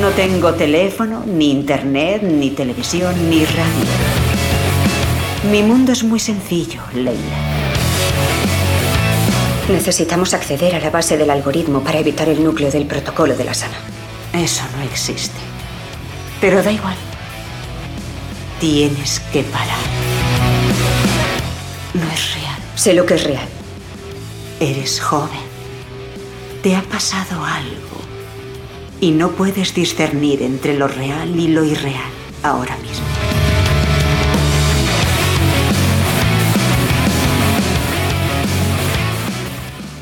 No 0.00 0.10
tengo 0.10 0.52
teléfono, 0.52 1.24
ni 1.26 1.50
internet, 1.50 2.22
ni 2.22 2.50
televisión, 2.50 3.14
ni 3.30 3.46
radio. 3.46 3.86
Mi 5.50 5.62
mundo 5.62 5.92
es 5.92 6.04
muy 6.04 6.20
sencillo, 6.20 6.82
Leila. 6.92 7.36
Necesitamos 9.70 10.34
acceder 10.34 10.74
a 10.74 10.80
la 10.80 10.90
base 10.90 11.16
del 11.16 11.30
algoritmo 11.30 11.82
para 11.82 11.98
evitar 11.98 12.28
el 12.28 12.44
núcleo 12.44 12.70
del 12.70 12.86
protocolo 12.86 13.34
de 13.34 13.44
la 13.44 13.54
sana. 13.54 13.76
Eso 14.34 14.64
no 14.76 14.82
existe. 14.82 15.38
Pero 16.42 16.62
da 16.62 16.70
igual. 16.70 16.96
Tienes 18.60 19.20
que 19.32 19.44
parar. 19.44 19.86
No 21.94 22.04
es 22.12 22.34
real. 22.34 22.58
Sé 22.74 22.92
lo 22.92 23.06
que 23.06 23.14
es 23.14 23.24
real. 23.24 23.48
Eres 24.60 25.00
joven. 25.00 25.46
Te 26.62 26.76
ha 26.76 26.82
pasado 26.82 27.42
algo. 27.42 27.85
Y 29.00 29.10
no 29.10 29.32
puedes 29.32 29.74
discernir 29.74 30.42
entre 30.42 30.76
lo 30.76 30.88
real 30.88 31.38
y 31.38 31.48
lo 31.48 31.64
irreal 31.64 32.10
ahora 32.42 32.76
mismo. 32.78 33.04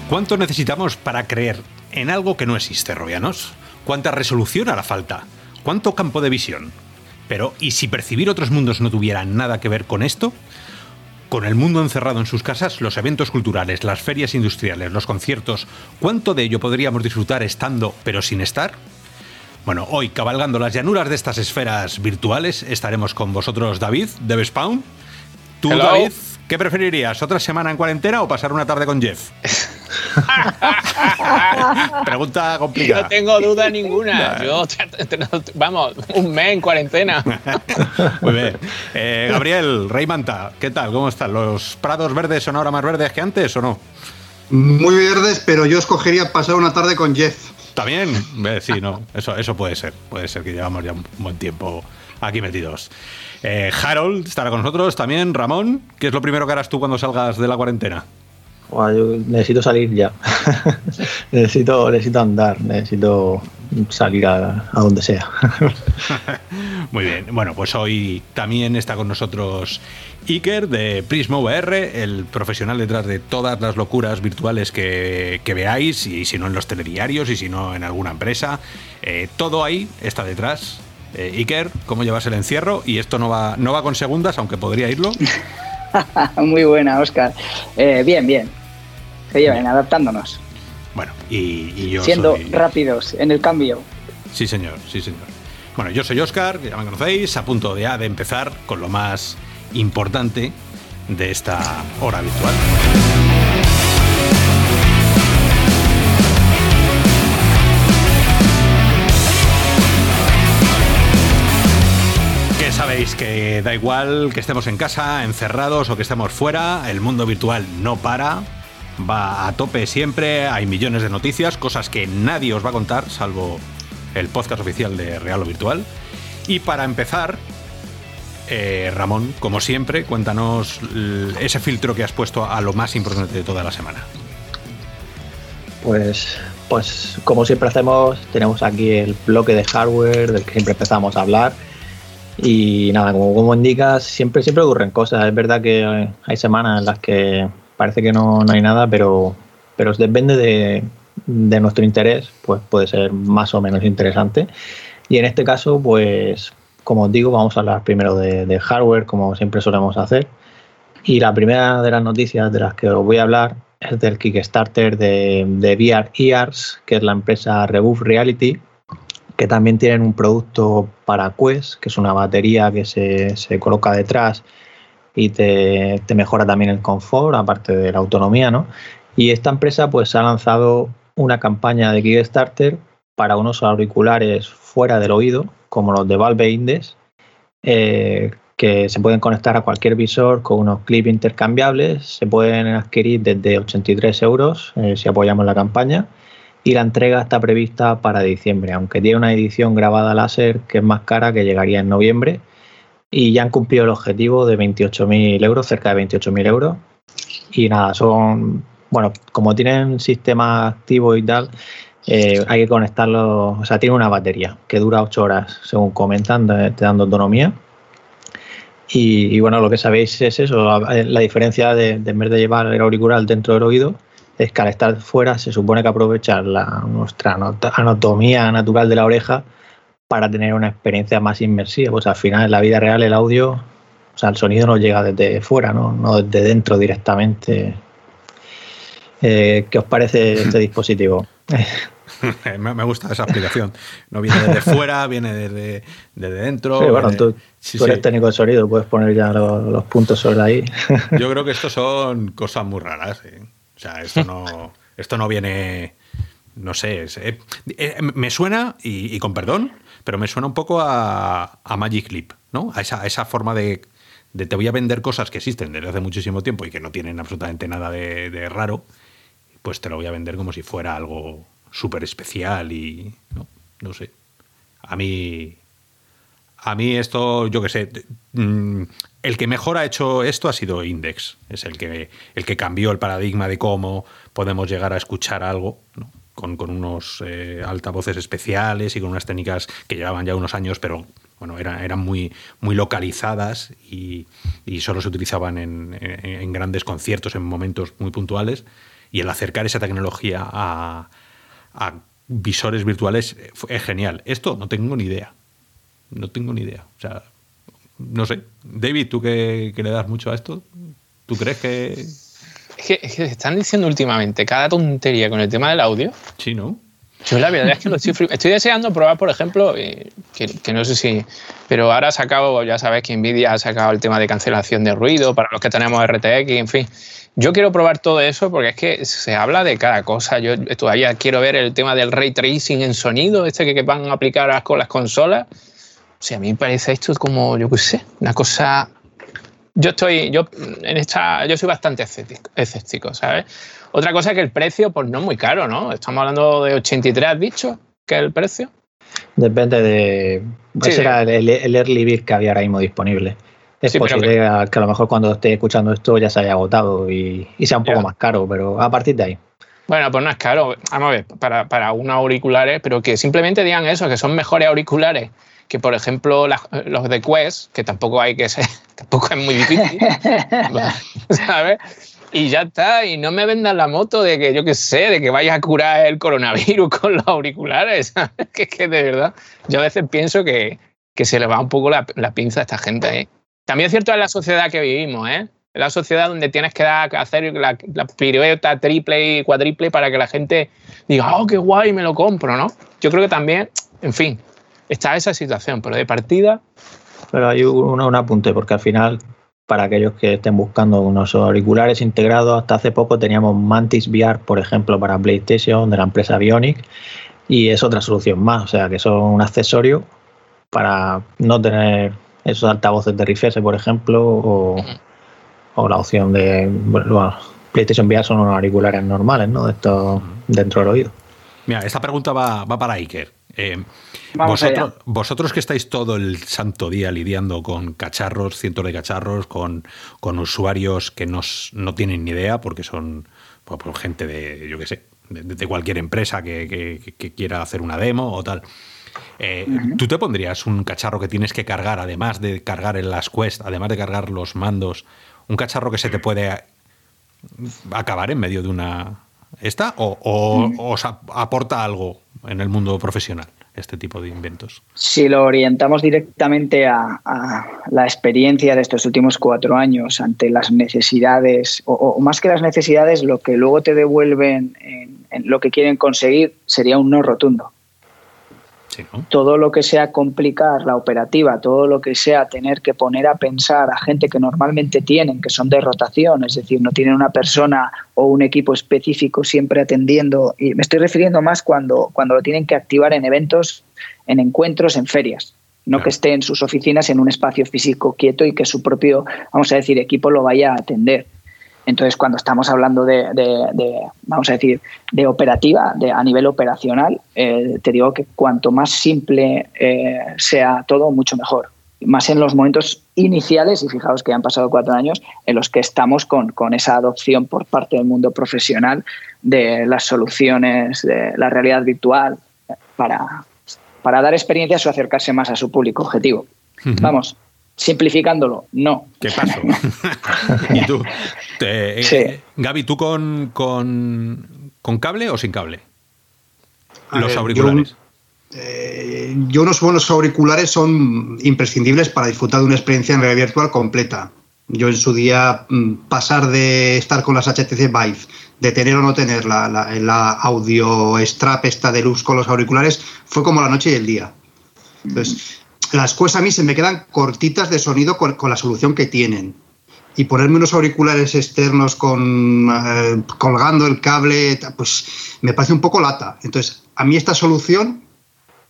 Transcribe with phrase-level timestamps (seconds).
[0.08, 3.52] ¿Cuánto necesitamos para creer en algo que no existe, Robianos?
[3.84, 5.24] ¿Cuánta resolución hará falta?
[5.64, 6.72] ¿Cuánto campo de visión?
[7.26, 10.32] Pero, ¿y si percibir otros mundos no tuviera nada que ver con esto?
[11.34, 15.66] Con el mundo encerrado en sus casas, los eventos culturales, las ferias industriales, los conciertos,
[15.98, 18.74] ¿cuánto de ello podríamos disfrutar estando pero sin estar?
[19.66, 24.84] Bueno, hoy cabalgando las llanuras de estas esferas virtuales estaremos con vosotros David, de Spawn.
[25.58, 26.12] Tú, David,
[26.46, 27.20] ¿qué preferirías?
[27.20, 29.30] ¿Otra semana en cuarentena o pasar una tarde con Jeff?
[32.04, 33.02] Pregunta complicada.
[33.02, 34.42] No tengo duda ninguna.
[34.42, 34.64] Yo,
[35.54, 37.24] vamos, un mes en cuarentena.
[38.20, 38.58] Muy bien.
[38.94, 40.92] Eh, Gabriel, Rey Manta, ¿qué tal?
[40.92, 41.32] ¿Cómo están?
[41.32, 43.78] ¿Los prados verdes son ahora más verdes que antes o no?
[44.50, 47.50] Muy verdes, pero yo escogería pasar una tarde con Jeff.
[47.74, 48.14] También,
[48.60, 49.92] sí, no, eso, eso puede ser.
[50.08, 51.82] Puede ser que llevamos ya un buen tiempo
[52.20, 52.90] aquí metidos.
[53.42, 55.34] Eh, Harold estará con nosotros también.
[55.34, 58.04] Ramón, ¿qué es lo primero que harás tú cuando salgas de la cuarentena?
[58.92, 60.12] Yo necesito salir ya.
[61.32, 63.42] necesito, necesito andar, necesito
[63.88, 65.28] salir a, donde sea.
[66.92, 67.26] Muy bien.
[67.32, 69.80] Bueno, pues hoy también está con nosotros
[70.28, 76.24] Iker de Prismo VR, el profesional detrás de todas las locuras virtuales que, veáis, y
[76.24, 78.60] si no en los telediarios, y si no en alguna empresa.
[79.02, 80.80] Eh, todo ahí está detrás.
[81.14, 82.82] Eh, Iker, ¿cómo llevas el encierro?
[82.86, 85.12] Y esto no va, no va con segundas, aunque podría irlo.
[86.36, 87.32] Muy buena, Oscar.
[87.76, 88.63] Eh, bien, bien
[89.34, 90.38] se lleven, adaptándonos.
[90.94, 93.82] Bueno, y, yo Siendo rápidos en el cambio.
[94.32, 95.26] Sí, señor, sí, señor.
[95.74, 99.36] Bueno, yo soy Oscar, ya me conocéis, a punto de, de empezar con lo más
[99.72, 100.52] importante
[101.08, 102.54] de esta hora virtual.
[112.60, 117.00] Que sabéis que da igual que estemos en casa, encerrados o que estemos fuera, el
[117.00, 118.44] mundo virtual no para
[118.98, 123.10] va a tope siempre, hay millones de noticias, cosas que nadie os va a contar,
[123.10, 123.58] salvo
[124.14, 125.84] el podcast oficial de Real o Virtual.
[126.46, 127.36] Y para empezar,
[128.48, 130.80] eh, Ramón, como siempre, cuéntanos
[131.40, 134.04] ese filtro que has puesto a lo más importante de toda la semana.
[135.82, 136.38] Pues,
[136.68, 141.22] pues como siempre hacemos, tenemos aquí el bloque de hardware del que siempre empezamos a
[141.22, 141.52] hablar.
[142.36, 145.24] Y nada, como, como indicas, siempre, siempre ocurren cosas.
[145.24, 149.34] Es verdad que hay semanas en las que parece que no, hay nada, pero,
[149.76, 150.82] pero depende de,
[151.60, 154.46] nuestro interés, pues puede ser más o menos interesante.
[155.08, 156.52] Y en este caso, pues
[156.82, 160.26] como os digo, vamos a hablar primero de, hardware, como siempre solemos hacer.
[161.04, 164.18] Y la primera de las noticias de las que os voy a hablar es del
[164.18, 168.58] Kickstarter de, de VR EARS, que es la empresa Rebuff Reality,
[169.36, 173.92] que también tienen un producto para Quest, que es una batería que se, se coloca
[173.92, 174.44] detrás
[175.14, 178.66] y te, mejora también el confort, aparte de la autonomía, ¿no?
[179.16, 182.78] Y esta empresa pues ha lanzado una campaña de Kickstarter
[183.14, 186.96] para unos auriculares fuera del oído, como los de Valve Index,
[187.62, 193.20] eh, que se pueden conectar a cualquier visor con unos clips intercambiables, se pueden adquirir
[193.20, 196.06] desde 83 euros eh, si apoyamos la campaña
[196.64, 200.84] y la entrega está prevista para diciembre, aunque tiene una edición grabada láser que es
[200.84, 202.40] más cara que llegaría en noviembre
[203.16, 206.76] y ya han cumplido el objetivo de 28.000 euros, cerca de 28.000 euros.
[207.52, 211.48] Y nada, son, bueno, como tienen sistema activo y tal,
[212.08, 216.48] eh, hay que conectarlo, o sea, tiene una batería que dura 8 horas, según comentan,
[216.74, 217.52] te dando autonomía.
[218.88, 222.80] Y, bueno, lo que sabéis es eso, la, diferencia de, en vez de llevar el
[222.80, 223.94] auricular dentro del oído,
[224.38, 227.38] es que al estar fuera se supone que aprovechar la, nuestra
[227.76, 229.44] anatomía natural de la oreja
[230.14, 231.90] para tener una experiencia más inmersiva.
[231.90, 235.02] Pues al final en la vida real el audio, o sea, el sonido no llega
[235.02, 237.74] desde fuera, no, no desde dentro directamente.
[239.20, 241.26] Eh, ¿Qué os parece este dispositivo?
[242.60, 243.72] me gusta esa explicación.
[244.10, 245.82] No viene desde fuera, viene desde,
[246.14, 246.78] dentro.
[246.78, 247.34] Sí, bueno, tú,
[247.84, 250.64] eres técnico de sonido, puedes poner ya los, puntos sobre ahí.
[251.18, 253.20] Yo creo que esto son cosas muy raras.
[253.74, 255.94] O sea, esto no, esto no viene
[256.56, 257.38] no sé, eh,
[257.76, 259.72] eh, me suena, y, con perdón,
[260.04, 262.70] pero me suena un poco a, Magic Leap, ¿no?
[262.74, 263.82] A esa, esa forma de,
[264.36, 267.18] te voy a vender cosas que existen desde hace muchísimo tiempo y que no tienen
[267.18, 268.84] absolutamente nada de, raro,
[269.62, 273.48] pues te lo voy a vender como si fuera algo súper especial y no,
[273.80, 274.10] no sé.
[274.82, 275.56] A mí,
[276.58, 277.88] a mí esto, yo qué sé,
[278.32, 278.82] mm,
[279.22, 281.38] el que mejor ha hecho esto ha sido Index.
[281.48, 285.78] Es el que, el que cambió el paradigma de cómo podemos llegar a escuchar algo,
[286.34, 291.06] con, unos eh, altavoces especiales y con unas técnicas que llevaban ya unos años, pero
[291.38, 294.26] bueno, eran, eran muy, muy localizadas y,
[294.80, 298.64] solo se utilizaban en, grandes conciertos, en momentos muy puntuales.
[299.10, 301.08] Y el acercar esa tecnología a,
[302.26, 303.36] visores virtuales
[303.68, 304.22] es genial.
[304.24, 305.34] Esto no tengo ni idea.
[306.10, 306.86] No tengo ni idea.
[306.96, 307.24] O sea,
[307.98, 308.42] no sé.
[308.62, 310.62] David, tú que, le das mucho a esto,
[311.26, 312.06] ¿tú crees que...
[312.76, 316.12] Es que, están diciendo últimamente cada tontería con el tema del audio.
[316.38, 316.76] Sí, ¿no?
[317.26, 320.84] Yo la verdad es que lo estoy, estoy deseando probar, por ejemplo, eh, que, no
[320.84, 321.24] sé si,
[321.68, 324.94] pero ahora ha sacado, ya sabes que Nvidia ha sacado el tema de cancelación de
[324.94, 326.88] ruido para los que tenemos RTX, en fin.
[327.34, 330.38] Yo quiero probar todo eso porque es que se habla de cada cosa.
[330.38, 334.06] Yo todavía quiero ver el tema del ray tracing en sonido, este que, que van
[334.06, 335.46] a aplicar con las consolas
[336.24, 338.88] sea, a mí me parece esto como, yo qué sé, una cosa.
[339.76, 340.46] Yo estoy, yo
[340.82, 343.44] en esta, yo soy bastante escéptico, ¿sabes?
[343.90, 345.92] Otra cosa es que el precio, pues no es muy caro, ¿no?
[345.92, 347.78] Estamos hablando de 83, ¿has dicho?
[348.06, 348.70] ¿Que es el precio?
[349.34, 350.42] Depende de.
[350.80, 353.36] Ese era el, early bird que había ahora mismo disponible.
[353.80, 354.40] Es posible que...
[354.40, 358.00] a lo mejor cuando esté escuchando esto ya se haya agotado y, sea un poco
[358.00, 359.38] más caro, pero a partir de ahí.
[359.88, 360.76] Bueno, pues no es caro.
[360.90, 364.68] Vamos a ver, para, para unos auriculares, pero que simplemente digan eso, que son mejores
[364.68, 365.30] auriculares
[365.68, 369.98] que, por ejemplo, los de Quest, que tampoco hay que ser, tampoco es muy difícil,
[371.30, 371.78] ¿sabes?
[372.32, 375.20] Y ya está, y no me vendan la moto de que yo qué sé, de
[375.20, 378.48] que vayas a curar el coronavirus con los auriculares, ¿sabes?
[378.52, 379.34] Que es que de verdad,
[379.68, 380.78] yo a veces pienso que,
[381.14, 383.20] que se le va un poco la, pinza a esta gente.
[383.20, 383.28] ¿eh?
[383.64, 385.46] También es cierto en la sociedad que vivimos, ¿eh?
[385.74, 390.18] La sociedad donde tienes que dar, hacer la, la pirueta triple y cuádruple para que
[390.18, 390.70] la gente
[391.08, 392.68] diga, oh, qué guay, me lo compro, ¿no?
[393.00, 393.70] Yo creo que también,
[394.02, 394.40] en fin,
[394.88, 396.60] está esa situación, pero de partida.
[397.30, 399.18] Pero hay un, un apunte, porque al final,
[399.66, 404.58] para aquellos que estén buscando unos auriculares integrados, hasta hace poco teníamos Mantis VR, por
[404.58, 406.84] ejemplo, para PlayStation de la empresa Bionic,
[407.48, 410.04] y es otra solución más, o sea, que son un accesorio
[410.70, 412.12] para no tener
[412.44, 414.22] esos altavoces de RIFS, por ejemplo,
[415.76, 416.68] o, la opción de.
[416.70, 417.34] Bueno,
[417.72, 419.66] PlayStation VR son unos auriculares normales, ¿no?
[419.66, 421.10] De estos dentro del oído.
[421.66, 423.32] Mira, esta pregunta va, va para Iker.
[423.56, 423.82] Eh,
[425.04, 429.84] vosotros, que estáis todo el santo día lidiando con cacharros, cientos de cacharros, con,
[430.22, 433.28] usuarios que no tienen ni idea porque son
[433.64, 438.32] pues, pues, gente de, yo qué sé, de, cualquier empresa que, quiera hacer una demo
[438.32, 438.62] o tal.
[439.38, 443.30] Eh, ¿Tú te pondrías un cacharro que tienes que cargar, además de cargar en las
[443.30, 445.04] Quest, además de cargar los mandos,
[445.48, 446.64] un cacharro que se te puede
[447.90, 449.20] acabar en medio de una...
[449.60, 449.94] ¿Esta?
[449.98, 453.46] ¿O, o os aporta algo en el mundo profesional?
[453.74, 454.82] Este tipo de inventos?
[454.94, 457.20] Si lo orientamos directamente a,
[457.90, 463.22] la experiencia de estos últimos cuatro años ante las necesidades, o, más que las necesidades,
[463.22, 467.72] lo que luego te devuelven en, lo que quieren conseguir sería un no rotundo.
[469.28, 473.34] Todo lo que sea complicar la operativa, todo lo que sea tener que poner a
[473.34, 477.30] pensar a gente que normalmente tienen, que son de rotación, es decir, no tienen una
[477.30, 482.42] persona o un equipo específico siempre atendiendo, y me estoy refiriendo más cuando, cuando lo
[482.42, 483.84] tienen que activar en eventos,
[484.26, 485.54] en encuentros, en ferias,
[485.86, 489.24] no que esté en sus oficinas en un espacio físico quieto y que su propio,
[489.52, 491.26] vamos a decir, equipo lo vaya a atender.
[491.86, 494.80] Entonces, cuando estamos hablando de, vamos a decir,
[495.12, 500.84] de operativa, de, a nivel operacional, eh, te digo que cuanto más simple eh, sea
[500.86, 501.68] todo, mucho mejor.
[502.00, 505.80] Más en los momentos iniciales, y fijaos que han pasado cuatro años, en los que
[505.80, 509.04] estamos con, con esa adopción por parte del mundo profesional
[509.42, 512.38] de las soluciones de la realidad virtual
[512.96, 513.44] para,
[514.02, 516.46] para dar experiencias o acercarse más a su público objetivo.
[517.00, 517.36] Vamos,
[517.76, 519.06] Simplificándolo, no.
[519.20, 519.60] ¿Qué pasó?
[520.74, 521.02] ¿Y tú?
[521.60, 525.80] Eh, Gaby, ¿tú con, con, cable o sin cable?
[527.12, 527.96] Los auriculares.
[528.56, 533.70] Eh, yo, unos buenos auriculares son imprescindibles para disfrutar de una experiencia en realidad virtual
[533.70, 534.30] completa.
[534.68, 538.18] Yo en su día mm, pasar de estar con las HTC Vive,
[538.60, 543.00] de tener o no tener la, la, audio strap esta de luz con los auriculares,
[543.26, 544.32] fue como la noche y el día.
[545.04, 549.06] Entonces, las cosas a mí se me quedan cortitas de sonido con, la solución que
[549.06, 549.54] tienen.
[550.16, 555.06] Y ponerme unos auriculares externos con eh, colgando el cable, pues
[555.40, 556.38] me parece un poco lata.
[556.42, 558.04] Entonces, a mí esta solución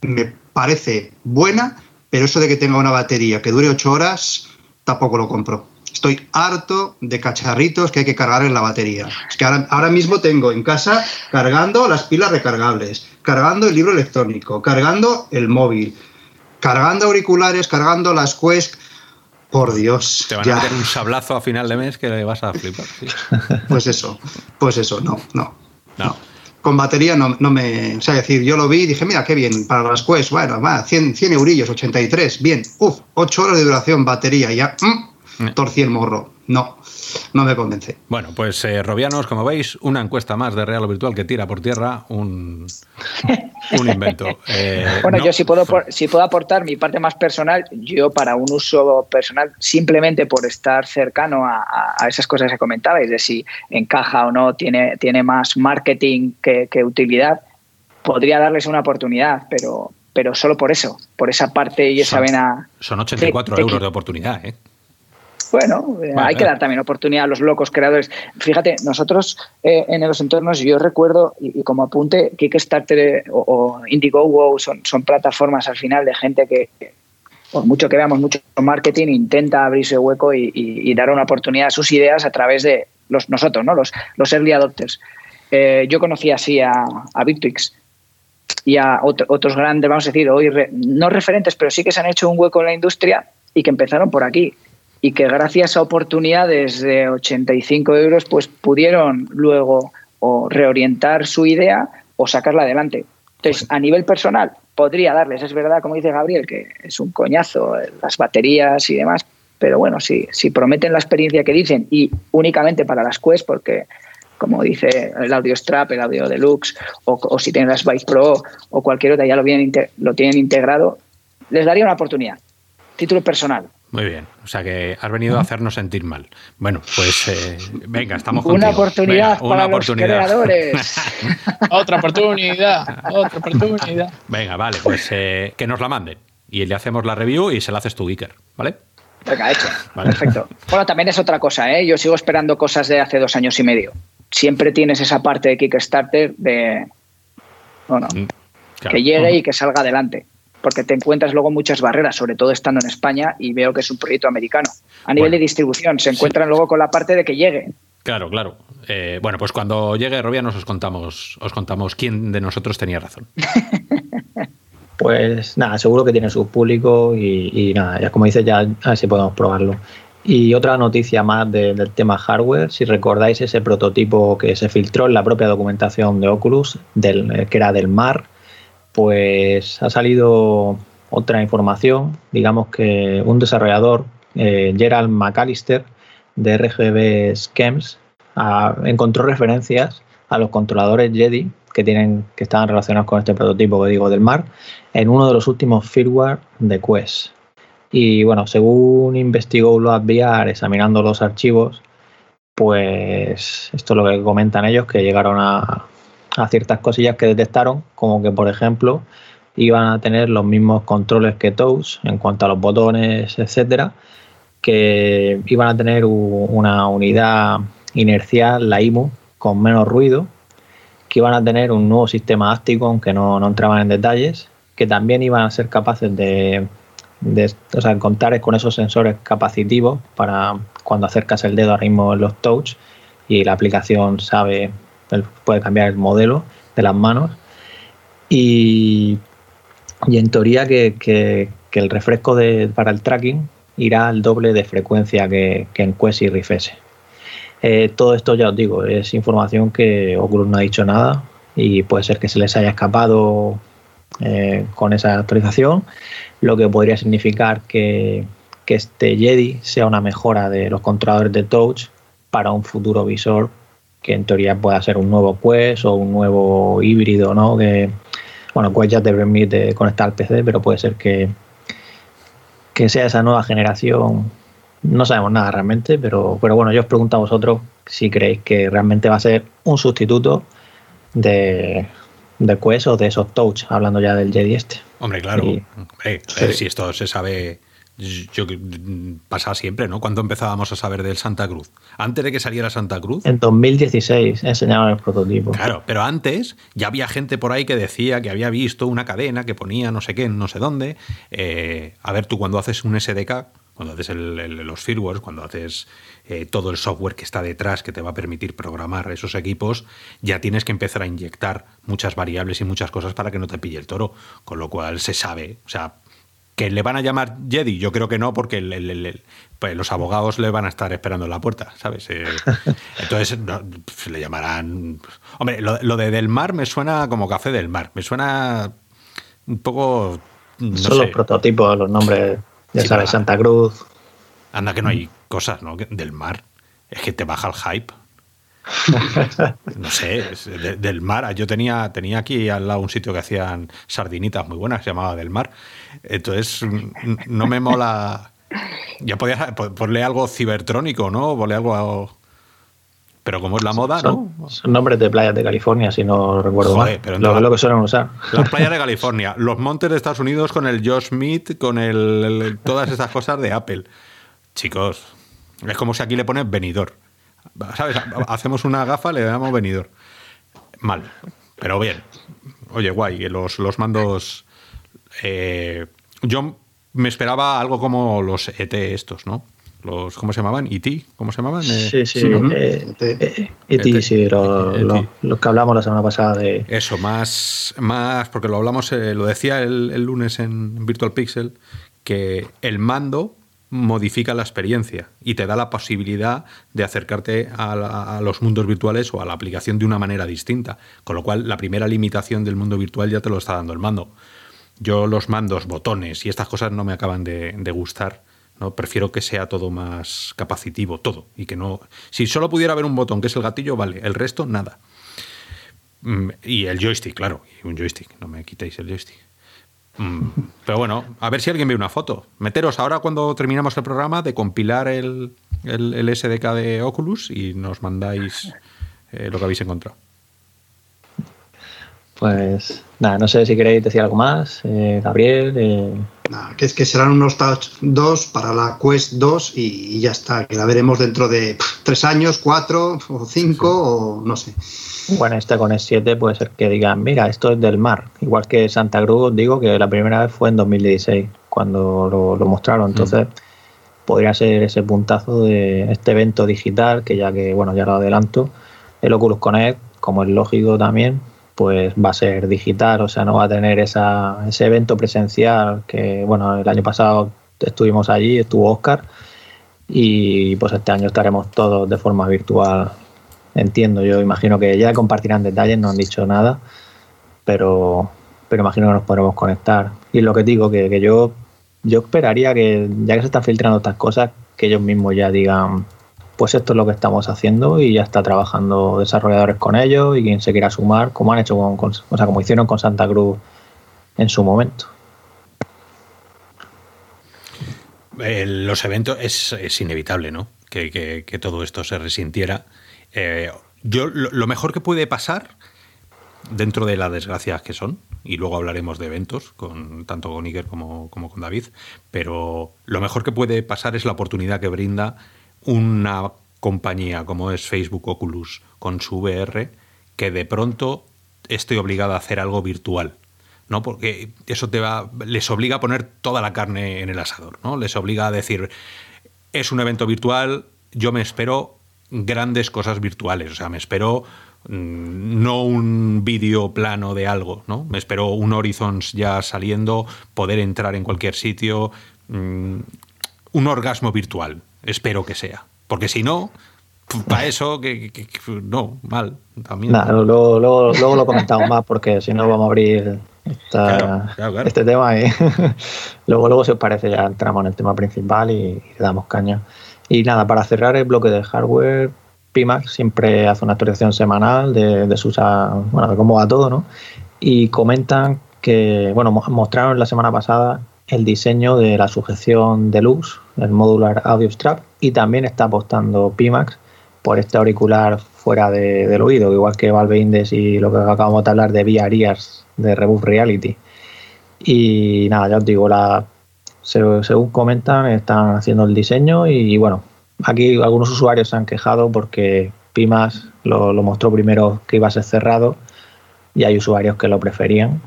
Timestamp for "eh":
38.67-38.83, 44.49-44.87, 64.45-64.55, 66.03-66.13, 69.63-69.85, 72.99-73.25, 107.79-107.93, 127.29-127.57, 135.13-135.55, 141.71-141.87, 158.89-159.19, 177.33-177.47, 184.37-184.73, 247.63-247.91, 254.21-254.67, 301.31-301.95, 306.29-306.47, 322.11-322.25, 375.23-375.87, 381.63-381.91, 388.93-389.15, 429.13-429.31, 434.65-435.03, 435.59-435.93, 503.13-503.53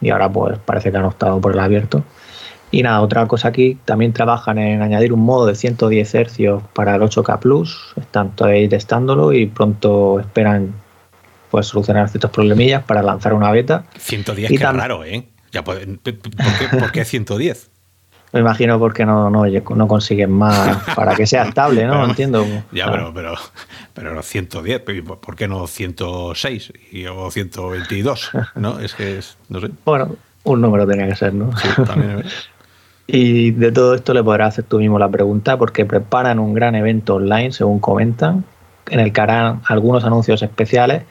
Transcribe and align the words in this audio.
y 0.00 0.10
ahora 0.10 0.28
pues 0.30 0.58
parece 0.58 0.90
que 0.90 0.98
han 0.98 1.04
optado 1.04 1.40
por 1.40 1.52
el 1.52 1.60
abierto. 1.60 2.02
Y 2.74 2.82
nada, 2.82 3.02
otra 3.02 3.24
cosa 3.28 3.46
aquí, 3.46 3.78
también 3.84 4.12
trabajan 4.12 4.58
en 4.58 4.82
añadir 4.82 5.12
un 5.12 5.20
modo 5.20 5.46
de 5.46 5.54
110 5.54 6.12
Hz 6.12 6.38
para 6.72 6.96
el 6.96 7.02
8K 7.02 7.38
Plus, 7.38 7.94
están 7.94 8.34
todavía 8.34 8.68
testándolo 8.68 9.32
y 9.32 9.46
pronto 9.46 10.18
esperan 10.18 10.74
pues 11.52 11.68
solucionar 11.68 12.08
ciertos 12.08 12.32
problemillas 12.32 12.82
para 12.82 13.00
lanzar 13.00 13.32
una 13.32 13.52
beta. 13.52 13.84
110, 13.96 14.50
qué 14.50 14.58
raro, 14.58 15.04
¿eh? 15.04 15.28
Ya 15.52 15.62
¿por, 15.62 15.78
qué, 16.90 17.04
110? 17.04 17.70
Me 18.32 18.40
imagino 18.40 18.76
porque 18.80 19.06
no, 19.06 19.30
no, 19.30 19.44
no 19.46 19.86
consiguen 19.86 20.32
más 20.32 20.76
para 20.96 21.14
que 21.14 21.28
sea 21.28 21.44
estable, 21.44 21.86
¿no? 21.86 21.94
no 21.94 22.04
entiendo. 22.06 22.44
Ya, 22.72 22.90
pero, 22.90 23.14
pero, 23.14 23.34
pero 23.94 24.20
110, 24.20 24.80
¿por 24.80 25.36
qué 25.36 25.46
no 25.46 25.68
106 25.68 26.72
o 27.08 27.30
122? 27.30 28.30
¿No? 28.56 28.80
Es 28.80 28.94
que 28.94 29.18
es, 29.18 29.38
no 29.48 29.60
sé. 29.60 29.70
Bueno, 29.84 30.16
un 30.42 30.60
número 30.60 30.84
tenía 30.88 31.06
que 31.06 31.14
ser, 31.14 31.32
¿no? 31.34 31.56
Sí, 31.56 31.68
también. 31.86 32.24
Y 33.06 33.50
de 33.50 33.70
todo 33.70 33.94
esto 33.94 34.14
le 34.14 34.22
podrás 34.22 34.54
hacer 34.54 34.64
tú 34.64 34.78
mismo 34.78 34.98
la 34.98 35.08
pregunta 35.08 35.58
porque 35.58 35.84
preparan 35.84 36.38
un 36.38 36.54
gran 36.54 36.74
evento 36.74 37.16
online, 37.16 37.52
según 37.52 37.78
comentan, 37.78 38.44
en 38.90 39.00
el 39.00 39.12
que 39.12 39.20
harán 39.20 39.60
algunos 39.66 40.04
anuncios 40.04 40.42
especiales 40.42 41.02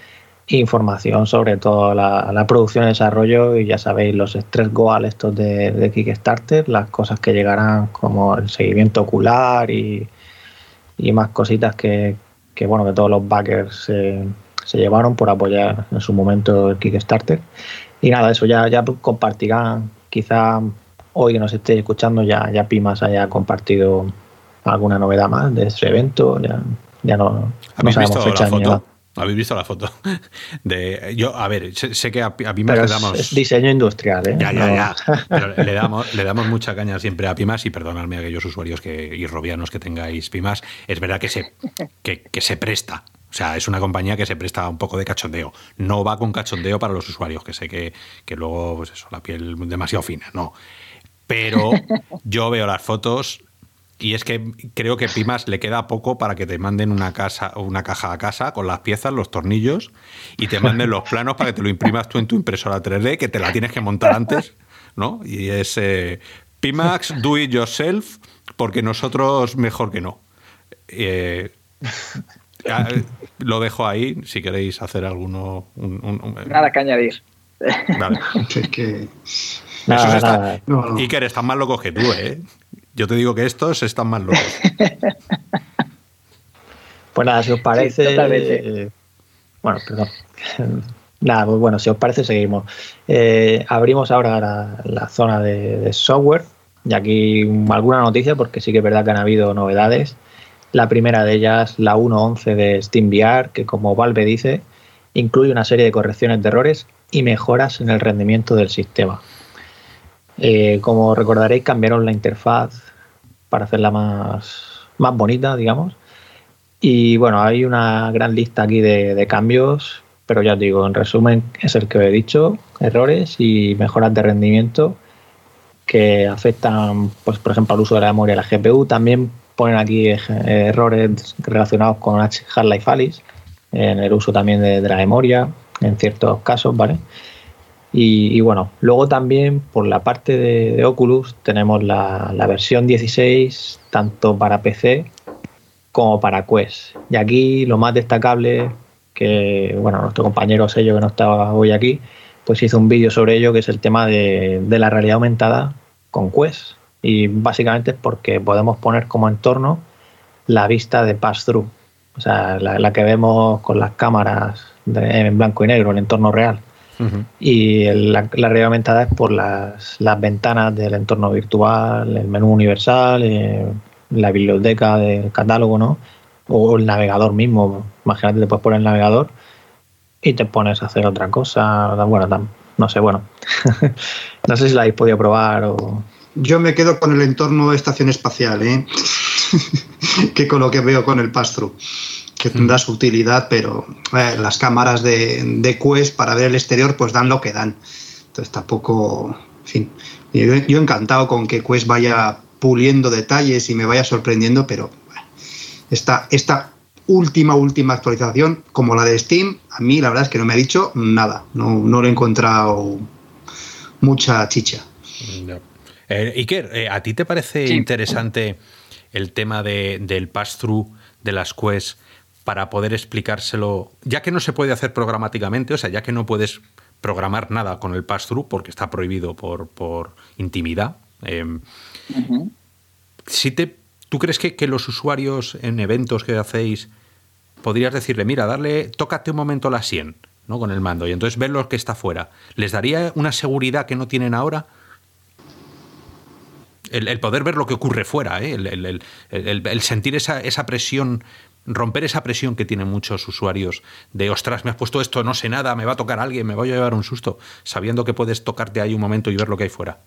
e 0.47 0.57
información 0.57 1.25
sobre 1.25 1.55
todo 1.57 1.93
la, 1.93 2.45
producción 2.47 2.85
y 2.85 2.87
desarrollo 2.87 3.55
y 3.55 3.65
ya 3.65 3.77
sabéis 3.77 4.13
los 4.15 4.35
estrés 4.35 4.73
goal 4.73 5.05
estos 5.05 5.35
de, 5.35 5.91
Kickstarter, 5.93 6.67
las 6.67 6.89
cosas 6.89 7.19
que 7.19 7.31
llegarán 7.33 7.87
como 7.87 8.35
el 8.37 8.49
seguimiento 8.49 9.01
ocular 9.01 9.69
y, 9.71 10.07
más 11.13 11.29
cositas 11.29 11.75
que, 11.75 12.15
bueno 12.67 12.85
que 12.85 12.93
todos 12.93 13.09
los 13.09 13.27
backers 13.27 13.91
se 14.65 14.77
llevaron 14.77 15.15
por 15.15 15.29
apoyar 15.29 15.85
en 15.91 16.01
su 16.01 16.13
momento 16.13 16.71
el 16.71 16.77
Kickstarter. 16.77 17.39
Y 18.01 18.09
nada, 18.09 18.31
eso 18.31 18.45
ya, 18.45 18.67
ya 18.67 18.83
compartirán 18.83 19.89
quizá 20.09 20.61
hoy 21.13 21.33
que 21.33 21.39
nos 21.39 21.53
estéis 21.53 21.79
escuchando 21.79 22.23
ya, 22.23 22.49
ya 22.51 22.67
Pimas 22.67 23.03
haya 23.03 23.27
compartido 23.29 24.05
alguna 24.63 24.99
novedad 24.99 25.29
más 25.29 25.53
de 25.53 25.67
ese 25.67 25.87
evento. 25.87 26.39
Ya, 26.41 26.61
ya 27.03 27.17
no, 27.17 27.51
¿Habéis 27.75 27.97
visto 27.97 28.19
la 28.19 28.47
foto? 28.47 28.83
¿Habéis 29.15 29.37
visto 29.37 29.55
la 29.55 29.63
foto? 29.63 29.91
De, 30.63 31.13
yo, 31.15 31.35
a 31.35 31.47
ver, 31.47 31.75
sé, 31.75 32.11
que 32.11 32.23
a, 32.23 32.35
Pimas 32.35 32.79
le 32.79 32.87
damos. 32.87 33.19
Es 33.19 33.35
diseño 33.35 33.69
industrial, 33.69 34.27
¿eh? 34.27 34.37
Ya, 34.39 34.51
ya, 34.51 34.73
ya. 34.73 34.95
Pero 35.29 35.55
le 35.55 35.73
damos, 35.73 36.15
le 36.15 36.23
damos 36.23 36.47
mucha 36.47 36.75
caña 36.75 36.97
siempre 36.99 37.27
a 37.27 37.35
Pimas 37.35 37.65
y 37.65 37.69
perdonadme 37.69 38.17
a 38.17 38.19
aquellos 38.19 38.43
usuarios 38.45 38.81
que, 38.81 39.15
y 39.15 39.27
robianos 39.27 39.69
que 39.69 39.79
tengáis 39.79 40.29
Pimas. 40.31 40.63
Es 40.87 40.99
verdad 40.99 41.19
que 41.19 41.29
se, 41.29 41.53
que, 42.01 42.23
que 42.23 42.41
se 42.41 42.57
presta 42.57 43.03
o 43.33 43.35
sea, 43.35 43.57
es 43.57 43.67
una 43.67 43.79
compañía 43.79 44.15
que 44.15 44.27
se 44.27 44.35
presta 44.35 44.69
un 44.69 44.77
poco 44.77 44.95
de 44.95 45.05
cachondeo. 45.05 45.53
No 45.77 46.03
va 46.03 46.19
con 46.19 46.31
cachondeo 46.31 46.77
para 46.77 46.93
los 46.93 47.09
usuarios, 47.09 47.43
que 47.43 47.51
sé 47.51 47.67
que, 47.67 47.91
que 48.25 48.35
luego, 48.35 48.77
pues 48.77 48.91
eso, 48.91 49.07
la 49.09 49.23
piel 49.23 49.55
demasiado 49.67 50.03
fina. 50.03 50.27
No. 50.33 50.53
Pero 51.27 51.71
yo 52.23 52.49
veo 52.49 52.67
las 52.67 52.81
fotos 52.81 53.43
y 53.99 54.15
es 54.15 54.23
que 54.23 54.51
creo 54.73 54.97
que 54.97 55.07
Pimas 55.07 55.47
le 55.47 55.59
queda 55.59 55.87
poco 55.87 56.17
para 56.17 56.35
que 56.35 56.45
te 56.45 56.57
manden 56.57 56.91
una, 56.91 57.13
casa, 57.13 57.53
una 57.55 57.83
caja 57.83 58.11
a 58.11 58.17
casa 58.17 58.51
con 58.51 58.67
las 58.67 58.79
piezas, 58.79 59.13
los 59.13 59.31
tornillos 59.31 59.91
y 60.37 60.47
te 60.47 60.59
manden 60.59 60.89
los 60.89 61.09
planos 61.09 61.35
para 61.35 61.51
que 61.51 61.53
te 61.53 61.61
lo 61.61 61.69
imprimas 61.69 62.09
tú 62.09 62.17
en 62.17 62.27
tu 62.27 62.35
impresora 62.35 62.81
3D, 62.81 63.17
que 63.17 63.29
te 63.29 63.39
la 63.39 63.51
tienes 63.51 63.71
que 63.71 63.79
montar 63.79 64.13
antes, 64.13 64.55
¿no? 64.95 65.21
Y 65.23 65.49
es 65.49 65.77
eh, 65.77 66.19
Pimax, 66.59 67.21
do 67.21 67.37
it 67.37 67.51
yourself, 67.51 68.17
porque 68.57 68.81
nosotros 68.81 69.55
mejor 69.55 69.91
que 69.91 70.01
no. 70.01 70.19
Eh, 70.87 71.51
lo 73.39 73.59
dejo 73.59 73.87
ahí, 73.87 74.17
si 74.25 74.41
queréis 74.41 74.81
hacer 74.81 75.05
alguno. 75.05 75.67
Nada 75.75 76.71
que 76.71 76.79
añadir. 76.79 77.21
Vale. 77.99 78.19
que... 78.71 79.07
Nada, 79.87 80.61
Iker, 80.97 81.23
están 81.23 81.45
más 81.45 81.57
locos 81.57 81.81
que 81.81 81.91
tú, 81.91 82.01
¿eh? 82.13 82.41
Yo 82.95 83.07
te 83.07 83.15
digo 83.15 83.33
que 83.33 83.45
estos 83.45 83.83
están 83.83 84.07
más 84.07 84.21
locos. 84.21 84.59
pues 87.13 87.25
nada, 87.25 87.43
si 87.43 87.51
os 87.51 87.59
parece. 87.61 88.03
Eh, 88.15 88.89
bueno, 89.61 89.79
perdón. 89.87 90.07
nada, 91.21 91.45
pues 91.45 91.57
bueno, 91.57 91.79
si 91.79 91.89
os 91.89 91.97
parece, 91.97 92.23
seguimos. 92.23 92.65
Eh, 93.07 93.65
abrimos 93.67 94.11
ahora 94.11 94.81
la, 94.83 95.09
zona 95.09 95.39
de, 95.39 95.91
software. 95.91 96.43
Y 96.85 96.93
aquí 96.93 97.49
alguna 97.69 98.01
noticia, 98.01 98.35
porque 98.35 98.61
sí 98.61 98.71
que 98.71 98.79
es 98.79 98.83
verdad 98.83 99.05
que 99.05 99.11
han 99.11 99.17
habido 99.17 99.53
novedades. 99.53 100.15
La 100.71 100.89
primera 100.89 101.23
de 101.23 101.33
ellas, 101.33 101.75
la 101.77 101.95
1.11 101.95 102.55
de 102.55 102.81
SteamVR, 102.81 103.49
que 103.51 103.65
como 103.65 103.95
Valve 103.95 104.25
dice, 104.25 104.61
incluye 105.13 105.51
una 105.51 105.63
serie 105.63 105.85
de 105.85 105.91
correcciones 105.91 106.41
de 106.41 106.49
errores 106.49 106.87
y 107.11 107.23
mejoras 107.23 107.79
en 107.79 107.89
el 107.89 107.99
rendimiento 107.99 108.55
del 108.55 108.69
sistema. 108.69 109.21
Eh, 110.37 110.79
como 110.81 111.15
recordaréis, 111.15 111.63
cambiaron 111.63 112.05
la 112.05 112.11
interfaz 112.11 112.81
para 113.49 113.65
hacerla 113.65 113.91
más, 113.91 114.63
más 114.97 115.15
bonita, 115.15 115.55
digamos. 115.55 115.95
Y 116.81 117.17
bueno, 117.17 117.41
hay 117.41 117.65
una 117.65 118.11
gran 118.11 118.35
lista 118.35 118.63
aquí 118.63 118.81
de, 118.81 119.25
cambios, 119.27 120.03
pero 120.25 120.41
ya 120.41 120.53
os 120.53 120.59
digo, 120.59 120.85
en 120.85 120.93
resumen 120.93 121.43
es 121.61 121.75
el 121.75 121.87
que 121.87 121.99
he 121.99 122.11
dicho, 122.11 122.57
errores 122.79 123.35
y 123.39 123.75
mejoras 123.75 124.13
de 124.13 124.21
rendimiento 124.21 124.97
que 125.85 126.27
afectan, 126.27 127.11
pues 127.23 127.37
por 127.39 127.51
ejemplo, 127.51 127.75
al 127.75 127.81
uso 127.81 127.95
de 127.95 128.01
la 128.01 128.07
memoria 128.07 128.35
de 128.35 128.41
la 128.41 128.57
GPU. 128.57 128.85
También 128.85 129.31
ponen 129.55 129.77
aquí 129.77 130.07
errores 130.27 131.35
relacionados 131.39 131.97
con 131.97 132.19
Half-Life 132.19 132.91
Alice, 132.91 133.21
en 133.71 133.99
el 133.99 134.11
uso 134.13 134.33
también 134.33 134.61
de, 134.61 134.81
de, 134.81 134.89
la 134.89 134.97
memoria, 134.97 135.47
en 135.81 135.97
ciertos 135.97 136.41
casos, 136.41 136.75
¿vale? 136.75 136.97
Y, 137.95 138.41
bueno, 138.41 138.71
luego 138.81 139.07
también 139.07 139.59
por 139.59 139.85
la 139.85 140.03
parte 140.03 140.35
de, 140.35 140.83
Oculus 140.83 141.35
tenemos 141.43 141.83
la, 141.83 142.33
versión 142.47 142.87
16 142.87 143.79
tanto 143.91 144.35
para 144.35 144.63
PC 144.63 145.05
como 145.91 146.19
para 146.19 146.47
Quest. 146.47 146.95
Y 147.11 147.17
aquí 147.17 147.67
lo 147.67 147.77
más 147.77 147.93
destacable 147.93 148.71
que, 149.13 149.77
bueno, 149.79 150.01
nuestro 150.01 150.23
compañero 150.23 150.67
Sello 150.67 150.95
que 150.95 151.01
no 151.01 151.07
estaba 151.07 151.53
hoy 151.53 151.71
aquí, 151.71 152.01
pues 152.45 152.63
hizo 152.63 152.79
un 152.79 152.89
vídeo 152.89 153.11
sobre 153.11 153.37
ello 153.37 153.53
que 153.53 153.59
es 153.59 153.69
el 153.69 153.79
tema 153.79 154.07
de, 154.07 154.65
la 154.67 154.89
realidad 154.89 155.15
aumentada 155.15 155.75
con 156.09 156.31
Quest. 156.31 156.71
Y 157.03 157.27
básicamente 157.27 157.91
es 157.91 157.97
porque 158.01 158.39
podemos 158.39 158.77
poner 158.77 159.07
como 159.07 159.29
entorno 159.29 159.77
la 160.47 160.67
vista 160.67 161.05
de 161.05 161.13
pass-through, 161.13 161.67
o 162.17 162.21
sea, 162.21 162.57
la, 162.59 162.91
que 162.91 163.03
vemos 163.03 163.61
con 163.61 163.79
las 163.79 163.91
cámaras 163.91 164.65
en 164.87 165.37
blanco 165.37 165.63
y 165.63 165.67
negro, 165.67 165.91
el 165.91 165.99
entorno 165.99 166.31
real. 166.31 166.59
Y 167.39 167.85
la, 167.85 168.29
realidad 168.31 168.65
aumentada 168.65 169.03
es 169.03 169.13
por 169.13 169.31
las, 169.31 169.97
ventanas 170.19 170.75
del 170.75 170.93
entorno 170.93 171.31
virtual, 171.31 172.17
el 172.17 172.27
menú 172.27 172.51
universal, 172.51 173.23
eh, 173.23 173.65
la 174.11 174.31
biblioteca 174.31 174.97
del 174.97 175.31
catálogo, 175.31 175.77
¿no? 175.77 175.97
O 176.47 176.77
el 176.77 176.85
navegador 176.85 177.33
mismo. 177.33 177.85
Imagínate, 178.05 178.39
te 178.39 178.47
puedes 178.47 178.63
poner 178.63 178.77
el 178.77 178.83
navegador 178.83 179.29
y 180.21 180.33
te 180.33 180.45
pones 180.45 180.81
a 180.83 180.85
hacer 180.85 181.05
otra 181.05 181.29
cosa. 181.29 181.95
Bueno, 182.05 182.47
no 182.77 182.89
sé, 182.89 182.99
bueno. 182.99 183.23
no 184.47 184.57
sé 184.57 184.69
si 184.69 184.75
la 184.75 184.81
habéis 184.81 184.95
podido 184.95 185.17
probar 185.17 185.63
o. 185.65 186.03
Yo 186.35 186.59
me 186.59 186.73
quedo 186.73 186.99
con 186.99 187.13
el 187.13 187.21
entorno 187.21 187.69
de 187.69 187.75
estación 187.75 188.09
espacial, 188.09 188.63
¿eh? 188.63 188.85
que 190.33 190.47
con 190.47 190.59
lo 190.59 190.71
que 190.71 190.81
veo 190.81 191.05
con 191.05 191.19
el 191.19 191.31
pastro 191.31 191.75
que 192.43 192.49
tendrá 192.49 192.77
su 192.77 192.91
utilidad, 192.91 193.47
pero 193.49 193.87
eh, 194.11 194.35
las 194.37 194.57
cámaras 194.57 195.01
de, 195.01 195.41
de, 195.61 195.79
Quest 195.79 196.13
para 196.17 196.35
ver 196.35 196.47
el 196.47 196.55
exterior 196.55 196.97
pues 196.97 197.13
dan 197.13 197.29
lo 197.29 197.39
que 197.39 197.53
dan. 197.53 197.77
Entonces 198.27 198.51
tampoco, 198.51 199.33
en 199.61 199.65
fin, 199.65 199.89
yo, 200.33 200.77
encantado 200.77 201.29
con 201.29 201.47
que 201.47 201.63
Quest 201.63 201.87
vaya 201.87 202.39
puliendo 202.59 203.09
detalles 203.09 203.69
y 203.69 203.75
me 203.75 203.85
vaya 203.85 204.03
sorprendiendo, 204.03 204.67
pero 204.67 204.89
esta, 205.89 206.27
esta 206.31 206.73
última, 207.07 207.55
última 207.55 207.93
actualización, 207.93 208.61
como 208.73 208.93
la 208.93 209.05
de 209.05 209.17
Steam, 209.17 209.59
a 209.69 209.79
mí 209.79 210.01
la 210.01 210.09
verdad 210.09 210.23
es 210.23 210.29
que 210.29 210.37
no 210.37 210.43
me 210.43 210.51
ha 210.51 210.57
dicho 210.57 210.91
nada, 210.95 211.45
no, 211.53 211.69
no 211.79 212.01
le 212.01 212.09
he 212.09 212.11
encontrado 212.11 212.99
mucha 214.01 214.45
chicha. 214.49 214.83
Eh, 216.09 216.33
Iker, 216.35 216.71
eh, 216.73 216.89
¿a 216.89 217.01
ti 217.01 217.13
te 217.13 217.23
parece 217.23 217.67
interesante 217.73 218.57
el 219.13 219.31
tema 219.31 219.63
de, 219.63 219.99
del 220.01 220.27
pass-through 220.27 220.91
de 221.23 221.31
las 221.31 221.53
Quest 221.53 221.99
para 222.43 222.69
poder 222.69 222.93
explicárselo, 222.93 223.91
ya 224.03 224.21
que 224.21 224.31
no 224.31 224.39
se 224.39 224.53
puede 224.53 224.71
hacer 224.71 224.93
programáticamente, 224.93 225.73
o 225.73 225.77
sea, 225.77 225.89
ya 225.89 226.03
que 226.03 226.11
no 226.11 226.25
puedes 226.25 226.61
programar 227.01 227.51
nada 227.51 227.79
con 227.79 227.95
el 227.95 228.03
pass-through 228.03 228.47
porque 228.47 228.71
está 228.71 228.89
prohibido 228.89 229.35
por, 229.35 229.67
por 229.67 230.15
intimidad. 230.37 230.97
Em, 231.21 231.61
si 233.25 233.51
te, 233.51 233.77
¿Tú 234.09 234.19
crees 234.19 234.39
que, 234.39 234.55
que, 234.55 234.67
los 234.67 234.87
usuarios 234.87 235.57
en 235.61 235.79
eventos 235.79 236.23
que 236.23 236.37
hacéis 236.37 236.89
podrías 237.63 237.93
decirle, 237.93 238.25
mira, 238.25 238.45
darle, 238.45 238.89
tócate 238.89 239.31
un 239.31 239.37
momento 239.37 239.69
la 239.71 239.81
100 239.81 240.15
¿no? 240.47 240.59
con 240.59 240.69
el 240.69 240.81
mando 240.81 241.07
y 241.07 241.11
entonces 241.11 241.39
ver 241.39 241.49
lo 241.49 241.67
que 241.67 241.75
está 241.75 241.95
fuera? 241.95 242.29
¿Les 242.55 242.71
daría 242.71 243.11
una 243.15 243.31
seguridad 243.31 243.85
que 243.85 243.95
no 243.95 244.07
tienen 244.07 244.33
ahora? 244.33 244.67
El, 246.91 247.19
poder 247.19 247.43
ver 247.43 247.55
lo 247.55 247.65
que 247.65 247.73
ocurre 247.73 248.05
fuera, 248.05 248.39
¿eh? 248.43 248.53
el, 248.53 249.81
sentir 249.81 250.15
esa, 250.15 250.39
esa 250.41 250.67
presión 250.67 251.23
romper 251.65 252.03
esa 252.03 252.23
presión 252.23 252.55
que 252.55 252.65
tienen 252.65 252.87
muchos 252.87 253.27
usuarios 253.27 253.83
de, 254.11 254.29
ostras, 254.29 254.65
me 254.65 254.71
has 254.71 254.77
puesto 254.77 255.01
esto, 255.01 255.23
no 255.23 255.33
sé 255.33 255.49
nada, 255.49 255.75
me 255.75 255.85
va 255.85 255.93
a 255.93 255.95
tocar 255.95 256.19
alguien, 256.19 256.45
me 256.45 256.55
voy 256.55 256.71
a 256.71 256.75
llevar 256.75 256.93
un 256.93 257.03
susto, 257.03 257.37
sabiendo 257.63 258.03
que 258.03 258.13
puedes 258.13 258.43
tocarte 258.43 258.81
ahí 258.81 258.93
un 258.93 259.01
momento 259.01 259.31
y 259.31 259.35
ver 259.35 259.49
lo 259.49 259.57
que 259.57 259.63
hay 259.63 259.69
fuera? 259.69 259.97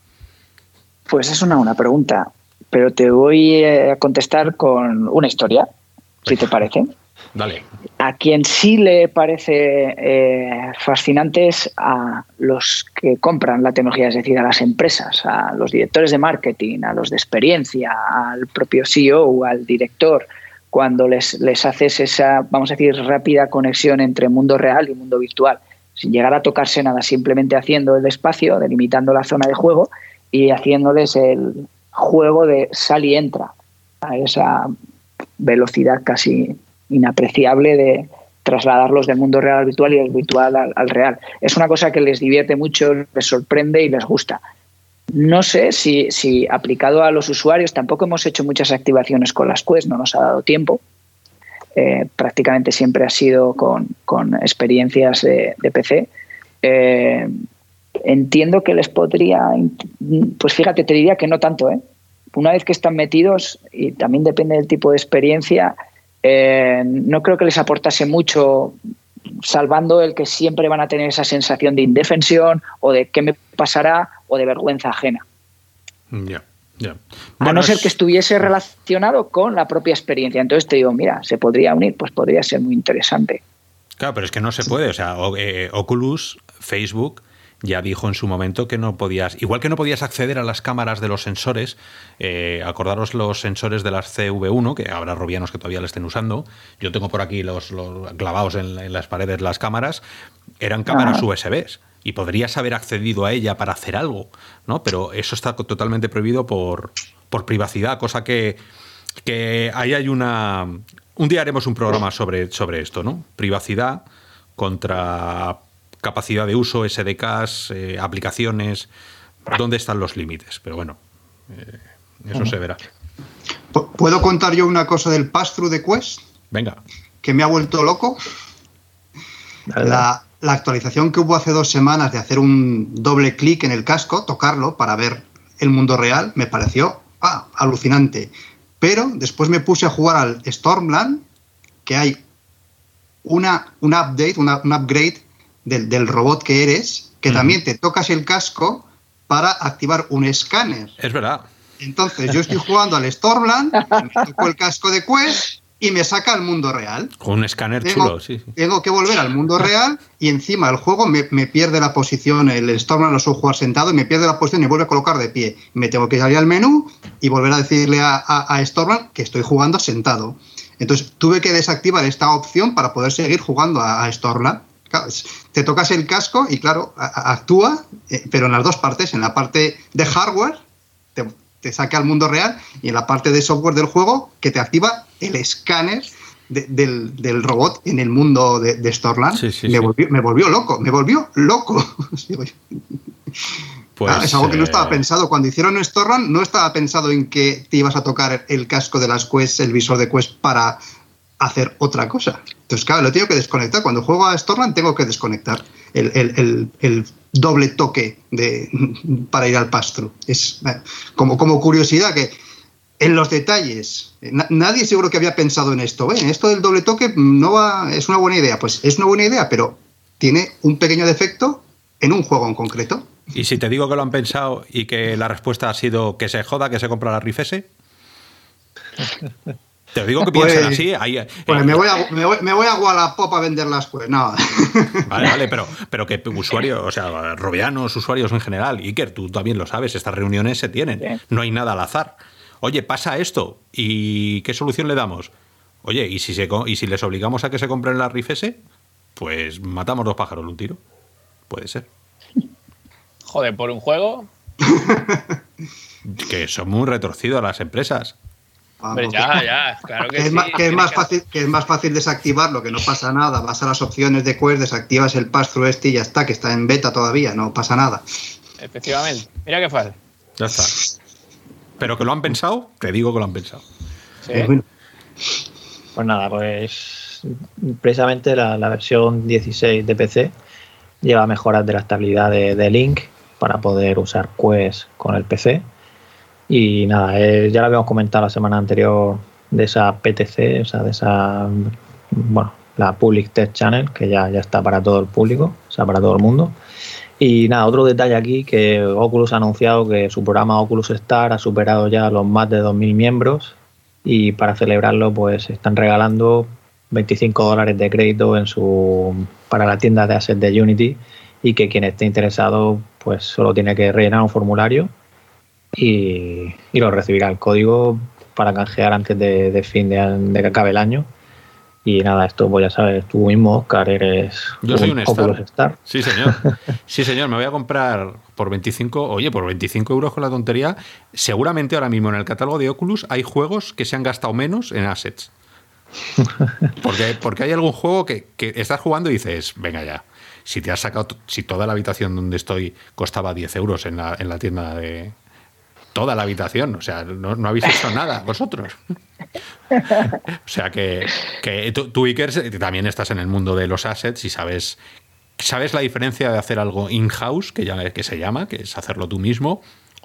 Pues 1.08 1.30
es 1.30 1.42
una 1.42 1.56
buena 1.56 1.74
pregunta, 1.74 2.32
pero 2.70 2.92
te 2.92 3.10
voy 3.10 3.64
a 3.64 3.96
contestar 3.96 4.56
con 4.56 5.08
una 5.08 5.26
historia, 5.26 5.68
si 6.24 6.36
te 6.36 6.48
parece. 6.48 6.84
Dale. 7.34 7.62
A 7.98 8.14
quien 8.14 8.44
sí 8.44 8.76
le 8.76 9.08
parece 9.08 9.94
eh, 9.96 10.72
fascinante 10.78 11.48
es 11.48 11.72
a 11.76 12.24
los 12.38 12.84
que 12.94 13.16
compran 13.16 13.62
la 13.62 13.72
tecnología, 13.72 14.08
es 14.08 14.14
decir, 14.14 14.38
a 14.38 14.42
las 14.42 14.60
empresas, 14.60 15.24
a 15.24 15.54
los 15.54 15.70
directores 15.70 16.10
de 16.10 16.18
marketing, 16.18 16.80
a 16.84 16.92
los 16.92 17.10
de 17.10 17.16
experiencia, 17.16 17.94
al 18.12 18.46
propio 18.48 18.84
CEO, 18.84 19.44
al 19.44 19.64
director, 19.64 20.26
cuando 20.70 21.08
les, 21.08 21.40
les 21.40 21.64
haces 21.64 22.00
esa, 22.00 22.46
vamos 22.50 22.70
a 22.70 22.74
decir, 22.74 22.94
rápida 22.94 23.48
conexión 23.48 24.00
entre 24.00 24.28
mundo 24.28 24.58
real 24.58 24.88
y 24.88 24.94
mundo 24.94 25.18
virtual, 25.18 25.58
sin 25.94 26.12
llegar 26.12 26.34
a 26.34 26.42
tocarse 26.42 26.82
nada, 26.82 27.02
simplemente 27.02 27.56
haciendo 27.56 27.96
el 27.96 28.06
espacio, 28.06 28.58
delimitando 28.58 29.12
la 29.12 29.24
zona 29.24 29.46
de 29.46 29.54
juego 29.54 29.88
y 30.30 30.50
haciéndoles 30.50 31.16
el 31.16 31.66
juego 31.90 32.46
de 32.46 32.68
sal 32.72 33.04
y 33.04 33.16
entra 33.16 33.52
a 34.02 34.16
esa 34.18 34.66
velocidad 35.38 36.02
casi 36.04 36.56
inapreciable 36.90 37.76
de 37.76 38.08
trasladarlos 38.42 39.06
del 39.06 39.16
mundo 39.16 39.40
real 39.40 39.58
al 39.58 39.64
virtual 39.66 39.92
y 39.92 39.96
del 39.98 40.10
virtual 40.10 40.54
al, 40.56 40.88
real. 40.88 41.18
Es 41.40 41.56
una 41.56 41.66
cosa 41.66 41.90
que 41.90 42.00
les 42.00 42.20
divierte 42.20 42.54
mucho, 42.54 42.92
les 42.94 43.26
sorprende 43.26 43.82
y 43.82 43.88
les 43.88 44.04
gusta. 44.04 44.40
No 45.16 45.42
sé 45.42 45.72
si, 45.72 46.46
aplicado 46.50 47.02
a 47.02 47.10
los 47.10 47.30
usuarios, 47.30 47.72
tampoco 47.72 48.04
hemos 48.04 48.26
hecho 48.26 48.44
muchas 48.44 48.70
activaciones 48.70 49.32
con 49.32 49.48
las 49.48 49.62
Quest, 49.62 49.88
no 49.88 49.96
nos 49.96 50.14
ha 50.14 50.20
dado 50.20 50.42
tiempo. 50.42 50.78
Eh, 51.74 52.06
prácticamente 52.16 52.70
siempre 52.70 53.02
ha 53.02 53.08
sido 53.08 53.54
con, 53.54 54.34
experiencias 54.42 55.22
de, 55.22 55.54
PC. 55.72 56.10
Eh, 56.60 57.30
entiendo 58.04 58.62
que 58.62 58.74
les 58.74 58.90
podría, 58.90 59.40
pues 60.36 60.52
fíjate, 60.52 60.84
te 60.84 60.92
diría 60.92 61.16
que 61.16 61.28
no 61.28 61.40
tanto. 61.40 61.70
¿eh? 61.70 61.80
Una 62.34 62.52
vez 62.52 62.66
que 62.66 62.72
están 62.72 62.94
metidos, 62.94 63.58
y 63.72 63.92
también 63.92 64.22
depende 64.22 64.56
del 64.56 64.68
tipo 64.68 64.90
de 64.90 64.98
experiencia, 64.98 65.76
no 66.84 67.22
creo 67.22 67.38
que 67.38 67.46
les 67.46 67.56
aportase 67.56 68.04
mucho 68.04 68.74
salvando 69.42 70.02
el 70.02 70.14
que 70.14 70.26
siempre 70.26 70.68
van 70.68 70.80
a 70.80 70.88
tener 70.88 71.08
esa 71.08 71.24
sensación 71.24 71.74
de 71.74 71.82
indefensión 71.82 72.62
o 72.80 72.92
de 72.92 73.08
qué 73.08 73.22
me 73.22 73.34
pasará 73.56 74.10
o 74.28 74.38
de 74.38 74.46
vergüenza 74.46 74.90
ajena. 74.90 75.26
Ya, 76.10 76.44
ya. 76.78 76.96
a 77.38 77.52
no 77.52 77.62
ser 77.62 77.78
que 77.78 77.88
estuviese 77.88 78.38
relacionado 78.38 79.28
con 79.28 79.54
la 79.54 79.66
propia 79.66 79.92
experiencia. 79.92 80.40
Entonces 80.40 80.66
te 80.68 80.76
digo, 80.76 80.92
mira, 80.92 81.20
¿se 81.22 81.38
podría 81.38 81.74
unir? 81.74 81.96
Pues 81.96 82.12
podría 82.12 82.42
ser 82.42 82.60
muy 82.60 82.74
interesante. 82.74 83.42
Claro, 83.96 84.14
pero 84.14 84.24
es 84.24 84.30
que 84.30 84.40
no 84.40 84.52
se 84.52 84.64
puede. 84.64 84.88
O 84.88 84.92
sea, 84.92 85.16
eh, 85.38 85.70
Oculus, 85.72 86.38
Facebook, 86.60 87.22
ya 87.62 87.80
dijo 87.80 88.08
en 88.08 88.14
su 88.14 88.26
momento 88.26 88.68
que 88.68 88.76
no 88.78 88.96
podías, 88.96 89.40
igual 89.40 89.60
que 89.60 89.68
no 89.68 89.76
podías 89.76 90.02
acceder 90.02 90.38
a 90.38 90.42
las 90.42 90.60
cámaras 90.60 91.00
de 91.00 91.08
los 91.08 91.22
sensores, 91.22 91.78
eh, 92.18 92.62
acordaros 92.64 93.14
los 93.14 93.40
sensores 93.40 93.82
de 93.82 93.90
las 93.90 94.16
CV1, 94.16 94.74
que 94.74 94.90
habrá 94.90 95.14
robianos 95.14 95.50
que 95.50 95.58
todavía 95.58 95.80
le 95.80 95.86
estén 95.86 96.04
usando, 96.04 96.44
yo 96.80 96.92
tengo 96.92 97.08
por 97.08 97.22
aquí 97.22 97.42
los, 97.42 97.72
clavados 98.16 98.54
en, 98.54 98.92
las 98.92 99.06
paredes 99.08 99.40
las 99.40 99.58
cámaras, 99.58 100.02
eran 100.60 100.84
cámaras 100.84 101.22
USBs 101.22 101.80
y 102.06 102.12
podrías 102.12 102.56
haber 102.56 102.72
accedido 102.72 103.24
a 103.24 103.32
ella 103.32 103.56
para 103.56 103.72
hacer 103.72 103.96
algo, 103.96 104.30
¿no? 104.68 104.84
Pero 104.84 105.12
eso 105.12 105.34
está 105.34 105.56
totalmente 105.56 106.08
prohibido 106.08 106.46
por, 106.46 106.92
por 107.28 107.46
privacidad, 107.46 107.98
cosa 107.98 108.22
que, 108.22 108.56
que 109.24 109.72
ahí 109.74 109.92
hay 109.92 110.06
una... 110.06 110.68
Un 111.16 111.28
día 111.28 111.40
haremos 111.40 111.66
un 111.66 111.74
programa 111.74 112.12
sobre, 112.12 112.52
sobre 112.52 112.80
esto, 112.80 113.02
¿no? 113.02 113.24
Privacidad 113.34 114.04
contra 114.54 115.58
capacidad 116.00 116.46
de 116.46 116.54
uso, 116.54 116.88
SDKs, 116.88 117.72
eh, 117.72 117.98
aplicaciones, 118.00 118.88
dónde 119.58 119.76
están 119.76 119.98
los 119.98 120.16
límites. 120.16 120.60
Pero 120.62 120.76
bueno, 120.76 120.98
eh, 121.58 121.80
eso 122.30 122.46
se 122.46 122.56
verá. 122.56 122.76
¿Puedo 123.72 124.22
contar 124.22 124.54
yo 124.54 124.64
una 124.68 124.86
cosa 124.86 125.10
del 125.10 125.28
pass-through 125.28 125.70
de 125.70 125.82
Quest? 125.82 126.20
Venga. 126.52 126.84
Que 127.20 127.34
me 127.34 127.42
ha 127.42 127.46
vuelto 127.46 127.82
loco. 127.82 128.16
La, 129.74 130.25
actualización 130.42 131.12
que 131.12 131.20
hubo 131.20 131.34
hace 131.34 131.50
dos 131.50 131.70
semanas 131.70 132.12
de 132.12 132.18
hacer 132.18 132.38
un 132.38 132.94
doble 132.94 133.36
clic 133.36 133.64
en 133.64 133.72
el 133.72 133.84
casco, 133.84 134.24
tocarlo 134.24 134.76
para 134.76 134.96
ver 134.96 135.24
el 135.58 135.70
mundo 135.70 135.96
real, 135.96 136.32
me 136.34 136.46
pareció 136.46 137.00
ah, 137.20 137.46
alucinante. 137.54 138.30
Pero 138.78 139.10
después 139.14 139.48
me 139.48 139.60
puse 139.60 139.86
a 139.86 139.90
jugar 139.90 140.16
al 140.16 140.42
Stormland, 140.44 141.22
que 141.84 141.96
hay 141.96 142.24
una, 143.22 143.72
un 143.80 143.94
update, 143.94 144.34
un 144.36 144.72
upgrade 144.72 145.22
del, 145.64 146.06
robot 146.06 146.42
que 146.42 146.62
eres, 146.62 147.12
que 147.20 147.32
también 147.32 147.64
te 147.64 147.76
tocas 147.76 148.10
el 148.10 148.24
casco 148.24 148.86
para 149.26 149.50
activar 149.50 150.06
un 150.10 150.24
escáner. 150.24 150.90
Es 150.98 151.12
verdad. 151.12 151.40
Entonces, 151.80 152.32
yo 152.32 152.40
estoy 152.40 152.58
jugando 152.58 152.96
al 152.96 153.10
Stormland, 153.10 153.72
me 153.72 154.26
toco 154.26 154.46
el 154.46 154.56
casco 154.56 154.90
de 154.90 155.04
Quest 155.04 155.60
y 155.78 155.90
me 155.90 156.04
saca 156.04 156.32
al 156.32 156.42
mundo 156.42 156.72
real. 156.72 157.10
Con 157.18 157.38
un 157.38 157.44
escáner 157.44 157.84
chulo, 157.84 158.18
sí, 158.20 158.42
Tengo 158.54 158.82
que 158.82 158.90
volver 158.90 159.18
al 159.18 159.34
mundo 159.34 159.58
real 159.58 159.98
y 160.18 160.28
encima 160.28 160.70
el 160.70 160.76
juego 160.76 161.06
me, 161.06 161.24
pierde 161.46 161.80
la 161.80 161.92
posición, 161.92 162.50
el 162.50 162.78
Stormland 162.78 163.12
lo 163.12 163.18
suelo 163.18 163.38
jugar 163.38 163.56
sentado 163.56 163.90
y 163.90 163.94
me 163.94 164.06
pierde 164.06 164.26
la 164.26 164.38
posición 164.38 164.62
y 164.62 164.66
vuelve 164.66 164.84
a 164.84 164.88
colocar 164.88 165.18
de 165.18 165.28
pie. 165.28 165.56
Me 165.74 165.88
tengo 165.88 166.08
que 166.08 166.18
salir 166.18 166.38
al 166.38 166.46
menú 166.46 166.90
y 167.20 167.28
volver 167.28 167.52
a 167.52 167.58
decirle 167.58 168.00
a, 168.00 168.16
a, 168.16 168.64
Stormland 168.64 169.12
que 169.12 169.22
estoy 169.22 169.42
jugando 169.42 169.78
sentado. 169.78 170.36
Entonces 170.78 171.12
tuve 171.18 171.40
que 171.40 171.52
desactivar 171.52 172.04
esta 172.04 172.30
opción 172.32 172.74
para 172.74 172.92
poder 172.92 173.12
seguir 173.12 173.40
jugando 173.40 173.80
a, 173.80 174.04
a 174.04 174.12
Stormland 174.12 174.60
te 175.52 175.62
tocas 175.62 175.90
el 175.90 176.06
casco 176.06 176.46
y 176.48 176.58
claro, 176.58 176.94
actúa, 176.96 177.84
eh, 178.08 178.24
pero 178.30 178.46
en 178.46 178.52
las 178.52 178.64
dos 178.64 178.76
partes, 178.76 179.14
en 179.14 179.20
la 179.20 179.34
parte 179.34 179.78
de 179.92 180.06
hardware, 180.06 180.58
te, 181.60 181.72
saca 181.72 181.98
al 181.98 182.04
mundo 182.04 182.28
real, 182.28 182.58
y 182.82 182.88
en 182.88 182.94
la 182.94 183.06
parte 183.06 183.30
de 183.30 183.42
software 183.42 183.74
del 183.74 183.86
juego, 183.86 184.30
que 184.40 184.50
te 184.50 184.60
activa 184.60 185.06
el 185.20 185.36
escáner 185.36 186.04
del, 186.48 187.42
robot 187.42 187.82
en 187.84 187.98
el 187.98 188.08
mundo 188.08 188.60
de, 188.60 188.74
de 188.74 188.92
Storland. 188.92 189.40
me, 190.10 190.20
Volvió, 190.20 190.48
loco, 190.48 190.80
me 190.80 190.90
volvió 190.90 191.28
loco. 191.34 191.84
Pues, 193.96 194.24
es 194.24 194.34
algo 194.34 194.50
que 194.50 194.58
no 194.58 194.64
estaba 194.64 194.84
eh, 194.84 194.90
pensado. 194.90 195.26
Cuando 195.30 195.48
hicieron 195.48 195.82
Storland, 195.82 196.28
no 196.28 196.42
estaba 196.42 196.70
pensado 196.74 197.10
en 197.10 197.30
que 197.30 197.66
te 197.70 197.78
ibas 197.78 197.96
a 197.96 198.04
tocar 198.04 198.44
el 198.48 198.66
casco 198.66 199.00
de 199.00 199.08
las 199.08 199.24
Quest, 199.24 199.58
el 199.60 199.72
visor 199.72 199.96
de 199.96 200.10
Quest 200.10 200.34
para 200.38 200.78
hacer 201.38 201.74
otra 201.78 202.06
cosa. 202.06 202.42
Entonces, 202.62 202.84
claro, 202.84 203.02
lo 203.02 203.12
tengo 203.12 203.26
que 203.26 203.34
desconectar. 203.34 203.82
Cuando 203.82 204.02
juego 204.02 204.26
a 204.26 204.36
Stormland 204.36 204.74
tengo 204.74 204.94
que 204.94 205.06
desconectar 205.06 205.64
el, 205.94 207.06
doble 207.40 207.68
toque 207.68 208.18
de, 208.30 208.68
para 209.30 209.48
ir 209.48 209.56
al 209.56 209.70
pastro. 209.70 210.12
Es 210.26 210.60
eh, 210.66 210.80
como, 211.14 211.36
como 211.36 211.60
curiosidad 211.60 212.14
que 212.14 212.30
en 212.98 213.14
los 213.14 213.30
detalles, 213.30 214.14
eh, 214.22 214.32
nadie 214.50 214.86
seguro 214.86 215.10
que 215.10 215.16
había 215.16 215.36
pensado 215.36 215.72
en 215.72 215.80
esto. 215.80 216.10
¿eh? 216.12 216.18
Esto 216.30 216.48
del 216.48 216.62
doble 216.62 216.82
toque 216.82 217.12
no 217.16 217.52
va, 217.52 217.90
es 217.92 218.08
una 218.08 218.18
buena 218.18 218.38
idea. 218.38 218.58
Pues 218.58 218.80
es 218.82 218.98
una 218.98 219.06
buena 219.06 219.24
idea, 219.24 219.48
pero 219.48 219.78
tiene 220.18 220.50
un 220.62 220.78
pequeño 220.78 221.06
defecto 221.06 221.62
en 222.00 222.12
un 222.12 222.22
juego 222.22 222.48
en 222.48 222.54
concreto. 222.54 223.06
¿Y 223.34 223.44
si 223.44 223.58
te 223.58 223.68
digo 223.68 223.88
que 223.88 223.96
lo 223.96 224.02
han 224.02 224.10
pensado 224.10 224.64
y 224.70 224.86
que 224.86 225.16
la 225.16 225.28
respuesta 225.28 225.68
ha 225.68 225.74
sido 225.74 226.16
que 226.16 226.28
se 226.28 226.42
joda, 226.44 226.70
que 226.70 226.78
se 226.78 226.88
compra 226.88 227.10
la 227.10 227.20
Rifese? 227.20 227.66
Te 229.96 230.06
digo 230.06 230.26
que 230.26 230.32
piensen 230.32 230.64
pues, 230.66 230.74
así. 230.74 230.92
pues 231.46 231.64
me, 231.64 231.72
voy 231.72 231.88
a, 231.88 232.10
me, 232.10 232.52
voy, 232.52 232.66
a 232.66 232.74
Wallapop 232.74 233.32
a 233.32 233.40
vender 233.40 233.66
las 233.66 233.86
pues 233.86 234.10
no. 234.10 234.34
Vale, 235.08 235.30
vale, 235.30 235.48
pero, 235.48 235.66
pero 235.88 236.06
que 236.06 236.22
usuarios, 236.26 236.82
o 236.84 236.90
sea, 236.90 237.34
robianos, 237.34 237.96
usuarios 237.96 238.30
en 238.30 238.40
general, 238.40 238.76
Iker, 238.76 239.12
tú 239.12 239.30
también 239.30 239.56
lo 239.56 239.66
sabes, 239.66 239.94
estas 239.94 240.12
reuniones 240.12 240.58
se 240.58 240.68
tienen, 240.68 241.22
no 241.30 241.40
hay 241.40 241.50
nada 241.50 241.72
al 241.72 241.80
azar. 241.80 242.18
Oye, 242.60 242.82
pasa 242.82 243.16
esto, 243.16 243.58
¿y 243.72 244.42
qué 244.42 244.52
solución 244.52 244.86
le 244.86 244.94
damos? 244.94 245.30
Oye, 245.80 246.06
¿y 246.06 246.18
si, 246.18 246.34
se, 246.34 246.46
y 246.66 246.76
si 246.76 246.86
les 246.86 247.02
obligamos 247.02 247.44
a 247.44 247.50
que 247.50 247.58
se 247.58 247.66
compren 247.66 247.96
la 247.96 248.10
Rifese? 248.10 248.60
Pues 249.14 249.60
matamos 249.60 250.04
dos 250.04 250.14
pájaros 250.14 250.44
de 250.44 250.50
un 250.50 250.56
tiro. 250.58 250.76
Puede 251.48 251.68
ser. 251.68 251.88
Joder, 253.24 253.56
por 253.56 253.70
un 253.70 253.80
juego. 253.80 254.26
que 256.28 256.48
son 256.48 256.68
muy 256.68 256.86
retorcidos 256.86 257.42
las 257.42 257.60
empresas 257.60 258.16
ya, 259.10 259.42
ya, 259.44 259.78
claro 259.82 260.08
que, 260.08 260.18
es, 260.18 260.24
sí, 260.24 260.30
más, 260.30 260.46
que 260.56 260.66
es 260.66 260.72
más 260.72 260.92
fácil, 260.92 261.22
que 261.30 261.40
es 261.40 261.48
más 261.48 261.66
fácil 261.66 261.94
desactivarlo, 261.94 262.62
que 262.62 262.70
no 262.70 262.78
pasa 262.84 263.12
nada. 263.12 263.40
Vas 263.40 263.62
a 263.62 263.66
las 263.66 263.82
opciones 263.82 264.24
de 264.24 264.36
Quest, 264.36 264.60
desactivas 264.60 265.14
el 265.14 265.26
pass-through 265.26 265.66
este 265.66 265.88
y 265.88 265.92
ya 265.92 266.02
está, 266.02 266.26
que 266.26 266.32
está 266.32 266.52
en 266.52 266.66
beta 266.66 266.92
todavía, 266.92 267.34
no 267.34 267.52
pasa 267.54 267.76
nada. 267.76 268.02
Efectivamente. 268.60 269.28
Mira 269.44 269.60
qué 269.60 269.70
fácil. 269.70 269.92
Ya 270.36 270.46
está. 270.46 270.62
Pero 271.78 271.98
que 271.98 272.04
lo 272.04 272.12
han 272.12 272.22
pensado, 272.22 272.70
te 272.78 272.92
digo 272.92 273.12
que 273.12 273.18
lo 273.18 273.24
han 273.24 273.32
pensado. 273.32 273.62
¿Sí? 274.26 274.32
Pues 275.94 276.06
nada, 276.06 276.28
pues 276.28 277.22
precisamente 277.80 278.36
la, 278.36 278.68
versión 278.68 279.26
16 279.26 279.86
de 279.86 279.96
PC 279.96 280.30
lleva 281.00 281.26
mejoras 281.26 281.64
de 281.64 281.72
la 281.72 281.80
estabilidad 281.80 282.30
de, 282.30 282.54
de 282.54 282.70
Link 282.70 283.00
para 283.38 283.60
poder 283.60 283.98
usar 283.98 284.28
Quest 284.36 284.84
con 284.96 285.14
el 285.14 285.24
PC 285.24 285.62
Y 286.48 286.86
nada, 286.86 287.18
eh, 287.18 287.50
ya 287.50 287.60
lo 287.60 287.66
habíamos 287.66 287.86
comentado 287.86 288.24
la 288.24 288.30
semana 288.30 288.58
anterior 288.58 289.16
de 289.50 289.64
esa 289.64 289.96
PTC, 289.96 290.60
o 290.62 290.64
sea, 290.64 290.82
de 290.82 290.90
esa, 290.90 291.48
bueno, 292.10 292.52
la 292.76 292.92
Public 292.92 293.30
Test 293.30 293.52
Channel, 293.52 293.90
que 293.90 294.08
ya, 294.08 294.28
ya 294.30 294.40
está 294.40 294.62
para 294.62 294.82
todo 294.82 295.00
el 295.00 295.06
público, 295.06 295.54
o 295.68 295.72
sea, 295.72 295.84
para 295.86 296.00
todo 296.00 296.16
el 296.16 296.22
mundo. 296.22 296.52
Y 297.18 297.48
nada, 297.48 297.66
otro 297.66 297.84
detalle 297.84 298.14
aquí, 298.14 298.44
que 298.44 298.84
Oculus 298.84 299.32
ha 299.32 299.36
anunciado 299.36 299.88
que 299.88 300.10
su 300.10 300.22
programa 300.22 300.60
Oculus 300.60 300.90
Star 300.90 301.32
ha 301.32 301.38
superado 301.38 301.88
ya 301.88 302.10
los 302.10 302.26
más 302.26 302.50
de 302.50 302.62
2.000 302.62 302.94
miembros 302.94 303.54
y 304.04 304.32
para 304.32 304.54
celebrarlo 304.54 305.12
pues 305.12 305.50
están 305.50 305.74
regalando 305.74 306.46
25 306.90 307.44
dólares 307.44 307.76
de 307.76 307.90
crédito 307.90 308.36
en 308.36 308.46
su 308.46 309.14
para 309.48 309.66
la 309.66 309.78
tienda 309.78 310.06
de 310.06 310.14
assets 310.14 310.40
de 310.40 310.62
Unity 310.62 310.96
y 311.42 311.54
que 311.54 311.68
quien 311.68 311.84
esté 311.84 312.04
interesado 312.04 312.78
pues 312.98 313.24
solo 313.24 313.52
tiene 313.52 313.74
que 313.74 313.90
rellenar 313.90 314.22
un 314.22 314.28
formulario 314.28 314.88
y, 315.76 316.54
y 316.72 316.80
lo 316.80 316.90
recibirá 316.90 317.28
el 317.28 317.38
código 317.38 317.98
para 318.34 318.52
canjear 318.52 318.92
antes 318.92 319.18
de, 319.18 319.50
de 319.50 319.62
fin 319.62 319.88
de, 319.88 319.96
de 319.96 320.40
que 320.40 320.46
acabe 320.48 320.70
el 320.70 320.76
año 320.76 321.04
y 321.86 322.00
nada, 322.00 322.26
esto 322.26 322.50
pues 322.50 322.64
ya 322.64 322.70
sabes, 322.70 323.06
tú 323.06 323.26
mismo, 323.26 323.58
Oscar, 323.58 323.88
eres 323.88 324.42
Yo 324.60 324.76
soy 324.76 324.90
un 324.90 324.98
Oculus 325.06 325.38
Star. 325.38 325.78
Sí, 325.84 326.02
señor. 326.02 326.34
Sí, 326.86 327.04
señor, 327.04 327.28
me 327.28 327.36
voy 327.36 327.44
a 327.44 327.52
comprar 327.52 328.14
por 328.34 328.50
25, 328.50 329.08
oye, 329.08 329.30
por 329.30 329.46
25 329.46 329.92
euros 329.92 330.12
con 330.12 330.24
la 330.24 330.28
tontería. 330.28 330.76
Seguramente 331.12 331.76
ahora 331.76 331.88
mismo 331.88 332.08
en 332.08 332.16
el 332.16 332.24
catálogo 332.24 332.58
de 332.58 332.68
Oculus 332.68 333.06
hay 333.08 333.22
juegos 333.22 333.72
que 333.72 333.84
se 333.84 333.94
han 333.94 334.02
gastado 334.02 334.34
menos 334.34 334.72
en 334.72 334.84
assets. 334.84 335.30
Porque, 336.82 337.16
porque 337.20 337.44
hay 337.44 337.52
algún 337.52 337.70
juego 337.70 338.04
que, 338.04 338.26
que 338.36 338.52
estás 338.56 338.80
jugando 338.80 339.08
y 339.08 339.14
dices, 339.14 339.54
venga 339.54 339.84
ya, 339.84 340.02
si 340.42 340.60
te 340.60 340.72
has 340.72 340.80
sacado, 340.80 341.06
si 341.28 341.44
toda 341.44 341.64
la 341.68 341.74
habitación 341.74 342.16
donde 342.16 342.36
estoy 342.36 342.74
costaba 342.96 343.32
10 343.32 343.54
euros 343.54 343.86
en 343.86 343.96
la, 343.96 344.16
en 344.18 344.28
la 344.28 344.40
tienda 344.40 344.74
de, 344.74 345.12
toda 345.96 346.14
la 346.14 346.24
habitación. 346.24 346.74
O 346.74 346.82
sea, 346.82 347.04
no, 347.04 347.36
no 347.36 347.48
habéis 347.48 347.64
hecho 347.64 347.90
nada 347.90 348.22
vosotros. 348.26 348.76
o 349.70 350.48
sea 350.48 350.70
que, 350.70 351.06
que 351.40 351.72
tú, 351.72 351.88
tú, 351.88 352.04
Iker, 352.04 352.58
también 352.58 352.86
estás 352.86 353.10
en 353.12 353.18
el 353.18 353.26
mundo 353.26 353.56
de 353.56 353.66
los 353.66 353.86
assets 353.86 354.22
y 354.26 354.28
sabes, 354.28 354.76
sabes 355.38 355.72
la 355.72 355.80
diferencia 355.80 356.30
de 356.30 356.36
hacer 356.36 356.58
algo 356.58 356.90
in-house, 356.90 357.50
que, 357.50 357.64
ya, 357.64 357.94
que 357.94 358.02
se 358.02 358.18
llama, 358.18 358.46
que 358.46 358.56
es 358.56 358.76
hacerlo 358.76 359.08
tú 359.08 359.18
mismo, 359.18 359.62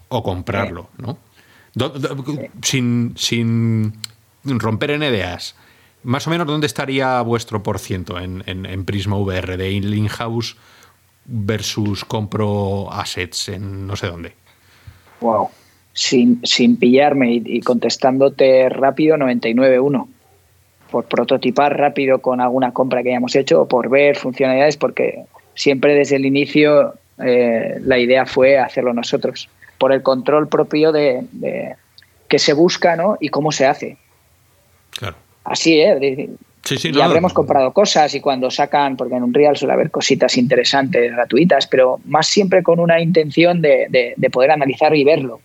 o 0.08 0.24
comprarlo, 0.24 0.90
¿no? 0.98 1.18
Do, 1.74 1.90
do, 1.90 2.24
sin, 2.62 3.14
sin 3.18 3.92
romper 4.46 4.92
en 4.92 5.04
ideas. 5.04 5.58
Más 6.04 6.26
o 6.26 6.30
menos, 6.30 6.48
¿dónde 6.48 6.68
estaría 6.68 7.20
vuestro 7.22 7.64
por 7.64 7.80
ciento 7.80 8.18
en, 8.18 8.44
en, 8.46 8.66
en 8.66 8.86
Prisma 8.86 9.18
VR 9.18 9.58
de 9.58 9.72
in-house 9.72 10.56
versus 11.26 12.06
compro 12.06 12.90
assets 12.94 13.50
en 13.50 13.88
no 13.88 13.98
sé 13.98 14.08
dónde? 14.08 14.38
Wow 15.20 15.52
sin, 15.94 16.40
sin 16.44 16.78
pillarme 16.78 17.34
y, 17.34 17.44
y, 17.46 17.62
contestándote 17.62 18.70
rápido 18.70 19.18
99.1 19.18 20.08
por 20.90 21.06
prototipar 21.06 21.78
rápido 21.78 22.20
con 22.20 22.42
alguna 22.42 22.74
compra 22.74 23.02
que 23.02 23.10
hayamos 23.10 23.36
hecho 23.36 23.62
o 23.62 23.68
por 23.68 23.90
ver 23.90 24.18
funcionalidades 24.18 24.78
porque 24.78 25.24
siempre 25.56 25.96
desde 25.96 26.18
el 26.18 26.26
inicio 26.26 26.94
eh, 27.24 27.78
la 27.82 27.98
idea 27.98 28.26
fue 28.26 28.58
hacerlo 28.58 28.94
nosotros 28.94 29.50
por 29.78 29.92
el 29.92 30.02
control 30.02 30.48
propio 30.48 30.92
de, 30.92 31.26
de 31.32 31.76
que 32.28 32.40
se 32.40 32.54
busca 32.54 32.96
¿no? 32.96 33.18
y 33.20 33.30
cómo 33.30 33.52
se 33.52 33.66
hace 33.66 33.98
claro. 34.92 35.16
así 35.44 35.80
¿eh? 35.80 36.30
Sí, 36.64 36.78
sí, 36.78 36.90
y 36.90 36.92
no, 36.92 37.04
habremos 37.04 37.32
no. 37.32 37.36
comprado 37.36 37.74
cosas 37.74 38.14
y 38.14 38.22
cuando 38.22 38.52
sacan, 38.52 38.96
porque 38.96 39.16
en 39.16 39.24
Unreal 39.24 39.58
suele 39.58 39.74
haber 39.74 39.90
cositas 39.90 40.38
interesantes, 40.38 41.12
gratuitas, 41.12 41.66
pero 41.66 42.00
más 42.06 42.28
siempre 42.28 42.62
con 42.62 42.80
una 42.80 43.02
intención 43.02 43.64
de, 43.64 43.88
de, 43.90 44.14
de 44.16 44.30
poder 44.30 44.52
analizar 44.52 44.96
y 44.96 45.04
verlo 45.04 45.42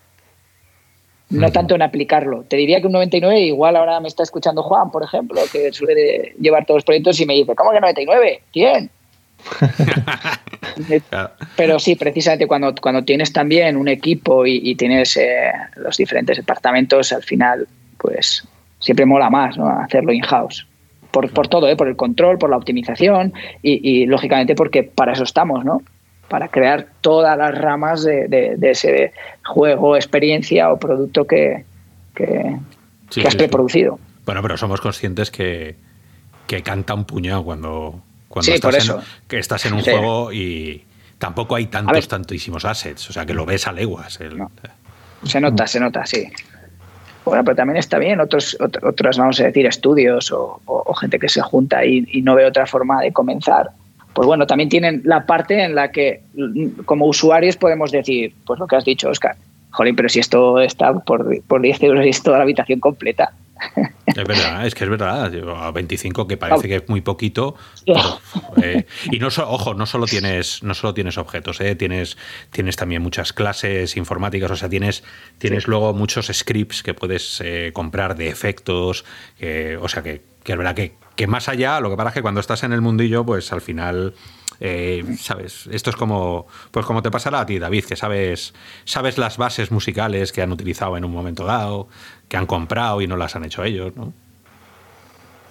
no 1.30 1.50
tanto 1.50 1.74
en 1.74 1.82
aplicarlo. 1.82 2.44
Te 2.48 2.56
diría 2.56 2.80
que 2.80 2.86
un 2.86 2.92
99, 2.92 3.40
igual 3.40 3.76
ahora 3.76 4.00
me 4.00 4.08
está 4.08 4.22
escuchando 4.22 4.62
Juan, 4.62 4.90
por 4.90 5.02
ejemplo, 5.02 5.40
que 5.50 5.72
suele 5.72 6.34
llevar 6.40 6.66
todos 6.66 6.78
los 6.78 6.84
proyectos 6.84 7.20
y 7.20 7.26
me 7.26 7.34
dice, 7.34 7.54
¿cómo 7.54 7.72
que 7.72 7.80
99? 7.80 8.42
¿Quién? 8.52 8.90
Pero 11.56 11.78
sí, 11.78 11.96
precisamente 11.96 12.46
cuando, 12.46 12.74
cuando 12.80 13.02
tienes 13.02 13.32
también 13.32 13.76
un 13.76 13.88
equipo 13.88 14.46
y, 14.46 14.60
y 14.62 14.74
tienes 14.74 15.16
eh, 15.16 15.50
los 15.76 15.96
diferentes 15.96 16.36
departamentos, 16.36 17.12
al 17.12 17.22
final, 17.22 17.66
pues 17.98 18.46
siempre 18.78 19.06
mola 19.06 19.30
más 19.30 19.56
¿no? 19.56 19.68
hacerlo 19.68 20.12
in-house. 20.12 20.66
Por, 21.10 21.32
por, 21.32 21.48
todo, 21.48 21.68
¿eh? 21.68 21.76
por 21.76 21.88
el 21.88 21.96
control, 21.96 22.36
por 22.36 22.50
la 22.50 22.58
optimización 22.58 23.32
y, 23.62 23.80
y, 23.88 24.06
lógicamente 24.06 24.54
porque 24.54 24.82
para 24.82 25.12
eso 25.12 25.22
estamos, 25.22 25.64
¿no? 25.64 25.82
Para 26.28 26.48
crear 26.48 26.86
todas 27.00 27.36
las 27.38 27.56
ramas 27.56 28.02
de, 28.02 28.28
de, 28.28 28.56
de 28.56 28.70
ese 28.70 29.12
juego, 29.44 29.96
experiencia 29.96 30.72
o 30.72 30.78
producto 30.78 31.26
que, 31.26 31.64
que, 32.14 32.56
sí, 33.10 33.20
que 33.20 33.26
has 33.28 33.32
sí, 33.32 33.38
preproducido. 33.38 33.96
Sí. 33.96 34.22
Bueno, 34.24 34.42
pero 34.42 34.56
somos 34.56 34.80
conscientes 34.80 35.30
que, 35.30 35.76
que 36.46 36.62
canta 36.62 36.94
un 36.94 37.04
puñado 37.04 37.44
cuando, 37.44 38.00
cuando 38.28 38.52
estás, 38.52 38.70
por 38.70 38.78
eso. 38.78 38.98
En, 38.98 39.28
que 39.28 39.38
estás 39.38 39.66
en 39.66 39.74
un 39.74 39.82
juego 39.82 40.32
y 40.32 40.84
tampoco 41.18 41.54
hay 41.54 41.66
tantos, 41.66 42.08
tantísimos 42.08 42.64
assets, 42.64 43.08
o 43.10 43.12
sea 43.12 43.24
que 43.24 43.34
lo 43.34 43.46
ves 43.46 43.66
a 43.68 43.72
leguas. 43.72 44.20
El... 44.20 44.36
No. 44.36 44.50
Se 45.24 45.40
nota, 45.40 45.66
se 45.66 45.80
nota, 45.80 46.04
sí. 46.06 46.28
Bueno, 47.24 47.42
pero 47.42 47.56
también 47.56 47.76
está 47.76 47.98
bien, 47.98 48.20
otros, 48.20 48.56
otros, 48.60 49.18
vamos 49.18 49.40
a 49.40 49.44
decir, 49.44 49.66
estudios 49.66 50.30
o, 50.30 50.60
o, 50.64 50.82
o 50.86 50.94
gente 50.94 51.18
que 51.18 51.28
se 51.28 51.40
junta 51.40 51.84
y, 51.84 52.06
y 52.12 52.22
no 52.22 52.34
ve 52.34 52.46
otra 52.46 52.66
forma 52.66 53.00
de 53.00 53.12
comenzar 53.12 53.70
pues 54.16 54.26
bueno, 54.26 54.46
también 54.46 54.70
tienen 54.70 55.02
la 55.04 55.26
parte 55.26 55.62
en 55.62 55.74
la 55.74 55.92
que 55.92 56.22
como 56.86 57.04
usuarios 57.04 57.58
podemos 57.58 57.92
decir, 57.92 58.32
pues 58.46 58.58
lo 58.58 58.66
que 58.66 58.76
has 58.76 58.84
dicho, 58.86 59.10
Oscar, 59.10 59.36
jolín, 59.72 59.94
pero 59.94 60.08
si 60.08 60.20
esto 60.20 60.58
está 60.58 60.94
por, 61.00 61.42
por 61.42 61.60
10 61.60 61.82
euros 61.82 62.06
y 62.06 62.08
es 62.08 62.22
toda 62.22 62.38
la 62.38 62.44
habitación 62.44 62.80
completa. 62.80 63.34
Es 64.06 64.24
verdad, 64.24 64.66
es 64.66 64.74
que 64.74 64.84
es 64.84 64.90
verdad. 64.90 65.30
A 65.58 65.70
25 65.70 66.26
que 66.26 66.38
parece 66.38 66.66
que 66.66 66.76
es 66.76 66.88
muy 66.88 67.02
poquito. 67.02 67.56
Pero, 67.84 68.20
eh, 68.62 68.86
y 69.10 69.18
no 69.18 69.30
so, 69.30 69.46
ojo, 69.50 69.74
no 69.74 69.84
solo 69.84 70.06
tienes, 70.06 70.62
no 70.62 70.72
solo 70.72 70.94
tienes 70.94 71.18
objetos, 71.18 71.60
eh, 71.60 71.74
tienes, 71.74 72.16
tienes 72.50 72.76
también 72.76 73.02
muchas 73.02 73.34
clases 73.34 73.98
informáticas, 73.98 74.50
o 74.50 74.56
sea, 74.56 74.70
tienes, 74.70 75.04
tienes 75.36 75.64
sí. 75.64 75.70
luego 75.70 75.92
muchos 75.92 76.30
scripts 76.32 76.82
que 76.82 76.94
puedes 76.94 77.42
eh, 77.44 77.72
comprar 77.74 78.16
de 78.16 78.28
efectos, 78.28 79.04
o 79.80 79.88
sea 79.88 80.02
que, 80.02 80.22
que 80.42 80.52
es 80.52 80.58
verdad 80.58 80.74
que, 80.74 80.94
que 81.16 81.26
más 81.26 81.48
allá, 81.48 81.80
lo 81.80 81.90
que 81.90 81.96
pasa 81.96 82.10
es 82.10 82.14
que 82.14 82.22
cuando 82.22 82.40
estás 82.40 82.62
en 82.62 82.72
el 82.72 82.80
mundillo, 82.80 83.24
pues 83.24 83.52
al 83.52 83.60
final 83.60 84.14
eh, 84.60 85.04
sabes, 85.18 85.68
esto 85.70 85.90
es 85.90 85.96
como, 85.96 86.46
pues 86.70 86.86
como 86.86 87.02
te 87.02 87.10
pasará 87.10 87.40
a 87.40 87.46
ti, 87.46 87.58
David, 87.58 87.84
que 87.84 87.96
sabes, 87.96 88.54
sabes 88.84 89.18
las 89.18 89.36
bases 89.36 89.70
musicales 89.70 90.32
que 90.32 90.42
han 90.42 90.52
utilizado 90.52 90.96
en 90.96 91.04
un 91.04 91.12
momento 91.12 91.44
dado, 91.44 91.88
que 92.28 92.36
han 92.36 92.46
comprado 92.46 93.00
y 93.02 93.06
no 93.06 93.16
las 93.16 93.36
han 93.36 93.44
hecho 93.44 93.64
ellos, 93.64 93.94
¿no? 93.96 94.12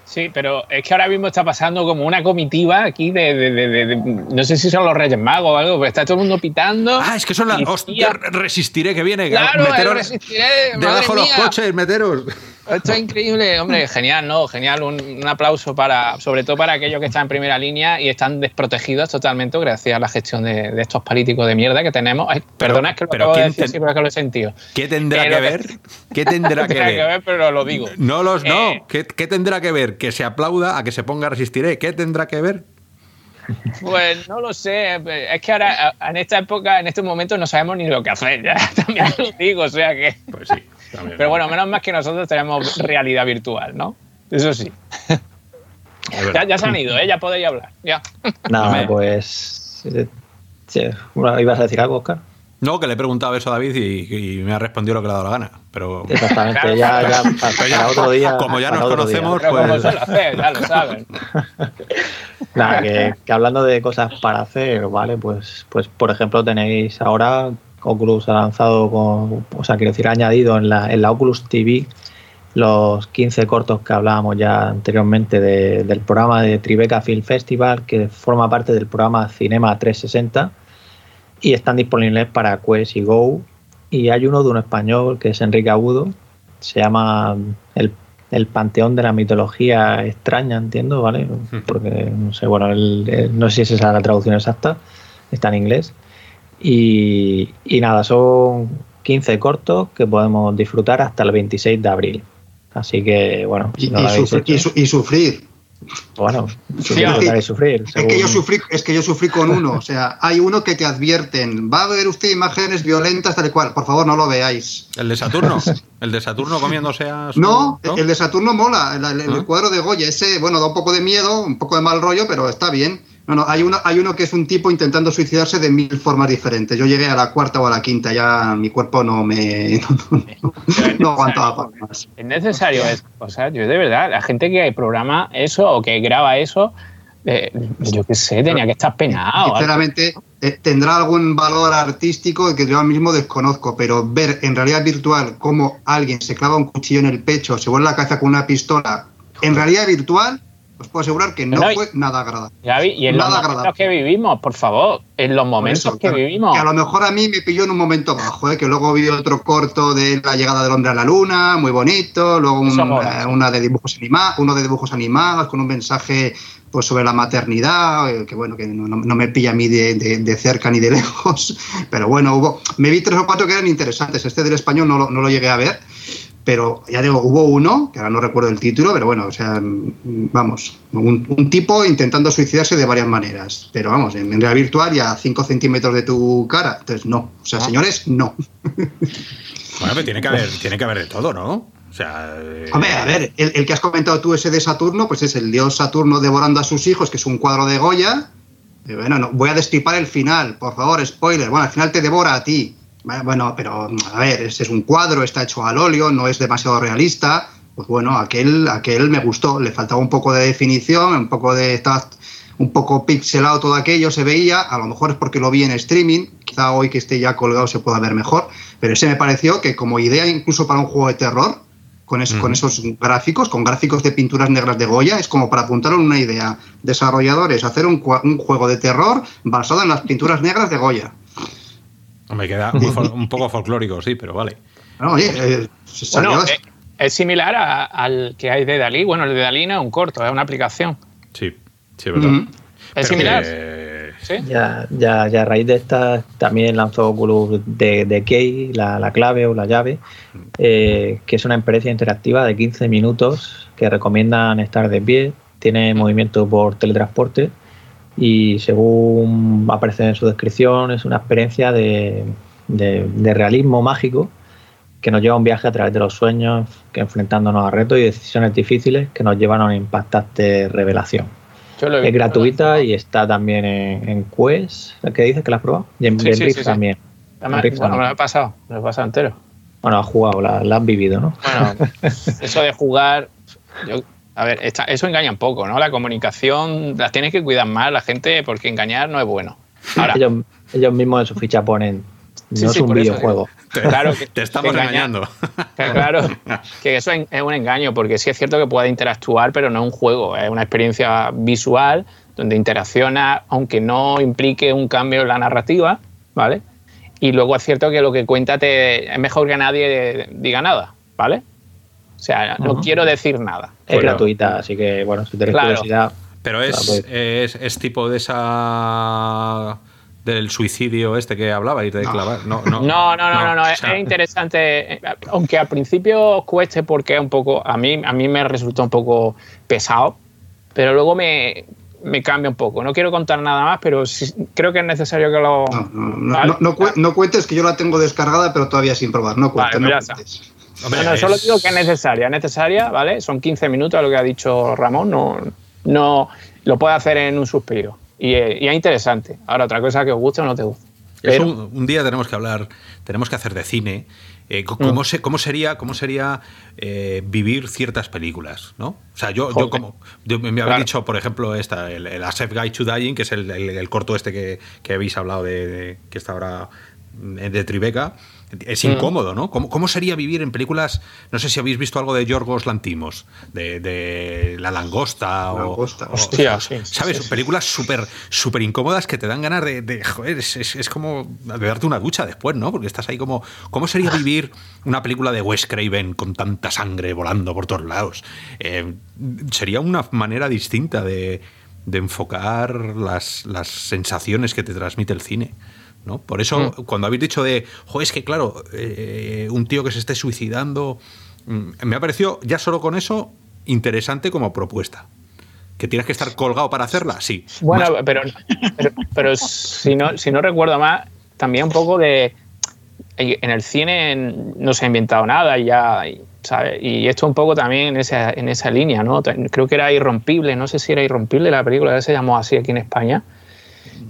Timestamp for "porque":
91.66-92.12, 215.18-215.42, 288.44-288.68, 297.94-298.18, 326.82-327.14, 382.72-382.88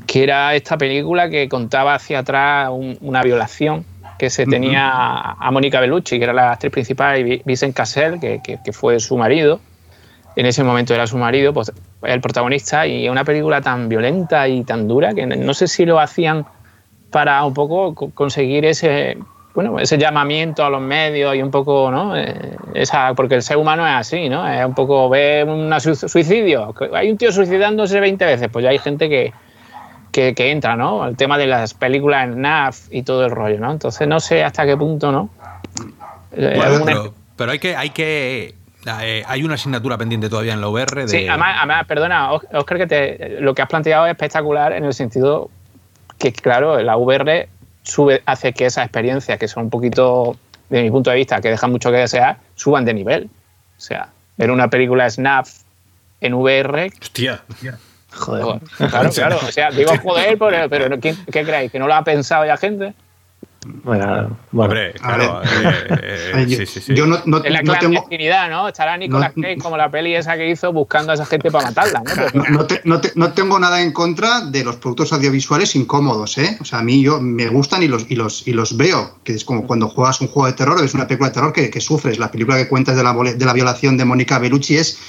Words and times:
que 0.08 0.24
era 0.24 0.56
esta 0.56 0.78
película 0.78 1.30
que 1.30 1.50
contaba 1.50 1.96
hacia 1.96 2.20
atrás 2.20 2.70
una 3.02 3.22
violación 3.22 3.86
que 4.18 4.30
se 4.30 4.46
tenía 4.46 4.90
a 4.92 5.52
Mónica 5.52 5.82
Bellucci, 5.82 6.18
que 6.18 6.24
era 6.24 6.34
la 6.34 6.54
actriz 6.54 6.72
principal, 6.72 7.20
y 7.20 7.42
Vincent 7.44 7.76
Cassel, 7.76 8.20
que, 8.20 8.42
que, 8.42 8.74
fue 8.74 9.00
su 9.00 9.18
marido. 9.18 9.60
En 10.36 10.46
ese 10.46 10.64
momento 10.64 10.94
era 10.94 11.06
su 11.08 11.18
marido, 11.18 11.54
pues 11.54 11.72
el 12.04 12.22
protagonista, 12.22 12.88
y 12.88 13.10
una 13.10 13.24
película 13.24 13.62
tan 13.62 13.90
violenta 13.90 14.48
y 14.48 14.64
tan 14.64 14.88
dura 14.88 15.14
que 15.14 15.26
no 15.26 15.54
sé 15.54 15.68
si 15.68 15.86
lo 15.86 16.00
hacían 16.00 16.46
para 17.12 17.44
un 17.44 17.54
poco 17.54 17.94
conseguir 18.14 18.66
ese, 18.66 19.18
bueno, 19.54 19.80
ese 19.80 19.98
llamamiento 19.98 20.66
a 20.66 20.70
los 20.70 20.82
medios 20.82 21.36
y 21.36 21.42
un 21.42 21.52
poco, 21.52 21.90
¿no? 21.90 22.16
Eh, 22.18 22.58
esa, 22.74 23.14
porque 23.16 23.36
el 23.36 23.42
ser 23.42 23.58
humano 23.58 23.88
es 23.88 23.94
así, 23.94 24.28
¿no? 24.28 24.48
Es 24.48 24.66
un 24.66 24.76
poco, 24.76 25.10
ve 25.10 25.46
un 25.46 25.74
suicidio, 25.80 26.74
hay 26.94 27.10
un 27.10 27.18
tío 27.18 27.32
suicidándose 27.32 28.00
20 28.00 28.26
veces, 28.26 28.50
pues 28.52 28.64
ya 28.64 28.70
hay 28.70 28.80
gente 28.80 29.08
que, 29.08 29.34
que, 30.16 30.52
entra, 30.52 30.78
¿no? 30.78 31.06
El 31.06 31.18
tema 31.18 31.38
de 31.38 31.46
las 31.46 31.74
películas 31.74 32.24
en 32.26 32.42
NAF 32.42 32.88
y 32.90 33.04
todo 33.04 33.26
el 33.26 33.32
rollo, 33.32 33.60
¿no? 33.60 33.72
Entonces 33.72 34.08
no 34.08 34.20
sé 34.20 34.44
hasta 34.44 34.66
qué 34.66 34.78
punto, 34.78 35.12
¿no? 35.12 35.30
Eh, 36.32 36.60
pero, 37.36 37.52
hay 37.52 37.60
que, 37.60 37.76
hay 37.76 37.90
que 37.90 38.56
eh, 39.02 39.24
hay 39.28 39.44
una 39.44 39.56
asignatura 39.56 39.98
pendiente 39.98 40.30
todavía 40.30 40.54
en 40.54 40.62
la 40.62 40.70
VR. 40.70 41.02
De... 41.02 41.08
Sí, 41.10 41.28
además, 41.28 41.86
perdona, 41.86 42.32
Oscar, 42.32 42.78
que 42.78 42.88
te, 42.88 43.42
lo 43.42 43.54
que 43.54 43.62
has 43.62 43.68
planteado 43.68 44.06
es 44.06 44.12
espectacular 44.12 44.72
en 44.72 44.86
el 44.86 44.94
sentido 44.94 45.50
que, 46.18 46.32
claro, 46.32 46.82
la 46.82 46.96
VR 46.96 47.50
sube, 47.84 48.24
hace 48.26 48.54
que 48.54 48.68
esas 48.68 48.86
experiencias, 48.86 49.38
que 49.38 49.50
son 49.50 49.66
un 49.66 49.70
poquito, 49.70 50.38
de 50.70 50.84
mi 50.84 50.92
punto 50.92 51.10
de 51.10 51.18
vista, 51.18 51.42
que 51.42 51.50
dejan 51.50 51.72
mucho 51.72 51.92
que 51.92 51.98
desear, 51.98 52.38
suban 52.56 52.86
de 52.86 52.94
nivel. 52.94 53.30
O 53.78 53.82
sea, 53.82 54.10
ver 54.38 54.50
una 54.50 54.70
película 54.70 55.10
SNAF 55.10 55.52
en 56.22 56.36
VR. 56.36 56.90
Hostia. 57.02 57.42
Joder. 58.16 58.62
Claro, 58.78 59.10
claro. 59.10 59.40
O 59.48 59.52
sea, 59.52 59.72
digo 59.72 59.92
joder, 60.04 60.38
pero, 60.38 60.70
pero 60.70 61.00
¿qué, 61.00 61.16
¿qué, 61.32 61.44
creéis? 61.44 61.72
¿Que 61.72 61.80
no 61.80 61.88
lo 61.88 61.94
ha 61.94 62.04
pensado 62.04 62.46
ya 62.46 62.58
gente? 62.58 62.94
Bueno, 63.84 64.06
bueno. 64.52 64.66
Hombre, 64.66 64.94
claro. 64.94 65.42
Eh, 65.44 66.32
eh, 66.36 66.46
sí, 66.48 66.66
sí, 66.68 66.82
sí. 66.82 66.94
Yo 66.94 67.08
no, 67.08 67.20
no, 67.26 67.44
en 67.44 67.52
la 67.52 67.62
clandestinidad, 67.62 68.48
¿no? 68.48 68.68
Estará 68.68 68.96
Nicolas 68.96 69.34
Cage 69.34 69.58
como 69.58 69.76
la 69.76 69.90
peli 69.90 70.14
esa 70.14 70.38
que 70.38 70.48
hizo 70.48 70.72
buscando 70.72 71.12
a 71.12 71.16
esa 71.16 71.26
gente 71.26 71.50
para 71.50 71.66
matarla, 71.66 72.04
¿no? 72.34 72.68
No, 72.84 73.02
no, 73.16 73.34
tengo 73.34 73.58
nada 73.58 73.82
en 73.82 73.92
contra 73.92 74.42
de 74.42 74.64
los 74.64 74.76
productos 74.76 75.14
audiovisuales 75.14 75.76
incómodos, 75.76 76.38
¿eh? 76.38 76.58
O 76.62 76.66
sea, 76.66 76.80
a 76.80 76.84
mí 76.84 77.02
yo 77.02 77.20
me 77.20 77.48
gustan 77.48 77.82
y 77.82 77.88
los, 77.88 78.06
y 78.10 78.16
los, 78.16 78.48
y 78.48 78.54
los 78.54 78.78
veo, 78.78 79.18
que 79.24 79.34
es 79.34 79.44
como 79.44 79.66
cuando 79.66 79.90
juegas 79.90 80.22
un 80.22 80.28
juego 80.28 80.46
de 80.46 80.54
terror 80.54 80.78
o 80.78 80.82
ves 80.82 80.94
una 80.94 81.08
película 81.08 81.30
de 81.30 81.34
terror 81.34 81.54
que, 81.54 81.72
que 81.72 81.82
sufres. 81.82 82.20
La 82.20 82.30
película 82.30 82.58
que 82.58 82.68
cuentas 82.68 82.96
de 82.96 83.04
la, 83.04 83.14
de 83.14 83.46
la 83.46 83.54
violación 83.54 83.98
de 83.98 84.06
Mónica 84.06 84.38
Bellucci 84.38 84.78
es 84.78 85.00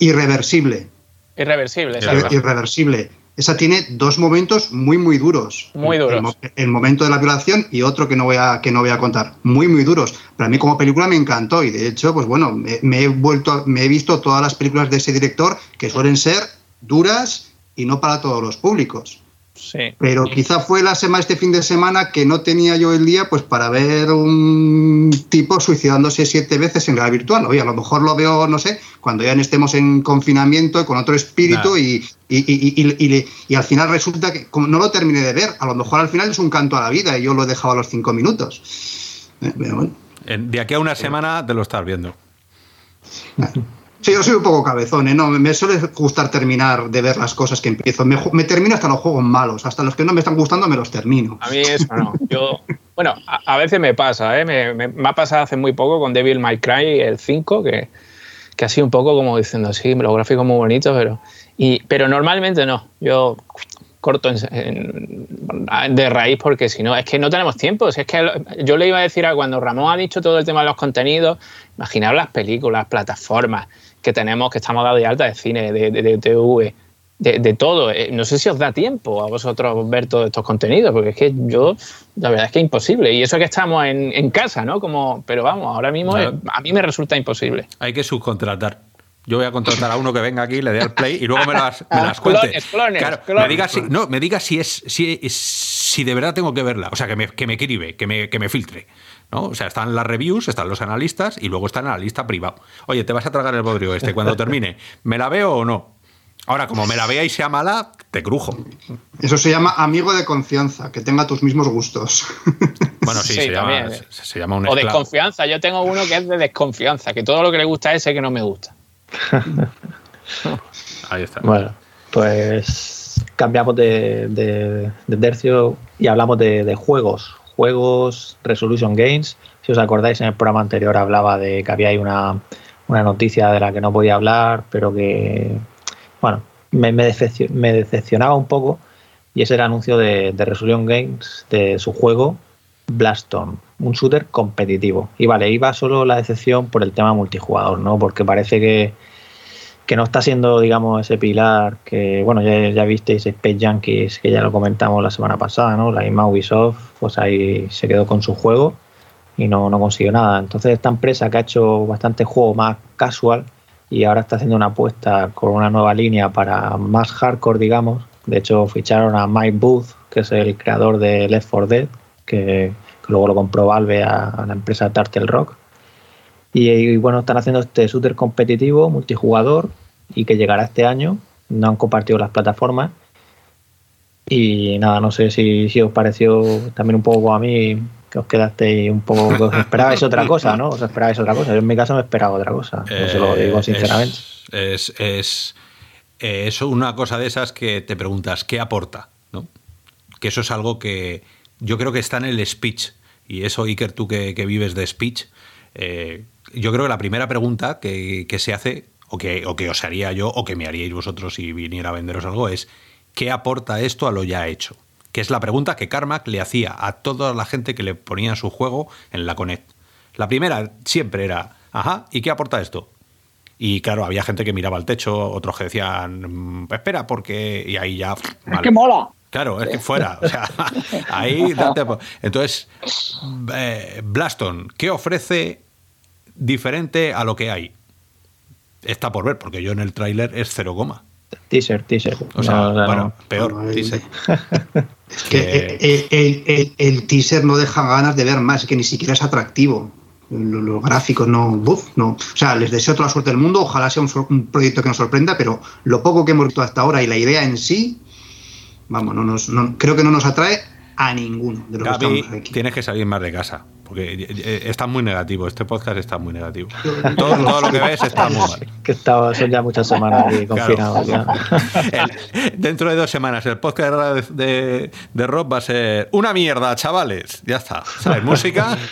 irreversible 0.00 0.88
Irreversible. 1.36 1.98
Irreversible. 2.30 3.10
Esa 3.36 3.54
tiene 3.54 3.86
dos 3.90 4.18
momentos 4.18 4.72
muy, 4.72 4.96
muy 4.96 5.18
duros. 5.18 5.70
Muy 5.74 5.98
duros. 5.98 6.38
El, 6.56 6.68
momento 6.68 7.04
de 7.04 7.10
la 7.10 7.18
violación 7.18 7.66
y 7.70 7.82
otro 7.82 8.08
que 8.08 8.16
no, 8.16 8.24
voy 8.24 8.36
a, 8.36 8.60
que 8.62 8.72
no 8.72 8.80
voy 8.80 8.88
a 8.88 8.98
contar. 8.98 9.34
Muy, 9.42 9.68
muy 9.68 9.84
duros. 9.84 10.14
Para 10.38 10.48
mí 10.48 10.58
como 10.58 10.78
película 10.78 11.06
me 11.06 11.16
encantó 11.16 11.62
y 11.62 11.70
de 11.70 11.88
hecho, 11.88 12.14
pues 12.14 12.26
bueno, 12.26 12.52
me, 12.52 13.02
he 13.02 13.08
vuelto, 13.08 13.64
me 13.66 13.82
he 13.82 13.88
visto 13.88 14.20
todas 14.20 14.40
las 14.40 14.54
películas 14.54 14.88
de 14.88 14.96
ese 14.96 15.12
director 15.12 15.58
que 15.76 15.90
suelen 15.90 16.16
ser 16.16 16.42
duras 16.80 17.52
y 17.74 17.84
no 17.84 18.00
para 18.00 18.22
todos 18.22 18.42
los 18.42 18.56
públicos. 18.56 19.20
Pero 19.98 20.24
quizá 20.24 20.60
fue 20.60 20.82
la 20.82 20.94
semana, 20.94 21.20
este 21.20 21.36
fin 21.36 21.52
de 21.52 21.62
semana 21.62 22.10
que 22.10 22.24
no 22.24 22.40
tenía 22.40 22.76
yo 22.76 22.92
el 22.92 23.04
día 23.04 23.28
pues 23.28 23.42
para 23.42 23.68
ver 23.68 24.10
un 24.10 25.10
tipo 25.28 25.60
suicidándose 25.60 26.26
siete 26.26 26.58
veces 26.58 26.88
en 26.88 26.96
realidad 26.96 27.18
virtual. 27.18 27.46
Oye, 27.46 27.60
a 27.60 27.64
lo 27.64 27.74
mejor 27.74 28.02
lo 28.02 28.14
veo, 28.14 28.46
no 28.46 28.58
sé, 28.58 28.80
cuando 29.00 29.24
ya 29.24 29.32
estemos 29.32 29.74
en 29.74 30.02
confinamiento 30.02 30.84
con 30.86 30.98
otro 30.98 31.14
espíritu 31.14 31.76
y, 31.76 32.04
y, 32.28 33.54
al 33.54 33.64
final 33.64 33.88
resulta 33.88 34.32
que 34.32 34.46
como 34.46 34.66
no 34.66 34.78
lo 34.78 34.90
terminé 34.90 35.20
de 35.20 35.32
ver, 35.32 35.50
a 35.58 35.66
lo 35.66 35.74
mejor 35.74 36.00
al 36.00 36.08
final 36.08 36.30
es 36.30 36.38
un 36.38 36.50
canto 36.50 36.76
a 36.76 36.80
la 36.80 36.90
vida 36.90 37.18
y 37.18 37.22
yo 37.22 37.34
lo 37.34 37.44
he 37.44 37.46
dejado 37.46 37.72
a 37.72 37.76
los 37.76 37.88
cinco 37.88 38.12
minutos. 38.12 39.30
Eh, 40.26 40.38
de 40.40 40.60
aquí 40.60 40.74
a 40.74 40.78
una 40.78 40.94
semana 40.94 41.44
te 41.46 41.54
lo 41.54 41.62
estás 41.62 41.84
viendo. 41.84 42.14
Sí, 44.06 44.12
yo 44.12 44.22
soy 44.22 44.34
un 44.34 44.42
poco 44.44 44.62
cabezón, 44.62 45.08
¿eh? 45.08 45.14
No, 45.16 45.26
me 45.30 45.52
suele 45.52 45.80
gustar 45.92 46.30
terminar 46.30 46.90
de 46.90 47.02
ver 47.02 47.16
las 47.16 47.34
cosas 47.34 47.60
que 47.60 47.70
empiezo. 47.70 48.04
Me, 48.04 48.44
termino 48.44 48.76
hasta 48.76 48.86
los 48.86 49.00
juegos 49.00 49.24
malos, 49.24 49.66
hasta 49.66 49.82
los 49.82 49.96
que 49.96 50.04
no 50.04 50.12
me 50.12 50.20
están 50.20 50.36
gustando 50.36 50.68
me 50.68 50.76
los 50.76 50.92
termino. 50.92 51.40
A 51.40 51.50
mí 51.50 51.58
eso 51.58 51.92
no. 51.92 52.12
Yo, 52.28 52.60
bueno, 52.94 53.16
a, 53.26 53.56
veces 53.56 53.80
me 53.80 53.94
pasa, 53.94 54.38
¿eh? 54.38 54.44
Me, 54.44 55.08
ha 55.08 55.12
pasado 55.12 55.42
hace 55.42 55.56
muy 55.56 55.72
poco 55.72 55.98
con 55.98 56.12
Devil 56.12 56.38
May 56.38 56.58
Cry, 56.58 57.00
el 57.00 57.18
5, 57.18 57.64
que, 57.64 57.88
que 58.54 58.64
ha 58.64 58.68
sido 58.68 58.84
un 58.84 58.92
poco 58.92 59.12
como 59.16 59.36
diciendo, 59.38 59.72
sí, 59.72 59.96
los 59.96 60.14
gráficos 60.14 60.46
muy 60.46 60.58
bonitos, 60.58 60.96
pero, 60.96 61.18
y, 61.56 61.82
pero 61.88 62.06
normalmente 62.06 62.64
no. 62.64 62.86
Yo 63.00 63.36
corto 64.00 64.30
de 64.30 66.10
raíz 66.10 66.38
porque 66.40 66.68
si 66.68 66.84
no, 66.84 66.94
es 66.94 67.04
que 67.04 67.18
no 67.18 67.28
tenemos 67.28 67.56
tiempo. 67.56 67.88
es 67.88 67.96
que 67.96 68.30
yo 68.62 68.76
le 68.76 68.86
iba 68.86 68.98
a 68.98 69.02
decir 69.02 69.26
a 69.26 69.34
cuando 69.34 69.58
Ramón 69.58 69.92
ha 69.92 69.96
dicho 69.96 70.20
todo 70.20 70.38
el 70.38 70.44
tema 70.44 70.60
de 70.60 70.66
los 70.66 70.76
contenidos, 70.76 71.38
imaginaos 71.76 72.14
las 72.14 72.28
películas, 72.28 72.86
plataformas 72.86 73.66
que 74.06 74.12
tenemos, 74.12 74.50
que 74.50 74.58
estamos 74.58 74.84
dados 74.84 75.00
de 75.00 75.06
alta 75.06 75.24
de 75.24 75.34
cine, 75.34 75.72
de, 75.72 75.90
de, 75.90 76.18
TV, 76.18 76.72
de, 77.18 77.54
todo. 77.54 77.90
Eh, 77.90 78.10
no 78.12 78.24
sé 78.24 78.38
si 78.38 78.48
os 78.48 78.56
da 78.56 78.70
tiempo 78.70 79.24
a 79.24 79.26
vosotros 79.26 79.90
ver 79.90 80.06
todos 80.06 80.26
estos 80.26 80.44
contenidos, 80.44 80.92
porque 80.92 81.08
es 81.08 81.16
que 81.16 81.32
yo, 81.34 81.76
la 82.14 82.30
verdad 82.30 82.46
es 82.46 82.52
que 82.52 82.60
es 82.60 82.62
imposible. 82.62 83.12
Y 83.12 83.24
eso 83.24 83.36
que 83.36 83.44
estamos 83.44 83.84
en, 83.84 84.30
casa, 84.30 84.64
¿no? 84.64 84.78
Como, 84.78 85.24
pero 85.26 85.42
vamos, 85.42 85.74
ahora 85.74 85.90
mismo 85.90 86.14
a 86.14 86.60
mí 86.60 86.72
me 86.72 86.82
resulta 86.82 87.16
imposible. 87.16 87.66
Hay 87.80 87.92
que 87.92 88.04
subcontratar. 88.04 88.78
Yo 89.28 89.38
voy 89.38 89.46
a 89.46 89.50
contratar 89.50 89.90
a 89.90 89.96
uno 89.96 90.12
que 90.12 90.20
venga 90.20 90.42
aquí, 90.44 90.62
le 90.62 90.70
dé 90.70 90.80
al 90.82 90.94
play 90.94 91.18
y 91.20 91.26
luego 91.26 91.44
me 91.46 91.54
las, 91.54 91.84
me 91.90 92.02
las 92.02 92.20
cuente. 92.20 92.56
claro, 92.70 93.18
Me 93.26 93.48
diga 93.48 93.66
si, 93.66 93.80
no, 93.82 94.06
me 94.06 94.20
diga 94.20 94.38
si 94.38 94.60
es, 94.60 94.84
si, 94.86 95.18
si 95.28 96.04
de 96.04 96.14
verdad 96.14 96.32
tengo 96.32 96.54
que 96.54 96.62
verla. 96.62 96.90
O 96.92 96.96
sea, 96.96 97.08
que 97.08 97.16
me, 97.16 97.26
que 97.26 97.48
me 97.48 97.54
escribe, 97.54 97.96
que 97.96 98.06
me, 98.06 98.30
que 98.30 98.38
me 98.38 98.48
filtre. 98.48 98.86
¿No? 99.30 99.44
O 99.44 99.54
sea, 99.54 99.66
están 99.66 99.94
las 99.94 100.06
reviews, 100.06 100.48
están 100.48 100.68
los 100.68 100.82
analistas 100.82 101.36
y 101.40 101.48
luego 101.48 101.66
están 101.66 101.86
en 101.86 101.92
la 101.92 101.98
lista 101.98 102.26
privada. 102.26 102.56
Oye, 102.86 103.04
te 103.04 103.12
vas 103.12 103.26
a 103.26 103.30
tragar 103.30 103.54
el 103.54 103.62
bodrio 103.62 103.94
este 103.94 104.14
cuando 104.14 104.36
termine. 104.36 104.76
¿Me 105.02 105.18
la 105.18 105.28
veo 105.28 105.54
o 105.54 105.64
no? 105.64 105.96
Ahora, 106.46 106.68
como 106.68 106.86
me 106.86 106.94
la 106.94 107.06
vea 107.06 107.24
y 107.24 107.28
sea 107.28 107.48
mala, 107.48 107.90
te 108.12 108.22
crujo. 108.22 108.56
Eso 109.20 109.36
se 109.36 109.50
llama 109.50 109.74
amigo 109.76 110.14
de 110.14 110.24
confianza, 110.24 110.92
que 110.92 111.00
tenga 111.00 111.26
tus 111.26 111.42
mismos 111.42 111.68
gustos. 111.68 112.26
Bueno, 113.06 113.20
sí, 113.22 113.34
se, 113.34 113.52
llama, 113.52 113.82
¿eh? 113.82 114.02
se, 114.10 114.40
llama, 114.40 114.56
un 114.56 114.66
O 114.66 114.74
desconfianza. 114.74 115.46
Yo 115.46 115.60
tengo 115.60 115.82
uno 115.82 116.04
que 116.08 116.16
es 116.16 116.26
de 116.26 116.38
desconfianza, 116.38 117.14
que 117.14 117.22
todo 117.22 117.40
lo 117.40 117.52
que 117.52 117.58
le 117.58 117.64
gusta 117.64 117.94
es 117.94 118.02
ese 118.02 118.12
que 118.12 118.20
no 118.20 118.32
me 118.32 118.42
gusta. 118.42 118.74
Ahí 121.10 121.22
está. 121.22 121.38
Bueno, 121.38 121.72
pues 122.10 123.24
cambiamos 123.36 123.76
de, 123.76 124.26
de, 124.28 125.16
tercio 125.18 125.76
y 126.00 126.08
hablamos 126.08 126.36
de, 126.38 126.74
juegos 126.74 127.36
juegos, 127.56 128.36
Resolution 128.44 128.94
Games. 128.94 129.36
Si 129.62 129.72
os 129.72 129.78
acordáis, 129.78 130.20
en 130.20 130.28
el 130.28 130.34
programa 130.34 130.60
anterior 130.60 130.96
hablaba 130.96 131.38
de 131.38 131.64
que 131.64 131.72
había 131.72 131.88
ahí 131.88 131.98
una, 131.98 132.40
noticia 132.88 133.48
de 133.50 133.60
la 133.60 133.72
que 133.72 133.80
no 133.80 133.92
podía 133.92 134.14
hablar, 134.14 134.64
pero 134.70 134.94
que, 134.94 135.58
bueno, 136.20 136.42
me, 136.70 136.92
decepcionaba 136.92 138.34
un 138.34 138.46
poco. 138.46 138.78
Y 139.34 139.42
es 139.42 139.50
el 139.50 139.60
anuncio 139.60 139.98
de, 139.98 140.32
Resolution 140.36 140.86
Games 140.86 141.46
de 141.50 141.78
su 141.78 141.92
juego 141.92 142.36
Blaston, 142.86 143.58
un 143.80 143.92
shooter 143.92 144.26
competitivo. 144.26 145.08
Y 145.18 145.26
vale, 145.26 145.50
iba 145.50 145.72
solo 145.72 146.04
la 146.04 146.16
decepción 146.16 146.66
por 146.66 146.82
el 146.82 146.92
tema 146.92 147.14
multijugador, 147.14 147.78
¿no? 147.78 147.98
Porque 147.98 148.24
parece 148.24 148.60
que, 148.60 148.92
que 149.86 149.96
no 149.96 150.02
está 150.04 150.20
siendo, 150.20 150.60
digamos, 150.60 151.00
ese 151.00 151.16
pilar 151.16 151.78
que, 151.84 152.22
bueno, 152.24 152.42
ya, 152.42 152.70
ya 152.70 152.84
visteis 152.84 153.24
Space 153.24 153.58
Junkies, 153.60 154.18
que 154.18 154.30
ya 154.30 154.42
lo 154.42 154.50
comentamos 154.50 155.02
la 155.02 155.10
semana 155.10 155.36
pasada, 155.36 155.76
¿no? 155.76 155.92
La 155.92 156.02
misma 156.02 156.26
Ubisoft, 156.26 156.76
pues 156.98 157.18
ahí 157.18 157.68
se 157.70 157.86
quedó 157.86 158.06
con 158.06 158.20
su 158.20 158.34
juego 158.34 158.74
y 159.36 159.48
no, 159.48 159.70
no 159.70 159.78
consiguió 159.78 160.12
nada. 160.12 160.38
Entonces 160.40 160.72
esta 160.72 160.88
empresa 160.88 161.30
que 161.30 161.36
ha 161.38 161.40
hecho 161.40 161.86
bastante 161.86 162.24
juego 162.24 162.54
más 162.54 162.78
casual 162.96 163.44
y 163.88 164.04
ahora 164.04 164.22
está 164.22 164.36
haciendo 164.36 164.56
una 164.56 164.66
apuesta 164.66 165.30
con 165.34 165.52
una 165.52 165.70
nueva 165.70 165.94
línea 165.94 166.30
para 166.30 166.76
más 166.76 167.12
hardcore, 167.12 167.58
digamos. 167.58 168.04
De 168.26 168.38
hecho, 168.38 168.66
ficharon 168.66 169.14
a 169.14 169.28
Mike 169.28 169.58
Booth, 169.58 169.86
que 170.10 170.20
es 170.20 170.32
el 170.32 170.56
creador 170.56 170.98
de 170.98 171.28
Left 171.28 171.48
4 171.48 171.66
Dead, 171.68 171.88
que, 172.24 172.72
luego 173.08 173.28
lo 173.28 173.34
compró 173.36 173.66
Valve 173.66 174.02
a, 174.02 174.30
a 174.30 174.46
la 174.46 174.52
empresa 174.52 174.90
Turtle 174.90 175.26
Rock. 175.26 175.56
Y, 176.56 176.70
y, 176.70 176.96
bueno, 176.96 177.18
están 177.18 177.36
haciendo 177.36 177.60
este 177.60 177.86
shooter 177.86 178.14
competitivo, 178.14 178.88
multijugador, 178.88 179.68
y 180.14 180.24
que 180.24 180.38
llegará 180.38 180.64
este 180.64 180.86
año. 180.86 181.18
No 181.50 181.68
han 181.68 181.76
compartido 181.76 182.18
las 182.18 182.30
plataformas. 182.30 182.92
Y 184.26 184.78
nada, 184.78 184.98
no 185.00 185.10
sé 185.10 185.30
si, 185.30 185.68
si 185.68 185.82
os 185.82 185.92
pareció 185.92 186.42
también 186.72 186.96
un 186.96 187.02
poco 187.02 187.34
a 187.34 187.38
mí 187.38 187.78
que 188.08 188.18
os 188.18 188.24
quedasteis 188.24 188.90
un 188.90 189.02
poco. 189.02 189.36
Que 189.36 189.42
os 189.42 189.54
esperabais 189.54 190.02
otra 190.02 190.26
cosa, 190.26 190.56
¿no? 190.56 190.70
Os 190.70 190.80
esperabais 190.80 191.18
otra 191.18 191.34
cosa. 191.34 191.52
Yo 191.52 191.58
en 191.58 191.66
mi 191.66 191.76
caso 191.76 191.94
me 191.94 192.00
esperaba 192.00 192.32
otra 192.34 192.52
cosa. 192.52 192.86
No 192.88 193.08
se 193.08 193.18
lo 193.18 193.36
digo 193.36 193.62
sinceramente. 193.62 194.16
Es, 194.50 194.94
es, 194.96 194.96
es, 194.98 195.54
es, 196.20 196.62
una 196.62 196.96
cosa 196.96 197.18
de 197.18 197.26
esas 197.26 197.52
que 197.52 197.82
te 197.82 197.96
preguntas, 197.96 198.44
¿qué 198.44 198.60
aporta? 198.60 199.10
¿no? 199.30 199.46
Que 200.20 200.28
eso 200.28 200.40
es 200.40 200.50
algo 200.50 200.78
que 200.78 201.22
yo 201.60 201.76
creo 201.76 201.92
que 201.92 201.98
está 201.98 202.16
en 202.16 202.24
el 202.24 202.44
speech. 202.46 202.92
Y 203.28 203.44
eso, 203.44 203.64
Iker, 203.64 203.92
tú 203.92 204.08
que, 204.08 204.34
que 204.34 204.46
vives 204.46 204.74
de 204.74 204.86
speech, 204.86 205.24
eh, 205.74 206.24
yo 206.52 206.72
creo 206.72 206.84
que 206.84 206.88
la 206.88 206.98
primera 206.98 207.28
pregunta 207.28 207.80
que, 207.80 208.26
que 208.28 208.38
se 208.38 208.54
hace, 208.54 208.88
o 209.08 209.18
que, 209.18 209.46
o 209.46 209.56
que 209.56 209.70
os 209.70 209.84
haría 209.84 210.12
yo, 210.12 210.28
o 210.28 210.44
que 210.44 210.56
me 210.56 210.66
haríais 210.66 210.92
vosotros 210.92 211.34
si 211.34 211.52
viniera 211.52 211.90
a 211.90 211.92
venderos 211.92 212.24
algo, 212.24 212.48
es 212.48 212.68
¿qué 213.14 213.30
aporta 213.30 213.80
esto 213.80 214.06
a 214.06 214.12
lo 214.12 214.24
ya 214.24 214.46
hecho? 214.48 214.76
Que 215.12 215.20
es 215.20 215.30
la 215.30 215.40
pregunta 215.40 215.76
que 215.76 215.88
Carmack 215.88 216.26
le 216.28 216.40
hacía 216.40 216.74
a 216.78 216.92
toda 216.92 217.32
la 217.34 217.46
gente 217.46 217.74
que 217.74 217.82
le 217.82 217.94
ponía 217.94 218.36
su 218.36 218.50
juego 218.50 218.88
en 219.12 219.26
la 219.26 219.34
Connect. 219.34 219.70
La 220.14 220.28
primera 220.28 220.72
siempre 220.84 221.24
era, 221.24 221.56
ajá, 221.72 222.06
¿y 222.10 222.20
qué 222.20 222.30
aporta 222.30 222.60
esto? 222.60 222.90
Y 223.58 223.80
claro, 223.80 224.04
había 224.04 224.22
gente 224.22 224.44
que 224.44 224.52
miraba 224.52 224.76
al 224.76 224.84
techo, 224.84 225.30
otros 225.30 225.56
que 225.56 225.64
decían, 225.64 226.68
espera, 226.70 227.06
porque. 227.06 227.64
Y 227.66 227.76
ahí 227.78 227.96
ya. 227.96 228.14
Vale. 228.44 228.56
Es 228.56 228.60
que 228.60 228.70
mola. 228.70 229.08
Claro, 229.30 229.62
es 229.62 229.68
que 229.68 229.78
fuera. 229.78 230.18
O 230.22 230.28
sea, 230.28 230.48
ahí. 231.10 231.54
Date... 231.54 231.84
Entonces, 232.22 232.68
eh, 233.54 234.02
Blaston, 234.04 234.68
¿qué 234.76 234.90
ofrece 234.90 235.62
diferente 236.36 237.14
a 237.14 237.24
lo 237.24 237.36
que 237.36 237.50
hay? 237.50 237.72
Está 238.82 239.10
por 239.12 239.24
ver, 239.24 239.38
porque 239.38 239.62
yo 239.62 239.72
en 239.72 239.80
el 239.80 239.92
tráiler 239.92 240.32
es 240.34 240.50
cero 240.52 240.72
goma. 240.74 241.04
Teaser, 241.48 241.82
teaser. 241.82 242.16
O 242.34 242.42
sea, 242.42 242.54
no, 242.54 242.72
bueno, 242.72 243.04
no. 243.04 243.12
peor, 243.28 243.52
No, 243.52 243.70
teaser. 243.72 244.02
Es 245.08 245.22
que 245.22 245.78
el, 245.80 246.06
el, 246.10 246.42
el, 246.46 246.72
el, 246.78 247.06
teaser 247.06 247.44
no 247.44 247.56
deja 247.56 247.86
ganas 247.86 248.16
de 248.16 248.24
ver 248.24 248.40
más, 248.40 248.62
es 248.62 248.68
que 248.68 248.74
ni 248.74 248.82
siquiera 248.82 249.14
es 249.14 249.22
atractivo. 249.22 249.92
Los, 250.30 250.64
los 250.64 250.82
gráficos 250.82 251.28
no, 251.28 251.50
buf, 251.52 251.96
no. 251.96 252.10
O 252.10 252.36
sea, 252.36 252.56
les 252.56 252.72
deseo 252.72 252.94
toda 252.94 253.06
la 253.06 253.12
suerte 253.12 253.30
del 253.30 253.38
mundo, 253.38 253.62
ojalá 253.62 253.88
sea 253.88 254.02
un, 254.02 254.10
un, 254.28 254.46
proyecto 254.46 254.82
que 254.82 254.88
nos 254.88 254.96
sorprenda, 254.96 255.38
pero 255.38 255.60
lo 255.84 256.02
poco 256.02 256.24
que 256.24 256.32
hemos 256.32 256.46
visto 256.46 256.60
hasta 256.60 256.80
ahora 256.80 257.04
y 257.04 257.06
la 257.06 257.16
idea 257.16 257.44
en 257.44 257.56
sí, 257.56 258.00
vamos, 258.88 259.14
no 259.14 259.22
nos, 259.22 259.48
no, 259.48 259.78
creo 259.78 259.94
que 259.94 260.02
no 260.02 260.10
nos 260.10 260.26
atrae 260.26 260.58
a 260.96 261.14
ninguno 261.14 261.64
de 261.68 261.78
los 261.78 261.86
Gaby, 261.86 261.98
que 261.98 262.18
estamos 262.18 262.40
aquí. 262.40 262.52
tienes 262.52 262.74
que 262.74 262.82
salir 262.82 263.06
más 263.06 263.20
de 263.20 263.30
casa. 263.30 263.64
Porque 263.86 264.62
está 264.64 264.86
muy 264.86 265.02
negativo, 265.02 265.46
este 265.46 265.64
podcast 265.64 265.98
está 265.98 266.18
muy 266.18 266.32
negativo. 266.32 266.68
Todo, 267.16 267.36
todo 267.36 267.60
lo 267.60 267.70
que 267.70 267.78
ves 267.80 268.02
está 268.02 268.28
muy 268.28 268.38
mal. 268.38 268.66
Que 268.82 268.92
estaba, 268.92 269.34
son 269.34 269.50
ya 269.50 269.62
muchas 269.62 269.86
semanas 269.86 270.26
aquí 270.26 270.46
confinados. 270.46 271.06
Claro. 271.06 271.32
El, 271.92 272.60
dentro 272.60 272.90
de 272.90 272.96
dos 272.96 273.10
semanas 273.10 273.46
el 273.46 273.58
podcast 273.58 274.30
de, 274.30 274.44
de, 274.44 274.90
de, 275.14 275.26
Rob 275.26 275.52
va 275.52 275.58
a 275.58 275.60
ser 275.60 276.08
una 276.12 276.32
mierda, 276.32 276.74
chavales. 276.74 277.42
Ya 277.46 277.56
está. 277.56 277.84
¿Sabes? 278.00 278.22
Música. 278.24 278.76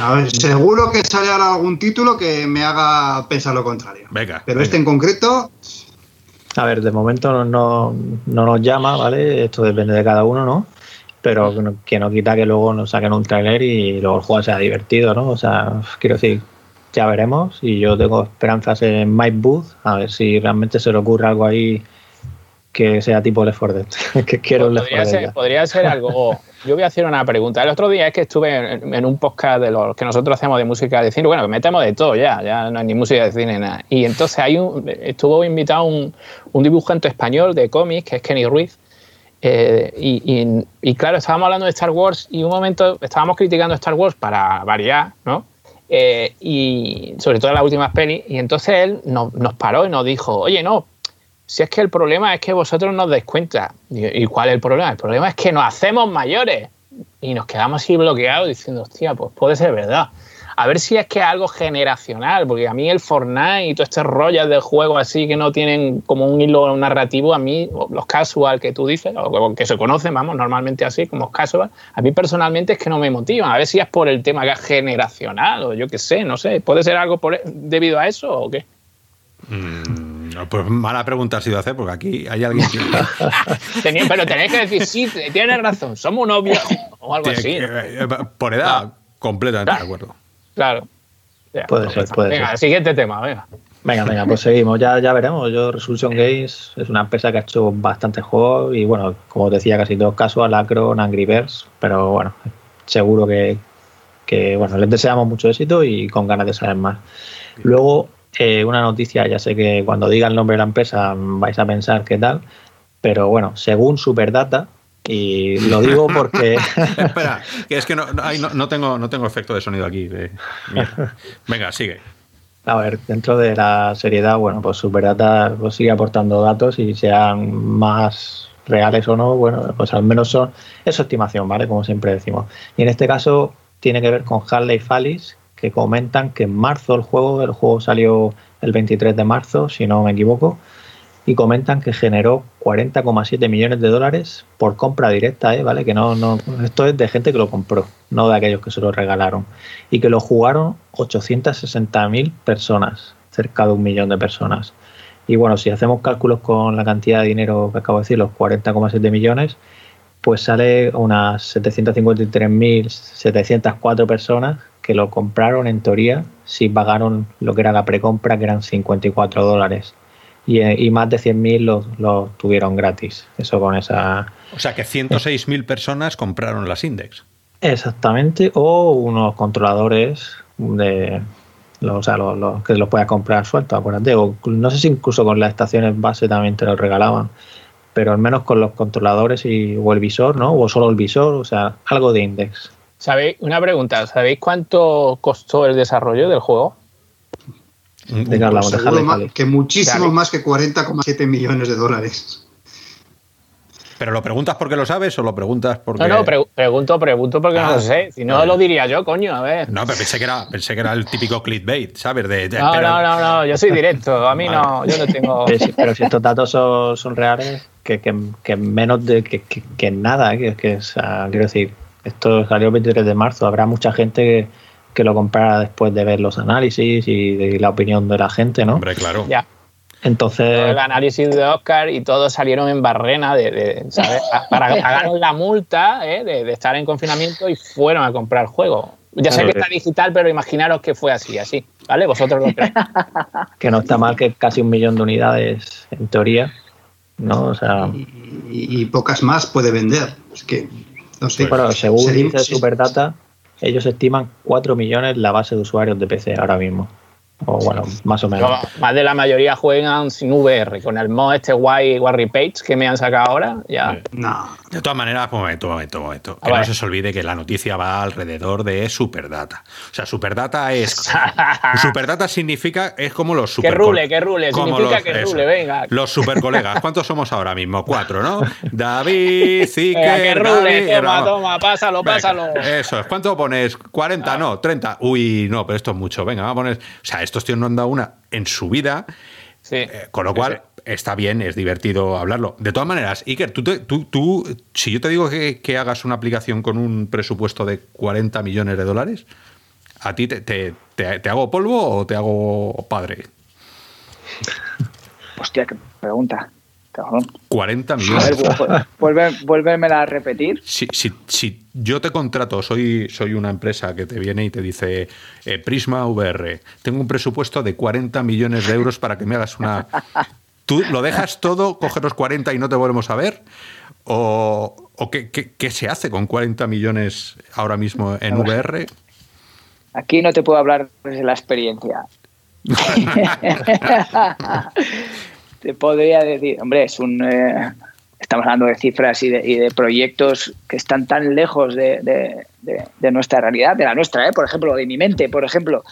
A 0.00 0.14
ver, 0.14 0.30
seguro 0.30 0.90
que 0.90 1.02
sale 1.02 1.30
ahora 1.30 1.54
algún 1.54 1.78
título 1.78 2.16
que 2.16 2.46
me 2.46 2.64
haga 2.64 3.26
pensar 3.28 3.54
lo 3.54 3.64
contrario. 3.64 4.06
Venga. 4.10 4.42
Pero 4.44 4.58
venga. 4.58 4.64
este 4.64 4.76
en 4.76 4.84
concreto. 4.84 5.50
A 6.56 6.64
ver, 6.64 6.80
de 6.80 6.90
momento 6.90 7.32
no, 7.32 7.44
no, 7.44 7.94
no 8.26 8.46
nos 8.46 8.60
llama, 8.60 8.96
¿vale? 8.96 9.44
Esto 9.44 9.62
depende 9.62 9.94
de 9.94 10.04
cada 10.04 10.24
uno, 10.24 10.44
¿no? 10.44 10.66
Pero 11.22 11.52
que 11.84 11.98
no 11.98 12.10
quita 12.10 12.36
que 12.36 12.46
luego 12.46 12.72
nos 12.72 12.90
saquen 12.90 13.12
un 13.12 13.24
trailer 13.24 13.62
y 13.62 14.00
luego 14.00 14.18
el 14.18 14.22
juego 14.22 14.42
sea 14.42 14.58
divertido, 14.58 15.14
¿no? 15.14 15.28
O 15.28 15.36
sea, 15.36 15.82
quiero 15.98 16.14
decir, 16.14 16.40
ya 16.92 17.06
veremos 17.06 17.58
y 17.62 17.80
yo 17.80 17.96
tengo 17.96 18.22
esperanzas 18.24 18.82
en 18.82 19.16
Mike 19.16 19.36
Booth, 19.38 19.66
a 19.84 19.96
ver 19.96 20.10
si 20.10 20.40
realmente 20.40 20.78
se 20.78 20.92
le 20.92 20.98
ocurre 20.98 21.26
algo 21.26 21.44
ahí 21.44 21.82
que 22.72 23.02
sea 23.02 23.22
tipo 23.22 23.44
Left 23.44 23.58
4 23.58 23.76
Dead, 23.76 24.24
que 24.26 24.40
quiero 24.40 24.70
pues 24.70 24.82
podría, 24.82 25.04
ser, 25.04 25.32
podría 25.32 25.66
ser 25.66 25.86
algo... 25.86 26.38
Yo 26.64 26.74
voy 26.74 26.82
a 26.82 26.86
hacer 26.88 27.06
una 27.06 27.24
pregunta. 27.24 27.62
El 27.62 27.68
otro 27.68 27.88
día 27.88 28.08
es 28.08 28.12
que 28.12 28.22
estuve 28.22 28.56
en, 28.56 28.92
en, 28.92 29.04
un 29.04 29.16
podcast 29.16 29.60
de 29.60 29.70
los 29.70 29.94
que 29.94 30.04
nosotros 30.04 30.34
hacemos 30.34 30.58
de 30.58 30.64
música 30.64 31.00
de 31.02 31.12
cine. 31.12 31.28
Bueno, 31.28 31.42
que 31.42 31.48
metemos 31.48 31.84
de 31.84 31.92
todo 31.92 32.16
ya, 32.16 32.42
ya 32.42 32.68
no 32.68 32.80
hay 32.80 32.84
ni 32.84 32.94
música 32.94 33.24
de 33.24 33.32
cine 33.32 33.60
nada. 33.60 33.84
Y 33.88 34.04
entonces 34.04 34.40
hay 34.40 34.58
un, 34.58 34.88
estuvo 34.88 35.44
invitado 35.44 35.84
un, 35.84 36.12
un 36.50 36.62
dibujante 36.64 37.06
español 37.06 37.54
de 37.54 37.70
cómics, 37.70 38.10
que 38.10 38.16
es 38.16 38.22
Kenny 38.22 38.44
Ruiz, 38.44 38.76
eh, 39.40 39.92
y, 39.96 40.64
y, 40.82 40.94
claro, 40.94 41.18
estábamos 41.18 41.46
hablando 41.46 41.66
de 41.66 41.70
Star 41.70 41.90
Wars 41.90 42.26
y 42.30 42.42
un 42.42 42.50
momento 42.50 42.98
estábamos 43.00 43.36
criticando 43.36 43.74
Star 43.74 43.94
Wars 43.94 44.14
para 44.14 44.64
variar, 44.64 45.12
¿no? 45.24 45.44
Eh, 45.88 46.34
y 46.40 47.14
sobre 47.18 47.38
todo 47.38 47.50
en 47.50 47.54
las 47.54 47.64
últimas 47.64 47.92
pelis. 47.92 48.24
Y 48.28 48.38
entonces 48.38 48.74
él 48.74 49.00
nos, 49.04 49.32
nos, 49.34 49.54
paró 49.54 49.86
y 49.86 49.88
nos 49.88 50.04
dijo, 50.04 50.36
oye, 50.36 50.62
no, 50.62 50.86
si 51.46 51.62
es 51.62 51.70
que 51.70 51.80
el 51.80 51.88
problema 51.88 52.34
es 52.34 52.40
que 52.40 52.52
vosotros 52.52 52.92
nos 52.94 53.08
dais 53.08 53.24
cuenta. 53.24 53.74
¿Y, 53.90 54.22
y 54.22 54.26
cuál 54.26 54.48
es 54.48 54.54
el 54.54 54.60
problema? 54.60 54.90
El 54.90 54.96
problema 54.96 55.28
es 55.28 55.34
que 55.34 55.52
nos 55.52 55.64
hacemos 55.64 56.10
mayores. 56.10 56.68
Y 57.20 57.34
nos 57.34 57.46
quedamos 57.46 57.82
así 57.82 57.96
bloqueados 57.96 58.48
diciendo, 58.48 58.82
hostia, 58.82 59.14
pues 59.14 59.32
puede 59.34 59.54
ser 59.54 59.72
verdad 59.72 60.08
a 60.60 60.66
ver 60.66 60.80
si 60.80 60.96
es 60.96 61.06
que 61.06 61.20
es 61.20 61.24
algo 61.24 61.46
generacional, 61.46 62.44
porque 62.44 62.66
a 62.66 62.74
mí 62.74 62.90
el 62.90 62.98
Fortnite 62.98 63.68
y 63.68 63.74
todo 63.76 63.84
este 63.84 64.02
rollo 64.02 64.48
del 64.48 64.60
juego 64.60 64.98
así 64.98 65.28
que 65.28 65.36
no 65.36 65.52
tienen 65.52 66.00
como 66.00 66.26
un 66.26 66.40
hilo 66.40 66.76
narrativo, 66.76 67.32
a 67.32 67.38
mí 67.38 67.70
los 67.90 68.06
casual 68.06 68.58
que 68.58 68.72
tú 68.72 68.84
dices, 68.84 69.14
o 69.16 69.54
que 69.54 69.64
se 69.64 69.78
conocen, 69.78 70.14
vamos, 70.14 70.34
normalmente 70.34 70.84
así 70.84 71.06
como 71.06 71.30
casual, 71.30 71.70
a 71.94 72.02
mí 72.02 72.10
personalmente 72.10 72.72
es 72.72 72.78
que 72.80 72.90
no 72.90 72.98
me 72.98 73.08
motivan. 73.08 73.52
A 73.52 73.56
ver 73.56 73.68
si 73.68 73.78
es 73.78 73.86
por 73.86 74.08
el 74.08 74.20
tema 74.24 74.42
que 74.42 74.50
es 74.50 74.58
generacional 74.58 75.62
o 75.62 75.74
yo 75.74 75.86
qué 75.86 75.96
sé, 75.96 76.24
no 76.24 76.36
sé, 76.36 76.60
¿puede 76.60 76.82
ser 76.82 76.96
algo 76.96 77.18
por, 77.18 77.40
debido 77.44 78.00
a 78.00 78.08
eso 78.08 78.28
o 78.28 78.50
qué? 78.50 78.66
Mm, 79.46 80.44
pues 80.50 80.66
mala 80.66 81.04
pregunta 81.04 81.36
ha 81.36 81.40
sido 81.40 81.60
hacer, 81.60 81.76
porque 81.76 81.92
aquí 81.92 82.26
hay 82.28 82.42
alguien 82.42 82.68
que... 82.68 82.80
Pero 84.08 84.26
tenéis 84.26 84.50
que 84.50 84.66
decir, 84.66 84.84
sí, 84.84 85.08
tienes 85.32 85.62
razón, 85.62 85.96
somos 85.96 86.24
unos 86.24 86.42
viejos 86.42 86.76
o 86.98 87.14
algo 87.14 87.30
así. 87.30 87.58
Eh, 87.60 88.08
por 88.38 88.54
edad, 88.54 88.82
no. 88.82 88.94
completamente 89.20 89.72
de 89.72 89.84
acuerdo. 89.84 90.16
Claro. 90.58 90.88
Ya, 91.52 91.68
puede 91.68 91.88
ser, 91.90 92.04
puede 92.08 92.30
venga, 92.30 92.48
ser. 92.48 92.58
siguiente 92.58 92.92
tema, 92.92 93.20
venga. 93.20 93.46
Venga, 93.84 94.04
venga, 94.04 94.26
pues 94.26 94.40
seguimos, 94.40 94.80
ya, 94.80 94.98
ya 94.98 95.12
veremos. 95.12 95.52
Yo, 95.52 95.70
Resolution 95.70 96.10
Games 96.10 96.72
es 96.74 96.90
una 96.90 97.02
empresa 97.02 97.30
que 97.30 97.38
ha 97.38 97.42
hecho 97.42 97.70
bastantes 97.72 98.24
juegos 98.24 98.74
y, 98.74 98.84
bueno, 98.84 99.14
como 99.28 99.50
decía, 99.50 99.78
casi 99.78 99.96
todos 99.96 100.16
casos, 100.16 100.52
Acron, 100.52 100.98
Angry 100.98 101.26
Birds, 101.26 101.68
pero 101.78 102.10
bueno, 102.10 102.34
seguro 102.86 103.24
que, 103.24 103.56
que, 104.26 104.56
bueno, 104.56 104.76
les 104.78 104.90
deseamos 104.90 105.28
mucho 105.28 105.48
éxito 105.48 105.84
y 105.84 106.08
con 106.08 106.26
ganas 106.26 106.48
de 106.48 106.54
saber 106.54 106.74
más. 106.74 106.98
Luego, 107.62 108.08
eh, 108.36 108.64
una 108.64 108.82
noticia, 108.82 109.28
ya 109.28 109.38
sé 109.38 109.54
que 109.54 109.84
cuando 109.86 110.08
diga 110.08 110.26
el 110.26 110.34
nombre 110.34 110.54
de 110.54 110.58
la 110.58 110.64
empresa 110.64 111.14
vais 111.16 111.58
a 111.58 111.64
pensar 111.66 112.02
qué 112.02 112.18
tal, 112.18 112.40
pero 113.00 113.28
bueno, 113.28 113.56
según 113.56 113.96
Superdata, 113.96 114.66
y 115.08 115.58
lo 115.70 115.80
digo 115.80 116.06
porque. 116.06 116.54
Espera, 116.96 117.40
que 117.66 117.78
es 117.78 117.86
que 117.86 117.96
no, 117.96 118.12
no, 118.12 118.50
no, 118.52 118.68
tengo, 118.68 118.98
no 118.98 119.08
tengo 119.08 119.26
efecto 119.26 119.54
de 119.54 119.62
sonido 119.62 119.86
aquí. 119.86 120.06
De... 120.06 120.30
Venga, 121.48 121.72
sigue. 121.72 121.98
A 122.66 122.76
ver, 122.76 122.98
dentro 123.08 123.38
de 123.38 123.56
la 123.56 123.94
seriedad, 123.94 124.36
bueno, 124.36 124.60
pues 124.60 124.76
Superdata 124.76 125.54
pues 125.58 125.76
sigue 125.76 125.90
aportando 125.90 126.42
datos 126.42 126.78
y 126.78 126.94
sean 126.94 127.54
más 127.54 128.50
reales 128.66 129.08
o 129.08 129.16
no, 129.16 129.34
bueno, 129.36 129.74
pues 129.78 129.94
al 129.94 130.02
menos 130.02 130.28
son. 130.28 130.52
Es 130.84 131.00
estimación, 131.00 131.48
¿vale? 131.48 131.66
Como 131.66 131.84
siempre 131.84 132.12
decimos. 132.12 132.44
Y 132.76 132.82
en 132.82 132.88
este 132.88 133.06
caso 133.06 133.54
tiene 133.80 134.02
que 134.02 134.10
ver 134.10 134.24
con 134.24 134.42
Harley 134.50 134.78
Fallis, 134.78 135.38
que 135.56 135.70
comentan 135.70 136.32
que 136.32 136.42
en 136.42 136.54
marzo 136.54 136.94
el 136.94 137.00
juego, 137.00 137.42
el 137.42 137.52
juego 137.52 137.80
salió 137.80 138.34
el 138.60 138.72
23 138.72 139.16
de 139.16 139.24
marzo, 139.24 139.70
si 139.70 139.86
no 139.86 140.02
me 140.02 140.12
equivoco 140.12 140.58
y 141.28 141.34
comentan 141.34 141.82
que 141.82 141.92
generó 141.92 142.44
40,7 142.60 143.50
millones 143.50 143.82
de 143.82 143.88
dólares 143.88 144.46
por 144.56 144.76
compra 144.76 145.10
directa, 145.10 145.54
¿eh? 145.54 145.62
¿vale? 145.62 145.84
Que 145.84 145.92
no, 145.92 146.14
no, 146.14 146.38
esto 146.64 146.86
es 146.86 146.96
de 146.96 147.06
gente 147.06 147.32
que 147.32 147.38
lo 147.38 147.50
compró, 147.50 147.84
no 148.08 148.30
de 148.30 148.36
aquellos 148.38 148.62
que 148.62 148.70
se 148.70 148.80
lo 148.80 148.92
regalaron. 148.92 149.44
Y 149.90 150.00
que 150.00 150.08
lo 150.08 150.20
jugaron 150.20 150.76
860.000 150.92 152.32
personas, 152.46 153.14
cerca 153.30 153.66
de 153.66 153.74
un 153.74 153.82
millón 153.82 154.08
de 154.08 154.16
personas. 154.16 154.72
Y 155.26 155.36
bueno, 155.36 155.58
si 155.58 155.68
hacemos 155.68 156.00
cálculos 156.00 156.40
con 156.40 156.76
la 156.76 156.84
cantidad 156.86 157.20
de 157.20 157.28
dinero 157.28 157.68
que 157.72 157.78
acabo 157.80 157.98
de 157.98 158.04
decir, 158.04 158.16
los 158.16 158.30
40,7 158.30 159.10
millones, 159.10 159.58
pues 160.22 160.40
sale 160.40 160.88
unas 160.96 161.56
753.704 161.56 164.06
personas 164.06 164.60
que 164.80 164.94
lo 164.94 165.10
compraron 165.10 165.66
en 165.66 165.82
teoría 165.82 166.24
si 166.46 166.70
pagaron 166.70 167.26
lo 167.40 167.54
que 167.54 167.60
era 167.60 167.72
la 167.72 167.84
precompra, 167.84 168.38
que 168.38 168.44
eran 168.44 168.62
54 168.62 169.44
dólares. 169.44 169.94
Y, 170.48 170.62
y 170.62 170.90
más 170.90 171.10
de 171.10 171.18
100.000 171.18 171.60
los, 171.60 171.86
los 172.00 172.36
tuvieron 172.38 172.74
gratis. 172.74 173.28
Eso 173.36 173.60
con 173.60 173.76
esa... 173.76 174.32
O 174.56 174.58
sea 174.58 174.74
que 174.74 174.82
106.000 174.82 175.66
personas 175.66 176.16
compraron 176.16 176.66
las 176.66 176.82
Index. 176.84 177.22
Exactamente, 177.60 178.50
o 178.54 178.92
unos 178.92 179.34
controladores 179.34 180.30
de, 180.56 181.20
o 181.82 182.02
sea, 182.02 182.16
los, 182.16 182.38
los- 182.38 182.62
que 182.64 182.74
los 182.76 182.88
puedas 182.88 183.06
comprar 183.06 183.44
sueltos, 183.44 183.78
acuérdate. 183.78 184.14
O 184.14 184.34
no 184.46 184.70
sé 184.70 184.78
si 184.78 184.88
incluso 184.88 185.22
con 185.24 185.38
las 185.38 185.50
estaciones 185.50 186.00
base 186.00 186.28
también 186.28 186.56
te 186.56 186.64
los 186.64 186.78
regalaban, 186.80 187.28
pero 187.92 188.12
al 188.12 188.18
menos 188.18 188.44
con 188.44 188.58
los 188.60 188.72
controladores 188.72 189.44
y, 189.44 189.76
o 189.76 189.92
el 189.92 190.00
visor, 190.00 190.36
¿no? 190.36 190.54
O 190.54 190.68
solo 190.70 190.88
el 190.88 190.96
visor, 190.96 191.34
o 191.34 191.44
sea, 191.44 191.74
algo 191.86 192.12
de 192.14 192.20
index. 192.22 192.70
¿Sabéis? 192.96 193.36
Una 193.40 193.60
pregunta, 193.60 194.06
¿sabéis 194.06 194.38
cuánto 194.40 195.18
costó 195.20 195.66
el 195.66 195.76
desarrollo 195.76 196.28
del 196.30 196.40
juego? 196.40 196.74
Más- 199.02 199.32
que 199.32 199.44
muchísimo 199.44 200.00
Dale. 200.04 200.12
más 200.12 200.30
que 200.30 200.42
40,7 200.44 201.26
millones 201.26 201.68
de 201.68 201.76
dólares. 201.76 202.44
¿Pero 203.98 204.12
lo 204.12 204.22
preguntas 204.22 204.54
porque 204.54 204.76
lo 204.76 204.86
sabes 204.86 205.18
o 205.18 205.24
lo 205.24 205.34
preguntas 205.34 205.78
porque.? 205.84 206.06
No, 206.06 206.18
no, 206.18 206.24
pre- 206.24 206.44
pregunto, 206.54 207.00
pregunto 207.00 207.40
porque 207.42 207.58
no 207.58 207.72
lo 207.72 207.80
sé. 207.80 208.12
Si 208.12 208.24
no, 208.24 208.34
vale. 208.34 208.46
lo 208.46 208.56
diría 208.56 208.86
yo, 208.86 209.04
coño, 209.04 209.34
a 209.34 209.40
ver. 209.40 209.70
No, 209.72 209.84
pero 209.86 209.98
pensé 209.98 210.18
que 210.18 210.24
era, 210.24 210.46
pensé 210.48 210.74
que 210.74 210.80
era 210.80 210.92
el 210.92 211.04
típico 211.04 211.42
clickbait, 211.42 211.96
¿sabes? 211.96 212.28
De, 212.28 212.48
de- 212.48 212.60
No, 212.60 212.70
pero- 212.70 212.88
no, 212.88 213.02
no, 213.02 213.18
no, 213.20 213.46
yo 213.46 213.58
soy 213.58 213.72
directo. 213.72 214.28
A 214.28 214.36
mí 214.36 214.46
no, 214.48 214.84
yo 214.86 214.98
no 214.98 215.06
tengo. 215.12 215.44
Pero 215.46 215.58
si, 215.58 215.72
pero 215.72 215.94
si 215.96 216.04
estos 216.04 216.22
datos 216.22 216.48
son, 216.50 216.96
son 216.96 217.16
reales, 217.16 217.68
que, 217.82 218.00
que- 218.00 218.14
que 218.44 218.54
menos 218.54 219.04
de 219.04 219.24
que, 219.24 219.40
que- 219.42 219.64
que 219.76 219.90
nada, 219.90 220.32
¿eh? 220.34 220.38
que, 220.38 220.54
que, 220.54 220.76
o 220.76 220.82
sea, 220.82 221.26
quiero 221.30 221.46
decir, 221.46 221.72
esto 222.04 222.46
salió 222.46 222.68
el 222.68 222.74
23 222.74 223.04
de 223.04 223.14
marzo, 223.14 223.48
habrá 223.48 223.66
mucha 223.66 223.90
gente 223.92 224.22
que, 224.22 224.48
que 224.98 225.04
lo 225.04 225.14
comprará 225.14 225.60
después 225.60 225.94
de 225.94 226.02
ver 226.02 226.18
los 226.18 226.38
análisis 226.38 227.06
y 227.06 227.36
de 227.36 227.60
la 227.60 227.68
opinión 227.70 228.08
de 228.08 228.18
la 228.18 228.28
gente, 228.28 228.64
¿no? 228.64 228.74
Hombre, 228.74 228.96
claro. 228.96 229.24
Ya. 229.28 229.46
Entonces, 230.02 230.70
El 230.70 230.76
análisis 230.78 231.30
de 231.30 231.44
Oscar 231.44 231.88
y 231.88 232.00
todos 232.00 232.32
salieron 232.32 232.68
en 232.68 232.82
barrena 232.82 233.36
de, 233.36 233.50
de, 233.52 233.84
¿sabes? 233.90 234.20
A- 234.32 234.48
para 234.48 234.68
pagaron 234.82 235.20
la 235.20 235.32
multa 235.32 236.00
¿eh? 236.04 236.24
de, 236.24 236.42
de 236.42 236.52
estar 236.52 236.74
en 236.74 236.84
confinamiento 236.84 237.48
y 237.48 237.54
fueron 237.54 238.02
a 238.02 238.10
comprar 238.10 238.42
el 238.46 238.48
juego. 238.48 238.94
Ya 239.12 239.30
sé 239.30 239.44
que 239.44 239.50
está 239.50 239.68
digital, 239.68 240.12
pero 240.12 240.28
imaginaros 240.28 240.80
que 240.80 240.96
fue 240.96 241.12
así, 241.12 241.38
así. 241.38 241.64
¿Vale? 241.88 242.06
Vosotros 242.08 242.40
lo 242.44 242.52
creéis. 242.52 242.72
que 243.60 243.70
no 243.70 243.78
está 243.78 243.98
mal 243.98 244.16
que 244.16 244.32
casi 244.32 244.62
un 244.62 244.68
millón 244.70 244.96
de 244.96 245.02
unidades, 245.02 245.86
en 245.92 246.08
teoría, 246.08 246.52
¿no? 247.18 247.46
O 247.46 247.54
sea, 247.54 247.88
Y, 247.94 248.80
y 248.82 248.84
pocas 248.86 249.22
más 249.22 249.46
puede 249.46 249.70
vender. 249.70 250.08
Es 250.34 250.42
que, 250.42 250.68
no 251.20 251.30
sé. 251.30 251.46
bueno, 251.46 251.70
según 251.70 252.00
Sería- 252.00 252.24
dice 252.24 252.38
Superdata, 252.40 253.14
ellos 253.60 253.86
estiman 253.86 254.30
4 254.44 254.76
millones 254.76 255.16
la 255.16 255.32
base 255.32 255.54
de 255.54 255.62
usuarios 255.62 255.98
de 255.98 256.06
PC 256.06 256.34
ahora 256.38 256.58
mismo. 256.58 256.88
O 257.46 257.58
bueno, 257.58 257.82
más 258.02 258.24
o 258.24 258.28
menos. 258.28 258.50
Pero 258.50 258.80
más 258.80 258.94
de 258.94 259.04
la 259.04 259.14
mayoría 259.14 259.54
juegan 259.54 260.10
sin 260.10 260.32
VR, 260.32 260.82
con 260.82 260.98
el 260.98 261.08
mod 261.08 261.34
este 261.34 261.52
guay 261.52 261.98
Warry 261.98 262.26
Page 262.26 262.54
que 262.66 262.74
me 262.74 262.88
han 262.88 262.96
sacado 262.96 263.30
ahora. 263.30 263.58
Ya. 263.68 264.02
No. 264.10 264.48
De 264.70 264.82
todas 264.82 264.96
maneras, 264.96 265.28
un 265.32 265.38
momento, 265.40 265.68
momento, 265.68 265.98
un 265.98 266.04
momento. 266.04 266.38
Que 266.38 266.52
Ah, 266.52 266.58
no 266.58 266.64
se 266.64 266.72
os 266.72 266.82
olvide 266.82 267.12
que 267.12 267.22
la 267.22 267.34
noticia 267.34 267.76
va 267.78 268.02
alrededor 268.02 268.64
de 268.64 268.88
Superdata. 268.90 269.64
O 269.90 269.94
sea, 269.94 270.04
Superdata 270.04 270.72
es. 270.74 271.10
Superdata 271.80 272.28
significa, 272.28 272.94
es 272.98 273.14
como 273.14 273.34
los 273.34 273.52
super. 273.54 273.74
rule, 273.76 274.06
que 274.08 274.20
rule, 274.20 274.50
como 274.52 274.76
significa 274.76 275.02
que 275.02 275.22
rule, 275.24 275.46
venga. 275.46 275.86
Los 275.88 276.10
super 276.10 276.40
colegas. 276.40 276.80
¿Cuántos 276.80 277.06
somos 277.06 277.32
ahora 277.32 277.54
mismo? 277.54 277.84
Cuatro, 277.84 278.22
¿no? 278.22 278.42
David, 278.72 279.66
Zique. 279.68 279.98
Venga, 279.98 280.16
que 280.16 280.34
rule, 280.34 280.84
Gaby, 280.86 281.06
toma, 281.06 281.24
toma, 281.24 281.58
pásalo, 281.58 282.02
Venga, 282.02 282.14
pásalo. 282.16 282.54
Eso 282.56 283.00
es. 283.00 283.06
¿Cuánto 283.06 283.36
pones? 283.36 283.76
40, 283.76 284.36
no, 284.36 284.58
30. 284.58 284.98
Uy, 285.00 285.48
no, 285.50 285.66
pero 285.66 285.76
esto 285.76 285.92
es 285.92 285.96
mucho. 285.96 286.24
Venga, 286.26 286.42
vamos 286.42 286.52
a 286.52 286.56
poner. 286.56 286.76
O 286.76 287.04
sea, 287.04 287.22
estos 287.22 287.44
tíos 287.44 287.58
no 287.58 287.66
han 287.66 287.76
dado 287.76 287.88
una 287.88 288.14
en 288.30 288.46
su 288.46 288.68
vida. 288.68 289.06
Sí. 289.62 289.76
Eh, 289.76 290.08
con 290.10 290.24
lo 290.24 290.34
cual, 290.34 290.62
está 290.84 291.14
bien, 291.14 291.42
es 291.42 291.54
divertido 291.56 292.16
hablarlo. 292.18 292.56
De 292.58 292.72
todas 292.72 292.86
maneras, 292.86 293.24
Iker, 293.26 293.50
tú, 293.50 293.62
te- 293.64 293.78
tú, 293.80 294.04
tú 294.04 294.56
si 294.74 294.90
yo 294.90 295.00
te 295.00 295.08
digo 295.08 295.28
que, 295.30 295.60
que 295.60 295.78
hagas 295.78 296.04
una 296.04 296.14
aplicación 296.14 296.62
con 296.62 296.78
un 296.78 297.06
presupuesto 297.08 297.64
de 297.64 297.78
40 297.92 298.42
millones 298.42 298.76
de 298.78 298.84
dólares, 298.84 299.26
¿a 300.00 300.14
ti 300.14 300.28
te, 300.28 300.40
te- 300.40 300.74
te- 300.94 301.28
hago 301.28 301.50
polvo 301.50 301.98
o 301.98 302.06
te 302.06 302.14
hago 302.14 302.86
padre? 302.88 303.24
Hostia, 305.38 305.66
qué 305.66 305.76
pregunta. 306.00 306.50
Cabrón. 306.90 307.26
40 307.48 307.94
A 307.94 307.96
ver, 307.96 308.04
millones. 308.06 309.46
vuélvemela 309.46 310.02
a 310.02 310.06
repetir. 310.06 310.60
Si, 310.64 310.88
si- 310.90 311.12
si 311.28 311.62
yo 311.72 312.00
te 312.00 312.10
contrato, 312.10 312.60
soy, 312.60 313.08
soy 313.08 313.34
una 313.34 313.50
empresa 313.50 313.94
que 313.94 314.04
te 314.06 314.18
viene 314.18 314.44
y 314.46 314.50
te 314.50 314.60
dice 314.62 315.06
eh, 315.44 315.58
Prisma 315.58 316.04
VR, 316.06 316.60
tengo 316.82 317.00
un 317.00 317.06
presupuesto 317.06 317.62
de 317.62 317.76
40 317.76 318.20
millones 318.24 318.66
de 318.66 318.74
euros 318.74 318.98
para 318.98 319.16
que 319.16 319.26
me 319.26 319.36
hagas 319.36 319.60
una... 319.60 319.86
¿Tú 320.68 320.82
lo 320.90 321.00
dejas 321.00 321.40
todo, 321.40 321.78
coges 321.78 322.02
los 322.02 322.12
40 322.12 322.52
y 322.52 322.58
no 322.58 322.68
te 322.68 322.76
volvemos 322.76 323.08
a 323.08 323.16
ver? 323.16 323.42
¿O, 324.04 324.76
o 324.96 325.10
qué, 325.10 325.30
qué- 325.30 325.52
qué 325.56 325.70
se 325.70 325.88
hace 325.88 326.10
con 326.10 326.26
40 326.26 326.66
millones 326.66 327.36
ahora 327.54 327.78
mismo 327.78 328.18
en 328.20 328.36
VR? 328.36 328.86
Aquí 329.94 330.20
no 330.20 330.30
te 330.32 330.42
puedo 330.42 330.58
hablar 330.58 330.88
desde 331.04 331.24
la 331.24 331.32
experiencia. 331.32 332.02
te 335.60 335.74
podría 335.74 336.20
decir, 336.20 336.58
hombre, 336.60 336.84
es 336.84 337.00
un. 337.00 337.22
eh, 337.24 337.72
estamos 338.20 338.44
hablando 338.46 338.66
de 338.66 338.74
cifras 338.74 339.22
y 339.22 339.30
de, 339.30 339.40
y 339.46 339.54
de 339.56 339.70
proyectos 339.70 340.52
que 340.68 340.76
están 340.76 341.06
tan 341.06 341.34
lejos 341.34 341.74
de, 341.74 342.00
de- 342.02 342.46
de- 342.62 342.84
de 342.98 343.10
nuestra 343.10 343.40
realidad, 343.40 343.76
de 343.76 343.84
la 343.84 343.94
nuestra, 343.94 344.28
¿eh? 344.28 344.32
por 344.32 344.44
ejemplo, 344.44 344.74
de 344.74 344.86
mi 344.86 344.98
mente, 344.98 345.28
por 345.28 345.44
ejemplo, 345.44 345.82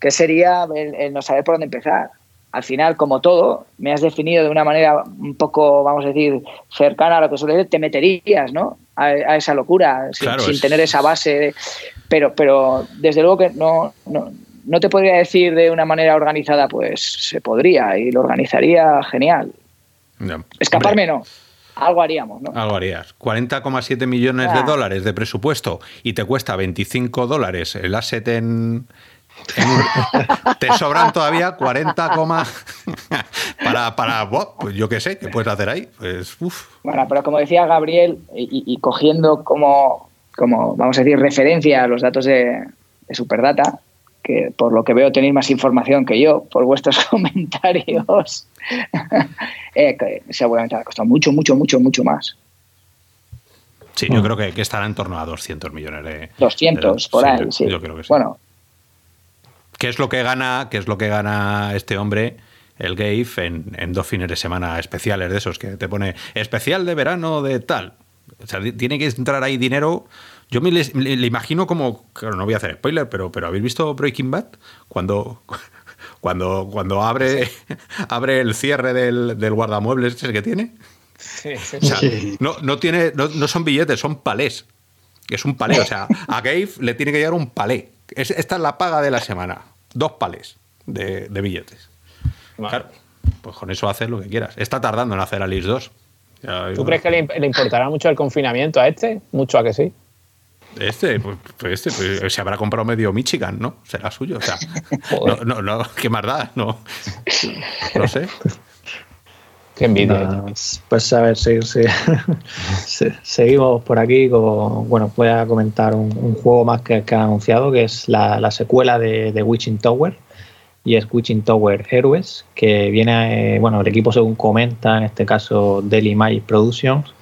que 0.00 0.10
sería 0.10 0.64
el, 0.74 0.94
el 0.94 1.12
no 1.12 1.22
saber 1.22 1.44
por 1.44 1.54
dónde 1.54 1.64
empezar. 1.66 2.10
Al 2.50 2.62
final, 2.62 2.96
como 2.96 3.20
todo, 3.20 3.66
me 3.76 3.92
has 3.92 4.00
definido 4.00 4.42
de 4.42 4.50
una 4.50 4.64
manera 4.64 5.04
un 5.04 5.34
poco, 5.34 5.82
vamos 5.84 6.04
a 6.04 6.08
decir, 6.08 6.42
cercana 6.70 7.18
a 7.18 7.20
lo 7.20 7.28
que 7.30 7.36
suele 7.36 7.64
te 7.66 7.78
meterías, 7.78 8.52
¿no? 8.52 8.78
A, 8.96 9.04
a 9.06 9.36
esa 9.36 9.52
locura, 9.54 10.08
sin, 10.12 10.26
Claro, 10.26 10.42
sin 10.42 10.54
es- 10.54 10.60
tener 10.60 10.80
esa 10.80 11.02
base. 11.02 11.38
de- 11.38 11.54
pero, 12.08 12.34
pero 12.34 12.86
desde 12.96 13.20
luego 13.20 13.36
que 13.36 13.50
no, 13.50 13.92
no, 14.06 14.32
no 14.64 14.80
te 14.80 14.88
podría 14.88 15.16
decir 15.16 15.54
de 15.54 15.70
una 15.70 15.84
manera 15.84 16.14
organizada, 16.16 16.68
pues 16.68 17.02
se 17.02 17.40
podría 17.42 17.98
y 17.98 18.10
lo 18.12 18.20
organizaría 18.22 19.02
genial. 19.04 19.52
Escaparme 20.58 21.02
Hombre, 21.02 21.06
no, 21.06 21.22
algo 21.76 22.02
haríamos, 22.02 22.42
¿no? 22.42 22.50
Algo 22.54 22.74
harías. 22.76 23.14
40,7 23.18 24.06
millones 24.06 24.52
de 24.52 24.58
Ah. 24.60 24.64
dólares 24.66 25.04
de 25.04 25.12
presupuesto 25.12 25.80
y 26.02 26.14
te 26.14 26.24
cuesta 26.24 26.56
25 26.56 27.26
dólares 27.26 27.76
el 27.76 27.94
asset 27.94 28.26
en... 28.28 28.86
te 30.58 30.72
sobran 30.72 31.12
todavía 31.12 31.52
40, 31.52 32.10
coma- 32.10 32.46
para, 33.62 33.94
para 33.96 34.24
buah, 34.24 34.56
pues 34.60 34.74
yo 34.74 34.88
qué 34.88 35.00
sé, 35.00 35.18
¿qué 35.18 35.28
puedes 35.28 35.48
hacer 35.48 35.68
ahí? 35.68 35.88
Pues, 35.98 36.36
uf. 36.40 36.66
Bueno, 36.82 37.06
pero 37.08 37.22
como 37.22 37.38
decía 37.38 37.66
Gabriel, 37.66 38.18
y, 38.34 38.64
y 38.66 38.78
cogiendo 38.80 39.44
como, 39.44 40.08
como, 40.36 40.76
vamos 40.76 40.98
a 40.98 41.02
decir, 41.02 41.18
referencia 41.18 41.84
a 41.84 41.86
los 41.88 42.02
datos 42.02 42.24
de, 42.24 42.64
de 43.08 43.14
Superdata, 43.14 43.78
que 44.22 44.52
por 44.56 44.72
lo 44.72 44.84
que 44.84 44.92
veo 44.94 45.10
tenéis 45.12 45.32
más 45.34 45.50
información 45.50 46.04
que 46.04 46.20
yo 46.20 46.44
por 46.50 46.64
vuestros 46.64 46.98
comentarios, 47.10 48.46
eh, 49.74 49.96
que 49.96 50.22
seguramente 50.30 50.76
ha 50.76 50.84
costado 50.84 51.06
mucho, 51.08 51.32
mucho, 51.32 51.56
mucho, 51.56 51.80
mucho 51.80 52.04
más. 52.04 52.36
Sí, 53.94 54.06
yo 54.12 54.22
creo 54.22 54.36
que, 54.36 54.52
que 54.52 54.62
estará 54.62 54.86
en 54.86 54.94
torno 54.94 55.18
a 55.18 55.24
200 55.24 55.72
millones 55.72 56.04
de... 56.04 56.30
200 56.38 57.04
de- 57.04 57.10
por 57.10 57.24
sí, 57.24 57.30
ahí, 57.30 57.44
yo- 57.46 57.50
sí. 57.52 57.66
Yo 57.68 57.80
creo 57.80 57.96
que 57.96 58.04
sí. 58.04 58.08
Bueno, 58.08 58.38
¿Qué 59.78 59.88
es 59.88 59.98
lo 59.98 60.08
que 60.08 60.22
gana, 60.22 60.68
qué 60.70 60.78
es 60.78 60.86
lo 60.88 60.98
que 60.98 61.08
gana 61.08 61.74
este 61.74 61.96
hombre, 61.98 62.36
el 62.78 62.96
Gave, 62.96 63.26
en, 63.46 63.72
en 63.78 63.92
dos 63.92 64.06
fines 64.06 64.28
de 64.28 64.36
semana 64.36 64.78
especiales 64.78 65.30
de 65.30 65.38
esos 65.38 65.58
que 65.58 65.76
te 65.76 65.88
pone 65.88 66.14
especial 66.34 66.84
de 66.84 66.94
verano 66.94 67.42
de 67.42 67.60
tal? 67.60 67.94
O 68.42 68.46
sea, 68.46 68.60
tiene 68.76 68.98
que 68.98 69.06
entrar 69.06 69.42
ahí 69.42 69.56
dinero. 69.56 70.06
Yo 70.50 70.60
me 70.60 70.70
le, 70.70 71.26
imagino 71.26 71.66
como, 71.66 72.10
claro, 72.12 72.36
no 72.36 72.44
voy 72.44 72.54
a 72.54 72.58
hacer 72.58 72.74
spoiler, 72.74 73.08
pero, 73.08 73.30
pero 73.32 73.46
¿habéis 73.46 73.62
visto 73.62 73.94
Breaking 73.94 74.30
Bad? 74.30 74.46
Cuando, 74.88 75.42
cuando, 76.20 76.68
cuando 76.70 77.02
abre, 77.02 77.48
abre 78.08 78.40
el 78.40 78.54
cierre 78.54 78.92
del, 78.92 79.38
del 79.38 79.52
guardamuebles 79.54 80.14
ese 80.14 80.32
que 80.32 80.42
tiene. 80.42 80.74
Sí, 81.18 81.50
sí, 81.56 81.78
O 81.80 81.84
sea, 81.84 81.96
Sí. 81.98 82.36
no, 82.40 82.56
no, 82.62 82.78
tiene, 82.78 83.12
no, 83.14 83.28
no 83.28 83.48
son 83.48 83.64
billetes, 83.64 83.98
son 84.00 84.22
palés. 84.22 84.66
Es 85.28 85.44
un 85.44 85.56
palé. 85.56 85.78
O 85.80 85.84
sea, 85.84 86.06
a 86.28 86.40
Gabe 86.40 86.68
le 86.80 86.94
tiene 86.94 87.12
que 87.12 87.18
llegar 87.18 87.34
un 87.34 87.50
palé. 87.50 87.90
Es- 88.14 88.30
esta 88.30 88.56
es 88.56 88.60
la 88.62 88.78
paga 88.78 89.00
de 89.00 89.10
la 89.10 89.20
semana. 89.20 89.62
Dos 89.94 90.12
palés 90.12 90.56
de, 90.86 91.28
de 91.28 91.40
billetes. 91.40 91.88
Vale. 92.56 92.70
Claro, 92.70 92.88
pues 93.42 93.56
con 93.56 93.70
eso 93.70 93.88
haces 93.88 94.08
lo 94.10 94.20
que 94.20 94.28
quieras. 94.28 94.54
Está 94.56 94.80
tardando 94.80 95.14
en 95.14 95.20
hacer 95.20 95.42
Alice 95.42 95.66
2. 95.66 95.90
Ya 96.42 96.72
¿Tú 96.74 96.84
crees 96.84 97.02
que 97.02 97.10
le, 97.10 97.24
imp- 97.26 97.38
le 97.38 97.46
importará 97.46 97.88
mucho 97.88 98.08
el 98.08 98.14
confinamiento 98.16 98.80
a 98.80 98.88
este? 98.88 99.20
Mucho 99.32 99.58
a 99.58 99.64
que 99.64 99.72
sí. 99.72 99.92
Este, 100.78 101.18
pues, 101.18 101.36
pues 101.56 101.86
este, 101.86 101.90
pues, 102.20 102.32
se 102.32 102.40
habrá 102.40 102.56
comprado 102.56 102.84
medio 102.84 103.12
Michigan, 103.12 103.56
¿no? 103.58 103.76
Será 103.84 104.10
suyo. 104.10 104.38
O 104.38 104.40
sea, 104.40 104.56
no, 105.26 105.36
no, 105.44 105.62
no, 105.62 105.82
¿qué 105.96 106.08
más 106.08 106.24
da? 106.24 106.52
No, 106.54 106.78
no 107.94 108.06
sé. 108.08 108.28
Qué 109.78 109.84
envidia. 109.84 110.18
Nada, 110.24 110.44
pues 110.88 111.12
a 111.12 111.22
ver, 111.22 111.36
sí, 111.36 111.62
sí. 111.62 111.82
Se- 112.84 113.14
seguimos 113.22 113.82
por 113.84 113.98
aquí 114.00 114.28
con, 114.28 114.88
bueno, 114.88 115.10
voy 115.16 115.28
a 115.28 115.46
comentar 115.46 115.94
un, 115.94 116.10
un 116.20 116.34
juego 116.34 116.64
más 116.64 116.82
que, 116.82 117.02
que 117.04 117.14
han 117.14 117.22
anunciado, 117.22 117.70
que 117.70 117.84
es 117.84 118.08
la, 118.08 118.40
la 118.40 118.50
secuela 118.50 118.98
de, 118.98 119.30
de 119.32 119.42
Witching 119.42 119.78
Tower, 119.78 120.16
y 120.84 120.96
es 120.96 121.06
Witching 121.10 121.42
Tower 121.42 121.86
Heroes, 121.90 122.44
que 122.56 122.90
viene, 122.90 123.54
eh, 123.56 123.58
bueno, 123.60 123.80
el 123.80 123.86
equipo 123.86 124.10
según 124.10 124.34
comenta, 124.34 124.98
en 124.98 125.04
este 125.04 125.24
caso 125.24 125.80
Daily 125.82 126.16
Magic 126.16 126.42
Productions, 126.44 127.12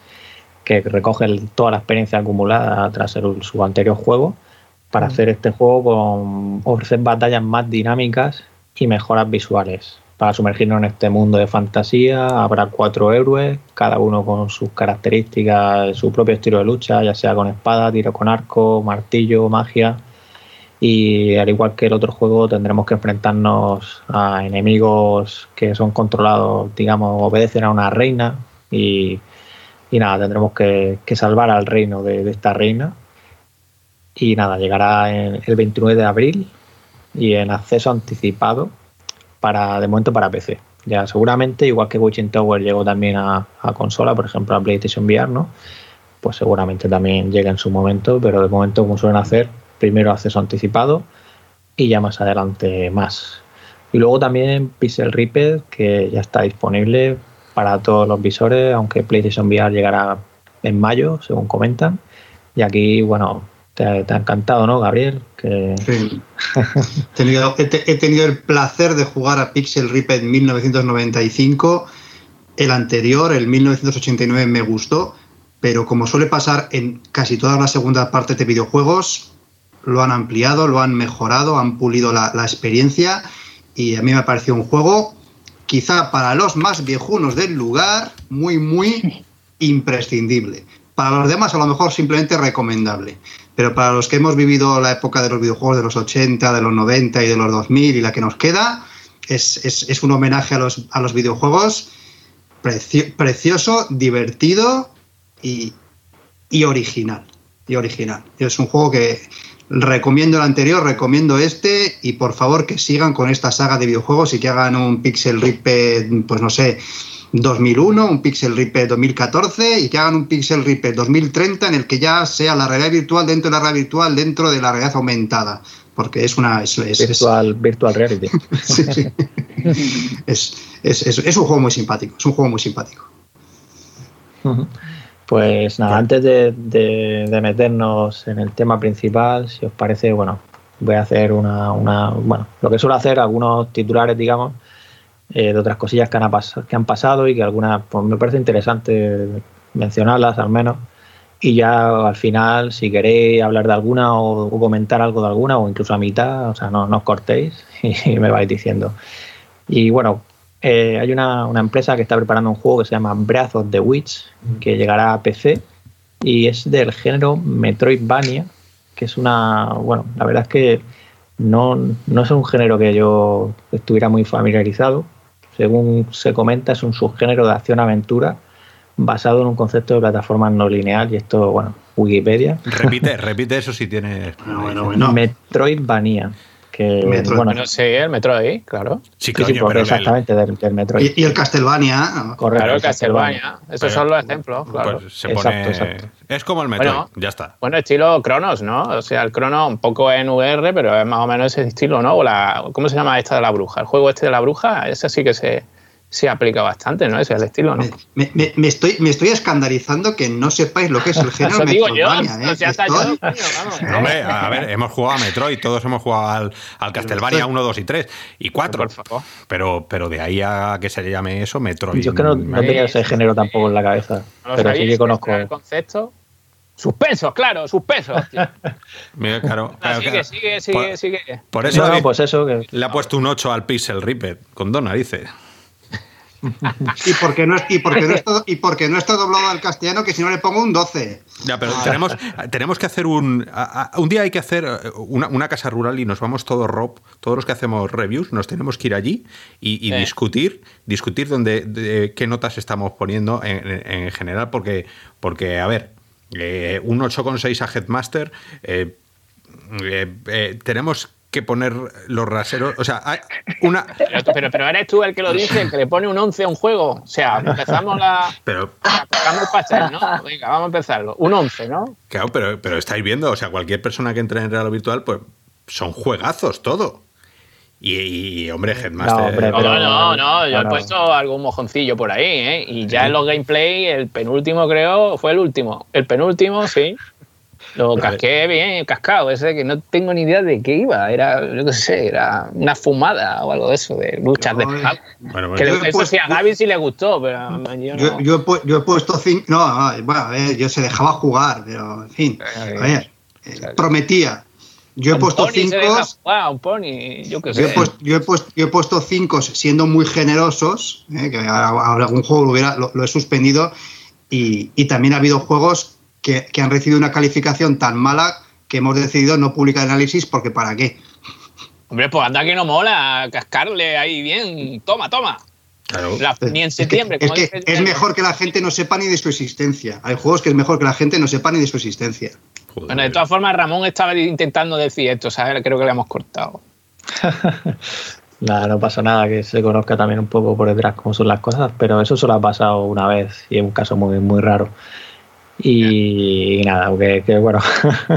que 0.65 0.81
recoge 0.81 1.27
el- 1.27 1.49
toda 1.51 1.73
la 1.73 1.77
experiencia 1.79 2.19
acumulada 2.21 2.91
tras 2.91 3.17
el- 3.17 3.43
su 3.43 3.63
anterior 3.63 3.97
juego, 3.97 4.35
para 4.91 5.09
hacer 5.09 5.29
este 5.29 5.51
juego 5.51 5.85
con 5.85 6.61
ofrecer 6.65 7.01
batallas 7.01 7.43
más 7.43 7.69
dinámicas 7.69 8.45
y 8.79 8.87
mejoras 8.87 9.29
visuales. 9.29 9.99
Para 10.17 10.33
sumergirnos 10.33 10.79
en 10.79 10.87
este 10.87 11.11
mundo 11.11 11.37
de 11.37 11.47
fantasía 11.47 12.27
habrá 12.43 12.67
cuatro 12.67 13.13
héroes, 13.13 13.59
cada 13.75 13.99
uno 13.99 14.25
con 14.25 14.49
sus 14.49 14.71
características, 14.71 15.95
su 15.97 16.11
propio 16.11 16.35
estilo 16.35 16.59
de 16.59 16.65
lucha, 16.65 17.03
ya 17.03 17.15
sea 17.15 17.35
con 17.35 17.49
espada, 17.49 17.93
tiro 17.93 18.13
con 18.15 18.27
arco, 18.27 18.83
martillo, 18.83 19.49
magia. 19.51 19.99
Y 20.81 21.37
al 21.37 21.49
igual 21.51 21.75
que 21.75 21.87
el 21.87 21.93
otro 21.93 22.13
juego 22.13 22.49
tendremos 22.49 22.87
que 22.87 22.95
enfrentarnos 22.95 24.03
a 24.09 24.45
enemigos 24.47 25.49
que 25.55 25.75
son 25.75 25.91
controlados, 25.91 26.75
digamos, 26.75 27.23
obedecen 27.23 27.65
a 27.65 27.71
una 27.71 27.91
reina 27.91 28.39
y, 28.71 29.21
y 29.91 29.99
nada, 29.99 30.21
tendremos 30.21 30.53
que, 30.53 30.99
que 31.05 31.17
salvar 31.17 31.51
al 31.51 31.67
reino 31.67 32.03
de, 32.03 32.25
de 32.25 32.31
esta 32.31 32.55
reina. 32.55 32.95
Y 34.15 34.35
nada, 34.37 34.59
llegará 34.59 35.15
en 35.15 35.43
el 35.47 35.57
29 35.57 35.95
de 35.95 36.05
abril 36.05 36.49
y 37.15 37.35
en 37.35 37.51
acceso 37.51 37.91
anticipado 37.91 38.71
para 39.47 39.79
de 39.79 39.87
momento 39.87 40.13
para 40.13 40.29
PC. 40.29 40.59
Ya 40.87 41.07
seguramente, 41.07 41.69
igual 41.69 41.87
que 41.87 42.01
Witching 42.01 42.31
Tower 42.31 42.61
llegó 42.61 42.85
también 42.85 43.15
a, 43.17 43.47
consola, 43.75 44.13
por 44.13 44.25
ejemplo 44.25 44.57
a 44.57 44.61
PlayStation 44.61 45.05
VR, 45.05 45.29
¿no? 45.29 45.47
Pues 46.21 46.35
seguramente 46.35 46.89
también 46.89 47.31
llega 47.31 47.49
en 47.49 47.57
su 47.57 47.71
momento, 47.71 48.19
pero 48.21 48.43
de 48.43 48.49
momento 48.49 48.83
como 48.83 48.99
suelen 48.99 49.17
hacer, 49.17 49.49
primero 49.79 50.11
acceso 50.11 50.41
anticipado 50.41 51.05
y 51.77 51.87
ya 51.87 52.01
más 52.01 52.21
adelante 52.21 52.91
más. 52.91 53.41
Y 53.93 53.99
luego 53.99 54.19
también 54.19 54.73
Pixel 54.81 55.13
Reaper, 55.13 55.61
que 55.71 56.11
ya 56.11 56.23
está 56.23 56.43
disponible 56.43 57.17
para 57.55 57.79
todos 57.79 58.09
los 58.09 58.21
visores, 58.21 58.75
aunque 58.75 59.05
PlayStation 59.05 59.47
VR 59.47 59.71
llegará 59.71 60.19
en 60.65 60.81
mayo, 60.81 61.21
según 61.23 61.47
comentan. 61.47 62.01
Y 62.57 62.63
aquí, 62.63 63.01
bueno, 63.01 63.43
te, 63.77 64.03
te 64.05 64.13
ha 64.15 64.17
encantado, 64.17 64.67
¿no, 64.67 64.81
Gabriel? 64.81 65.23
Que, 65.37 65.75
Sí. 65.87 66.21
he, 66.57 67.15
tenido, 67.15 67.55
he 67.59 67.65
te- 67.67 67.89
he 67.91 67.95
tenido 67.95 68.27
el 68.27 68.39
placer 68.39 68.95
de 68.97 69.05
jugar 69.05 69.39
a 69.39 69.53
Pixel 69.53 69.89
Ripped 69.91 70.23
1995. 70.23 71.87
El 72.57 72.71
anterior, 72.71 73.33
el 73.33 73.47
1989, 73.47 74.47
me 74.47 74.63
gustó, 74.63 75.15
pero 75.61 75.85
como 75.87 76.07
suele 76.07 76.27
pasar 76.27 76.69
en 76.73 77.01
casi 77.13 77.37
todas 77.37 77.61
las 77.61 77.71
segundas 77.73 78.09
partes 78.09 78.37
de 78.39 78.45
videojuegos, 78.47 79.33
lo 79.85 80.03
han 80.03 80.11
ampliado, 80.11 80.67
lo 80.67 80.81
han 80.81 80.95
mejorado, 80.95 81.59
han 81.59 81.79
pulido 81.79 82.13
la, 82.13 82.33
la 82.35 82.43
experiencia 82.43 83.23
y 83.75 83.95
a 83.97 84.03
mí 84.03 84.13
me 84.13 84.17
ha 84.19 84.25
parecido 84.25 84.55
un 84.57 84.65
juego, 84.65 85.15
quizá 85.67 86.11
para 86.11 86.35
los 86.35 86.57
más 86.57 86.85
viejunos 86.85 87.37
del 87.37 87.53
lugar, 87.55 88.13
muy, 88.31 88.59
muy 88.59 89.23
imprescindible. 89.59 90.65
Para 90.95 91.19
los 91.21 91.29
demás, 91.29 91.55
a 91.55 91.59
lo 91.59 91.67
mejor 91.67 91.93
simplemente 91.93 92.39
recomendable. 92.39 93.19
Pero 93.57 93.75
para 93.75 93.93
los 93.93 94.07
que 94.09 94.17
hemos 94.17 94.37
vivido 94.37 94.81
la 94.81 94.93
época 94.93 95.23
de 95.23 95.31
los 95.31 95.41
videojuegos 95.41 95.79
de 95.79 95.83
los 95.83 95.97
80, 95.97 96.53
de 96.53 96.61
los 96.63 96.73
90 96.73 97.25
y 97.25 97.29
de 97.29 97.37
los 97.37 97.51
2000 97.51 97.97
y 97.97 98.01
la 98.03 98.13
que 98.13 98.21
nos 98.21 98.37
queda, 98.37 98.87
es, 99.29 99.65
es- 99.65 99.87
es 99.89 100.03
un 100.03 100.13
homenaje 100.13 100.55
a 100.55 100.59
los, 100.59 100.87
a 100.93 101.01
los 101.01 101.13
videojuegos 101.15 101.89
precio- 102.63 103.15
precioso, 103.17 103.87
divertido 103.91 104.91
y, 105.43 105.73
y 106.51 106.65
original. 106.65 107.25
Y 107.67 107.75
original. 107.77 108.23
Es 108.39 108.59
un 108.61 108.67
juego 108.67 108.91
que 108.93 109.21
recomiendo 109.69 110.37
el 110.37 110.45
anterior, 110.45 110.85
recomiendo 110.85 111.37
este 111.39 111.97
y 112.03 112.13
por 112.13 112.33
favor 112.35 112.67
que 112.67 112.79
sigan 112.79 113.13
con 113.13 113.29
esta 113.31 113.51
saga 113.51 113.79
de 113.79 113.87
videojuegos 113.87 114.33
y 114.35 114.39
que 114.39 114.49
hagan 114.49 114.77
un 114.77 115.03
Pixel 115.03 115.41
Ripped, 115.41 116.25
pues 116.29 116.41
no 116.41 116.49
sé, 116.51 116.79
2001, 117.33 118.07
un 118.07 118.23
Pixel 118.23 118.57
Ripped 118.57 118.89
2014 118.89 119.81
y 119.81 119.89
que 119.89 119.99
hagan 119.99 120.15
un 120.15 120.27
Pixel 120.27 120.65
Ripped 120.65 120.95
2030 120.95 121.69
en 121.69 121.75
el 121.75 121.87
que 121.87 121.99
ya 121.99 122.25
sea 122.27 122.55
la 122.57 122.69
realidad 122.69 122.91
virtual 122.93 123.27
dentro 123.27 123.51
de 123.51 123.57
la 123.57 123.61
realidad 123.61 123.83
virtual 123.83 124.17
dentro 124.17 124.51
de 124.51 124.61
la 124.63 124.73
realidad 124.73 124.97
aumentada. 124.97 125.63
Porque 125.95 126.25
es 126.25 126.37
una... 126.39 126.63
Es, 126.63 126.77
es- 126.79 127.01
es- 127.01 127.09
virtual, 127.09 127.55
virtual 127.55 127.95
reality. 127.95 128.29
sí, 128.63 128.85
sí. 128.93 129.07
Es- 130.27 130.55
es- 130.83 131.07
es- 131.07 131.19
es 131.19 131.37
un 131.37 131.45
juego 131.45 131.61
muy 131.61 131.71
simpático, 131.71 132.15
es 132.19 132.27
un 132.27 132.33
juego 132.33 132.51
muy 132.51 132.61
simpático. 132.61 133.05
Pues 135.27 135.79
nada, 135.81 135.97
antes 135.99 136.23
de, 136.23 136.53
de- 136.57 137.27
de 137.29 137.41
meternos 137.41 138.29
en 138.29 138.39
el 138.39 138.53
tema 138.53 138.79
principal, 138.79 139.49
si 139.49 139.67
os 139.67 139.73
parece, 139.73 140.13
bueno, 140.13 140.39
voy 140.79 140.95
a 140.95 141.03
hacer 141.03 141.33
una, 141.33 141.73
una- 141.73 142.11
bueno, 142.11 142.47
lo 142.63 142.71
que 142.71 142.79
suelo 142.79 142.95
hacer, 142.95 143.19
algunos 143.19 143.73
titulares, 143.73 144.17
digamos, 144.17 144.53
eh, 145.35 145.53
de 145.53 145.59
otras 145.59 145.77
cosillas 145.77 146.09
que 146.09 146.17
han, 146.17 146.31
que 146.69 146.77
han 146.77 146.85
pasado 146.85 147.29
y 147.29 147.35
que 147.35 147.43
algunas, 147.43 147.83
pues 147.89 148.05
me 148.05 148.17
parece 148.17 148.39
interesante 148.39 149.29
mencionarlas 149.75 150.39
al 150.39 150.49
menos. 150.49 150.77
Y 151.41 151.55
ya 151.55 152.09
al 152.09 152.17
final, 152.17 152.73
si 152.73 152.91
queréis 152.91 153.43
hablar 153.43 153.67
de 153.67 153.75
alguna 153.75 154.19
o, 154.19 154.47
o 154.47 154.61
comentar 154.61 155.03
algo 155.03 155.21
de 155.21 155.29
alguna, 155.29 155.59
o 155.59 155.69
incluso 155.69 155.93
a 155.95 155.99
mitad, 155.99 156.51
o 156.51 156.55
sea, 156.55 156.71
no, 156.71 156.87
no 156.87 156.99
os 156.99 157.03
cortéis 157.03 157.65
y 157.83 158.19
me 158.19 158.31
vais 158.31 158.49
diciendo. 158.49 158.95
Y 159.69 159.91
bueno, 159.91 160.23
eh, 160.63 160.99
hay 161.01 161.13
una, 161.13 161.47
una 161.47 161.61
empresa 161.61 161.97
que 161.97 162.03
está 162.03 162.17
preparando 162.17 162.51
un 162.51 162.57
juego 162.57 162.79
que 162.79 162.87
se 162.87 162.93
llama 162.93 163.15
Breath 163.15 163.55
of 163.57 163.71
the 163.71 163.81
Witch, 163.81 164.25
que 164.61 164.77
llegará 164.77 165.13
a 165.13 165.23
PC 165.23 165.61
y 166.23 166.47
es 166.47 166.71
del 166.71 166.93
género 166.93 167.37
Metroidvania, 167.37 168.47
que 168.95 169.05
es 169.05 169.17
una, 169.19 169.75
bueno, 169.75 170.07
la 170.17 170.25
verdad 170.25 170.43
es 170.43 170.49
que 170.49 170.81
no, 171.39 171.77
no 172.07 172.23
es 172.23 172.31
un 172.31 172.45
género 172.45 172.79
que 172.79 172.95
yo 172.95 173.53
estuviera 173.73 174.09
muy 174.09 174.25
familiarizado. 174.25 175.05
Según 175.57 176.07
se 176.11 176.33
comenta, 176.33 176.73
es 176.73 176.83
un 176.83 176.93
subgénero 176.93 177.47
de 177.47 177.53
acción-aventura 177.53 178.37
basado 178.97 179.43
en 179.43 179.49
un 179.49 179.57
concepto 179.57 179.95
de 179.95 180.01
plataforma 180.01 180.51
no 180.51 180.69
lineal 180.69 181.13
y 181.13 181.17
esto, 181.17 181.51
bueno, 181.51 181.75
Wikipedia. 181.97 182.59
Repite, 182.65 183.17
repite 183.17 183.59
eso 183.59 183.73
si 183.73 183.87
tienes. 183.87 184.37
Bueno, 184.39 184.63
bueno, 184.63 184.85
bueno. 184.85 185.13
Metroidvania, 185.13 186.33
que 186.77 187.03
bueno, 187.07 187.45
Bueno, 187.45 187.67
sí, 187.67 187.83
el 187.83 188.11
Metroid, 188.11 188.63
claro. 188.65 189.01
Sí, 189.17 189.27
sí, 189.27 189.33
coño, 189.33 189.47
sí, 189.47 189.53
pero 189.55 189.71
el- 189.71 189.79
exactamente 189.79 190.35
del, 190.35 190.57
del 190.57 190.75
Metroid. 190.75 191.13
Y, 191.17 191.23
y 191.23 191.25
el 191.25 191.33
Castlevania, 191.33 192.35
Correcto, 192.37 192.65
Claro, 192.65 192.77
el 192.77 192.83
Castlevania. 192.83 193.59
Pero- 193.69 193.91
son 193.91 194.09
los 194.09 194.25
ejemplos, 194.25 194.69
claro. 194.71 194.99
pues 195.01 195.19
se 195.19 195.29
pone. 195.31 195.69
exacto. 195.69 196.07
Es 196.29 196.45
como 196.45 196.63
el 196.63 196.69
Bueno. 196.69 197.09
ya 197.17 197.29
está. 197.31 197.57
Bueno, 197.61 197.79
estilo 197.79 198.21
Cronos, 198.21 198.61
¿no? 198.63 198.83
O 198.83 199.01
sea, 199.03 199.23
el 199.23 199.33
Cronos 199.33 199.69
un 199.69 199.79
poco 199.79 200.13
en 200.13 200.29
VR, 200.29 200.75
pero 200.75 200.99
es 201.01 201.07
más 201.07 201.21
o 201.21 201.27
menos 201.27 201.47
ese 201.57 201.67
estilo, 201.69 202.03
¿no? 202.03 202.15
O 202.15 202.23
la, 202.23 202.65
¿Cómo 202.73 202.89
se 202.89 202.97
llama 202.97 203.19
esta 203.19 203.37
de 203.37 203.41
la 203.41 203.51
bruja? 203.53 203.81
El 203.81 203.87
juego 203.87 204.11
este 204.11 204.27
de 204.27 204.33
la 204.33 204.41
bruja, 204.41 204.89
ese 204.89 205.09
sí 205.09 205.25
que 205.25 205.33
se, 205.35 205.65
se 206.09 206.29
aplica 206.29 206.63
bastante, 206.63 207.09
¿no? 207.09 207.19
Ese 207.19 207.35
es 207.35 207.41
el 207.41 207.47
estilo, 207.47 207.75
¿no? 207.77 207.85
me, 208.15 208.31
me- 208.35 208.53
me 208.57 208.69
estoy, 208.69 208.97
me 209.01 209.11
estoy 209.11 209.29
escandalizando 209.29 210.15
que 210.17 210.29
no 210.29 210.51
sepáis 210.51 210.89
lo 210.89 211.03
que 211.03 211.11
es 211.11 211.17
el 211.17 211.31
género 211.33 211.57
Eso 211.57 211.65
digo 211.65 211.89
yo. 211.89 211.95
Metroidvania, 212.09 212.49
¿eh? 212.49 212.53
O 212.53 212.57
sea, 212.57 212.71
Estoy- 212.71 212.89
yo, 212.89 213.19
coño, 213.19 213.43
vamos. 213.59 213.83
No, 213.83 213.99
hombre, 213.99 214.23
a 214.23 214.49
ver, 214.49 214.71
hemos 214.71 214.93
jugado 214.93 215.19
a 215.19 215.25
Metroid, 215.25 215.59
todos 215.61 215.85
hemos 215.85 216.01
jugado 216.03 216.29
al, 216.29 216.55
al 216.79 216.93
Castlevania 216.93 217.47
1, 217.47 217.63
2 217.63 217.79
y 217.79 217.85
3 217.85 218.07
y 218.39 218.49
4. 218.51 218.79
Por 218.79 218.91
favor. 218.91 219.23
Pero, 219.49 219.87
pero 219.91 220.09
de 220.09 220.21
ahí 220.21 220.41
a 220.43 220.79
que 220.81 220.89
se 220.89 221.03
le 221.03 221.11
llame 221.11 221.43
eso, 221.43 221.59
Metroid. 221.61 222.01
Yo 222.01 222.13
es 222.13 222.17
que 222.17 222.23
no, 222.23 222.35
no 222.37 222.61
tenía 222.61 222.85
ese 222.85 223.03
género 223.05 223.35
tampoco 223.35 223.69
en 223.69 223.75
la 223.75 223.83
cabeza, 223.83 224.23
¿No 224.45 224.51
lo 224.51 224.57
pero 224.57 224.75
sí 224.75 224.87
que 224.87 224.99
conozco. 224.99 225.31
Es 225.33 225.41
El 225.43 225.49
concepto. 225.49 226.13
Suspensos, 226.79 227.33
claro, 227.35 227.67
suspensos. 227.67 228.23
Mira, 229.17 229.41
claro, 229.41 229.73
Ah, 229.75 229.79
claro, 229.81 229.99
sigue, 230.01 230.11
claro. 230.11 230.25
sigue, 230.25 230.61
sigue, 230.61 230.79
Por- 230.89 230.97
sigue. 230.99 231.43
Por 231.51 231.67
eso 231.67 231.81
No, 231.83 231.89
no, 231.89 231.95
le- 231.95 232.03
pues 232.03 232.21
eso, 232.21 232.47
que 232.47 232.67
le 232.71 232.85
ha 232.85 232.91
puesto 232.91 233.17
un 233.17 233.27
8 233.27 233.51
al 233.53 233.65
Pixel 233.67 234.03
Ripped, 234.03 234.39
con 234.55 234.71
dos 234.73 234.83
narices. 234.83 235.29
Y 237.07 237.13
porque 237.21 237.47
no, 237.47 237.57
es- 237.57 237.65
y 237.69 237.79
porque 237.79 238.03
no 238.03 238.15
está, 238.15 238.43
y 238.47 238.57
porque 238.57 238.89
no 238.89 238.99
está 238.99 239.15
doblado 239.15 239.49
al 239.49 239.61
castellano, 239.61 240.05
que 240.05 240.13
si 240.13 240.23
no 240.23 240.31
le 240.31 240.39
pongo 240.39 240.63
un 240.63 240.73
12. 240.73 241.23
Ya, 241.45 241.59
pero 241.59 241.73
tenemos, 241.85 242.17
tenemos 242.51 242.79
que 242.79 242.87
hacer 242.87 243.07
un. 243.07 243.47
a- 243.53 243.91
a- 243.95 244.01
un 244.01 244.09
día 244.09 244.23
hay 244.23 244.31
que 244.31 244.39
hacer 244.39 244.65
eh, 244.65 244.91
una, 244.97 245.29
una 245.29 245.49
casa 245.49 245.71
rural 245.71 245.99
y 245.99 246.05
nos 246.05 246.21
vamos 246.21 246.45
todos, 246.45 246.69
Rob, 246.69 247.01
todos 247.21 247.37
los 247.37 247.45
que 247.47 247.53
hacemos 247.53 247.91
reviews, 247.91 248.33
nos 248.33 248.47
tenemos 248.47 248.79
que 248.79 248.89
ir 248.89 248.95
allí 248.95 249.25
y, 249.61 249.91
discutir, 249.99 250.63
discutir 250.87 251.29
dónde, 251.29 251.63
de 251.63 252.13
qué 252.15 252.27
notas 252.27 252.59
estamos 252.59 252.93
poniendo 252.93 253.43
en, 253.43 253.67
en- 253.67 253.87
en 254.05 254.11
general, 254.13 254.51
porque, 254.51 254.87
porque 255.21 255.59
a 255.59 255.67
ver, 255.67 255.93
eh, 256.33 256.81
un 256.85 257.01
8,6 257.01 257.61
a 257.63 257.71
Headmaster, 257.79 258.33
eh, 258.63 258.97
eh, 259.83 260.15
eh, 260.27 260.59
tenemos 260.65 261.11
que 261.31 261.43
poner 261.43 261.75
los 262.09 262.27
raseros. 262.27 262.75
O 262.79 262.85
sea, 262.85 263.03
hay 263.05 263.19
una. 263.63 263.85
Pero, 263.99 264.21
pero, 264.33 264.51
pero 264.51 264.69
eres 264.69 264.87
tú 264.87 265.03
el 265.03 265.15
que 265.15 265.23
lo 265.23 265.33
dice, 265.33 265.61
el 265.63 265.71
que 265.71 265.77
le 265.77 265.87
pone 265.87 266.09
un 266.09 266.17
11 266.17 266.45
a 266.45 266.49
un 266.49 266.55
juego. 266.55 267.03
O 267.03 267.07
sea, 267.07 267.39
empezamos 267.45 267.99
la. 267.99 268.31
Pero, 268.45 268.71
Empezamos 269.03 269.43
el 269.43 269.49
pastel, 269.53 269.85
¿no? 269.93 270.01
Venga, 270.23 270.49
vamos 270.49 270.63
a 270.63 270.67
empezarlo. 270.67 271.15
Un 271.19 271.35
11, 271.35 271.69
¿no? 271.69 271.97
claro, 272.09 272.29
pero, 272.29 272.61
pero 272.63 272.79
estáis 272.79 273.03
viendo, 273.05 273.31
o 273.31 273.37
sea, 273.37 273.51
cualquier 273.51 273.83
persona 273.83 274.15
que 274.15 274.21
entre 274.21 274.41
en 274.41 274.51
realidad 274.51 274.71
virtual, 274.71 275.03
pues 275.05 275.19
son 275.67 275.93
juegazos 275.93 276.63
todo. 276.63 277.03
Y, 277.79 277.97
y, 278.47 278.51
hombre, 278.51 278.75
No, 278.75 278.81
Headmaster. 278.81 279.25
hombre, 279.27 279.51
No, 279.51 279.57
pero- 279.59 279.79
no, 279.79 280.17
no, 280.17 280.49
yo 280.49 280.61
he 280.61 280.65
puesto 280.65 281.13
algún 281.13 281.43
mojoncillo 281.43 281.95
por 281.97 282.11
ahí, 282.11 282.25
¿eh? 282.25 282.65
Y 282.67 282.87
ya 282.87 283.07
en 283.07 283.13
los 283.13 283.27
gameplay, 283.27 283.85
el 283.87 284.09
penúltimo 284.09 284.67
creo, 284.67 285.19
fue 285.19 285.33
el 285.33 285.39
último. 285.41 285.87
El 285.93 286.07
penúltimo, 286.07 286.67
sí. 286.69 286.97
Lo 287.77 287.95
casqué 288.01 288.47
bien, 288.47 288.85
cascado, 288.85 289.31
ese 289.31 289.55
que 289.55 289.65
no 289.65 289.81
tengo 289.81 290.13
ni 290.15 290.23
idea 290.23 290.43
de 290.43 290.61
qué 290.63 290.77
iba. 290.77 291.11
Era, 291.11 291.41
yo 291.55 291.65
qué 291.65 291.73
sé, 291.73 292.07
era 292.09 292.49
una 292.53 292.75
fumada 292.75 293.45
o 293.45 293.53
algo 293.53 293.69
de 293.69 293.75
eso, 293.77 293.97
de 293.97 294.19
luchas 294.23 294.57
de 294.57 294.67
No, 294.67 294.77
eh. 294.77 295.01
Bueno, 295.21 295.55
Que 295.55 295.65
eso 295.65 295.79
puesto- 295.81 296.07
sí, 296.07 296.19
a 296.19 296.27
Gaby 296.29 296.55
sí 296.55 296.67
le 296.67 296.77
gustó, 296.77 297.21
pero 297.23 297.39
a 297.39 297.75
yo 297.77 297.97
Yo, 297.97 298.11
no. 298.13 298.21
yo 298.21 298.35
he, 298.37 298.39
pu- 298.39 298.61
yo 298.65 298.77
he 298.79 298.81
puesto 298.81 299.17
cinco. 299.19 299.45
No, 299.49 299.59
no, 299.93 300.03
bueno, 300.05 300.21
a 300.23 300.31
ver, 300.31 300.57
yo 300.57 300.69
se 300.69 300.81
dejaba 300.83 301.13
jugar, 301.13 301.63
pero 301.67 302.03
en 302.05 302.11
fin. 302.11 302.39
A 302.57 302.65
ver, 302.81 303.11
eh, 303.45 303.61
prometía. 303.77 304.43
Yo 304.99 305.17
he 305.17 305.19
puesto 305.19 305.47
cinco. 305.53 305.77
un 306.51 306.59
pony, 306.59 307.23
yo 307.29 307.43
qué 307.43 307.53
sé. 307.53 307.61
Yo 307.61 307.69
he, 307.69 307.73
puesto, 307.73 307.97
yo, 308.01 308.17
he 308.17 308.21
puesto, 308.21 308.51
yo 308.57 308.65
he 308.65 308.69
puesto 308.69 309.01
cinco 309.03 309.43
siendo 309.43 309.87
muy 309.87 310.07
generosos, 310.07 311.05
eh, 311.15 311.31
que 311.31 311.37
a- 311.39 311.69
a- 311.69 311.95
algún 311.97 312.23
juego 312.23 312.47
lo, 312.47 312.53
hubiera, 312.53 312.77
lo, 312.79 312.91
lo 312.95 313.05
he 313.05 313.07
suspendido, 313.09 313.73
y, 314.31 314.71
y 314.75 314.87
también 314.87 315.13
ha 315.13 315.19
habido 315.19 315.39
juegos 315.41 315.96
que, 316.27 316.45
que 316.53 316.61
han 316.61 316.71
recibido 316.71 316.99
una 316.99 317.13
calificación 317.13 317.79
tan 317.79 317.97
mala 317.97 318.43
que 318.67 318.79
hemos 318.79 318.97
decidido 318.97 319.37
no 319.37 319.55
publicar 319.55 319.85
análisis 319.85 320.27
porque 320.27 320.51
¿para 320.51 320.75
qué? 320.75 320.97
Hombre, 321.87 322.09
pues 322.09 322.27
anda 322.27 322.45
que 322.45 322.57
no 322.57 322.65
mola, 322.65 323.29
cascarle 323.31 323.97
ahí 323.97 324.23
bien. 324.23 324.81
Toma, 324.81 325.09
toma. 325.09 325.39
claro. 325.87 326.19
La- 326.19 326.37
ni 326.51 326.63
en 326.63 326.67
Es 326.69 326.77
que- 326.77 326.83
septiembre. 326.83 327.19
es, 327.21 327.31
como 327.31 327.35
que 327.41 327.63
es 327.65 327.81
mejor 327.81 328.13
que 328.13 328.23
la 328.23 328.33
gente 328.35 328.61
no 328.61 328.73
sepa 328.73 328.99
ni 328.99 329.07
de 329.07 329.17
su 329.17 329.29
existencia. 329.29 330.01
Hay 330.03 330.17
juegos 330.17 330.43
que 330.43 330.49
es 330.49 330.55
mejor 330.57 330.81
que 330.81 330.85
la 330.85 330.95
gente 330.95 331.17
no 331.21 331.29
sepa 331.29 331.53
ni 331.53 331.61
de 331.61 331.69
su 331.69 331.77
existencia. 331.77 332.33
Joder. 332.75 332.87
Bueno, 332.89 333.03
de 333.05 333.11
todas 333.11 333.29
formas, 333.29 333.55
Ramón 333.55 333.87
estaba 333.87 334.13
intentando 334.17 334.77
decir 334.77 335.09
esto, 335.09 335.31
¿sabes? 335.31 335.63
Creo 335.63 335.79
que 335.79 335.85
le 335.85 335.91
hemos 335.93 336.09
cortado. 336.09 336.61
Nada, 338.41 338.67
no 338.67 338.79
pasa 338.79 339.01
nada, 339.01 339.29
que 339.29 339.43
se 339.43 339.63
conozca 339.63 339.97
también 339.97 340.19
un 340.19 340.27
poco 340.27 340.55
por 340.57 340.69
detrás 340.69 340.95
cómo 340.95 341.15
son 341.15 341.29
las 341.29 341.41
cosas, 341.41 341.73
pero 341.79 342.01
eso 342.03 342.17
solo 342.19 342.35
ha 342.35 342.41
pasado 342.41 342.83
una 342.85 343.07
vez 343.07 343.47
y 343.49 343.57
es 343.59 343.63
un 343.63 343.71
caso 343.71 343.97
muy, 343.97 344.19
muy 344.19 344.43
raro. 344.43 344.69
Y, 345.59 346.63
nada, 346.65 346.97
que, 346.99 347.23
que 347.25 347.39
bueno, 347.39 347.61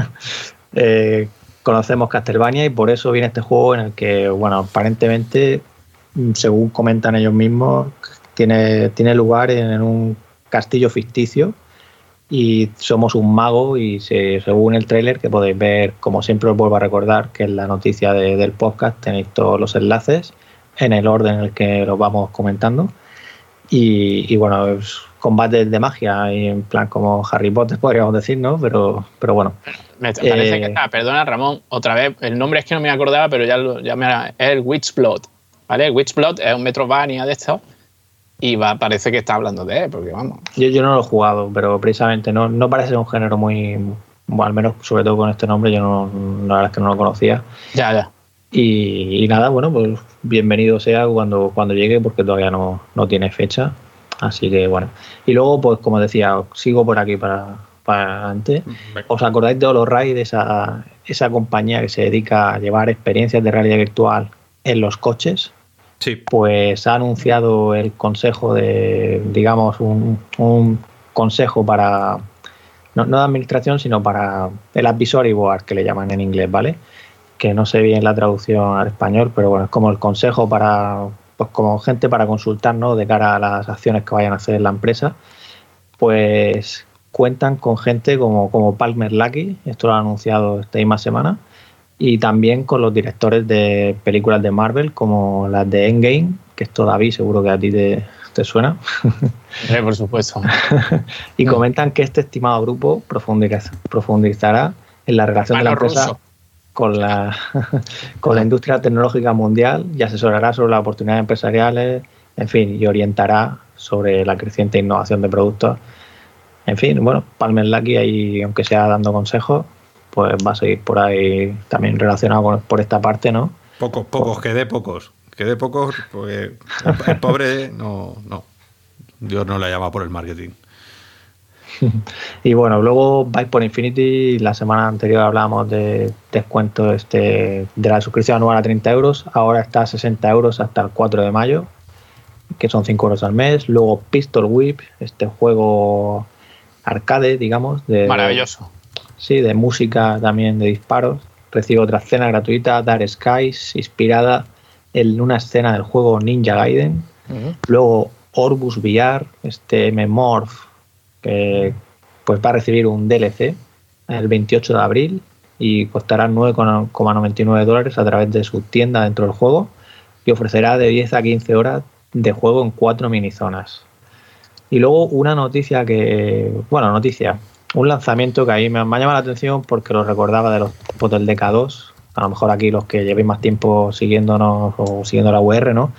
eh, 0.74 1.28
conocemos 1.62 2.08
Castlevania 2.08 2.64
y 2.64 2.70
por 2.70 2.90
eso 2.90 3.12
viene 3.12 3.28
este 3.28 3.40
juego 3.40 3.74
en 3.74 3.80
el 3.80 3.92
que, 3.92 4.28
bueno, 4.28 4.58
aparentemente, 4.58 5.60
mm, 6.14 6.32
según 6.34 6.70
comentan 6.70 7.16
ellos 7.16 7.32
mismos, 7.32 7.88
tiene, 8.34 8.90
tiene 8.90 9.14
lugar 9.14 9.50
en, 9.50 9.70
en 9.70 9.82
un 9.82 10.16
castillo 10.48 10.90
ficticio 10.90 11.54
y 12.28 12.70
somos 12.76 13.14
un 13.14 13.34
mago 13.34 13.76
y 13.76 14.00
se- 14.00 14.40
según 14.40 14.74
el 14.74 14.86
tráiler 14.86 15.18
que 15.18 15.30
podéis 15.30 15.58
ver, 15.58 15.94
como 16.00 16.22
siempre 16.22 16.50
os 16.50 16.56
vuelvo 16.56 16.76
a 16.76 16.80
recordar, 16.80 17.30
que 17.32 17.44
en 17.44 17.56
la 17.56 17.66
noticia 17.66 18.12
de- 18.12 18.36
del 18.36 18.52
podcast 18.52 19.00
tenéis 19.00 19.28
todos 19.34 19.58
los 19.58 19.74
enlaces 19.74 20.32
en 20.76 20.92
el 20.92 21.06
orden 21.06 21.34
en 21.34 21.40
el 21.40 21.50
que 21.52 21.84
los 21.84 21.98
vamos 21.98 22.30
comentando. 22.30 22.88
Y, 23.68 24.32
y 24.32 24.36
bueno, 24.36 24.66
es 24.68 25.00
combates 25.20 25.70
de 25.70 25.78
magia 25.78 26.32
y 26.32 26.48
en 26.48 26.62
plan 26.62 26.88
como 26.88 27.22
Harry 27.30 27.50
Potter 27.50 27.78
podríamos 27.80 28.12
decir, 28.14 28.38
¿no? 28.38 28.58
Pero, 28.58 29.04
pero 29.20 29.34
bueno, 29.34 29.52
Me 30.00 30.12
parece 30.12 30.56
Eh, 30.56 30.60
que 30.60 30.66
está, 30.66 30.88
perdona 30.88 31.24
Ramón, 31.24 31.60
otra 31.68 31.94
vez, 31.94 32.16
el 32.20 32.36
nombre 32.38 32.58
es 32.60 32.64
que 32.66 32.74
no 32.74 32.80
me 32.80 32.90
acordaba, 32.90 33.28
pero 33.28 33.44
ya, 33.44 33.56
lo- 33.56 33.80
ya 33.80 33.94
me 33.96 34.06
es 34.08 34.32
el 34.38 34.60
Witchblood, 34.60 35.20
¿vale? 35.68 35.86
El 35.86 35.92
Witchblood 35.92 36.40
es 36.40 36.54
un 36.54 36.62
Metrovania 36.62 37.24
de 37.26 37.32
estos 37.32 37.60
y 38.40 38.56
va, 38.56 38.78
parece 38.78 39.10
que 39.12 39.18
está 39.18 39.34
hablando 39.34 39.64
de 39.66 39.84
él, 39.84 39.90
porque 39.90 40.10
vamos. 40.12 40.38
yo, 40.56 40.68
yo 40.68 40.82
no 40.82 40.94
lo 40.94 41.00
he 41.00 41.04
jugado, 41.04 41.50
pero 41.52 41.78
precisamente 41.80 42.32
no, 42.32 42.48
no 42.48 42.70
parece 42.70 42.96
un 42.96 43.06
género 43.06 43.36
muy, 43.36 43.76
bueno, 44.26 44.44
al 44.44 44.54
menos 44.54 44.74
sobre 44.80 45.04
todo 45.04 45.18
con 45.18 45.28
este 45.28 45.46
nombre, 45.46 45.70
yo 45.70 45.80
no, 45.80 46.10
la 46.46 46.54
verdad 46.54 46.70
es 46.70 46.74
que 46.74 46.80
no 46.80 46.88
lo 46.88 46.96
conocía. 46.96 47.42
Ya, 47.74 47.92
ya. 47.92 48.10
Y, 48.52 49.22
y 49.24 49.28
nada, 49.28 49.48
bueno, 49.50 49.70
pues 49.72 49.98
bienvenido 50.22 50.80
sea 50.80 51.06
cuando, 51.06 51.52
cuando 51.54 51.74
llegue, 51.74 52.00
porque 52.00 52.24
todavía 52.24 52.50
no, 52.50 52.80
no 52.94 53.06
tiene 53.06 53.30
fecha. 53.30 53.72
Así 54.20 54.50
que 54.50 54.66
bueno. 54.66 54.88
Y 55.26 55.32
luego, 55.32 55.60
pues 55.60 55.78
como 55.80 55.98
decía, 55.98 56.42
sigo 56.54 56.84
por 56.84 56.98
aquí 56.98 57.16
para, 57.16 57.56
para 57.84 58.18
adelante. 58.18 58.62
¿Os 59.08 59.22
acordáis 59.22 59.58
de 59.58 59.66
Holoride, 59.66 60.20
esa, 60.20 60.84
esa 61.06 61.30
compañía 61.30 61.80
que 61.80 61.88
se 61.88 62.02
dedica 62.02 62.54
a 62.54 62.58
llevar 62.58 62.90
experiencias 62.90 63.42
de 63.42 63.50
realidad 63.50 63.78
virtual 63.78 64.30
en 64.64 64.80
los 64.80 64.96
coches? 64.96 65.52
Sí. 65.98 66.16
Pues 66.16 66.86
ha 66.86 66.94
anunciado 66.94 67.74
el 67.74 67.92
consejo 67.92 68.54
de, 68.54 69.22
digamos, 69.32 69.80
un, 69.80 70.18
un 70.38 70.78
consejo 71.12 71.64
para, 71.64 72.18
no, 72.94 73.04
no 73.06 73.18
de 73.18 73.24
administración, 73.24 73.78
sino 73.78 74.02
para 74.02 74.50
el 74.74 74.86
advisory 74.86 75.32
board, 75.32 75.62
que 75.64 75.74
le 75.74 75.84
llaman 75.84 76.10
en 76.10 76.20
inglés, 76.20 76.50
¿vale? 76.50 76.76
Que 77.38 77.54
no 77.54 77.66
sé 77.66 77.80
bien 77.80 78.04
la 78.04 78.14
traducción 78.14 78.78
al 78.78 78.88
español, 78.88 79.32
pero 79.34 79.50
bueno, 79.50 79.64
es 79.66 79.70
como 79.70 79.90
el 79.90 79.98
consejo 79.98 80.48
para, 80.48 81.08
pues 81.40 81.48
como 81.52 81.78
gente 81.78 82.10
para 82.10 82.26
consultar, 82.26 82.74
¿no? 82.74 82.96
De 82.96 83.06
cara 83.06 83.36
a 83.36 83.38
las 83.38 83.66
acciones 83.66 84.04
que 84.04 84.14
vayan 84.14 84.34
a 84.34 84.36
hacer 84.36 84.56
en 84.56 84.62
la 84.62 84.68
empresa. 84.68 85.14
Pues 85.98 86.86
cuentan 87.12 87.56
con 87.56 87.78
gente 87.78 88.18
como, 88.18 88.50
como 88.50 88.74
Palmer 88.74 89.10
Lucky, 89.10 89.56
esto 89.64 89.86
lo 89.86 89.94
ha 89.94 90.00
anunciado 90.00 90.60
esta 90.60 90.76
misma 90.76 90.98
semana, 90.98 91.38
y 91.98 92.18
también 92.18 92.64
con 92.64 92.82
los 92.82 92.92
directores 92.92 93.48
de 93.48 93.96
películas 94.04 94.42
de 94.42 94.50
Marvel 94.50 94.92
como 94.92 95.48
las 95.48 95.68
de 95.70 95.88
Endgame, 95.88 96.34
que 96.56 96.64
esto 96.64 96.84
David 96.84 97.12
seguro 97.12 97.42
que 97.42 97.48
a 97.48 97.58
ti 97.58 97.70
te, 97.70 98.04
te 98.34 98.44
suena, 98.44 98.76
Hombre, 99.02 99.82
por 99.82 99.96
supuesto. 99.96 100.42
y 101.38 101.46
comentan 101.46 101.92
que 101.92 102.02
este 102.02 102.20
estimado 102.20 102.60
grupo 102.60 103.02
profundiza- 103.08 103.72
profundizará 103.88 104.74
en 105.06 105.16
la 105.16 105.24
relación 105.24 105.56
de 105.56 105.64
la 105.64 105.70
empresa 105.70 106.02
ruso. 106.08 106.20
Con 106.72 106.98
la, 106.98 107.36
con 108.20 108.36
la 108.36 108.42
industria 108.42 108.80
tecnológica 108.80 109.32
mundial 109.32 109.86
y 109.94 110.02
asesorará 110.02 110.52
sobre 110.52 110.70
las 110.70 110.80
oportunidades 110.80 111.20
empresariales, 111.20 112.02
en 112.36 112.48
fin, 112.48 112.76
y 112.80 112.86
orientará 112.86 113.58
sobre 113.76 114.24
la 114.24 114.36
creciente 114.36 114.78
innovación 114.78 115.22
de 115.22 115.28
productos. 115.28 115.78
En 116.66 116.76
fin, 116.76 117.02
bueno, 117.02 117.24
Palmer 117.38 117.66
Lucky 117.66 117.96
ahí, 117.96 118.42
aunque 118.42 118.64
sea 118.64 118.86
dando 118.86 119.12
consejos, 119.12 119.64
pues 120.10 120.34
va 120.46 120.52
a 120.52 120.54
seguir 120.54 120.80
por 120.82 120.98
ahí 120.98 121.56
también 121.68 121.98
relacionado 121.98 122.42
con, 122.42 122.60
por 122.60 122.80
esta 122.80 123.00
parte, 123.00 123.32
¿no? 123.32 123.50
Pocos, 123.78 124.06
pocos, 124.06 124.40
que 124.40 124.52
dé 124.52 124.66
pocos. 124.66 125.12
Que 125.34 125.44
dé 125.44 125.56
pocos, 125.56 125.94
porque 126.12 126.34
el, 126.34 126.58
el 127.06 127.20
pobre 127.20 127.70
no, 127.72 128.16
no. 128.26 128.44
Dios 129.20 129.46
no 129.46 129.58
le 129.58 129.70
llama 129.70 129.90
por 129.90 130.02
el 130.02 130.10
marketing. 130.10 130.50
Y 132.44 132.54
bueno, 132.54 132.80
luego 132.82 133.24
Bike 133.24 133.50
por 133.50 133.62
Infinity, 133.62 134.38
la 134.38 134.54
semana 134.54 134.88
anterior 134.88 135.22
hablábamos 135.22 135.68
de 135.68 136.12
descuento 136.32 136.92
este, 136.92 137.66
de 137.74 137.88
la 137.88 138.00
suscripción 138.00 138.36
anual 138.36 138.58
a 138.58 138.62
30 138.62 138.90
euros, 138.90 139.24
ahora 139.32 139.60
está 139.60 139.82
a 139.82 139.86
60 139.86 140.28
euros 140.28 140.60
hasta 140.60 140.82
el 140.82 140.90
4 140.90 141.22
de 141.22 141.32
mayo, 141.32 141.66
que 142.58 142.68
son 142.68 142.84
5 142.84 143.06
euros 143.06 143.22
al 143.22 143.32
mes. 143.32 143.68
Luego 143.68 144.02
Pistol 144.10 144.46
Whip, 144.46 144.80
este 144.98 145.26
juego 145.26 146.26
arcade, 146.84 147.38
digamos, 147.38 147.86
de, 147.86 148.06
Maravilloso. 148.06 148.70
sí, 149.16 149.40
de 149.40 149.54
música 149.54 150.18
también 150.20 150.58
de 150.58 150.66
disparos. 150.66 151.20
Recibe 151.52 151.80
otra 151.80 151.98
escena 151.98 152.28
gratuita, 152.28 152.82
Dark 152.82 153.06
Skies, 153.08 153.74
inspirada 153.74 154.46
en 154.92 155.20
una 155.20 155.36
escena 155.36 155.72
del 155.72 155.82
juego 155.82 156.20
Ninja 156.20 156.54
Gaiden. 156.54 157.02
Luego 157.68 158.10
Orbus 158.32 158.78
VR, 158.78 159.24
este 159.44 159.88
M-Morph, 159.88 160.69
que 161.20 161.74
pues 162.24 162.40
va 162.44 162.50
a 162.50 162.54
recibir 162.54 162.86
un 162.86 163.08
DLC 163.08 163.54
el 164.08 164.28
28 164.28 164.74
de 164.74 164.80
abril 164.80 165.22
y 165.58 165.86
costará 165.86 166.28
9,99 166.28 167.64
dólares 167.64 167.98
a 167.98 168.04
través 168.04 168.30
de 168.32 168.44
su 168.44 168.62
tienda 168.62 169.04
dentro 169.04 169.26
del 169.26 169.34
juego 169.34 169.68
y 170.24 170.30
ofrecerá 170.30 170.78
de 170.78 170.88
10 170.88 171.12
a 171.14 171.22
15 171.22 171.54
horas 171.54 171.82
de 172.12 172.32
juego 172.32 172.62
en 172.62 172.70
cuatro 172.70 173.08
minizonas. 173.08 173.84
Y 174.70 174.78
luego 174.78 175.06
una 175.06 175.34
noticia 175.34 175.84
que, 175.84 176.52
bueno, 176.70 176.92
noticia, 176.92 177.38
un 177.74 177.88
lanzamiento 177.88 178.46
que 178.46 178.52
ahí 178.52 178.70
me, 178.70 178.84
me 178.84 178.96
ha 178.96 179.00
llamado 179.00 179.18
la 179.18 179.22
atención 179.22 179.62
porque 179.62 179.92
lo 179.92 180.04
recordaba 180.04 180.52
de 180.52 180.60
los 180.60 180.72
tiempos 180.72 181.10
del 181.10 181.26
DK2. 181.26 181.92
A 182.14 182.20
lo 182.22 182.28
mejor 182.30 182.50
aquí 182.50 182.70
los 182.70 182.84
que 182.84 183.04
llevéis 183.04 183.26
más 183.26 183.40
tiempo 183.40 183.92
siguiéndonos 183.92 184.74
o 184.76 185.04
siguiendo 185.04 185.32
la 185.32 185.40
UR, 185.40 185.74
¿no? 185.74 185.92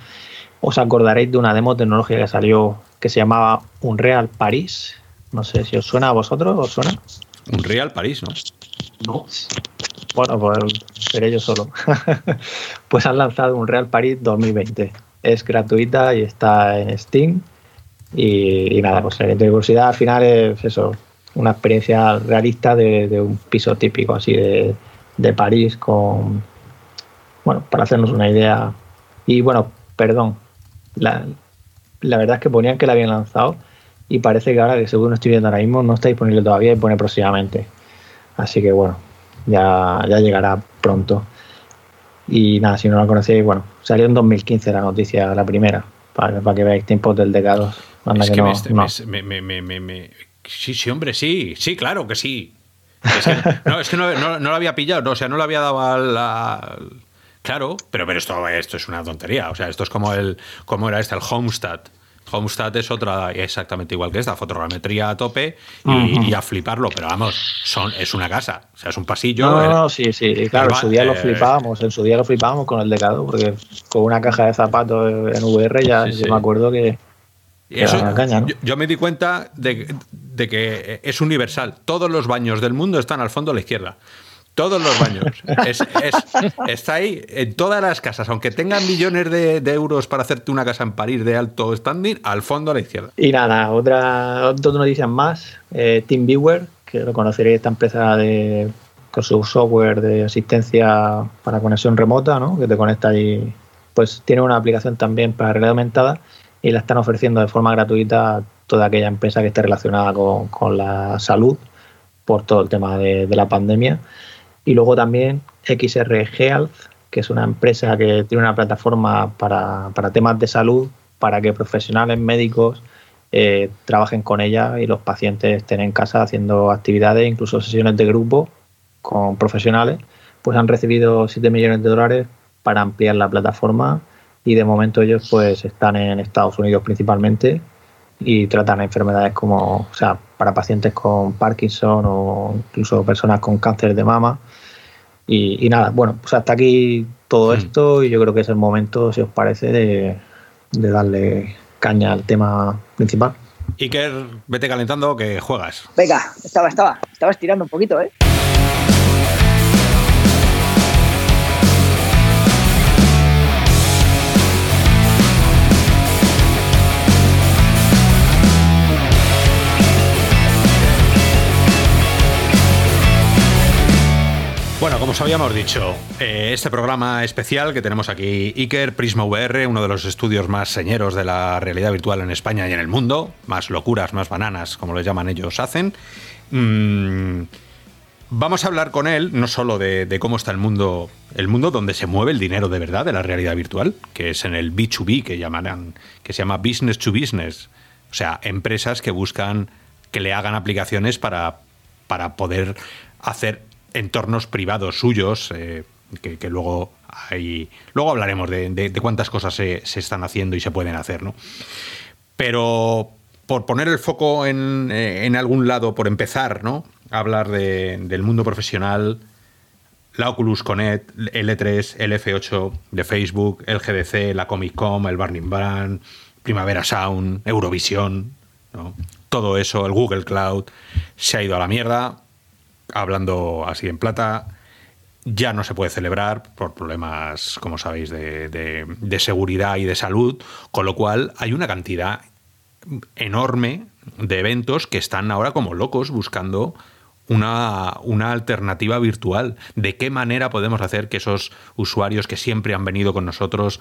Os 0.60 0.78
acordaréis 0.78 1.30
de 1.30 1.38
una 1.38 1.54
demo 1.54 1.76
tecnológica 1.76 2.20
que 2.20 2.28
salió 2.28 2.76
que 3.00 3.08
se 3.08 3.20
llamaba 3.20 3.62
Unreal 3.80 4.28
Paris. 4.28 4.94
No 5.32 5.42
sé 5.44 5.64
si 5.64 5.76
os 5.76 5.86
suena 5.86 6.08
a 6.08 6.12
vosotros, 6.12 6.58
¿os 6.58 6.70
suena? 6.70 6.92
Un 7.52 7.64
Real 7.64 7.92
París, 7.92 8.22
¿no? 8.22 8.34
No. 9.06 9.26
Bueno, 10.14 10.38
pues 10.38 10.58
seré 10.94 11.32
yo 11.32 11.40
solo. 11.40 11.70
pues 12.88 13.06
han 13.06 13.16
lanzado 13.16 13.56
un 13.56 13.66
Real 13.66 13.88
Paris 13.88 14.18
2020. 14.20 14.92
Es 15.22 15.42
gratuita 15.42 16.14
y 16.14 16.22
está 16.22 16.78
en 16.78 16.98
Steam. 16.98 17.40
Y, 18.14 18.78
y 18.78 18.82
nada, 18.82 19.02
pues 19.02 19.18
de 19.18 19.34
curiosidad 19.36 19.88
al 19.88 19.94
final 19.94 20.22
es 20.22 20.62
eso, 20.64 20.92
una 21.34 21.52
experiencia 21.52 22.18
realista 22.18 22.76
de, 22.76 23.08
de 23.08 23.22
un 23.22 23.38
piso 23.38 23.74
típico 23.76 24.14
así 24.14 24.34
de, 24.34 24.74
de 25.16 25.32
París 25.32 25.78
con, 25.78 26.42
bueno, 27.44 27.64
para 27.70 27.84
hacernos 27.84 28.10
una 28.10 28.28
idea. 28.28 28.72
Y 29.24 29.40
bueno, 29.40 29.72
perdón, 29.96 30.36
la, 30.96 31.24
la 32.02 32.16
verdad 32.18 32.36
es 32.36 32.42
que 32.42 32.50
ponían 32.50 32.76
que 32.76 32.86
la 32.86 32.92
habían 32.92 33.08
lanzado 33.10 33.56
y 34.12 34.18
parece 34.18 34.52
que 34.52 34.60
ahora 34.60 34.76
que 34.76 34.86
según 34.86 35.14
estoy 35.14 35.30
viendo 35.30 35.48
ahora 35.48 35.60
mismo 35.60 35.82
no 35.82 35.94
está 35.94 36.08
disponible 36.08 36.42
todavía 36.42 36.74
y 36.74 36.76
pone 36.76 36.98
próximamente. 36.98 37.66
Así 38.36 38.60
que 38.60 38.70
bueno, 38.70 38.98
ya, 39.46 40.04
ya 40.06 40.20
llegará 40.20 40.62
pronto. 40.82 41.24
Y 42.28 42.60
nada, 42.60 42.76
si 42.76 42.90
no 42.90 42.98
la 42.98 43.06
conocéis, 43.06 43.42
bueno, 43.42 43.64
salió 43.80 44.04
en 44.04 44.12
2015 44.12 44.70
la 44.70 44.82
noticia, 44.82 45.34
la 45.34 45.46
primera, 45.46 45.82
para, 46.12 46.42
para 46.42 46.54
que 46.54 46.62
veáis 46.62 46.84
tiempos 46.84 47.16
del 47.16 47.32
decado. 47.32 47.72
Es 48.20 48.30
que, 48.30 48.42
me, 49.06 49.22
me, 49.22 49.40
me, 49.40 49.80
me, 49.80 50.10
Sí, 50.44 50.74
sí, 50.74 50.90
hombre, 50.90 51.14
sí, 51.14 51.54
sí, 51.56 51.74
claro 51.74 52.06
que 52.06 52.14
sí. 52.14 52.52
Es 53.02 53.24
que, 53.24 53.36
no, 53.64 53.80
es 53.80 53.88
que 53.88 53.96
no, 53.96 54.12
no, 54.14 54.38
lo 54.38 54.54
había 54.54 54.74
pillado, 54.74 55.00
no, 55.00 55.12
o 55.12 55.16
sea, 55.16 55.28
no 55.28 55.38
lo 55.38 55.42
había 55.42 55.60
dado 55.60 55.80
a 55.80 56.78
Claro, 57.40 57.78
pero, 57.90 58.06
pero 58.06 58.18
esto, 58.18 58.46
esto 58.46 58.76
es 58.76 58.88
una 58.88 59.02
tontería. 59.02 59.48
O 59.48 59.54
sea, 59.54 59.70
esto 59.70 59.84
es 59.84 59.88
como 59.88 60.12
el. 60.12 60.36
como 60.66 60.90
era 60.90 61.00
este, 61.00 61.14
el 61.14 61.22
Homestead. 61.28 61.80
Homestead 62.30 62.74
es 62.76 62.90
otra 62.90 63.32
exactamente 63.32 63.94
igual 63.94 64.10
que 64.10 64.18
esta, 64.18 64.36
fotogrametría 64.36 65.10
a 65.10 65.16
tope 65.16 65.56
y, 65.84 66.32
a 66.32 66.42
fliparlo, 66.42 66.88
pero 66.94 67.08
vamos, 67.08 67.34
son, 67.64 67.92
es 67.98 68.14
una 68.14 68.28
casa, 68.28 68.62
o 68.74 68.76
sea, 68.76 68.90
es 68.90 68.96
un 68.96 69.04
pasillo. 69.04 69.50
No, 69.50 69.68
no, 69.68 69.88
sí, 69.88 70.12
sí, 70.12 70.48
claro, 70.48 70.70
en 70.70 70.76
su 70.76 70.88
día 70.88 71.04
lo 71.04 71.12
eh, 71.12 71.16
flipábamos, 71.16 71.82
en 71.82 71.90
su 71.90 72.02
día 72.02 72.16
lo 72.16 72.24
flipábamos 72.24 72.66
con 72.66 72.80
el 72.80 72.88
decado, 72.88 73.26
porque 73.26 73.54
con 73.88 74.02
una 74.02 74.20
caja 74.20 74.46
de 74.46 74.54
zapatos 74.54 75.34
en 75.34 75.44
VR 75.44 75.84
ya 75.84 76.08
yo 76.08 76.26
me 76.28 76.36
acuerdo 76.36 76.70
que, 76.70 76.98
yo, 78.62 78.76
me 78.76 78.86
di 78.86 78.96
cuenta 78.96 79.50
de, 79.56 79.86
que 80.36 81.00
es 81.02 81.20
universal. 81.20 81.76
Todos 81.84 82.10
los 82.10 82.26
baños 82.26 82.60
del 82.60 82.72
mundo 82.74 82.98
están 82.98 83.20
al 83.20 83.30
fondo 83.30 83.50
a 83.50 83.54
la 83.54 83.60
izquierda. 83.60 83.96
Todos 84.54 84.82
los 84.82 84.98
baños. 85.00 85.24
está 86.68 86.94
ahí 86.94 87.24
en 87.28 87.54
todas 87.54 87.80
las 87.80 88.00
casas, 88.00 88.28
aunque 88.28 88.50
tengan 88.50 88.86
millones 88.86 89.30
de, 89.30 89.72
euros 89.72 90.06
para 90.06 90.22
hacerte 90.22 90.50
una 90.50 90.64
casa 90.64 90.82
en 90.82 90.92
París 90.92 91.24
de 91.24 91.36
alto 91.36 91.74
standing, 91.74 92.18
al 92.22 92.42
fondo 92.42 92.70
a 92.70 92.74
la 92.74 92.80
izquierda. 92.80 93.10
Y 93.16 93.32
nada, 93.32 93.70
otra, 93.70 94.52
dos 94.52 94.74
noticias 94.74 95.08
más. 95.08 95.56
Eh, 95.72 96.04
TeamViewer, 96.06 96.66
que 96.84 97.00
lo 97.00 97.12
conoceréis, 97.12 97.56
esta 97.56 97.70
empresa 97.70 98.16
de, 98.16 98.70
con 99.12 99.22
su 99.22 99.44
software 99.44 100.00
de 100.00 100.24
asistencia 100.24 101.24
para 101.44 101.60
conexión 101.60 101.96
remota, 101.96 102.40
¿no? 102.40 102.58
que 102.58 102.66
te 102.66 102.76
conecta 102.76 103.08
ahí. 103.08 103.54
Pues 103.94 104.22
tiene 104.24 104.40
una 104.42 104.56
aplicación 104.56 104.96
también 104.96 105.34
para 105.34 105.52
realidad 105.52 105.70
aumentada 105.70 106.20
y 106.62 106.70
la 106.70 106.78
están 106.78 106.96
ofreciendo 106.96 107.40
de 107.40 107.48
forma 107.48 107.72
gratuita 107.72 108.36
a 108.36 108.42
toda 108.66 108.86
aquella 108.86 109.08
empresa 109.08 109.42
que 109.42 109.48
esté 109.48 109.62
relacionada 109.62 110.14
con, 110.14 110.78
la 110.78 111.18
salud 111.18 111.58
por 112.24 112.44
todo 112.44 112.62
el 112.62 112.70
tema 112.70 112.96
de, 112.96 113.26
la 113.28 113.48
pandemia. 113.48 114.00
Y 114.64 114.74
luego 114.74 114.96
también 114.96 115.42
XR 115.64 116.28
Health, 116.38 116.70
que 117.10 117.20
es 117.20 117.30
una 117.30 117.44
empresa 117.44 117.96
que 117.96 118.24
tiene 118.24 118.42
una 118.42 118.54
plataforma 118.54 119.36
para, 119.36 119.92
temas 120.12 120.38
de 120.38 120.46
salud, 120.46 120.88
para 121.18 121.40
que 121.40 121.52
profesionales 121.52 122.18
médicos 122.18 122.82
eh, 123.32 123.70
trabajen 123.84 124.22
con 124.22 124.40
ella 124.40 124.80
y 124.80 124.86
los 124.86 125.00
pacientes 125.00 125.58
estén 125.58 125.80
en 125.80 125.92
casa 125.92 126.22
haciendo 126.22 126.70
actividades, 126.70 127.26
incluso 127.28 127.60
sesiones 127.60 127.96
de 127.96 128.06
grupo 128.06 128.48
con 129.00 129.36
profesionales, 129.36 129.98
pues 130.42 130.56
han 130.56 130.68
recibido 130.68 131.28
7 131.28 131.50
millones 131.50 131.82
de 131.82 131.88
dólares 131.88 132.26
para 132.62 132.80
ampliar 132.80 133.16
la 133.16 133.28
plataforma 133.28 134.00
y 134.44 134.54
de 134.54 134.64
momento 134.64 135.02
ellos 135.02 135.28
pues 135.30 135.64
están 135.64 135.96
en 135.96 136.20
Estados 136.20 136.58
Unidos 136.58 136.82
principalmente 136.82 137.60
y 138.24 138.46
tratan 138.46 138.80
enfermedades 138.80 139.32
como, 139.32 139.88
o 139.90 139.94
sea, 139.94 140.18
para 140.36 140.54
pacientes 140.54 140.92
con 140.92 141.34
Parkinson 141.34 142.04
o 142.06 142.54
incluso 142.56 143.04
personas 143.04 143.40
con 143.40 143.58
cáncer 143.58 143.94
de 143.94 144.04
mama. 144.04 144.38
Y, 145.26 145.68
nada, 145.68 145.90
bueno, 145.90 146.18
pues 146.20 146.34
hasta 146.34 146.52
aquí 146.52 147.06
todo 147.28 147.54
hmm. 147.54 147.58
esto 147.58 148.02
y 148.02 148.10
yo 148.10 148.20
creo 148.20 148.34
que 148.34 148.40
es 148.40 148.48
el 148.48 148.56
momento, 148.56 149.12
si 149.12 149.20
os 149.20 149.28
parece, 149.30 149.72
de, 149.72 150.18
de 150.72 150.90
darle 150.90 151.56
caña 151.78 152.12
al 152.12 152.24
tema 152.24 152.78
principal. 152.96 153.34
Iker, 153.80 154.12
vete 154.46 154.68
calentando 154.68 155.16
que 155.16 155.40
juegas. 155.40 155.84
Venga, 155.96 156.20
estaba, 156.42 156.68
estaba, 156.68 157.00
estaba 157.12 157.32
estirando 157.32 157.64
un 157.64 157.70
poquito, 157.70 158.00
¿eh? 158.00 158.12
Como 174.98 175.12
os 175.12 175.20
habíamos 175.20 175.52
dicho, 175.54 175.96
eh, 176.20 176.50
este 176.52 176.70
programa 176.70 177.24
especial 177.24 177.72
que 177.72 177.82
tenemos 177.82 178.08
aquí, 178.08 178.54
Iker 178.56 178.94
Prisma 178.94 179.24
VR, 179.24 179.66
uno 179.66 179.82
de 179.82 179.88
los 179.88 180.04
estudios 180.04 180.48
más 180.48 180.68
señeros 180.68 181.14
de 181.14 181.24
la 181.24 181.58
realidad 181.58 181.90
virtual 181.90 182.20
en 182.20 182.30
España 182.30 182.68
y 182.68 182.72
en 182.72 182.78
el 182.78 182.86
mundo, 182.86 183.34
más 183.46 183.68
locuras, 183.70 184.12
más 184.12 184.28
bananas, 184.28 184.76
como 184.76 184.94
les 184.94 185.04
llaman 185.04 185.28
ellos, 185.28 185.58
hacen. 185.58 185.92
Mm, 186.50 187.42
vamos 188.30 188.64
a 188.64 188.68
hablar 188.68 188.90
con 188.92 189.08
él 189.08 189.30
no 189.32 189.48
solo 189.48 189.78
de, 189.78 190.16
cómo 190.20 190.36
está 190.36 190.52
el 190.52 190.58
mundo, 190.58 191.10
el 191.34 191.48
mundo 191.48 191.70
donde 191.70 191.94
se 191.94 192.06
mueve 192.06 192.30
el 192.30 192.38
dinero 192.38 192.68
de 192.68 192.78
verdad 192.78 193.04
de 193.04 193.12
la 193.12 193.22
realidad 193.22 193.56
virtual, 193.56 193.94
que 194.12 194.30
es 194.30 194.44
en 194.44 194.54
el 194.54 194.74
B2B 194.74 195.24
que 195.24 195.38
llamarán, 195.38 195.94
que 196.22 196.32
se 196.32 196.42
llama 196.42 196.58
business 196.58 196.98
to 196.98 197.12
business, 197.12 197.70
o 198.10 198.14
sea, 198.14 198.38
empresas 198.42 199.02
que 199.02 199.10
buscan 199.10 199.68
que 200.12 200.20
le 200.20 200.32
hagan 200.32 200.54
aplicaciones 200.54 201.18
para, 201.18 201.60
para 202.06 202.36
poder 202.36 202.76
hacer 203.20 203.71
entornos 203.94 204.46
privados 204.46 204.98
suyos, 204.98 205.52
eh, 205.54 205.84
que, 206.20 206.50
luego 206.50 206.92
hay. 207.08 207.70
Luego 207.94 208.10
hablaremos 208.10 208.50
de, 208.50 208.92
cuántas 209.00 209.30
cosas 209.30 209.54
se, 209.54 209.82
están 209.84 210.24
haciendo 210.24 210.56
y 210.56 210.60
se 210.60 210.70
pueden 210.70 210.94
hacer, 210.94 211.22
¿no? 211.22 211.34
Pero 212.36 213.10
por 213.46 213.66
poner 213.66 213.88
el 213.88 213.98
foco 213.98 214.46
en, 214.46 214.90
eh, 214.90 215.26
en 215.26 215.36
algún 215.36 215.66
lado, 215.66 215.94
por 215.94 216.06
empezar, 216.06 216.64
¿no? 216.64 216.84
A 217.10 217.18
hablar 217.18 217.48
del 217.48 218.22
mundo 218.22 218.44
profesional, 218.44 219.20
la 220.16 220.30
Oculus 220.30 220.62
Connect, 220.62 221.10
el 221.32 221.48
E3, 221.48 221.96
el 221.98 222.12
F8 222.12 222.72
de 222.90 223.04
Facebook, 223.04 223.62
el 223.66 223.78
GDC, 223.78 224.34
la 224.34 224.46
Comic 224.46 224.74
Con, 224.74 225.06
el 225.06 225.16
Burning 225.16 225.48
Brand, 225.48 226.00
Primavera 226.42 226.84
Sound, 226.84 227.46
Eurovisión, 227.46 228.32
todo 229.28 229.58
eso, 229.58 229.86
el 229.86 229.92
Google 229.92 230.24
Cloud, 230.24 230.64
se 231.16 231.36
ha 231.36 231.42
ido 231.42 231.56
a 231.56 231.58
la 231.58 231.68
mierda 231.68 232.22
hablando 232.92 233.64
así 233.66 233.88
en 233.88 233.98
plata, 233.98 234.48
ya 235.24 235.52
no 235.52 235.64
se 235.64 235.74
puede 235.74 235.90
celebrar 235.90 236.42
por 236.54 236.74
problemas, 236.74 237.58
como 237.60 237.78
sabéis, 237.78 238.10
de, 238.10 239.16
seguridad 239.18 239.76
y 239.76 239.84
de 239.84 239.94
salud, 239.94 240.42
con 240.70 240.86
lo 240.86 240.94
cual 240.94 241.32
hay 241.38 241.52
una 241.52 241.68
cantidad 241.68 242.22
enorme 243.14 243.86
de 244.18 244.40
eventos 244.40 244.86
que 244.86 244.98
están 244.98 245.30
ahora 245.30 245.52
como 245.52 245.74
locos 245.74 246.10
buscando 246.10 246.74
una, 247.28 247.98
una, 248.02 248.32
alternativa 248.32 248.98
virtual. 248.98 249.56
¿De 249.76 249.96
qué 249.96 250.10
manera 250.10 250.50
podemos 250.50 250.80
hacer 250.80 251.08
que 251.08 251.18
esos 251.18 251.52
usuarios 251.76 252.26
que 252.26 252.36
siempre 252.36 252.74
han 252.74 252.84
venido 252.84 253.12
con 253.12 253.24
nosotros 253.24 253.80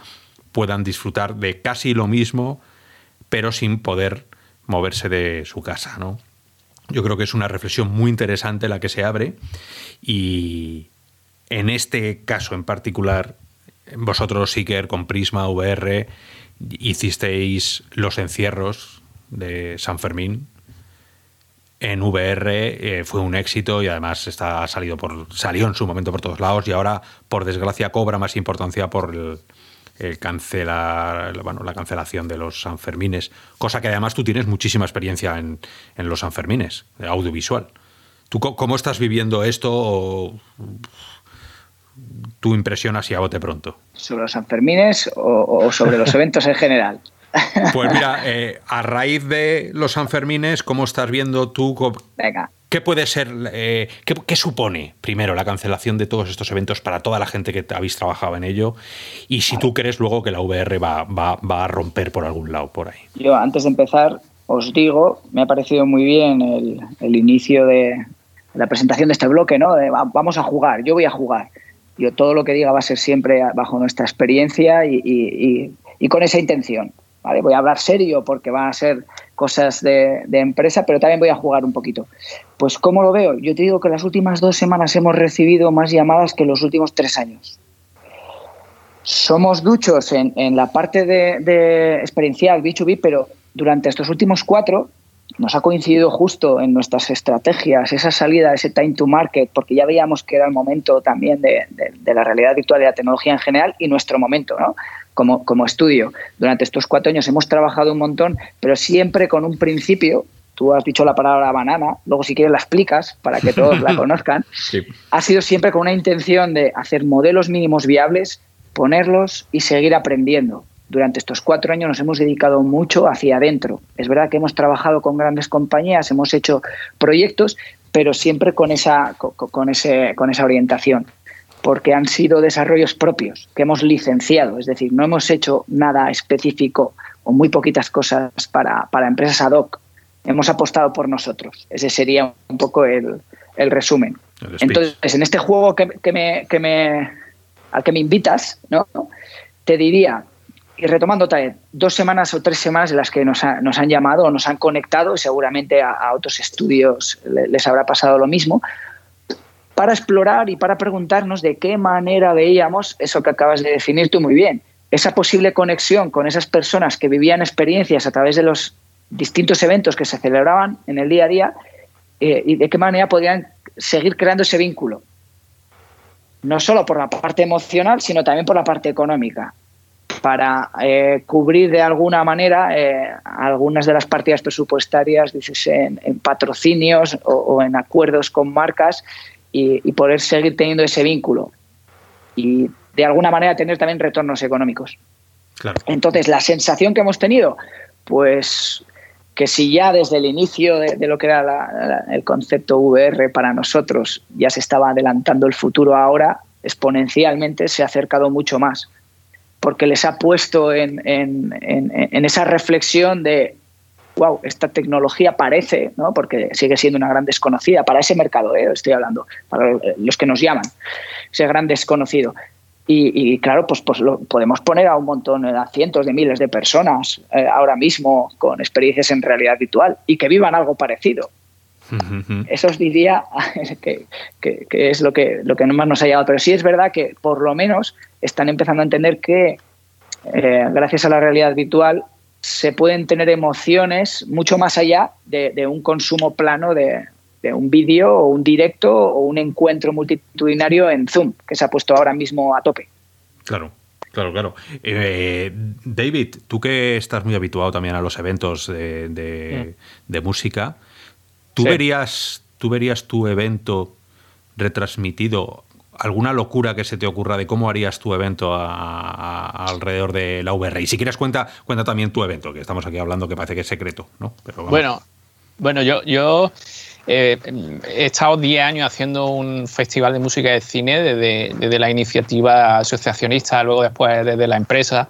puedan 0.51 0.84
disfrutar 0.84 1.36
de 1.38 1.62
casi 1.62 1.95
lo 1.95 2.05
mismo, 2.05 2.62
pero 3.30 3.51
sin 3.51 3.80
poder 3.80 4.28
moverse 4.68 5.09
de 5.09 5.43
su 5.45 5.64
casa? 5.64 5.97
¿no? 5.97 6.20
Yo 6.89 7.03
creo 7.03 7.17
que 7.17 7.23
es 7.23 7.34
una 7.34 7.47
reflexión 7.47 7.89
muy 7.89 8.09
interesante 8.09 8.67
la 8.67 8.79
que 8.79 8.89
se 8.89 9.03
abre 9.03 9.36
y 10.01 10.88
en 11.49 11.69
este 11.69 12.23
caso 12.23 12.55
en 12.55 12.63
particular, 12.63 13.38
vosotros, 13.95 14.51
Siker, 14.51 14.88
con 14.88 15.05
Prisma 15.07 15.47
VR, 15.47 16.07
hicisteis 16.79 17.84
los 17.91 18.17
encierros 18.17 19.01
de 19.29 19.77
San 19.77 19.99
Fermín. 19.99 20.47
En 21.79 22.03
VR 22.03 22.99
eh, 22.99 23.03
fue 23.03 23.21
un 23.21 23.36
éxito 23.36 23.82
y 23.82 23.88
además 23.88 24.27
está 24.27 24.67
salido 24.67 24.97
por, 24.97 25.27
salió 25.34 25.67
en 25.67 25.73
su 25.73 25.88
momento 25.88 26.11
por 26.11 26.21
todos 26.21 26.39
lados 26.39 26.67
y 26.67 26.71
ahora, 26.71 27.01
por 27.27 27.43
desgracia, 27.43 27.91
cobra 27.91 28.19
más 28.19 28.36
importancia 28.36 28.89
por 28.89 29.15
el, 29.15 29.39
cancelar, 30.20 31.42
bueno, 31.44 31.64
la 31.64 31.74
cancelación 31.74 32.28
de 32.28 32.38
los 32.38 32.62
Sanfermines, 32.62 33.32
cosa 33.58 33.82
que 33.82 33.88
además 33.88 34.14
tú 34.14 34.24
tienes 34.24 34.48
muchísima 34.48 34.86
experiencia 34.86 35.38
en, 35.38 35.59
en 35.96 36.09
los 36.09 36.22
Sanfermines, 36.22 36.86
audiovisual. 37.00 37.68
¿Tú 38.30 38.39
cómo 38.39 38.78
estás 38.78 38.97
viviendo 38.97 39.43
esto 39.43 39.70
o 39.74 40.39
tu 42.39 42.55
impresión 42.55 42.96
así 42.96 43.13
a 43.13 43.20
bote 43.20 43.42
pronto? 43.42 43.78
¿Sobre 43.93 44.22
los 44.22 44.32
Sanfermines 44.32 45.12
o, 45.16 45.70
sobre 45.72 45.97
los 45.97 46.16
eventos 46.16 46.47
en 46.47 46.55
general? 46.55 47.01
Pues 47.74 47.93
mira, 47.93 48.22
eh, 48.26 48.62
a 48.68 48.82
raíz 48.82 49.26
de 49.26 49.72
los 49.74 49.93
Sanfermines, 49.93 50.63
¿cómo 50.63 50.86
estás 50.86 51.12
viendo 51.12 51.51
tú? 51.51 51.76
Venga. 52.18 52.51
¿Qué 52.72 52.80
puede 52.80 53.06
ser, 53.06 53.28
eh, 53.52 53.89
qué, 54.06 54.36
supone 54.38 54.96
primero 55.02 55.36
la 55.36 55.43
cancelación 55.43 55.98
de 55.98 56.06
todos 56.06 56.30
estos 56.30 56.50
eventos 56.52 56.80
para 56.80 57.02
toda 57.02 57.20
la 57.20 57.26
gente 57.26 57.52
que 57.52 57.66
habéis 57.76 57.98
trabajado 57.98 58.38
en 58.38 58.46
ello? 58.46 58.76
Y 59.28 59.42
si 59.42 59.58
tú 59.58 59.74
crees 59.74 60.00
luego 60.00 60.24
que 60.24 60.32
la 60.32 60.39
VR 60.39 60.78
va, 60.78 61.06
a 61.06 61.68
romper 61.68 62.14
por 62.14 62.24
algún 62.24 62.54
lado 62.54 62.72
por 62.72 62.88
ahí. 62.88 63.00
Yo, 63.16 63.36
antes 63.36 63.64
de 63.64 63.70
empezar, 63.72 64.22
os 64.48 64.72
digo, 64.72 65.22
me 65.34 65.42
ha 65.42 65.48
parecido 65.48 65.86
muy 65.86 66.06
bien 66.06 66.42
el, 67.02 67.14
inicio 67.14 67.66
de 67.66 68.06
la 68.54 68.68
presentación 68.68 69.10
de 69.10 69.14
este 69.14 69.28
bloque, 69.28 69.60
¿no? 69.60 69.76
De 69.76 69.89
vamos 69.89 70.38
a 70.38 70.43
jugar, 70.43 70.86
yo 70.86 70.93
voy 70.93 71.04
a 71.04 71.12
jugar. 71.12 71.50
Yo 71.98 72.14
todo 72.14 72.34
lo 72.34 72.46
que 72.46 72.54
diga 72.54 72.72
va 72.72 72.80
a 72.80 72.84
ser 72.84 72.98
siempre 72.98 73.42
bajo 73.54 73.80
nuestra 73.80 74.06
experiencia 74.06 74.86
y 74.86 76.08
con 76.10 76.24
esa 76.24 76.39
intención. 76.39 76.93
¿Vale? 77.24 77.42
Voy 77.42 77.54
a 77.54 77.60
hablar 77.60 77.78
serio 77.78 78.24
porque 78.24 78.52
van 78.52 78.70
a 78.70 78.74
ser 78.74 79.06
cosas 79.36 79.82
de, 79.82 80.24
empresa, 80.32 80.86
pero 80.86 81.00
también 81.00 81.20
voy 81.20 81.30
a 81.30 81.36
jugar 81.36 81.64
un 81.64 81.74
poquito. 81.74 82.08
Pues, 82.58 82.78
¿cómo 82.78 83.02
lo 83.02 83.12
veo? 83.12 83.38
Yo 83.39 83.56
te 83.56 83.64
digo 83.64 83.80
que 83.80 83.89
las 83.89 84.04
últimas 84.04 84.39
dos 84.39 84.58
semanas 84.58 84.96
hemos 84.96 85.16
recibido 85.16 85.72
más 85.72 85.92
llamadas 85.92 86.34
que 86.34 86.46
los 86.46 86.62
últimos 86.62 86.93
tres 86.93 87.18
años. 87.18 87.60
somos 89.04 89.64
duchos 89.64 90.12
en, 90.12 90.56
la 90.56 90.72
parte 90.72 91.06
de, 91.06 91.39
de 91.39 91.96
experiencial 91.96 92.62
B2B, 92.62 93.00
pero 93.02 93.28
durante 93.54 93.89
estos 93.89 94.10
últimos 94.10 94.43
cuatro 94.43 94.89
nos 95.38 95.56
ha 95.56 95.62
coincidido 95.62 96.10
justo 96.10 96.60
en 96.60 96.74
nuestras 96.74 97.10
estrategias 97.10 97.93
esa 97.93 98.12
salida, 98.12 98.54
ese 98.54 98.70
time 98.70 98.93
to 98.93 99.08
market, 99.08 99.50
porque 99.54 99.76
ya 99.76 99.86
veíamos 99.86 100.24
que 100.24 100.36
era 100.36 100.46
el 100.46 100.52
momento 100.52 101.02
también 101.02 101.42
de, 101.42 101.66
la 102.06 102.24
realidad 102.24 102.56
virtual 102.56 102.82
y 102.82 102.86
la 102.86 102.93
tecnología 102.93 103.34
en 103.34 103.39
general 103.39 103.76
y 103.80 103.88
nuestro 103.88 104.20
momento, 104.20 104.60
¿no? 104.60 104.76
Como, 105.22 105.46
como 105.46 105.68
estudio. 105.68 106.12
Durante 106.39 106.64
estos 106.64 106.88
cuatro 106.88 107.12
años 107.12 107.28
hemos 107.28 107.48
trabajado 107.48 107.92
un 107.92 108.00
montón, 108.00 108.39
pero 108.60 108.76
siempre 108.76 109.28
con 109.28 109.46
un 109.46 109.56
principio. 109.56 110.26
Tú 110.56 110.74
has 110.74 110.84
dicho 110.84 111.06
la 111.06 111.14
palabra 111.14 111.52
banana, 111.52 111.98
luego 112.08 112.24
si 112.24 112.34
quieres 112.34 112.52
la 112.52 112.58
explicas 112.58 113.20
para 113.22 113.39
que 113.39 113.54
todos 113.54 113.80
la 113.82 113.96
conozcan. 114.04 114.43
Ha 115.12 115.22
sido 115.22 115.43
siempre 115.43 115.72
con 115.72 115.82
una 115.82 115.93
intención 115.93 116.56
de 116.56 116.72
hacer 116.76 117.06
modelos 117.06 117.50
mínimos 117.50 117.86
viables, 117.86 118.42
ponerlos 118.74 119.48
y 119.52 119.60
seguir 119.60 119.93
aprendiendo 119.93 120.64
durante 120.89 121.20
estos 121.20 121.39
cuatro 121.39 121.72
años 121.72 121.88
nos 121.88 122.00
hemos 122.00 122.18
dedicado 122.18 122.62
mucho 122.64 123.08
hacia 123.08 123.38
adentro. 123.38 123.80
Es 123.96 124.10
verdad 124.10 124.30
que 124.30 124.38
hemos 124.38 124.56
trabajado 124.56 125.02
con 125.02 125.18
grandes 125.18 125.48
compañías, 125.48 126.12
hemos 126.12 126.34
hecho 126.34 126.62
proyectos, 126.98 127.58
pero 127.92 128.14
siempre 128.14 128.54
con 128.54 128.72
esa, 128.72 129.16
con, 129.18 129.70
ese, 129.70 130.14
con 130.16 130.30
esa 130.30 130.43
orientación, 130.43 131.06
porque 131.62 131.93
han 131.93 132.08
sido 132.08 132.42
desarrollos 132.42 132.93
propios 132.93 133.50
que 133.55 133.63
hemos 133.63 133.83
licenciado, 133.83 134.58
es 134.58 134.66
decir, 134.66 134.92
no 134.93 135.04
hemos 135.04 135.29
hecho 135.29 135.66
nada 135.67 136.09
específico 136.09 136.93
o 137.24 137.32
muy 137.32 137.50
poquitas 137.50 137.89
cosas 137.89 138.32
para, 138.51 138.89
empresas 139.08 139.42
ad 139.42 139.51
hoc. 139.51 139.79
Hemos 140.24 140.50
apostado 140.50 140.93
por 140.93 141.09
nosotros. 141.09 141.67
Ese 141.70 141.89
sería 141.89 142.33
un 142.47 142.58
poco 142.58 142.86
el, 142.86 143.21
resumen. 143.58 144.17
Entonces, 144.59 144.96
en 145.13 145.21
este 145.21 145.38
juego 145.38 145.75
que, 145.75 145.86
me, 146.12 146.47
que 146.50 146.59
me, 146.59 147.12
al 147.71 147.83
que 147.83 147.92
me 147.92 148.00
invitas, 148.00 148.59
¿no? 148.70 148.88
te 149.66 149.78
diría 149.78 150.25
y 150.82 150.88
retomando 150.88 151.29
también, 151.29 151.58
dos 151.71 151.93
semanas 151.93 152.33
o 152.33 152.42
tres 152.42 152.58
semanas 152.58 152.89
en 152.89 152.97
las 152.97 153.12
que 153.12 153.24
nos, 153.24 153.43
han 153.43 153.88
llamado 153.88 154.24
o 154.24 154.32
nos 154.32 154.47
han 154.47 154.58
conectado, 154.58 155.13
y 155.13 155.17
seguramente 155.20 155.79
a, 155.79 156.12
otros 156.16 156.39
estudios 156.39 157.20
les, 157.24 157.67
habrá 157.67 157.86
pasado 157.86 158.17
lo 158.17 158.25
mismo, 158.25 158.63
para 159.76 159.93
explorar 159.93 160.50
y 160.50 160.56
para 160.56 160.78
preguntarnos 160.78 161.42
de 161.42 161.58
qué 161.58 161.78
manera 161.78 162.34
veíamos 162.34 162.96
eso 163.00 163.24
que 163.24 163.30
acabas 163.30 163.64
de 163.64 163.72
definir 163.72 164.10
tú 164.10 164.22
muy 164.22 164.34
bien, 164.34 164.62
esa 164.92 165.16
posible 165.16 165.54
conexión 165.54 166.12
con 166.12 166.28
esas 166.28 166.46
personas 166.46 166.98
que 166.98 167.08
vivían 167.08 167.42
experiencias 167.42 168.06
a 168.06 168.12
través 168.12 168.36
de 168.36 168.43
los 168.43 168.76
distintos 169.10 169.62
eventos 169.64 169.96
que 169.96 170.06
se 170.06 170.18
celebraban 170.18 170.78
en 170.88 171.00
el 171.00 171.10
día 171.10 171.26
a 171.26 171.28
día 171.28 171.54
eh, 172.20 172.43
y 172.46 172.56
de 172.56 172.70
qué 172.70 172.78
manera 172.78 173.08
podían 173.08 173.48
seguir 173.78 174.16
creando 174.18 174.43
ese 174.43 174.58
vínculo. 174.58 175.02
No 176.43 176.60
solo 176.60 176.86
por 176.86 176.98
la 176.98 177.10
parte 177.10 177.43
emocional, 177.43 178.02
sino 178.02 178.24
también 178.24 178.46
por 178.46 178.56
la 178.56 178.64
parte 178.64 178.89
económica 178.89 179.54
para 180.22 180.70
eh, 180.82 181.24
cubrir 181.26 181.72
de 181.72 181.82
alguna 181.82 182.24
manera 182.24 182.78
eh, 182.78 183.12
algunas 183.24 183.86
de 183.86 183.93
las 183.93 184.06
partidas 184.06 184.42
presupuestarias, 184.42 185.34
dices, 185.34 185.68
en, 185.68 186.00
patrocinios 186.20 187.18
o, 187.24 187.62
en 187.62 187.76
acuerdos 187.76 188.30
con 188.30 188.54
marcas 188.54 189.04
y, 189.51 189.91
poder 189.93 190.21
seguir 190.21 190.55
teniendo 190.55 190.83
ese 190.83 191.03
vínculo 191.03 191.51
y 192.36 192.69
de 192.95 193.05
alguna 193.05 193.32
manera 193.32 193.55
tener 193.55 193.78
también 193.78 193.99
retornos 193.99 194.41
económicos. 194.43 194.97
Entonces, 195.86 196.28
la 196.28 196.39
sensación 196.39 196.93
que 196.93 197.01
hemos 197.01 197.19
tenido, 197.19 197.57
pues 198.05 198.83
que 199.36 199.47
si 199.47 199.71
ya 199.71 199.93
desde 199.93 200.17
el 200.17 200.25
inicio 200.25 200.79
de, 200.79 201.07
lo 201.07 201.17
que 201.17 201.28
era 201.28 202.05
el 202.11 202.23
concepto 202.23 202.78
VR 202.79 203.29
para 203.29 203.53
nosotros 203.53 204.23
ya 204.36 204.49
se 204.49 204.59
estaba 204.59 204.89
adelantando 204.89 205.47
el 205.47 205.53
futuro 205.53 205.95
ahora, 205.95 206.39
exponencialmente 206.63 207.67
se 207.67 207.83
ha 207.83 207.86
acercado 207.86 208.29
mucho 208.29 208.59
más 208.59 208.89
porque 209.61 209.86
les 209.86 210.03
ha 210.05 210.17
puesto 210.17 210.73
en, 210.73 210.99
esa 212.11 212.43
reflexión 212.43 213.23
de, 213.23 213.55
wow, 214.16 214.39
esta 214.43 214.67
tecnología 214.67 215.36
parece, 215.38 215.92
¿no? 215.97 216.13
porque 216.13 216.50
sigue 216.54 216.78
siendo 216.78 216.97
una 216.97 217.09
gran 217.09 217.25
desconocida 217.25 217.83
para 217.83 218.00
ese 218.00 218.16
mercado, 218.16 218.55
¿eh? 218.55 218.70
estoy 218.74 218.93
hablando, 218.93 219.25
para 219.50 219.78
los 219.97 220.17
que 220.17 220.25
nos 220.25 220.39
llaman, 220.39 220.66
ese 221.32 221.47
gran 221.47 221.67
desconocido. 221.67 222.33
Y, 222.93 223.39
claro, 223.39 223.66
pues, 223.67 223.82
pues 223.82 224.01
lo 224.01 224.20
podemos 224.20 224.59
poner 224.59 224.88
a 224.88 224.97
un 224.97 225.05
montón, 225.05 225.46
a 225.46 225.66
cientos 225.67 226.05
de 226.05 226.12
miles 226.12 226.39
de 226.39 226.50
personas 226.50 227.21
eh, 227.32 227.47
ahora 227.47 227.78
mismo 227.78 228.29
con 228.38 228.59
experiencias 228.59 229.12
en 229.12 229.21
realidad 229.21 229.58
virtual 229.58 229.97
y 230.08 230.17
que 230.17 230.28
vivan 230.28 230.55
algo 230.55 230.75
parecido. 230.75 231.29
Eso 232.47 232.67
os 232.67 232.78
diría 232.78 233.24
que, 233.82 234.08
es 234.71 235.00
lo 235.00 235.13
que, 235.13 235.39
lo 235.43 235.55
que 235.55 235.66
más 235.67 235.88
nos 235.88 236.01
ha 236.01 236.05
llegado. 236.05 236.25
Pero 236.25 236.39
sí 236.39 236.51
es 236.51 236.63
verdad 236.63 236.92
que 236.92 237.16
por 237.21 237.42
lo 237.42 237.55
menos 237.55 237.96
están 238.21 238.50
empezando 238.50 238.82
a 238.82 238.83
entender 238.83 239.20
que 239.20 239.58
eh, 240.33 240.67
gracias 240.74 241.05
a 241.05 241.09
la 241.09 241.20
realidad 241.20 241.55
virtual 241.55 242.04
se 242.42 242.74
pueden 242.74 243.08
tener 243.08 243.30
emociones 243.30 244.26
mucho 244.28 244.58
más 244.58 244.78
allá 244.78 245.12
de, 245.26 245.68
un 245.68 245.82
consumo 245.82 246.36
plano 246.36 246.74
de, 246.74 247.08
un 247.54 247.70
vídeo 247.70 248.13
o 248.13 248.28
un 248.28 248.43
directo 248.43 248.92
o 248.93 249.22
un 249.22 249.38
encuentro 249.38 249.93
multitudinario 249.93 250.89
en 250.89 251.08
Zoom, 251.08 251.34
que 251.47 251.55
se 251.55 251.66
ha 251.66 251.70
puesto 251.70 251.96
ahora 251.96 252.13
mismo 252.13 252.55
a 252.55 252.62
tope. 252.62 252.88
Claro. 253.46 253.72
Claro, 254.12 254.34
claro. 254.34 254.55
Eh, 254.84 255.51
David, 255.86 256.36
tú 256.47 256.59
que 256.59 256.97
estás 256.97 257.24
muy 257.24 257.34
habituado 257.34 257.72
también 257.72 257.96
a 257.96 258.01
los 258.01 258.20
eventos 258.20 258.68
de, 258.68 259.74
mm. 260.09 260.18
música, 260.22 260.76
¿tú, 261.54 261.63
verías, 261.63 262.43
¿tú 262.58 262.70
verías 262.70 263.08
tu 263.08 263.26
evento 263.28 263.96
retransmitido 264.58 265.63
alguna 266.01 266.33
locura 266.33 266.75
que 266.75 266.83
se 266.83 266.97
te 266.97 267.05
ocurra 267.05 267.37
de 267.37 267.45
cómo 267.45 267.69
harías 267.69 267.99
tu 267.99 268.13
evento 268.13 268.53
alrededor 268.53 270.13
de 270.13 270.41
la 270.43 270.53
VR. 270.53 270.82
Y 270.82 270.87
si 270.87 270.97
quieres 270.97 271.15
cuenta, 271.15 271.47
cuenta 271.65 271.83
también 271.83 272.11
tu 272.11 272.23
evento, 272.23 272.53
que 272.53 272.59
estamos 272.59 272.86
aquí 272.86 272.97
hablando 272.97 273.28
que 273.28 273.36
parece 273.36 273.53
que 273.53 273.61
es 273.61 273.67
secreto, 273.67 274.07
¿no? 274.19 274.33
bueno, 274.69 275.01
bueno, 275.59 275.83
yo, 275.83 276.01
yo 276.03 276.51
eh, 277.05 277.37
he 277.87 278.05
estado 278.05 278.36
10 278.37 278.63
años 278.63 278.87
haciendo 278.87 279.28
un 279.28 279.67
festival 279.67 280.13
de 280.13 280.19
música 280.19 280.49
de 280.49 280.61
cine 280.61 281.01
desde, 281.01 281.53
desde 281.55 281.78
la 281.78 281.91
iniciativa 281.91 282.79
asociacionista, 282.79 283.61
luego 283.63 283.83
después 283.83 284.25
desde 284.25 284.47
la 284.47 284.57
empresa 284.57 285.07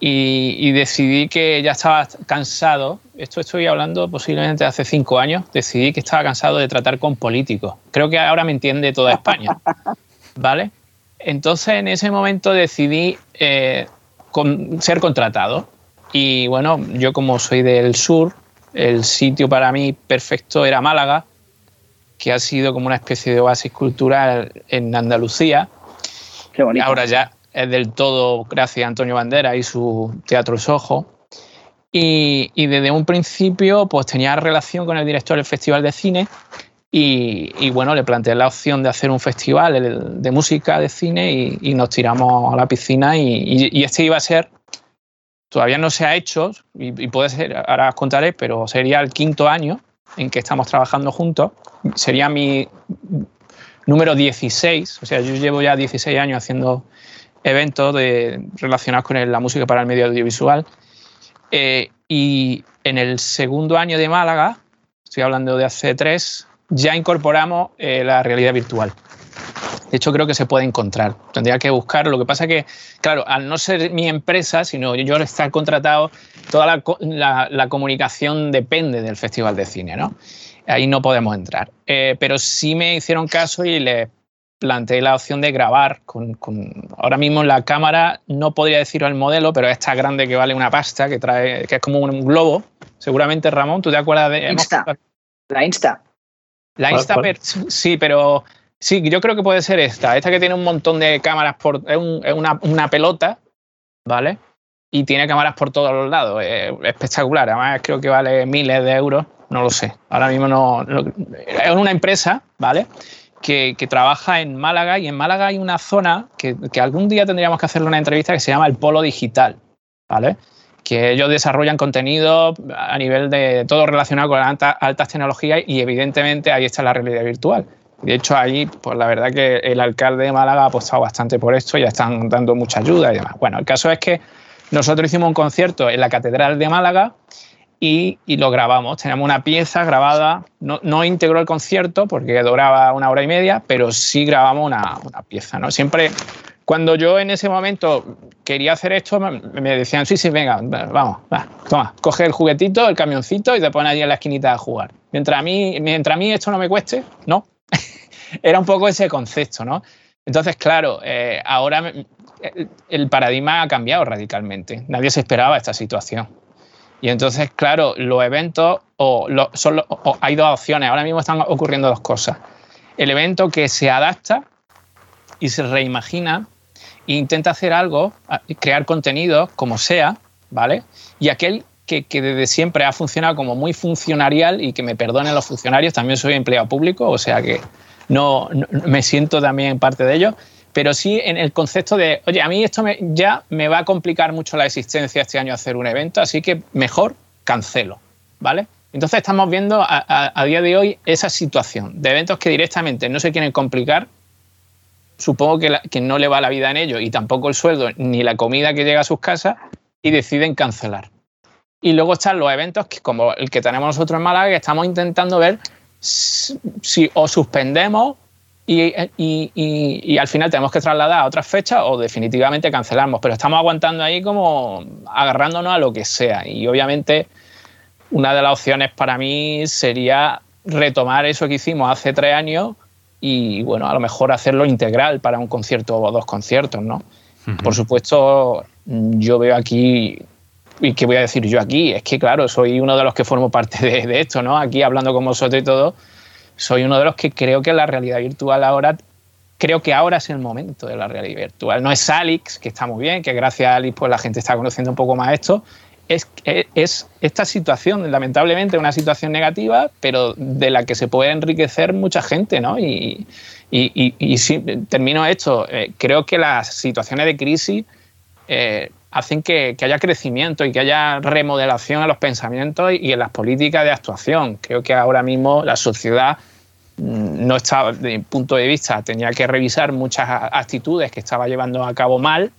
y, 0.00 0.70
decidí 0.72 1.28
que 1.28 1.60
ya 1.62 1.72
estaba 1.72 2.06
cansado, 2.26 3.00
esto 3.16 3.40
estoy 3.40 3.66
hablando 3.66 4.08
posiblemente 4.08 4.64
hace 4.64 4.84
cinco 4.84 5.18
años, 5.18 5.44
decidí 5.52 5.92
que 5.92 6.00
estaba 6.00 6.22
cansado 6.22 6.58
de 6.58 6.68
tratar 6.68 6.98
con 6.98 7.16
políticos. 7.16 7.74
Creo 7.90 8.08
que 8.08 8.18
ahora 8.18 8.44
me 8.44 8.52
entiende 8.52 8.92
toda 8.92 9.12
España, 9.12 9.58
¿vale? 10.36 10.70
Entonces 11.18 11.74
en 11.74 11.88
ese 11.88 12.12
momento 12.12 12.52
decidí 12.52 13.18
eh, 13.34 13.86
ser 14.78 15.00
contratado 15.00 15.68
y 16.12 16.46
bueno, 16.46 16.78
yo 16.92 17.12
como 17.12 17.40
soy 17.40 17.62
del 17.62 17.96
sur, 17.96 18.34
el 18.74 19.02
sitio 19.02 19.48
para 19.48 19.72
mí 19.72 19.92
perfecto 19.92 20.64
era 20.64 20.80
Málaga, 20.80 21.24
que 22.18 22.32
ha 22.32 22.38
sido 22.38 22.72
como 22.72 22.86
una 22.86 22.96
especie 22.96 23.34
de 23.34 23.40
oasis 23.40 23.72
cultural 23.72 24.52
en 24.68 24.94
Andalucía. 24.94 25.68
Qué 26.52 26.62
bonito. 26.62 26.86
Ahora 26.86 27.04
ya, 27.04 27.32
es 27.52 27.70
del 27.70 27.92
todo 27.92 28.44
gracias 28.44 28.84
a 28.84 28.88
Antonio 28.88 29.14
Bandera 29.14 29.56
y 29.56 29.62
su 29.62 30.20
Teatro 30.26 30.58
Sojo. 30.58 31.06
Y, 31.90 32.50
y, 32.54 32.66
desde 32.66 32.90
un 32.90 33.06
principio 33.06 33.86
pues 33.86 34.04
tenía 34.04 34.36
relación 34.36 34.84
con 34.84 34.98
el 34.98 35.06
director 35.06 35.36
del 35.36 35.46
Festival 35.46 35.82
de 35.82 35.90
Cine 35.90 36.28
y, 36.90 37.70
bueno, 37.70 37.94
le 37.94 38.02
planteé 38.02 38.34
la 38.34 38.46
opción 38.46 38.82
de 38.82 38.88
hacer 38.88 39.10
un 39.10 39.20
festival 39.20 40.22
de 40.22 40.30
música 40.30 40.80
de 40.80 40.88
cine 40.88 41.58
y, 41.60 41.74
nos 41.74 41.90
tiramos 41.90 42.52
a 42.52 42.56
la 42.56 42.66
piscina 42.66 43.16
y, 43.16 43.82
este 43.84 44.04
iba 44.04 44.16
a 44.16 44.20
ser, 44.20 44.48
todavía 45.50 45.76
no 45.76 45.90
se 45.90 46.06
ha 46.06 46.14
hecho 46.14 46.52
y, 46.74 47.08
puede 47.08 47.28
ser, 47.28 47.56
ahora 47.56 47.90
os 47.90 47.94
contaré, 47.94 48.32
pero 48.32 48.66
sería 48.66 49.00
el 49.00 49.10
quinto 49.10 49.48
año 49.48 49.80
en 50.16 50.30
que 50.30 50.38
estamos 50.38 50.68
trabajando 50.68 51.12
juntos. 51.12 51.52
Sería 51.94 52.30
mi 52.30 52.66
número 53.86 54.14
16, 54.14 55.02
o 55.02 55.06
sea, 55.06 55.20
yo 55.20 55.34
llevo 55.34 55.60
ya 55.60 55.76
16 55.76 56.18
años 56.18 56.38
haciendo 56.38 56.84
eventos 57.48 57.94
de, 57.94 58.46
relacionados 58.56 59.04
con 59.04 59.30
la 59.30 59.40
música 59.40 59.66
para 59.66 59.80
el 59.80 59.86
medio 59.86 60.06
audiovisual. 60.06 60.66
Eh, 61.50 61.90
y 62.08 62.64
en 62.84 62.98
el 62.98 63.18
segundo 63.18 63.78
año 63.78 63.98
de 63.98 64.08
Málaga, 64.08 64.58
estoy 65.04 65.22
hablando 65.22 65.56
de 65.56 65.64
hace 65.64 65.94
tres, 65.94 66.46
ya 66.68 66.96
incorporamos 66.96 67.70
eh, 67.78 68.04
la 68.04 68.22
realidad 68.22 68.52
virtual. 68.52 68.92
De 69.90 69.96
hecho, 69.96 70.12
creo 70.12 70.26
que 70.26 70.34
se 70.34 70.44
puede 70.44 70.66
encontrar. 70.66 71.16
Tendría 71.32 71.58
que 71.58 71.70
buscarlo. 71.70 72.10
Lo 72.10 72.18
que 72.18 72.26
pasa 72.26 72.46
que, 72.46 72.66
claro, 73.00 73.26
al 73.26 73.48
no 73.48 73.56
ser 73.56 73.90
mi 73.90 74.06
empresa, 74.06 74.64
sino 74.64 74.94
yo 74.94 75.16
estar 75.16 75.50
contratado, 75.50 76.10
toda 76.50 76.66
la, 77.00 77.48
la, 77.50 77.68
comunicación 77.68 78.52
depende 78.52 79.00
del 79.00 79.16
Festival 79.16 79.56
de 79.56 79.64
Cine, 79.64 79.96
¿no? 79.96 80.14
Ahí 80.66 80.86
no 80.86 81.00
podemos 81.00 81.34
entrar. 81.34 81.70
Eh, 81.86 82.16
pero 82.20 82.38
sí 82.38 82.74
me 82.74 82.96
hicieron 82.96 83.28
caso 83.28 83.64
y 83.64 83.80
les 83.80 84.08
planteé 84.58 85.00
la 85.00 85.14
opción 85.14 85.40
de 85.40 85.52
grabar 85.52 86.00
con, 86.04 86.36
ahora 86.96 87.16
mismo 87.16 87.44
la 87.44 87.64
cámara 87.64 88.20
no 88.26 88.54
podría 88.54 88.78
decirlo 88.78 89.06
el 89.06 89.14
modelo 89.14 89.52
pero 89.52 89.68
esta 89.68 89.94
grande 89.94 90.26
que 90.26 90.36
vale 90.36 90.54
una 90.54 90.70
pasta 90.70 91.08
que 91.08 91.18
trae 91.18 91.66
que 91.66 91.76
es 91.76 91.80
como 91.80 92.00
un 92.00 92.24
globo 92.24 92.64
seguramente 92.98 93.50
Ramón 93.50 93.82
tú 93.82 93.90
te 93.90 93.96
acuerdas 93.96 94.30
de 94.30 94.50
Insta 94.50 94.84
la 95.48 95.64
Insta 95.64 96.02
la 96.76 96.92
Insta 96.92 97.16
sí 97.68 97.96
pero 97.96 98.44
Sí, 98.80 99.02
yo 99.10 99.20
creo 99.20 99.34
que 99.34 99.42
puede 99.42 99.62
ser 99.62 99.80
esta. 99.80 100.16
Esta 100.16 100.30
que 100.30 100.38
tiene 100.38 100.54
un 100.54 100.64
montón 100.64 101.00
de 101.00 101.20
cámaras 101.20 101.56
por. 101.56 101.82
Es, 101.86 101.96
una, 101.96 102.58
una, 102.62 102.88
pelota, 102.88 103.38
¿vale? 104.04 104.38
Y 104.90 105.04
tiene 105.04 105.26
cámaras 105.26 105.54
por 105.54 105.70
todos 105.70 105.92
los 105.92 106.08
lados. 106.08 106.42
Es 106.44 106.72
espectacular. 106.84 107.48
Además, 107.48 107.80
creo 107.82 108.00
que 108.00 108.08
vale 108.08 108.46
miles 108.46 108.84
de 108.84 108.92
euros. 108.92 109.26
No 109.50 109.62
lo 109.62 109.70
sé. 109.70 109.94
Ahora 110.10 110.28
mismo 110.28 110.46
no. 110.46 110.82
es 110.82 111.70
una 111.70 111.90
empresa, 111.90 112.42
¿vale? 112.58 112.86
Que, 113.40 113.74
trabaja 113.88 114.40
en 114.40 114.56
Málaga 114.56 114.98
y 114.98 115.08
en 115.08 115.14
Málaga 115.14 115.46
hay 115.46 115.58
una 115.58 115.78
zona 115.78 116.26
que, 116.36 116.56
que, 116.72 116.80
algún 116.80 117.08
día 117.08 117.24
tendríamos 117.24 117.58
que 117.58 117.66
hacerle 117.66 117.88
una 117.88 117.98
entrevista 117.98 118.32
que 118.32 118.40
se 118.40 118.50
llama 118.50 118.66
el 118.66 118.76
Polo 118.76 119.00
Digital, 119.00 119.56
¿vale? 120.08 120.36
Que 120.84 121.12
ellos 121.12 121.30
desarrollan 121.30 121.76
contenido 121.76 122.54
a 122.76 122.98
nivel 122.98 123.30
de 123.30 123.64
todo 123.66 123.86
relacionado 123.86 124.28
con 124.28 124.38
alta, 124.38 124.70
altas 124.70 125.08
tecnologías 125.08 125.62
y 125.66 125.80
evidentemente 125.80 126.52
ahí 126.52 126.64
está 126.64 126.82
la 126.82 126.92
realidad 126.92 127.24
virtual. 127.24 127.66
De 128.02 128.14
hecho, 128.14 128.36
ahí, 128.36 128.66
pues 128.66 128.96
la 128.96 129.06
verdad 129.06 129.32
que 129.32 129.56
el 129.56 129.80
alcalde 129.80 130.24
de 130.24 130.32
Málaga 130.32 130.62
ha 130.62 130.66
apostado 130.66 131.02
bastante 131.02 131.38
por 131.38 131.54
esto, 131.54 131.78
ya 131.78 131.88
están 131.88 132.28
dando 132.28 132.54
mucha 132.54 132.80
ayuda 132.80 133.12
y 133.12 133.16
demás. 133.16 133.34
Bueno, 133.40 133.58
el 133.58 133.64
caso 133.64 133.90
es 133.90 133.98
que 133.98 134.20
nosotros 134.70 135.06
hicimos 135.06 135.28
un 135.28 135.34
concierto 135.34 135.90
en 135.90 136.00
la 136.00 136.08
Catedral 136.08 136.58
de 136.58 136.68
Málaga 136.68 137.14
y, 137.80 138.18
lo 138.26 138.50
grabamos. 138.50 139.00
Tenemos 139.02 139.24
una 139.24 139.44
pieza 139.44 139.84
grabada, 139.84 140.44
no, 140.60 140.80
no, 140.82 141.04
integró 141.04 141.38
el 141.40 141.46
concierto 141.46 142.06
porque 142.06 142.42
duraba 142.42 142.92
una 142.92 143.10
hora 143.10 143.22
y 143.22 143.26
media, 143.26 143.62
pero 143.66 143.92
sí 143.92 144.24
grabamos 144.24 144.66
una, 144.66 144.98
una, 145.04 145.22
pieza. 145.22 145.58
¿no? 145.58 145.70
Siempre, 145.70 146.10
cuando 146.64 146.96
yo 146.96 147.18
en 147.18 147.30
ese 147.30 147.48
momento 147.48 148.18
quería 148.44 148.72
hacer 148.72 148.92
esto, 148.92 149.20
me, 149.20 149.76
decían, 149.76 150.06
sí, 150.06 150.16
sí, 150.16 150.30
venga, 150.30 150.60
vamos, 150.62 151.18
va, 151.32 151.46
toma, 151.68 151.94
coge 152.00 152.26
el 152.26 152.32
juguetito, 152.32 152.88
el 152.88 152.96
camioncito 152.96 153.54
y 153.56 153.60
te 153.60 153.70
pones 153.70 153.92
allí 153.92 154.02
en 154.02 154.08
la 154.08 154.14
esquinita 154.14 154.52
a 154.52 154.58
jugar. 154.58 154.92
Mientras 155.12 155.38
a 155.38 155.42
mí, 155.42 155.78
mientras 155.80 156.16
a 156.16 156.18
mí 156.18 156.32
esto 156.32 156.50
no 156.50 156.58
me 156.58 156.68
cueste, 156.68 157.04
no, 157.26 157.46
era 158.42 158.58
un 158.58 158.66
poco 158.66 158.88
ese 158.88 159.08
concepto, 159.08 159.64
¿no? 159.64 159.82
Entonces, 160.26 160.56
claro, 160.56 161.00
eh, 161.02 161.40
ahora 161.42 161.90
el 162.90 163.08
paradigma 163.08 163.62
ha 163.62 163.68
cambiado 163.68 164.04
radicalmente. 164.04 164.84
Nadie 164.88 165.10
se 165.10 165.20
esperaba 165.20 165.56
esta 165.56 165.72
situación. 165.72 166.28
Y 167.00 167.10
entonces, 167.10 167.50
claro, 167.54 167.94
los 167.96 168.22
eventos, 168.24 168.80
o, 168.96 169.28
son 169.54 169.82
hay 170.20 170.36
dos 170.36 170.60
opciones. 170.60 170.90
Ahora 170.90 171.04
mismo 171.04 171.20
están 171.20 171.40
ocurriendo 171.40 171.88
dos 171.88 172.00
cosas. 172.00 172.38
El 172.96 173.10
evento 173.10 173.48
que 173.48 173.68
se 173.68 173.90
adapta 173.90 174.44
y 175.38 175.48
se 175.50 175.62
reimagina 175.62 176.46
e 177.06 177.14
intenta 177.14 177.50
hacer 177.50 177.72
algo, 177.72 178.12
crear 178.60 178.84
contenido 178.84 179.48
como 179.54 179.78
sea, 179.78 180.16
¿vale? 180.50 180.82
Y 181.20 181.28
aquel 181.28 181.64
que, 181.86 182.04
desde 182.10 182.46
siempre 182.46 182.84
ha 182.84 182.92
funcionado 182.92 183.34
como 183.34 183.54
muy 183.54 183.72
funcionarial 183.72 184.62
y 184.62 184.72
que 184.72 184.82
me 184.82 184.94
perdonen 184.94 185.34
los 185.34 185.46
funcionarios, 185.46 185.94
también 185.94 186.16
soy 186.18 186.34
empleado 186.34 186.68
público, 186.68 187.08
o 187.08 187.18
sea 187.18 187.40
que 187.40 187.60
no, 188.08 188.50
me 188.70 189.02
siento 189.02 189.40
también 189.40 189.78
parte 189.78 190.04
de 190.04 190.14
ello, 190.14 190.34
pero 190.72 190.94
sí 190.94 191.20
en 191.24 191.36
el 191.36 191.52
concepto 191.52 191.96
de, 191.96 192.22
oye, 192.26 192.40
a 192.40 192.48
mí 192.48 192.62
esto 192.62 192.84
ya 193.00 193.44
me 193.50 193.68
va 193.68 193.78
a 193.78 193.84
complicar 193.84 194.32
mucho 194.32 194.56
la 194.56 194.66
existencia 194.66 195.22
este 195.22 195.38
año 195.38 195.54
hacer 195.54 195.76
un 195.76 195.86
evento, 195.86 196.20
así 196.20 196.42
que 196.42 196.62
mejor 196.72 197.14
cancelo, 197.44 197.98
¿vale? 198.40 198.66
Entonces 198.92 199.18
estamos 199.18 199.50
viendo 199.50 199.84
a, 199.86 200.44
día 200.46 200.62
de 200.62 200.76
hoy 200.76 200.98
esa 201.04 201.28
situación 201.28 202.00
de 202.00 202.10
eventos 202.10 202.38
que 202.38 202.48
directamente 202.48 203.08
no 203.08 203.20
se 203.20 203.32
quieren 203.32 203.52
complicar, 203.52 204.08
supongo 205.18 205.58
que, 205.58 206.00
no 206.00 206.18
le 206.18 206.28
va 206.28 206.40
la 206.40 206.48
vida 206.48 206.70
en 206.70 206.78
ello 206.78 206.98
y 206.98 207.10
tampoco 207.10 207.48
el 207.48 207.54
sueldo 207.54 207.88
ni 207.96 208.22
la 208.22 208.36
comida 208.36 208.72
que 208.72 208.84
llega 208.84 209.00
a 209.00 209.04
sus 209.04 209.20
casas 209.20 209.56
y 210.02 210.10
deciden 210.10 210.54
cancelar. 210.54 211.10
Y 211.80 211.92
luego 211.92 212.14
están 212.14 212.38
los 212.38 212.50
eventos 212.50 212.86
que, 212.86 213.00
como 213.00 213.34
el 213.34 213.50
que 213.50 213.60
tenemos 213.60 213.88
nosotros 213.88 214.18
en 214.18 214.22
Málaga, 214.22 214.48
que 214.48 214.56
estamos 214.56 214.86
intentando 214.86 215.38
ver 215.38 215.58
si 216.00 217.10
o 217.14 217.28
suspendemos 217.28 218.16
y, 218.70 219.50
y, 219.54 220.18
al 220.18 220.28
final 220.28 220.50
tenemos 220.50 220.70
que 220.70 220.80
trasladar 220.80 221.20
a 221.20 221.26
otras 221.26 221.46
fechas 221.46 221.80
o 221.84 221.96
definitivamente 221.96 222.70
cancelamos. 222.70 223.18
Pero 223.20 223.32
estamos 223.32 223.58
aguantando 223.58 224.04
ahí 224.04 224.20
como 224.20 224.84
agarrándonos 225.06 225.72
a 225.72 225.78
lo 225.78 225.92
que 225.92 226.04
sea. 226.04 226.46
Y 226.46 226.66
obviamente 226.66 227.26
una 228.10 228.34
de 228.34 228.42
las 228.42 228.52
opciones 228.52 228.92
para 228.92 229.16
mí 229.16 229.66
sería 229.66 230.42
retomar 230.64 231.24
eso 231.24 231.48
que 231.48 231.54
hicimos 231.54 231.90
hace 231.90 232.12
tres 232.12 232.34
años 232.34 232.76
y 233.20 233.62
bueno, 233.62 233.88
a 233.88 233.94
lo 233.94 234.00
mejor 234.00 234.32
hacerlo 234.32 234.66
integral 234.66 235.20
para 235.20 235.38
un 235.38 235.46
concierto 235.46 235.96
o 235.96 236.12
dos 236.12 236.26
conciertos, 236.26 236.82
¿no? 236.82 237.02
Por 237.64 237.74
supuesto, 237.74 238.64
yo 238.84 239.38
veo 239.38 239.56
aquí 239.56 240.18
¿Y 240.80 240.94
qué 240.94 241.06
voy 241.06 241.16
a 241.16 241.20
decir 241.20 241.44
yo 241.46 241.60
aquí? 241.60 241.92
Es 241.92 242.02
que, 242.02 242.18
claro, 242.18 242.46
soy 242.48 242.80
uno 242.80 242.96
de 242.96 243.04
los 243.04 243.14
que 243.14 243.24
formo 243.24 243.50
parte 243.50 244.06
de, 244.06 244.20
esto, 244.20 244.42
¿no? 244.42 244.56
Aquí 244.56 244.82
hablando 244.82 245.12
con 245.12 245.24
vosotros 245.24 245.60
y 245.60 245.64
todo, 245.64 245.94
soy 246.58 246.82
uno 246.82 246.98
de 246.98 247.04
los 247.04 247.14
que 247.14 247.30
creo 247.30 247.62
que 247.62 247.72
la 247.72 247.86
realidad 247.86 248.18
virtual 248.18 248.64
ahora, 248.64 248.98
creo 249.56 249.80
que 249.80 249.94
ahora 249.94 250.18
es 250.18 250.28
el 250.28 250.38
momento 250.38 250.86
de 250.86 250.96
la 250.96 251.08
realidad 251.08 251.36
virtual. 251.36 251.82
No 251.82 251.90
es 251.90 252.10
Alix, 252.10 252.58
que 252.58 252.68
está 252.68 252.86
muy 252.86 253.00
bien, 253.00 253.22
que 253.22 253.32
gracias 253.32 253.70
a 253.70 253.76
Alix 253.76 253.96
pues 253.96 254.10
la 254.10 254.18
gente 254.18 254.40
está 254.40 254.56
conociendo 254.56 254.90
un 254.90 254.96
poco 254.96 255.16
más 255.16 255.32
esto. 255.32 255.64
Es, 256.08 256.26
es 256.44 257.06
esta 257.20 257.44
situación, 257.44 258.10
lamentablemente, 258.10 258.76
una 258.76 258.92
situación 258.92 259.30
negativa, 259.30 259.90
pero 260.00 260.34
de 260.36 260.70
la 260.70 260.84
que 260.84 260.94
se 260.94 261.06
puede 261.06 261.30
enriquecer 261.30 261.92
mucha 261.92 262.22
gente, 262.22 262.60
¿no? 262.60 262.78
Y, 262.78 263.26
y, 263.70 264.14
y, 264.18 264.38
si 264.38 264.58
termino 264.88 265.26
esto, 265.26 265.66
eh, 265.68 265.92
creo 265.98 266.24
que 266.24 266.38
las 266.38 266.72
situaciones 266.74 267.26
de 267.26 267.36
crisis 267.36 267.84
eh, 268.48 268.90
hacen 269.10 269.42
que, 269.42 269.76
haya 269.80 269.98
crecimiento 269.98 270.64
y 270.64 270.72
que 270.72 270.80
haya 270.80 271.20
remodelación 271.20 272.02
en 272.02 272.08
los 272.08 272.18
pensamientos 272.18 272.92
y 272.92 273.12
en 273.12 273.18
las 273.18 273.30
políticas 273.30 273.84
de 273.84 273.90
actuación. 273.90 274.58
Creo 274.60 274.82
que 274.82 274.94
ahora 274.94 275.22
mismo 275.22 275.64
la 275.64 275.76
sociedad 275.76 276.38
mm, 276.98 277.46
no 277.46 277.56
está, 277.56 277.92
desde 277.92 278.18
mi 278.18 278.24
punto 278.24 278.56
de 278.56 278.66
vista, 278.66 279.02
tenía 279.02 279.30
que 279.30 279.46
revisar 279.46 279.92
muchas 279.92 280.28
actitudes 280.28 281.10
que 281.10 281.20
estaba 281.20 281.48
llevando 281.48 281.84
a 281.84 281.94
cabo 281.94 282.18
mal 282.18 282.52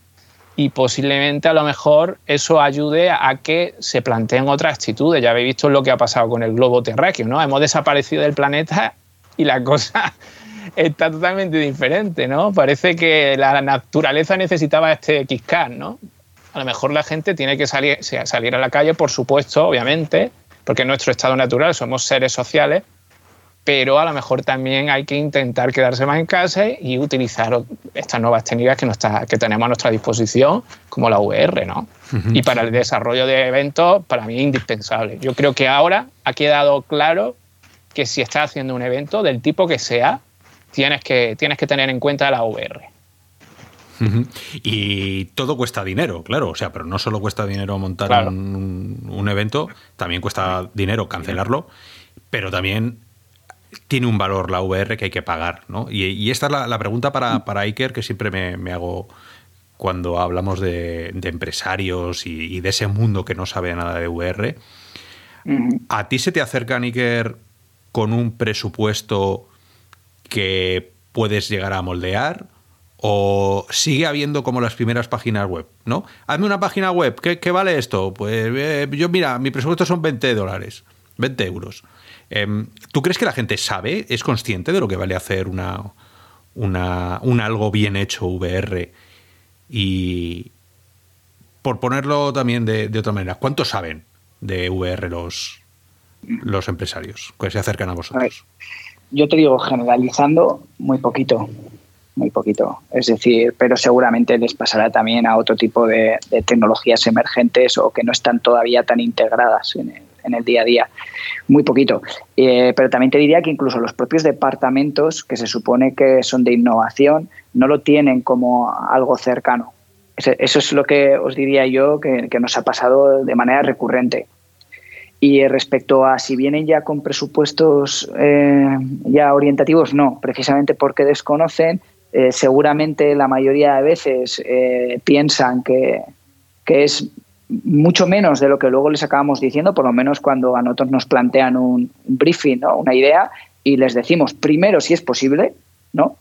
y 0.55 0.69
posiblemente 0.69 1.47
a 1.47 1.53
lo 1.53 1.63
mejor 1.63 2.17
eso 2.25 2.59
ayude 2.59 3.11
a 3.11 3.39
que 3.41 3.75
se 3.79 4.01
planteen 4.01 4.49
otras 4.49 4.73
actitudes. 4.73 5.21
Ya 5.23 5.31
habéis 5.31 5.45
visto 5.45 5.69
lo 5.69 5.83
que 5.83 5.91
ha 5.91 5.97
pasado 5.97 6.27
con 6.29 6.43
el 6.43 6.53
globo 6.53 6.83
terráqueo, 6.83 7.27
¿no? 7.27 7.41
Hemos 7.41 7.61
desaparecido 7.61 8.23
del 8.23 8.33
planeta 8.33 8.95
y 9.37 9.45
la 9.45 9.63
cosa 9.63 10.13
está 10.75 11.11
totalmente 11.11 11.57
diferente, 11.57 12.27
¿no? 12.27 12.51
Parece 12.51 12.95
que 12.95 13.37
la 13.37 13.61
naturaleza 13.61 14.35
necesitaba 14.35 14.91
este 14.91 15.21
X-Can, 15.21 15.77
¿no? 15.77 15.99
A 16.59 16.63
lo 16.63 16.65
mejor 16.65 16.91
la 16.91 17.03
gente 17.03 17.35
tiene 17.35 17.57
que 17.57 17.67
salir, 17.67 17.99
salir 18.01 18.53
a 18.53 18.59
la 18.59 18.69
calle, 18.69 18.93
por 18.93 19.09
supuesto, 19.09 19.67
obviamente, 19.67 20.29
porque 20.65 20.81
es 20.81 20.87
nuestro 20.87 21.11
estado 21.11 21.35
natural, 21.37 21.73
somos 21.73 22.03
seres 22.03 22.33
sociales, 22.33 22.83
pero 23.63 23.97
a 23.97 24.03
lo 24.03 24.13
mejor 24.13 24.43
también 24.43 24.89
hay 24.89 25.05
que 25.05 25.15
intentar 25.15 25.71
quedarse 25.71 26.05
más 26.05 26.19
en 26.19 26.25
casa 26.25 26.65
y 26.67 26.97
utilizar 26.97 27.61
estas 27.93 28.19
nuevas 28.19 28.43
técnicas 28.43 28.75
que, 28.75 28.89
que 29.27 29.37
tenemos 29.37 29.65
a 29.65 29.67
nuestra 29.69 29.89
disposición, 29.89 30.63
como 30.89 31.09
la 31.09 31.19
VR, 31.19 31.65
¿no? 31.65 31.87
Y 32.33 32.41
para 32.41 32.63
el 32.63 32.71
desarrollo 32.71 33.25
de 33.25 33.47
eventos, 33.47 34.03
para 34.05 34.25
mí 34.25 34.35
es 34.35 34.41
indispensable. 34.41 35.17
Yo 35.21 35.33
creo 35.33 35.53
que 35.53 35.67
ahora 35.67 36.07
ha 36.25 36.33
quedado 36.33 36.81
claro 36.81 37.35
que 37.93 38.05
si 38.05 38.21
estás 38.21 38.49
haciendo 38.49 38.75
un 38.75 38.81
evento 38.81 39.23
del 39.23 39.41
tipo 39.41 39.65
que 39.65 39.79
sea, 39.79 40.19
tienes 40.71 41.01
que, 41.01 41.35
tienes 41.37 41.57
que 41.57 41.67
tener 41.67 41.89
en 41.89 41.99
cuenta 41.99 42.29
la 42.31 42.43
VR. 42.43 42.89
Y 44.63 45.25
todo 45.25 45.57
cuesta 45.57 45.83
dinero, 45.83 46.23
claro. 46.23 46.49
O 46.49 46.55
sea, 46.55 46.71
pero 46.71 46.85
no 46.85 46.99
solo 46.99 47.19
cuesta 47.19 47.45
dinero 47.45 47.77
montar 47.77 48.27
un, 48.27 49.27
evento, 49.29 49.69
también 49.95 50.21
cuesta 50.21 50.69
dinero 50.73 51.09
cancelarlo, 51.09 51.67
pero 52.29 52.51
también 52.51 52.99
tiene 53.87 54.07
un 54.07 54.17
valor 54.17 54.51
la 54.51 54.61
VR 54.61 54.97
que 54.97 55.05
hay 55.05 55.11
que 55.11 55.21
pagar, 55.21 55.63
¿no? 55.67 55.87
Y, 55.89 56.31
esta 56.31 56.47
es 56.47 56.51
la, 56.51 56.79
pregunta 56.79 57.11
para, 57.11 57.45
para, 57.45 57.61
Iker 57.61 57.93
que 57.93 58.01
siempre 58.01 58.31
me, 58.31 58.71
hago 58.71 59.07
cuando 59.77 60.19
hablamos 60.19 60.59
de, 60.59 61.09
empresarios 61.23 62.25
y, 62.25 62.61
de 62.61 62.69
ese 62.69 62.87
mundo 62.87 63.25
que 63.25 63.35
no 63.35 63.45
sabe 63.45 63.75
nada 63.75 63.99
de 63.99 64.07
VR. 64.07 64.55
¿A 65.89 66.07
ti 66.09 66.19
se 66.19 66.31
te 66.31 66.41
acerca, 66.41 66.77
Iker, 66.77 67.37
con 67.91 68.13
un 68.13 68.37
presupuesto 68.37 69.47
que 70.27 70.91
puedes 71.11 71.49
llegar 71.49 71.73
a 71.73 71.81
moldear? 71.81 72.47
O 73.01 73.65
sigue 73.69 74.05
habiendo 74.05 74.43
como 74.43 74.59
las 74.59 74.75
primeras 74.75 75.07
páginas 75.07 75.47
web, 75.47 75.65
¿no? 75.85 76.03
Hazme 76.27 76.45
una 76.45 76.59
página 76.59 76.91
web, 76.91 77.15
¿qué, 77.19 77.51
vale 77.51 77.77
esto? 77.77 78.13
Pues 78.13 78.51
eh, 78.53 78.87
yo, 78.91 79.07
mira, 79.07 79.39
mi 79.39 79.51
presupuesto 79.51 79.85
son 79.85 80.01
20 80.01 80.35
dólares, 80.35 80.83
20 81.17 81.45
euros. 81.45 81.83
Em, 82.29 82.67
¿Tú 82.91 83.01
crees 83.01 83.17
que 83.17 83.25
la 83.25 83.31
gente 83.31 83.57
sabe, 83.57 84.05
es 84.09 84.21
consciente 84.21 84.73
de 84.73 84.81
lo 84.81 84.87
que 84.89 84.97
vale 84.97 85.15
hacer 85.15 85.47
una, 85.47 85.93
una, 86.55 87.19
un 87.23 87.39
algo 87.39 87.71
bien 87.71 87.95
hecho 87.95 88.27
VR? 88.27 88.91
Y 89.69 90.51
por 91.61 91.79
ponerlo 91.79 92.33
también 92.33 92.65
de, 92.65 92.91
otra 92.99 93.13
manera, 93.13 93.35
¿cuánto 93.35 93.63
saben 93.63 94.03
de 94.41 94.69
VR 94.69 95.09
los, 95.09 95.61
los 96.23 96.67
empresarios 96.67 97.33
que 97.39 97.49
se 97.49 97.59
acercan 97.59 97.89
a 97.89 97.93
vosotros? 97.93 98.45
yo 99.11 99.27
te 99.27 99.37
digo, 99.37 99.57
generalizando, 99.57 100.67
muy 100.77 100.99
poquito 100.99 101.49
muy 102.19 102.29
poquito. 102.29 102.79
Es 102.91 103.07
decir, 103.07 103.55
pero 103.57 103.75
seguramente 103.77 104.37
les 104.37 104.53
pasará 104.53 104.91
también 104.91 105.25
a 105.25 105.37
otro 105.37 105.55
tipo 105.55 105.87
de, 105.87 106.19
tecnologías 106.45 107.07
emergentes 107.07 107.77
o 107.77 107.89
que 107.89 108.03
no 108.03 108.11
están 108.11 108.39
todavía 108.39 108.83
tan 108.83 108.99
integradas 108.99 109.75
en 109.75 109.89
el, 109.89 110.03
en 110.23 110.33
el 110.35 110.43
día 110.43 110.61
a 110.61 110.65
día, 110.65 110.89
muy 111.47 111.63
poquito. 111.63 112.01
Eh, 112.37 112.73
pero 112.75 112.89
también 112.89 113.11
te 113.11 113.17
diría 113.17 113.41
que 113.41 113.49
incluso 113.49 113.79
los 113.79 113.93
propios 113.93 114.23
departamentos, 114.23 115.23
que 115.23 115.37
se 115.37 115.47
supone 115.47 115.95
que 115.95 116.21
son 116.21 116.43
de 116.43 116.53
innovación, 116.53 117.29
no 117.53 117.67
lo 117.67 117.81
tienen 117.81 118.21
como 118.21 118.71
algo 118.71 119.17
cercano. 119.17 119.73
Eso 120.17 120.59
es 120.59 120.73
lo 120.73 120.83
que 120.83 121.17
os 121.17 121.33
diría 121.35 121.65
yo 121.65 122.01
que, 122.01 122.39
nos 122.41 122.57
ha 122.57 122.63
pasado 122.63 123.23
de 123.23 123.35
manera 123.35 123.61
recurrente. 123.61 124.27
Y 125.21 125.47
respecto 125.47 126.05
a 126.05 126.19
si 126.19 126.35
vienen 126.35 126.65
ya 126.65 126.81
con 126.81 127.01
presupuestos 127.01 128.09
eh, 128.17 128.77
ya 129.05 129.33
orientativos, 129.33 129.93
no, 129.93 130.19
precisamente 130.21 130.73
porque 130.73 131.05
desconocen, 131.05 131.81
eh, 132.11 132.31
seguramente 132.31 133.15
la 133.15 133.27
mayoría 133.27 133.75
de 133.75 133.83
veces 133.83 134.41
eh, 134.45 134.99
piensan 135.03 135.63
que, 135.63 136.01
es 136.65 137.07
mucho 137.49 138.05
menos 138.05 138.39
de 138.39 138.47
lo 138.47 138.59
que 138.59 138.69
luego 138.69 138.91
les 138.91 139.01
acabamos 139.01 139.41
diciendo, 139.41 139.73
por 139.73 139.85
lo 139.85 139.91
menos 139.91 140.19
cuando 140.19 140.55
a 140.55 140.61
nosotros 140.61 140.91
nos 140.91 141.05
plantean 141.05 141.57
un, 141.57 141.89
briefing, 142.05 142.59
¿no? 142.59 142.77
una 142.77 142.93
idea, 142.93 143.31
y 143.63 143.77
les 143.77 143.95
decimos 143.95 144.35
primero 144.35 144.79
si 144.79 144.93
es 144.93 145.01
posible, 145.01 145.53
¿no? 145.93 146.17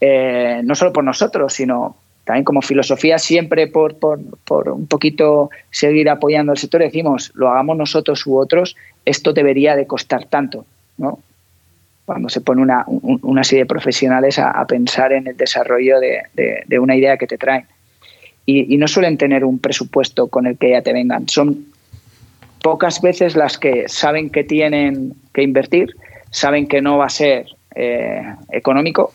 no 0.00 0.74
solo 0.74 0.92
por 0.92 1.04
nosotros, 1.04 1.52
sino 1.52 1.94
también 2.28 2.44
como 2.44 2.60
filosofía, 2.60 3.18
siempre 3.18 3.68
por, 3.68 3.96
por, 3.96 4.68
un 4.68 4.86
poquito 4.86 5.48
seguir 5.70 6.10
apoyando 6.10 6.52
el 6.52 6.58
sector, 6.58 6.82
decimos, 6.82 7.30
lo 7.34 7.48
hagamos 7.48 7.78
nosotros 7.78 8.26
u 8.26 8.36
otros, 8.36 8.76
esto 9.06 9.32
debería 9.32 9.74
de 9.76 9.86
costar 9.86 10.26
tanto, 10.26 10.66
¿no? 10.98 11.20
Cuando 12.08 12.30
se 12.30 12.40
pone 12.40 12.62
una, 12.62 12.86
una 12.86 13.44
serie 13.44 13.64
de 13.64 13.66
profesionales 13.66 14.38
a, 14.38 14.64
pensar 14.66 15.12
en 15.12 15.26
el 15.26 15.36
desarrollo 15.36 16.00
de, 16.00 16.78
una 16.78 16.96
idea 16.96 17.18
que 17.18 17.26
te 17.26 17.36
traen. 17.36 17.66
Y, 18.46 18.78
no 18.78 18.88
suelen 18.88 19.18
tener 19.18 19.44
un 19.44 19.58
presupuesto 19.58 20.28
con 20.28 20.46
el 20.46 20.56
que 20.56 20.70
ya 20.70 20.80
te 20.80 20.94
vengan. 20.94 21.28
Son 21.28 21.66
pocas 22.62 23.02
veces 23.02 23.36
las 23.36 23.58
que 23.58 23.90
saben 23.90 24.30
que 24.30 24.42
tienen 24.42 25.16
que 25.34 25.42
invertir, 25.42 25.94
saben 26.30 26.66
que 26.66 26.80
no 26.80 26.96
va 26.96 27.04
a 27.04 27.10
ser 27.10 27.44
eh, 27.74 28.22
económico 28.52 29.12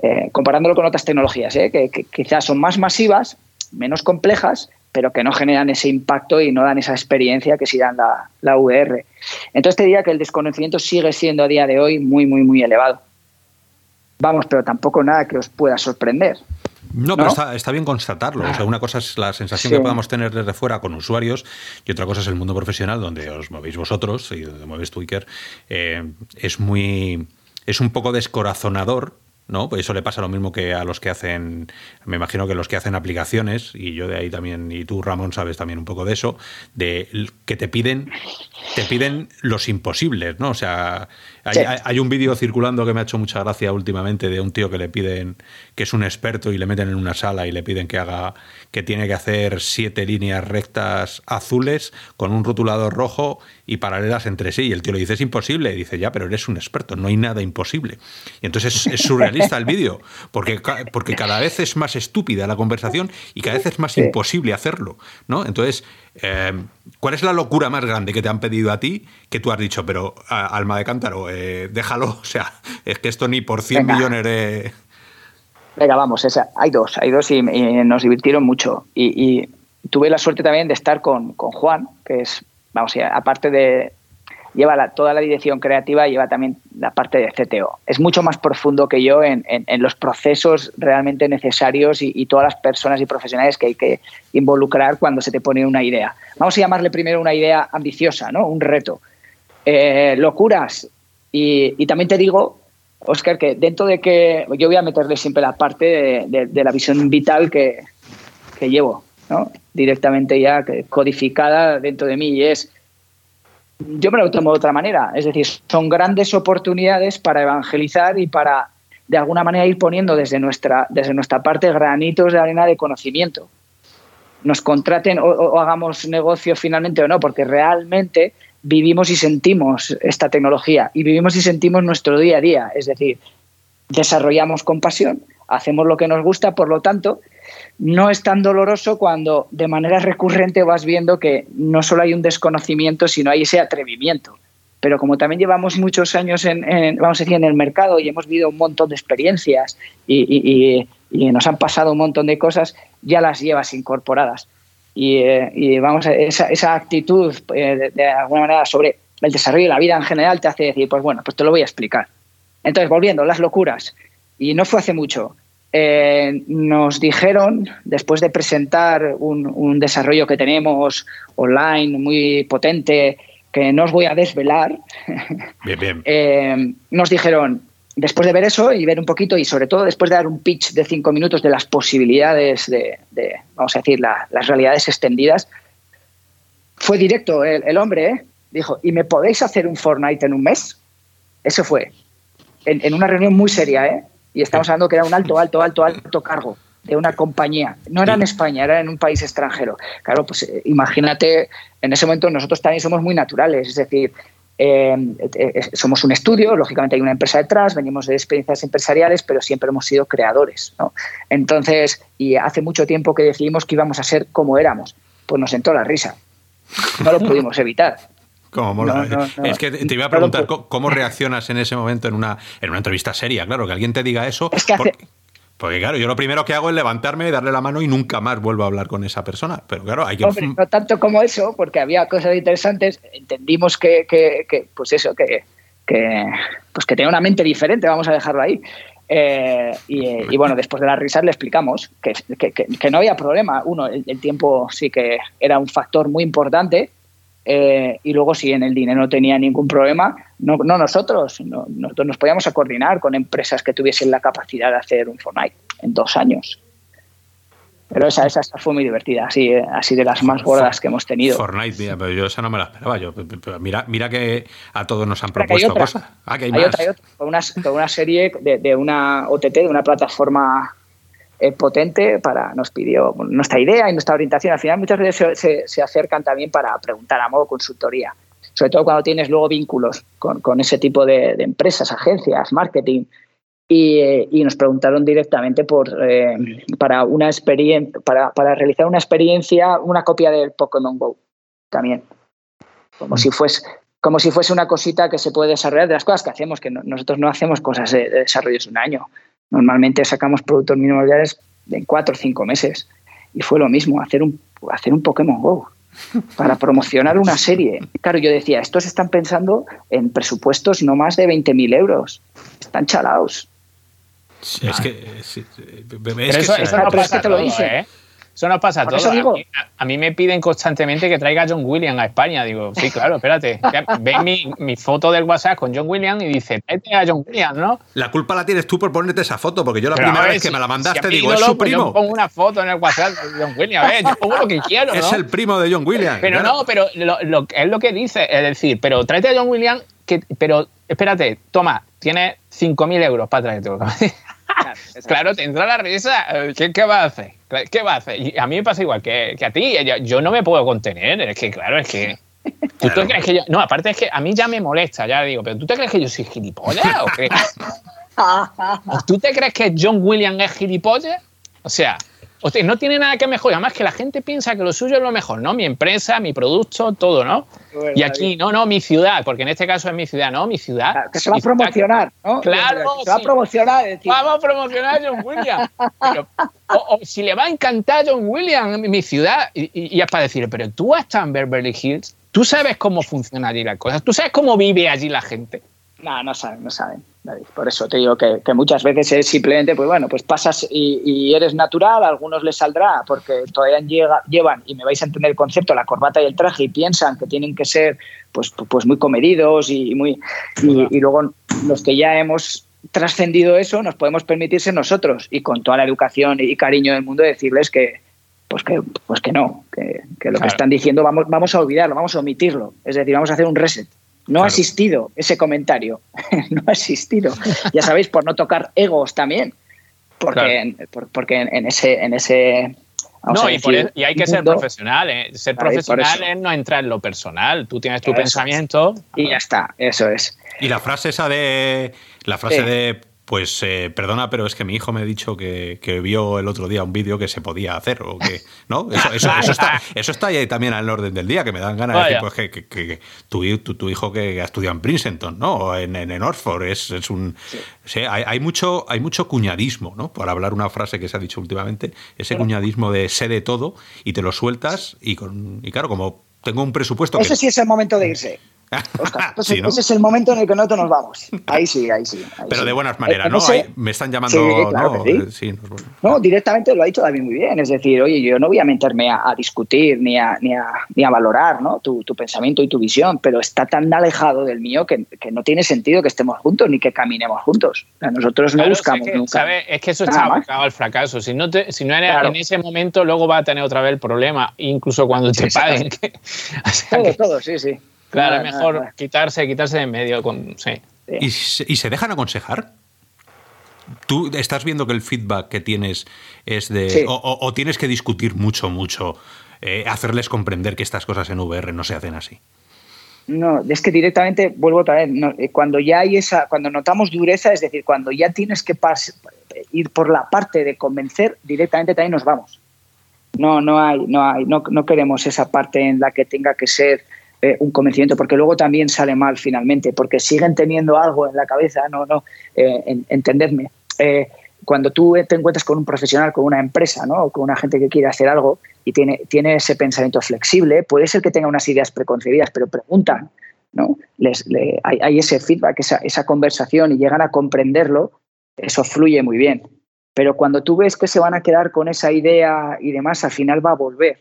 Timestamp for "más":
2.60-2.78, 61.76-61.96, 63.78-63.96, 67.70-67.84, 88.22-88.38, 228.20-228.40, 260.22-260.42, 266.60-266.68, 310.96-311.16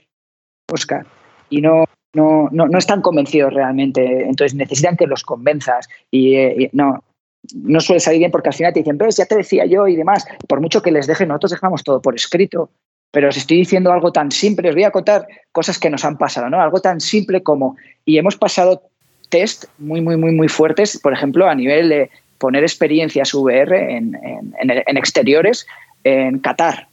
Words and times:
Oscar. 0.72 1.08
Y 1.50 1.62
no, 2.14 2.50
no, 2.52 2.68
no, 2.68 2.78
están 2.78 3.02
convencidos 3.02 3.54
realmente. 3.54 4.24
Entonces 4.24 4.56
necesitan 4.56 4.98
que 4.98 5.08
los 5.08 5.24
convenzas. 5.24 5.88
Y, 6.12 6.36
eh, 6.36 6.70
no, 6.74 7.04
no 7.54 7.80
suele 7.80 8.00
salir 8.00 8.20
bien 8.20 8.32
porque 8.32 8.50
al 8.50 8.56
final 8.56 8.74
te 8.74 8.80
dicen, 8.80 8.98
ves, 8.98 9.18
ya 9.18 9.26
te 9.26 9.36
decía 9.36 9.66
yo 9.66 9.88
y 9.88 9.96
demás. 9.96 10.26
Por 10.48 10.62
mucho 10.62 10.82
que 10.82 10.92
les 10.92 11.08
dejen, 11.08 11.30
nosotros 11.30 11.52
dejamos 11.52 11.84
todo 11.84 12.02
por 12.02 12.16
escrito. 12.16 12.70
Pero 13.12 13.30
os 13.30 13.38
estoy 13.38 13.58
diciendo 13.58 13.92
algo 13.92 14.12
tan 14.12 14.32
simple, 14.32 14.70
os 14.70 14.76
voy 14.76 14.84
a 14.84 14.92
contar 14.92 15.28
cosas 15.52 15.80
que 15.80 15.90
nos 15.90 16.04
han 16.04 16.18
pasado, 16.18 16.50
¿no? 16.50 16.62
Algo 16.62 16.82
tan 16.82 17.00
simple 17.00 17.42
como, 17.42 17.78
y 18.04 18.18
hemos 18.18 18.36
pasado 18.36 18.82
test 19.30 19.66
muy, 19.78 20.02
muy, 20.02 20.18
muy, 20.18 20.32
muy 20.32 20.50
fuertes, 20.50 21.00
por 21.02 21.14
ejemplo, 21.14 21.48
a 21.48 21.56
nivel 21.56 21.88
de 21.88 22.10
poner 22.38 22.64
experiencias 22.64 23.34
VR 23.34 23.96
en, 23.96 24.20
en 24.60 24.98
exteriores 24.98 25.66
en 26.04 26.40
Qatar. 26.40 26.88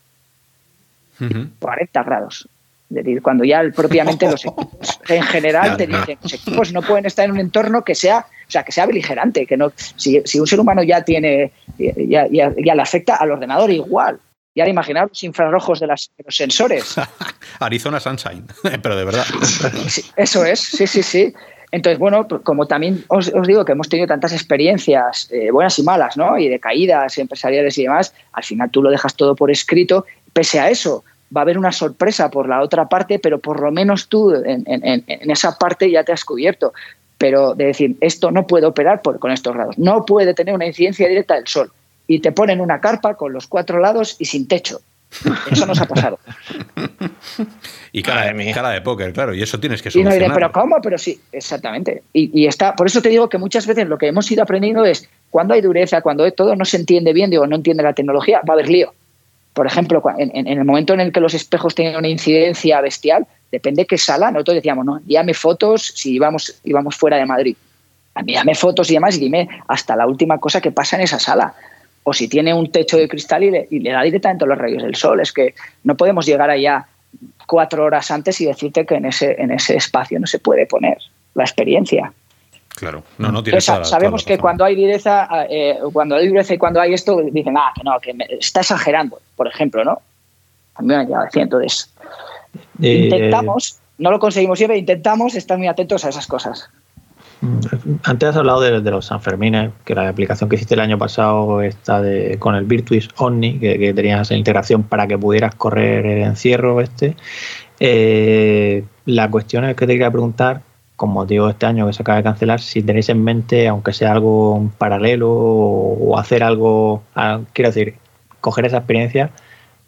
40 1.59 2.03
grados. 2.03 2.49
Es 2.91 2.97
decir, 2.97 3.23
cuando 3.23 3.45
ya 3.45 3.63
propiamente 3.75 4.31
los 4.31 4.45
equipos 4.45 5.01
en 5.09 5.23
general 5.23 5.77
te 5.77 5.87
dicen, 5.87 6.19
los 6.23 6.33
equipos 6.33 6.73
no 6.73 6.83
pueden 6.83 7.07
estar 7.07 7.25
en 7.25 7.33
un 7.33 7.41
entorno 7.41 7.83
que 7.83 7.95
sea, 7.95 8.27
o 8.47 8.51
sea, 8.51 8.63
que 8.63 8.73
sea 8.73 8.87
beligerante, 8.87 9.47
que 9.47 9.57
no, 9.57 9.73
si, 9.77 10.23
un 10.39 10.47
ser 10.47 10.61
humano 10.61 10.83
ya 10.83 11.03
tiene, 11.03 11.53
ya, 11.79 12.27
le 12.27 12.83
afecta 12.83 13.17
al 13.17 13.33
ordenador 13.33 13.71
igual. 13.71 14.19
Y 14.57 14.61
ahora 14.61 14.71
imaginar 14.71 15.09
los 15.09 15.25
infrarrojos 15.25 15.81
de, 15.81 15.89
los 15.89 16.11
sensores. 16.29 16.95
Arizona 17.59 17.99
Sunshine, 17.99 18.47
pero 18.83 18.97
de 18.97 19.05
verdad. 19.05 19.25
eso 20.17 20.45
es, 20.45 20.61
sí, 20.61 20.87
sí, 20.87 21.03
sí. 21.03 21.35
Entonces, 21.75 21.99
bueno, 21.99 22.29
pues 22.29 22.43
como 22.43 22.69
también 22.69 23.05
os, 23.09 23.33
digo 23.49 23.65
que 23.65 23.73
hemos 23.73 23.89
tenido 23.89 24.07
tantas 24.07 24.33
experiencias 24.33 25.29
eh, 25.33 25.51
buenas 25.51 25.77
y 25.81 25.83
malas, 25.83 26.17
¿no? 26.17 26.39
Y 26.39 26.49
de 26.49 26.61
caídas 26.61 27.19
empresariales 27.19 27.77
y 27.79 27.83
demás, 27.83 28.15
al 28.33 28.45
final 28.45 28.71
tú 28.71 28.81
lo 28.81 28.91
dejas 28.91 29.17
todo 29.17 29.35
por 29.35 29.51
escrito. 29.51 30.07
Pese 30.33 30.61
a 30.61 30.71
eso, 30.71 31.03
va 31.35 31.41
a 31.41 31.43
haber 31.43 31.59
una 31.59 31.73
sorpresa 31.73 32.31
por 32.31 32.49
la 32.49 32.61
otra 32.63 32.89
parte, 32.89 33.19
pero 33.19 33.39
por 33.39 33.61
lo 33.61 33.71
menos 33.71 34.09
tú 34.09 34.33
en, 34.35 35.05
esa 35.07 35.57
parte 35.59 35.91
ya 35.91 36.05
te 36.05 36.13
has 36.13 36.25
cubierto. 36.25 36.73
Pero 37.17 37.55
de 37.55 37.67
decir, 37.67 37.97
esto 38.01 38.31
no 38.31 38.47
puede 38.47 38.67
operar 38.67 39.01
por, 39.01 39.19
con 39.19 39.31
estos 39.31 39.55
grados, 39.55 39.79
no 39.79 40.05
puede 40.05 40.35
tener 40.35 40.55
una 40.55 40.67
incidencia 40.67 41.09
directa 41.09 41.35
del 41.35 41.47
sol. 41.47 41.71
Y 42.07 42.19
te 42.19 42.33
ponen 42.33 42.61
una 42.61 42.81
carpa 42.81 43.15
con 43.15 43.33
los 43.33 43.47
cuatro 43.47 43.79
lados 43.79 44.17
y 44.19 44.27
sin 44.27 44.47
techo. 44.47 44.81
Eso 45.51 45.65
nos 45.65 45.81
ha 45.81 45.87
pasado. 45.87 46.19
y 47.93 48.03
cara, 48.03 48.33
de, 48.33 48.53
cara 48.53 48.71
de 48.71 48.81
póker, 48.81 49.13
claro, 49.13 49.33
y 49.35 49.43
eso 49.43 49.61
tienes 49.61 49.81
que 49.81 49.91
solucionar. 49.91 50.21
Y 50.21 50.29
no 50.29 50.35
pero 50.35 50.53
¿cómo? 50.53 50.77
Pero 50.83 50.99
sí, 50.99 51.21
exactamente. 51.33 52.03
Y, 52.13 52.47
está, 52.47 52.75
por 52.75 52.87
eso 52.87 53.01
te 53.01 53.09
digo 53.09 53.29
que 53.29 53.39
muchas 53.39 53.67
veces 53.67 53.89
lo 53.89 53.97
que 53.97 54.09
hemos 54.09 54.31
ido 54.31 54.43
aprendiendo 54.43 54.85
es 54.85 55.09
cuando 55.31 55.55
hay 55.55 55.61
dureza, 55.61 56.03
cuando 56.03 56.31
todo 56.33 56.57
no 56.57 56.65
se 56.65 56.79
entiende 56.79 57.13
bien, 57.13 57.31
digo, 57.31 57.47
no 57.47 57.57
entiende 57.57 57.83
la 57.83 57.93
tecnología, 57.93 58.41
va 58.49 58.55
a 58.55 58.57
haber 58.57 58.69
lío. 58.69 58.93
Por 59.55 59.67
ejemplo, 59.69 60.03
en, 60.19 60.47
el 60.49 60.65
momento 60.65 60.95
en 60.95 61.01
el 61.01 61.13
que 61.13 61.21
los 61.21 61.33
espejos 61.33 61.75
tienen 61.75 61.97
una 61.97 62.09
incidencia 62.09 62.81
bestial, 62.81 63.27
depende 63.53 63.87
qué 63.87 63.97
sala, 63.97 64.33
nosotros 64.33 64.57
decíamos, 64.57 64.85
no, 64.85 64.99
envíame 64.99 65.33
fotos 65.33 65.93
si 65.95 66.15
íbamos, 66.15 66.61
íbamos 66.65 66.97
fuera 66.97 67.17
de 67.17 67.25
Madrid. 67.25 67.57
Envíame 68.17 68.55
fotos 68.57 68.91
y 68.91 68.95
demás 68.95 69.17
y 69.17 69.21
dime 69.21 69.49
hasta 69.69 69.95
la 69.97 70.07
última 70.07 70.39
cosa 70.39 70.61
que 70.61 70.73
pasa 70.73 70.97
en 70.97 71.03
esa 71.03 71.19
sala 71.19 71.55
o 72.05 72.13
si 72.13 72.29
tiene 72.29 72.53
un 72.53 72.71
techo 72.71 72.97
de 72.97 73.09
cristal 73.09 73.43
y 73.45 73.81
le, 73.81 73.91
da 73.91 74.03
directamente 74.03 74.45
los 74.47 74.59
rayos 74.59 74.83
del 74.83 74.95
sol. 74.95 75.21
Es 75.21 75.33
que 75.33 75.55
no 75.85 75.97
podemos 75.97 76.27
llegar 76.27 76.51
allá 76.51 76.87
cuatro 77.47 77.85
horas 77.85 78.11
antes 78.11 78.41
y 78.41 78.47
decirte 78.47 78.85
que 78.87 78.97
en 78.97 79.07
ese, 79.07 79.41
en 79.41 79.51
ese 79.51 79.77
espacio 79.77 80.21
no 80.21 80.27
se 80.27 80.39
puede 80.39 80.67
poner 80.67 80.99
la 81.35 81.45
experiencia. 81.45 82.13
Claro, 82.77 83.05
no, 83.19 83.31
no 83.31 83.43
tiene 83.43 83.61
Sabemos 83.61 84.25
que 84.25 84.37
cuando 84.37 84.65
hay 84.65 84.75
dureza, 84.75 85.29
eh, 85.49 85.79
cuando 85.93 86.17
hay 86.17 86.29
dureza 86.29 86.55
y 86.55 86.59
cuando 86.59 86.81
hay 86.81 86.93
esto, 86.93 87.21
dicen, 87.31 87.57
ah, 87.57 87.73
que 87.75 87.85
no, 87.85 88.01
que 88.01 88.15
está 88.41 88.61
exagerando, 88.61 89.21
por 89.37 89.47
ejemplo, 89.47 89.85
¿no? 89.85 90.01
A 90.75 90.83
mí 90.83 90.89
me 90.89 90.97
han 90.97 91.07
llevado 91.07 91.29
entonces. 91.35 91.93
Eh, 92.83 93.05
intentamos, 93.05 93.79
no 93.99 94.11
lo 94.11 94.19
conseguimos 94.19 94.59
siempre, 94.59 94.77
intentamos 94.77 95.37
estar 95.37 95.57
muy 95.57 95.69
atentos 95.69 96.05
a 96.05 96.09
esas 96.09 96.27
cosas. 96.27 96.69
Mm, 97.41 97.59
antes 98.03 98.29
has 98.29 98.37
hablado 98.37 98.61
de, 98.61 98.91
los 98.91 99.07
Sanfermines, 99.07 99.71
que 99.85 99.95
la 99.95 100.09
aplicación 100.09 100.49
que 100.49 100.57
hiciste 100.57 100.75
el 100.75 100.81
año 100.81 100.99
pasado 100.99 101.63
está 101.63 102.01
de, 102.03 102.39
con 102.39 102.57
el 102.57 102.65
Virtuis 102.65 103.09
Omni, 103.17 103.59
que, 103.61 103.95
tenías 103.95 104.23
esa 104.23 104.35
integración 104.35 104.83
para 104.83 105.07
que 105.07 105.17
pudieras 105.17 105.55
correr 105.55 106.07
el 106.07 106.23
encierro 106.23 106.81
este. 106.81 107.17
Eh, 107.79 108.85
la 109.07 109.31
cuestión 109.31 109.65
es 109.65 109.77
que 109.77 109.87
te 109.87 109.93
quería 109.93 110.11
preguntar, 110.11 110.63
con 110.97 111.11
motivo 111.11 111.47
de 111.47 111.53
este 111.53 111.67
año 111.67 111.87
que 111.87 111.93
se 111.93 112.03
acaba 112.03 112.19
de 112.19 112.25
cancelar, 112.25 112.61
si 112.61 112.83
tenéis 112.83 113.09
en 113.09 113.23
mente, 113.23 113.67
aunque 113.67 113.93
sea 113.93 114.13
algo 114.13 114.71
paralelo 114.79 115.31
o, 115.31 116.19
hacer 116.19 116.43
algo, 116.43 117.03
quiero 117.53 117.71
decir, 117.71 117.95
coger 118.41 118.67
esa 118.67 118.79
experiencia 118.79 119.31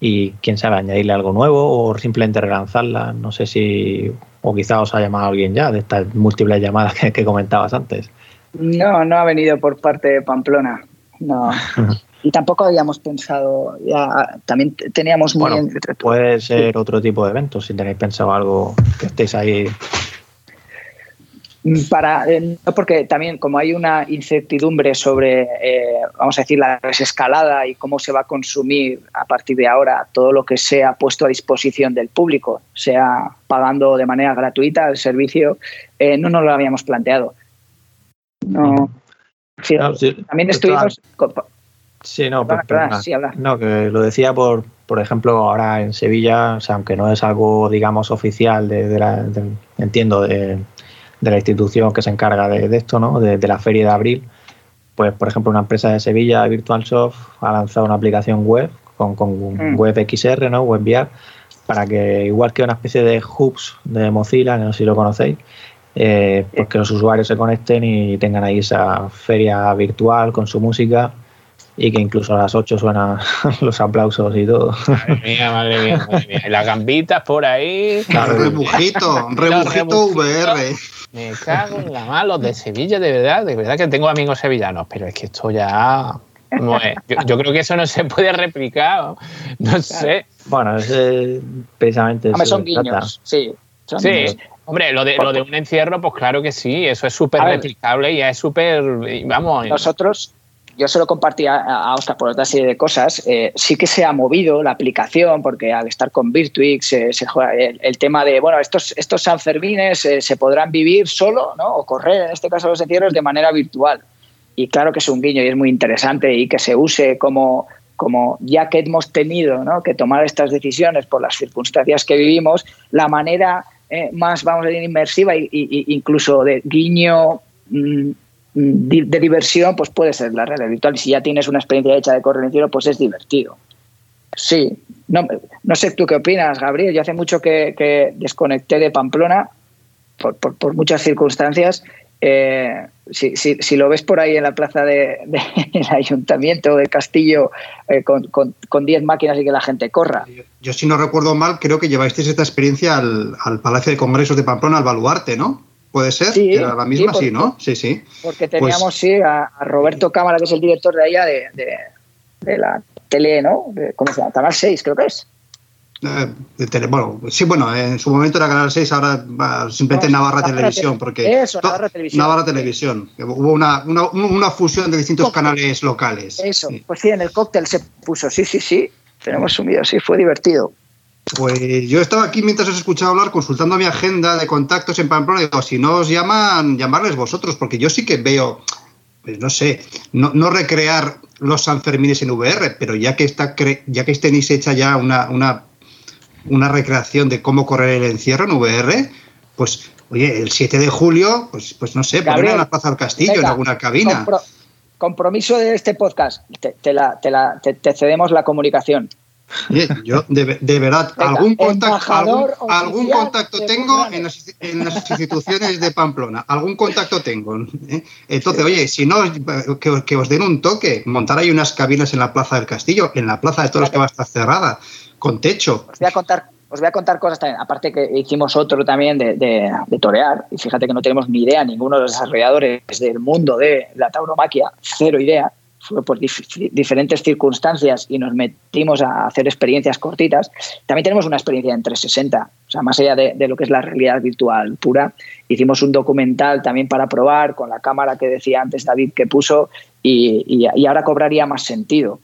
y 0.01 0.33
quién 0.43 0.59
sabe, 0.59 0.77
añadirle 0.77 1.13
algo 1.13 1.33
nuevo 1.33 1.85
o 1.85 1.97
simplemente 1.99 2.41
relanzarla. 2.41 3.13
No 3.13 3.31
sé 3.33 3.47
si 3.47 4.13
o 4.43 4.55
quizá 4.55 4.81
os 4.81 4.95
ha 4.95 5.01
llamado 5.01 5.27
alguien 5.27 5.55
ya 5.55 5.71
de 5.73 5.81
estas 5.81 6.15
múltiples 6.15 6.61
llamadas 6.61 6.95
que, 7.13 7.25
comentabas 7.25 7.73
antes. 7.73 8.11
No, 8.53 9.05
no 9.05 9.17
ha 9.17 9.25
venido 9.25 9.59
por 9.59 9.81
parte 9.81 10.09
de 10.09 10.23
Pamplona. 10.23 10.83
No. 11.21 11.51
y 12.23 12.31
tampoco 12.31 12.65
habíamos 12.65 12.99
pensado, 12.99 13.79
ya 13.85 14.09
también 14.45 14.75
teníamos 14.93 15.37
muy 15.37 15.51
bueno, 15.51 15.69
Puede 15.99 16.41
ser 16.41 16.77
otro 16.77 17.01
tipo 17.01 17.25
de 17.25 17.31
evento, 17.31 17.61
si 17.61 17.75
tenéis 17.75 17.97
pensado 17.97 18.33
algo 18.33 18.75
que 18.99 19.07
estéis 19.07 19.35
ahí 19.35 19.67
para, 21.91 22.31
eh, 22.31 22.59
porque 22.75 23.05
también 23.05 23.39
como 23.39 23.59
hay 23.59 23.73
una 23.73 24.05
incertidumbre 24.09 24.95
sobre, 24.95 25.43
eh, 25.43 26.01
vamos 26.17 26.39
a 26.39 26.43
decir, 26.43 26.59
la 26.59 26.79
desescalada 26.83 27.67
y 27.67 27.75
cómo 27.75 27.99
se 27.99 28.13
va 28.13 28.21
a 28.21 28.25
consumir 28.25 29.01
a 29.13 29.25
partir 29.25 29.57
de 29.57 29.67
ahora 29.67 30.07
todo 30.13 30.33
lo 30.33 30.45
que 30.45 30.57
sea 30.57 30.95
puesto 30.95 31.25
a 31.25 31.29
disposición 31.29 31.95
del 31.95 32.09
público, 32.09 32.63
sea 32.75 33.31
pagando 33.47 33.97
de 33.97 34.07
manera 34.07 34.35
gratuita 34.35 34.89
el 34.89 34.97
servicio, 34.97 35.59
eh, 35.99 36.17
no 36.17 36.29
nos 36.29 36.45
lo 36.45 36.53
habíamos 36.53 36.83
planteado. 36.85 37.35
No. 38.47 38.91
también 40.29 40.51
estuvimos... 40.51 41.01
Sí, 42.03 42.31
no, 42.31 42.47
no, 43.37 43.59
que 43.59 43.91
lo 43.91 44.03
decía 44.03 44.33
por, 44.33 44.65
por 44.87 45.01
ejemplo, 45.01 45.39
ahora 45.39 45.81
en 45.81 45.93
Sevilla, 45.93 46.55
o 46.55 46.61
sea, 46.61 46.77
aunque 46.77 46.97
no 46.97 47.11
es 47.11 47.25
algo, 47.25 47.69
digamos, 47.69 48.13
oficial 48.13 48.69
de, 48.69 48.97
la, 48.97 49.27
entiendo, 49.79 50.21
de 50.21 50.59
de 51.21 51.31
la 51.31 51.37
institución 51.37 51.93
que 51.93 52.03
se 52.03 52.11
encarga 52.11 52.49
de, 52.49 52.77
esto, 52.77 52.99
¿no? 52.99 53.21
De, 53.21 53.39
la 53.47 53.59
feria 53.59 53.87
de 53.87 53.93
abril, 53.93 54.23
pues 54.95 55.13
por 55.13 55.29
ejemplo 55.29 55.51
una 55.51 55.61
empresa 55.61 55.91
de 55.91 56.01
Sevilla, 56.01 56.47
VirtualSoft, 56.47 57.17
ha 57.41 57.53
lanzado 57.53 57.87
una 57.87 57.95
aplicación 57.95 58.47
web 58.47 58.71
con, 58.97 59.15
con 59.15 59.55
mm. 59.55 59.77
web 59.77 60.07
XR, 60.09 60.51
¿no? 60.51 60.63
WebVR, 60.63 61.09
para 61.67 61.87
que 61.87 62.25
igual 62.27 62.53
que 62.53 62.63
una 62.63 62.75
especie 62.75 63.03
de 63.03 63.23
hubs 63.39 63.77
de 63.85 64.11
Mozilla, 64.11 64.57
no 64.57 64.73
sé 64.73 64.79
si 64.79 64.85
lo 64.85 64.95
conocéis, 64.95 65.37
eh, 65.95 66.45
pues 66.55 66.69
que 66.69 66.79
los 66.79 66.91
usuarios 66.91 67.27
se 67.27 67.37
conecten 67.37 67.83
y 67.83 68.19
tengan 68.19 68.45
ahí 68.45 68.59
esa 68.59 69.09
feria 69.09 69.73
virtual 69.75 70.33
con 70.33 70.47
su 70.47 70.61
música 70.61 71.13
y 71.77 71.93
que 71.93 72.01
incluso 72.01 72.35
a 72.35 72.39
las 72.39 72.55
8 72.55 72.79
suenan 72.79 73.19
los 73.61 73.81
aplausos 73.81 74.35
y 74.37 74.47
todo. 74.47 74.75
Madre 74.89 75.21
mía, 75.23 75.53
madre 75.53 75.79
mía, 75.81 76.07
madre 76.11 76.27
mía. 76.27 76.43
Y 76.47 76.51
las 76.51 76.67
gambitas 76.67 77.23
por 77.23 77.45
ahí. 77.45 78.03
Claro, 78.09 78.39
rebujito, 78.39 79.29
rebujito 79.31 80.07
VR. 80.07 80.75
Me 81.13 81.33
cago 81.45 81.79
en 81.79 81.93
la 81.93 82.05
mano, 82.05 82.29
los 82.29 82.41
de 82.41 82.55
Sevilla, 82.55 82.99
de 82.99 83.13
verdad, 83.13 83.45
de 83.45 83.57
verdad 83.57 83.77
que 83.77 83.89
tengo 83.89 84.09
amigos 84.09 84.39
sevillanos, 84.39 84.87
pero 84.89 85.07
es 85.07 85.15
que 85.15 85.27
esto 85.27 85.51
ya. 85.51 86.19
Yo, 87.27 87.39
creo 87.39 87.53
que 87.53 87.61
eso 87.61 87.77
no 87.77 87.87
se 87.87 88.05
puede 88.05 88.33
replicar, 88.33 89.15
no 89.59 89.83
sé. 89.83 90.27
Bueno, 90.47 90.77
es, 90.77 90.91
eh, 90.91 91.41
precisamente. 91.77 92.29
Hombre, 92.29 92.47
son 92.47 92.65
guiños, 92.65 93.21
sí. 93.23 93.53
sí, 93.99 94.27
hombre, 94.65 94.93
lo 94.93 95.05
de, 95.05 95.17
lo 95.17 95.33
de 95.33 95.43
un 95.43 95.55
encierro, 95.55 96.01
pues 96.01 96.15
claro 96.15 96.43
que 96.43 96.53
sí, 96.53 96.87
eso 96.87 97.07
es 97.07 97.15
súper 97.15 97.43
replicable 97.43 98.13
y 98.13 98.23
es 98.23 98.39
súper. 98.39 98.83
Vamos. 99.27 99.67
Nosotros, 99.67 100.35
yo 100.77 100.89
se 100.89 100.99
lo 100.99 101.07
compartí 101.07 101.47
a, 101.47 101.95
Oscar 101.95 102.17
por 102.17 102.29
otra 102.29 102.45
serie 102.45 102.67
de 102.67 102.77
cosas. 102.77 103.27
Eh, 103.27 103.53
sí 103.55 103.77
que 103.77 103.87
se 103.87 104.05
ha 104.05 104.13
movido 104.13 104.63
la 104.63 104.73
aplicación, 104.73 105.43
porque 105.43 105.73
al 105.73 105.89
estar 105.89 106.11
con 106.11 106.33
Virtuix 106.33 106.87
se 106.87 107.27
juega 107.27 107.55
el, 107.55 107.99
tema 107.99 108.25
de, 108.25 108.41
bueno, 108.41 108.59
estos, 108.61 108.93
estos 108.97 109.23
Sanfermines 109.23 110.05
eh, 110.05 110.21
se 110.21 110.37
podrán 110.37 110.71
vivir 110.71 111.09
solo, 111.09 111.55
¿no? 111.57 111.77
O 111.77 111.87
correr, 111.87 112.27
en 112.27 112.31
este 112.31 112.51
caso 112.51 112.69
los 112.69 112.81
encierros, 112.81 113.13
de 113.13 113.23
manera 113.23 113.53
virtual. 113.53 114.01
Y 114.55 114.69
claro 114.69 114.93
que 114.93 114.99
es 114.99 115.09
un 115.09 115.21
guiño 115.21 115.43
y 115.43 115.49
es 115.49 115.57
muy 115.57 115.69
interesante 115.69 116.35
y 116.35 116.49
que 116.49 116.59
se 116.59 116.75
use 116.75 117.19
como, 117.19 117.67
como 117.97 118.39
ya 118.41 118.69
que 118.69 118.81
hemos 118.81 119.13
tenido 119.13 119.63
¿no? 119.65 119.83
que 119.83 119.95
tomar 119.95 120.25
estas 120.25 120.51
decisiones 120.51 121.07
por 121.07 121.21
las 121.21 121.37
circunstancias 121.37 122.05
que 122.05 122.17
vivimos, 122.17 122.65
la 122.91 123.07
manera 123.09 123.65
eh, 123.91 124.11
más, 124.13 124.45
vamos 124.45 124.65
a 124.65 124.69
decir, 124.69 124.83
inmersiva 124.83 125.35
e 125.35 125.49
incluso 125.53 126.43
de 126.43 126.63
guiño 126.65 127.41
mm, 127.69 128.11
de 128.57 129.21
diversión, 129.21 129.77
pues 129.77 129.91
puede 129.91 130.15
ser 130.15 130.33
la 130.33 130.47
realidad 130.47 130.71
virtual. 130.71 130.95
Y 130.95 130.99
si 130.99 131.11
ya 131.11 131.21
tienes 131.21 131.47
una 131.47 131.59
experiencia 131.59 131.95
hecha 131.95 132.15
de 132.15 132.51
cielo, 132.51 132.71
pues 132.71 132.87
es 132.87 132.99
divertido. 132.99 133.59
Sí, 134.35 134.79
no, 135.09 135.27
no 135.63 135.77
sé 135.77 135.91
tú 135.91 136.07
qué 136.07 136.17
opinas, 136.17 136.59
Gabriel. 136.59 136.95
Yo 136.95 137.03
hace 137.03 137.13
mucho 137.13 137.41
que, 137.41 138.15
desconecté 138.17 138.79
de 138.79 138.91
Pamplona 138.91 139.51
por, 140.19 140.37
por, 140.37 140.75
muchas 140.75 141.03
circunstancias. 141.03 141.85
Eh, 142.23 142.87
si, 143.11 143.37
si, 143.37 143.57
si, 143.61 143.77
lo 143.77 143.91
ves 143.91 144.03
por 144.03 144.21
ahí 144.21 144.39
en 144.39 144.45
la 144.45 144.55
plaza 144.55 144.85
del 144.87 145.31
de, 145.31 145.87
ayuntamiento 145.91 146.77
del 146.77 146.89
castillo 146.89 147.51
eh, 147.89 148.03
con 148.03 148.87
10 148.87 149.03
máquinas 149.03 149.39
y 149.39 149.45
que 149.45 149.53
la 149.53 149.61
gente 149.61 149.91
corra. 149.91 150.25
Yo, 150.63 150.73
si 150.73 150.87
no 150.87 150.97
recuerdo 150.97 151.35
mal, 151.35 151.59
creo 151.61 151.79
que 151.79 151.91
llevasteis 151.91 152.29
esta 152.29 152.43
experiencia 152.43 152.97
al, 152.97 153.37
al 153.45 153.61
Palacio 153.61 153.91
de 153.91 153.99
Congresos 153.99 154.35
de 154.35 154.45
Pamplona, 154.45 154.79
al 154.79 154.85
Baluarte, 154.85 155.37
¿no? 155.37 155.66
¿Puede 155.93 156.13
ser? 156.13 156.29
Sí, 156.29 156.55
era 156.55 156.75
la 156.75 156.85
misma, 156.85 157.15
sí, 157.15 157.31
¿no? 157.31 157.57
Sí, 157.59 157.75
sí. 157.75 158.03
Porque 158.23 158.49
pues 158.49 158.61
teníamos, 158.61 158.95
sí, 158.95 159.15
a, 159.15 159.51
Roberto 159.61 160.13
Cámara, 160.13 160.39
que 160.39 160.45
es 160.45 160.53
el 160.53 160.61
director 160.61 160.95
de 160.95 161.05
allá 161.05 161.25
de, 161.25 161.47
de, 162.43 162.59
la 162.59 162.83
tele, 163.09 163.41
¿no? 163.43 163.67
¿Cómo 163.97 164.13
se 164.13 164.21
llama? 164.21 164.33
Canal 164.33 164.53
6, 164.53 164.83
creo 164.83 164.97
que 164.97 165.07
es. 165.07 165.27
Eh, 166.03 166.67
tele, 166.71 166.87
bueno, 166.89 167.21
sí, 167.31 167.45
bueno, 167.45 167.75
en 167.75 167.99
su 167.99 168.11
momento 168.11 168.37
era 168.37 168.49
Canal 168.49 168.71
6, 168.71 168.93
ahora 168.93 169.25
simplemente 169.71 170.11
Navarra, 170.11 170.43
Televisión, 170.43 170.99
porque 170.99 171.41
eso, 171.41 171.61
Navarra 171.63 171.89
Televisión. 171.89 172.19
Navarra 172.19 172.45
Televisión. 172.45 173.11
Hubo 173.19 173.53
una, 173.53 173.83
una, 173.85 174.11
una 174.11 174.51
fusión 174.51 174.91
de 174.91 174.99
distintos 174.99 175.33
canales 175.33 175.83
locales. 175.83 176.39
Eso, 176.41 176.69
pues 176.87 177.01
sí, 177.01 177.09
en 177.09 177.23
el 177.23 177.33
cóctel 177.33 177.67
se 177.67 177.81
puso, 178.05 178.29
sí, 178.29 178.45
sí, 178.45 178.61
sí. 178.61 178.91
Tenemos 179.25 179.55
sumido, 179.55 179.83
sí, 179.85 179.99
fue 179.99 180.19
divertido. 180.19 180.73
Pues 181.35 181.89
yo 181.89 182.01
estaba 182.01 182.23
aquí 182.23 182.41
mientras 182.41 182.69
os 182.69 182.77
escuchaba 182.77 183.11
hablar, 183.11 183.33
consultando 183.33 183.77
mi 183.77 183.85
agenda 183.85 184.37
de 184.37 184.47
contactos 184.47 185.01
en 185.01 185.09
Pamplona, 185.09 185.41
y 185.41 185.47
digo, 185.47 185.61
si 185.61 185.77
no 185.77 185.97
os 185.97 186.09
llaman, 186.09 186.79
llamarles 186.79 187.17
vosotros, 187.17 187.57
porque 187.57 187.79
yo 187.79 187.91
sí 187.91 188.07
que 188.07 188.17
veo, 188.17 188.61
pues 189.23 189.41
no 189.41 189.51
sé, 189.51 189.83
no, 190.13 190.31
no 190.35 190.51
recrear 190.51 191.19
los 191.41 191.65
Sanfermines 191.65 192.23
en 192.23 192.31
VR, 192.31 192.77
pero 192.79 192.95
ya 192.95 193.17
que 193.17 193.25
está 193.25 193.57
ya 193.87 194.05
que 194.05 194.15
tenéis 194.15 194.51
hecha 194.53 194.73
ya 194.73 194.97
una, 194.97 195.29
una, 195.29 195.65
una 196.45 196.69
recreación 196.69 197.29
de 197.29 197.43
cómo 197.43 197.67
correr 197.67 198.03
el 198.03 198.11
encierro 198.13 198.45
en 198.45 198.53
VR, 198.53 199.11
pues 199.57 199.91
oye, 200.11 200.41
el 200.41 200.53
7 200.53 200.79
de 200.79 200.89
julio, 200.89 201.49
pues, 201.51 201.75
pues 201.75 201.97
no 201.97 202.05
sé, 202.05 202.23
poner 202.23 202.53
en 202.53 202.59
la 202.59 202.71
Plaza 202.71 202.91
del 202.91 202.99
Castillo, 202.99 203.35
en 203.35 203.47
alguna 203.47 203.77
cabina. 203.77 204.25
compromiso 204.97 205.59
de 205.59 205.75
este 205.75 205.95
podcast, 205.95 206.49
te, 206.61 206.93
la, 206.93 207.19
te 207.61 207.93
cedemos 207.95 208.31
la 208.31 208.45
comunicación. 208.45 209.09
Yo, 210.05 210.25
de, 210.29 210.79
verdad, 210.79 211.13
algún 211.19 211.55
contacto, 211.55 212.13
algún, 212.69 213.09
contacto 213.09 213.65
tengo 213.65 214.07
en 214.11 214.25
las, 214.25 215.11
instituciones 215.11 215.81
de 215.81 215.91
Pamplona, 215.93 216.45
algún 216.49 216.77
contacto 216.77 217.23
tengo. 217.23 217.57
¿eh? 217.89 218.03
Entonces, 218.29 218.65
oye, 218.65 218.89
si 218.89 219.07
no, 219.07 219.17
que, 219.79 220.17
os 220.17 220.29
den 220.29 220.43
un 220.43 220.61
toque, 220.61 221.03
montar 221.07 221.39
ahí 221.39 221.51
unas 221.51 221.73
cabinas 221.73 222.13
en 222.13 222.19
la 222.19 222.33
Plaza 222.33 222.57
del 222.57 222.67
Castillo, 222.67 223.13
en 223.15 223.27
la 223.27 223.41
Plaza 223.41 223.63
de 223.63 223.69
Toros 223.69 223.91
que 223.91 223.99
va 223.99 224.05
a 224.05 224.09
estar 224.09 224.27
cerrada, 224.27 224.81
con 225.19 225.41
techo. 225.41 225.87
Os 225.93 225.99
voy 225.99 226.09
a 226.09 226.13
contar, 226.13 226.51
os 226.69 226.81
voy 226.81 226.89
a 226.89 226.93
contar 226.93 227.19
cosas 227.21 227.39
también, 227.39 227.61
aparte 227.61 227.93
que 227.93 228.11
hicimos 228.15 228.57
otro 228.57 228.85
también 228.85 229.17
de, 229.17 229.35
de 229.35 229.99
torear, 230.01 230.47
y 230.51 230.59
fíjate 230.59 230.87
que 230.87 230.93
no 230.93 231.03
tenemos 231.03 231.29
ni 231.29 231.45
idea, 231.45 231.65
ninguno 231.65 231.97
de 231.97 232.03
los 232.03 232.13
desarrolladores 232.13 232.83
del 232.99 233.21
mundo 233.21 233.57
de 233.57 233.89
la 233.95 234.11
tauromaquia, 234.11 234.73
cero 234.81 235.21
idea 235.21 235.53
por 236.05 236.19
diferentes 236.19 237.23
circunstancias 237.23 238.07
y 238.09 238.19
nos 238.19 238.35
metimos 238.35 239.03
a 239.03 239.27
hacer 239.27 239.47
experiencias 239.47 239.99
cortitas, 239.99 240.51
también 240.87 241.05
tenemos 241.05 241.27
una 241.27 241.37
experiencia 241.37 241.75
en 241.75 241.83
360. 241.83 242.51
O 242.67 242.71
sea, 242.71 242.83
más 242.83 242.99
allá 242.99 243.15
de, 243.15 243.35
lo 243.49 243.57
que 243.57 243.65
es 243.65 243.71
la 243.71 243.81
realidad 243.81 244.21
virtual 244.21 244.77
pura, 244.77 245.13
hicimos 245.49 245.83
un 245.83 245.93
documental 245.93 246.63
también 246.63 246.89
para 246.89 247.07
probar 247.07 247.55
con 247.55 247.71
la 247.71 247.81
cámara 247.81 248.17
que 248.17 248.29
decía 248.29 248.63
antes 248.63 248.85
David 248.85 249.13
que 249.15 249.27
puso 249.27 249.71
y, 250.03 250.67
ahora 250.87 251.05
cobraría 251.05 251.47
más 251.47 251.65
sentido. 251.65 252.21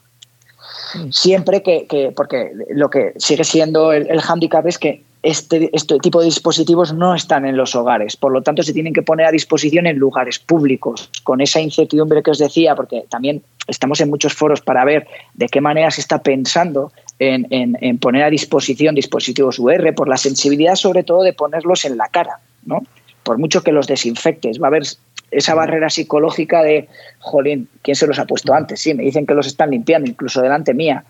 Siempre 1.11 1.63
que, 1.63 2.13
porque 2.15 2.53
lo 2.71 2.91
que 2.91 3.13
sigue 3.17 3.45
siendo 3.45 3.93
el, 3.93 4.11
el 4.11 4.21
handicap 4.21 4.67
es 4.67 4.79
que 4.79 5.03
este, 5.23 5.71
este, 5.73 5.99
tipo 5.99 6.19
de 6.19 6.27
dispositivos 6.27 6.93
no 6.93 7.15
están 7.15 7.45
en 7.45 7.57
los 7.57 7.77
hogares, 7.77 8.17
por 8.17 8.33
lo 8.33 8.43
tanto 8.43 8.63
se 8.65 8.73
tienen 8.73 8.93
que 8.93 9.03
poner 9.03 9.27
a 9.27 9.31
disposición 9.31 9.87
en 9.87 9.97
lugares 9.97 10.41
públicos, 10.41 11.11
con 11.23 11.41
esa 11.41 11.61
incertidumbre 11.61 12.23
que 12.23 12.33
os 12.33 12.39
decía, 12.39 12.75
porque 12.75 13.05
también 13.09 13.43
estamos 13.69 14.01
en 14.01 14.11
muchos 14.11 14.35
foros 14.35 14.61
para 14.61 14.85
ver 14.85 15.07
de 15.35 15.47
qué 15.49 15.61
manera 15.61 15.93
se 15.93 16.01
está 16.01 16.23
pensando 16.23 16.93
en, 17.21 17.99
poner 17.99 18.25
a 18.25 18.31
disposición 18.31 18.97
dispositivos 18.97 19.61
UR, 19.61 19.95
por 19.95 20.09
la 20.09 20.17
sensibilidad 20.17 20.75
sobre 20.75 21.05
todo 21.05 21.23
de 21.23 21.33
ponerlos 21.33 21.85
en 21.85 21.97
la 21.97 22.09
cara, 22.09 22.41
¿no? 22.65 22.83
por 23.23 23.39
mucho 23.39 23.63
que 23.63 23.71
los 23.71 23.87
desinfectes, 23.87 24.61
va 24.61 24.67
a 24.67 24.69
haber 24.69 24.83
esa 25.31 25.55
barrera 25.55 25.89
psicológica 25.89 26.65
de, 26.65 26.89
jolín, 27.21 27.69
¿quién 27.83 27.95
se 27.95 28.09
los 28.09 28.19
ha 28.19 28.25
puesto 28.25 28.53
antes? 28.53 28.81
Sí, 28.81 28.93
me 28.93 29.05
dicen 29.05 29.25
que 29.25 29.35
los 29.35 29.47
están 29.47 29.71
limpiando, 29.71 30.11
incluso 30.11 30.43
delante 30.43 30.75
mía, 30.75 31.05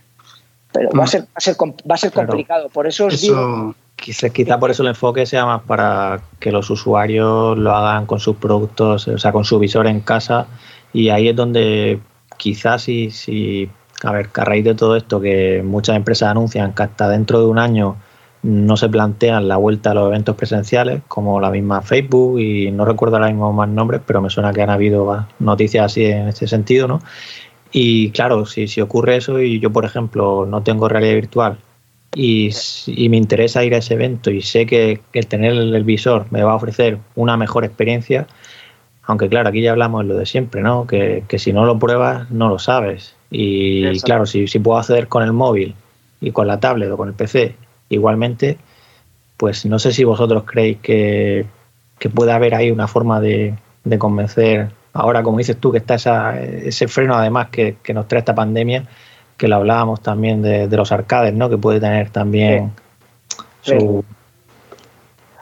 pero 0.71 0.91
va 0.91 1.05
a 1.05 1.07
ser, 1.07 1.23
va 1.23 1.27
a 1.35 1.41
ser, 1.41 1.57
va 1.59 1.95
a 1.95 1.97
ser 1.97 2.13
complicado. 2.13 2.69
Por 2.69 2.87
eso 2.87 3.07
os 3.07 3.19
digo 3.21 3.75
Quizá 4.03 4.59
por 4.59 4.73
eso 4.73 4.83
el 4.83 4.89
enfoque 4.89 5.27
sea 5.27 5.47
más 5.47 5.63
para 5.63 6.21
que 6.41 6.51
los 6.51 6.69
usuarios 6.71 7.57
lo 7.57 7.73
hagan 7.73 8.05
con 8.05 8.19
sus 8.19 8.35
productos, 8.35 9.07
o 9.07 9.17
sea, 9.17 9.31
con 9.31 9.45
su 9.45 9.61
visor 9.61 9.87
en 9.87 10.01
casa. 10.01 10.49
Y 10.93 11.11
ahí 11.11 11.29
es 11.29 11.37
donde 11.37 12.01
quizás 12.37 12.83
si, 12.83 13.13
si 13.13 13.71
a 14.03 14.11
ver, 14.11 14.29
a 14.35 14.45
raíz 14.45 14.65
de 14.65 14.75
todo 14.75 14.97
esto 14.97 15.21
que 15.21 15.63
muchas 15.65 15.95
empresas 15.95 16.31
anuncian 16.31 16.75
que 16.75 16.83
hasta 16.83 17.09
dentro 17.09 17.39
de 17.39 17.47
un 17.47 17.61
año 17.61 17.97
no 18.43 18.77
se 18.77 18.89
plantean 18.89 19.47
la 19.47 19.57
vuelta 19.57 19.93
a 19.93 19.95
los 19.95 20.09
eventos 20.09 20.35
presenciales, 20.35 21.03
como 21.07 21.41
la 21.41 21.51
misma 21.51 21.81
Facebook, 21.81 22.41
y 22.41 22.73
no 22.73 22.85
recuerdo 22.85 23.17
ahora 23.17 23.29
mismo 23.29 23.53
más 23.53 23.69
nombres, 23.69 24.01
pero 24.05 24.21
me 24.21 24.31
suena 24.31 24.53
que 24.53 24.63
han 24.63 24.71
habido 24.71 25.27
noticias 25.39 25.87
así 25.87 26.07
en 26.07 26.27
este 26.27 26.49
sentido, 26.49 26.89
¿no? 26.89 26.99
Y 27.71 28.11
claro, 28.11 28.47
si, 28.47 28.67
si 28.67 28.81
ocurre 28.81 29.17
eso 29.17 29.41
y 29.41 29.61
yo, 29.61 29.71
por 29.71 29.85
ejemplo, 29.85 30.45
no 30.45 30.63
tengo 30.65 30.89
realidad 30.89 31.15
virtual 31.15 31.59
y, 32.15 32.51
me 33.09 33.17
interesa 33.17 33.65
ir 33.65 33.75
a 33.75 33.79
ese 33.79 33.95
evento 33.95 34.31
y 34.31 34.43
sé 34.43 34.67
que, 34.67 35.01
el 35.13 35.27
tener 35.27 35.53
el 35.53 35.85
visor 35.85 36.27
me 36.31 36.43
va 36.43 36.53
a 36.53 36.57
ofrecer 36.57 36.99
una 37.15 37.37
mejor 37.37 37.65
experiencia, 37.65 38.27
aunque 39.05 39.29
claro, 39.29 39.49
aquí 39.49 39.63
ya 39.63 39.73
hablamos 39.73 40.03
de 40.03 40.09
lo 40.09 40.19
de 40.19 40.27
siempre, 40.27 40.63
¿no? 40.63 40.87
Que, 40.87 41.25
si 41.39 41.53
no 41.53 41.65
lo 41.65 41.79
pruebas, 41.79 42.31
no 42.31 42.49
lo 42.49 42.59
sabes. 42.59 43.17
Y 43.31 43.99
claro, 44.01 44.27
si, 44.27 44.47
si 44.47 44.59
puedo 44.59 44.79
acceder 44.79 45.09
con 45.09 45.23
el 45.23 45.33
móvil 45.33 45.75
y 46.21 46.33
con 46.33 46.47
la 46.47 46.61
tablet 46.61 46.91
o 46.91 46.97
con 46.97 47.09
el 47.09 47.15
PC 47.15 47.57
igualmente, 47.89 48.59
pues 49.37 49.67
no 49.67 49.79
sé 49.79 49.93
si 49.93 50.05
vosotros 50.05 50.45
creéis 50.45 50.79
que, 50.79 51.47
que 51.99 52.09
puede 52.11 52.33
haber 52.33 52.55
ahí 52.55 52.71
una 52.71 52.89
forma 52.89 53.21
de, 53.21 53.55
de, 53.85 53.99
convencer, 53.99 54.71
ahora 54.93 55.23
como 55.23 55.39
dices 55.39 55.57
tú, 55.57 55.73
que 55.73 55.79
está 55.79 55.95
esa, 55.95 56.41
ese 56.41 56.89
freno 56.89 57.15
además 57.15 57.49
que, 57.49 57.77
que 57.83 57.95
nos 57.95 58.07
trae 58.07 58.21
esta 58.21 58.35
pandemia, 58.35 58.87
que 59.43 59.49
lo 59.49 59.57
hablábamos 59.57 60.01
también 60.01 60.41
de, 60.41 60.69
los 60.69 60.93
arcades, 60.93 61.35
¿no? 61.35 61.51
Que 61.51 61.59
puede 61.59 61.81
tener 61.81 62.11
también 62.11 62.71
su... 63.63 64.05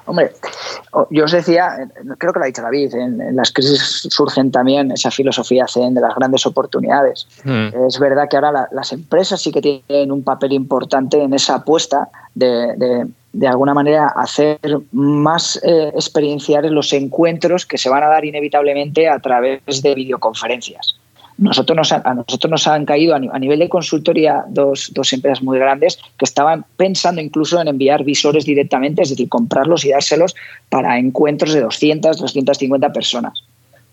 Hombre, 0.06 0.32
yo 1.10 1.24
os 1.26 1.32
decía, 1.32 1.86
creo 2.16 2.32
que 2.32 2.38
lo 2.38 2.44
ha 2.44 2.46
dicho 2.46 2.62
David, 2.62 2.94
en, 2.94 3.36
las 3.36 3.52
crisis 3.52 4.06
surgen 4.08 4.50
también 4.50 4.90
esa 4.90 5.10
filosofía 5.10 5.66
zen 5.68 5.92
de 5.92 6.00
las 6.00 6.14
grandes 6.14 6.46
oportunidades. 6.46 7.28
Hmm. 7.44 7.68
Es 7.86 7.98
verdad 7.98 8.26
que 8.30 8.38
ahora 8.38 8.68
las 8.72 8.90
empresas 8.94 9.42
sí 9.42 9.52
que 9.52 9.60
tienen 9.60 10.10
un 10.10 10.24
papel 10.24 10.54
importante 10.54 11.22
en 11.22 11.34
esa 11.34 11.56
apuesta 11.56 12.08
de, 12.34 13.04
de, 13.34 13.48
alguna 13.48 13.74
manera, 13.74 14.06
hacer 14.16 14.58
más 14.92 15.60
eh, 15.62 15.92
experienciales 15.94 16.70
los 16.70 16.90
encuentros 16.94 17.66
que 17.66 17.76
se 17.76 17.90
van 17.90 18.02
a 18.02 18.06
dar 18.06 18.24
inevitablemente 18.24 19.10
a 19.10 19.18
través 19.18 19.82
de 19.82 19.94
videoconferencias. 19.94 20.99
Nosotros 21.40 21.74
nos 21.74 21.90
a 21.90 22.14
nosotros 22.14 22.50
nos 22.50 22.66
han 22.66 22.84
caído 22.84 23.14
a, 23.14 23.38
nivel 23.38 23.58
de 23.58 23.70
consultoría 23.70 24.44
dos, 24.48 24.92
dos, 24.94 25.10
empresas 25.14 25.42
muy 25.42 25.58
grandes 25.58 25.98
que 26.18 26.26
estaban 26.26 26.66
pensando 26.76 27.22
incluso 27.22 27.58
en 27.58 27.68
enviar 27.68 28.04
visores 28.04 28.44
directamente, 28.44 29.00
es 29.00 29.08
decir, 29.08 29.26
comprarlos 29.30 29.86
y 29.86 29.88
dárselos 29.88 30.36
para 30.68 30.98
encuentros 30.98 31.54
de 31.54 31.62
200, 31.62 32.18
250 32.18 32.92
personas. 32.92 33.42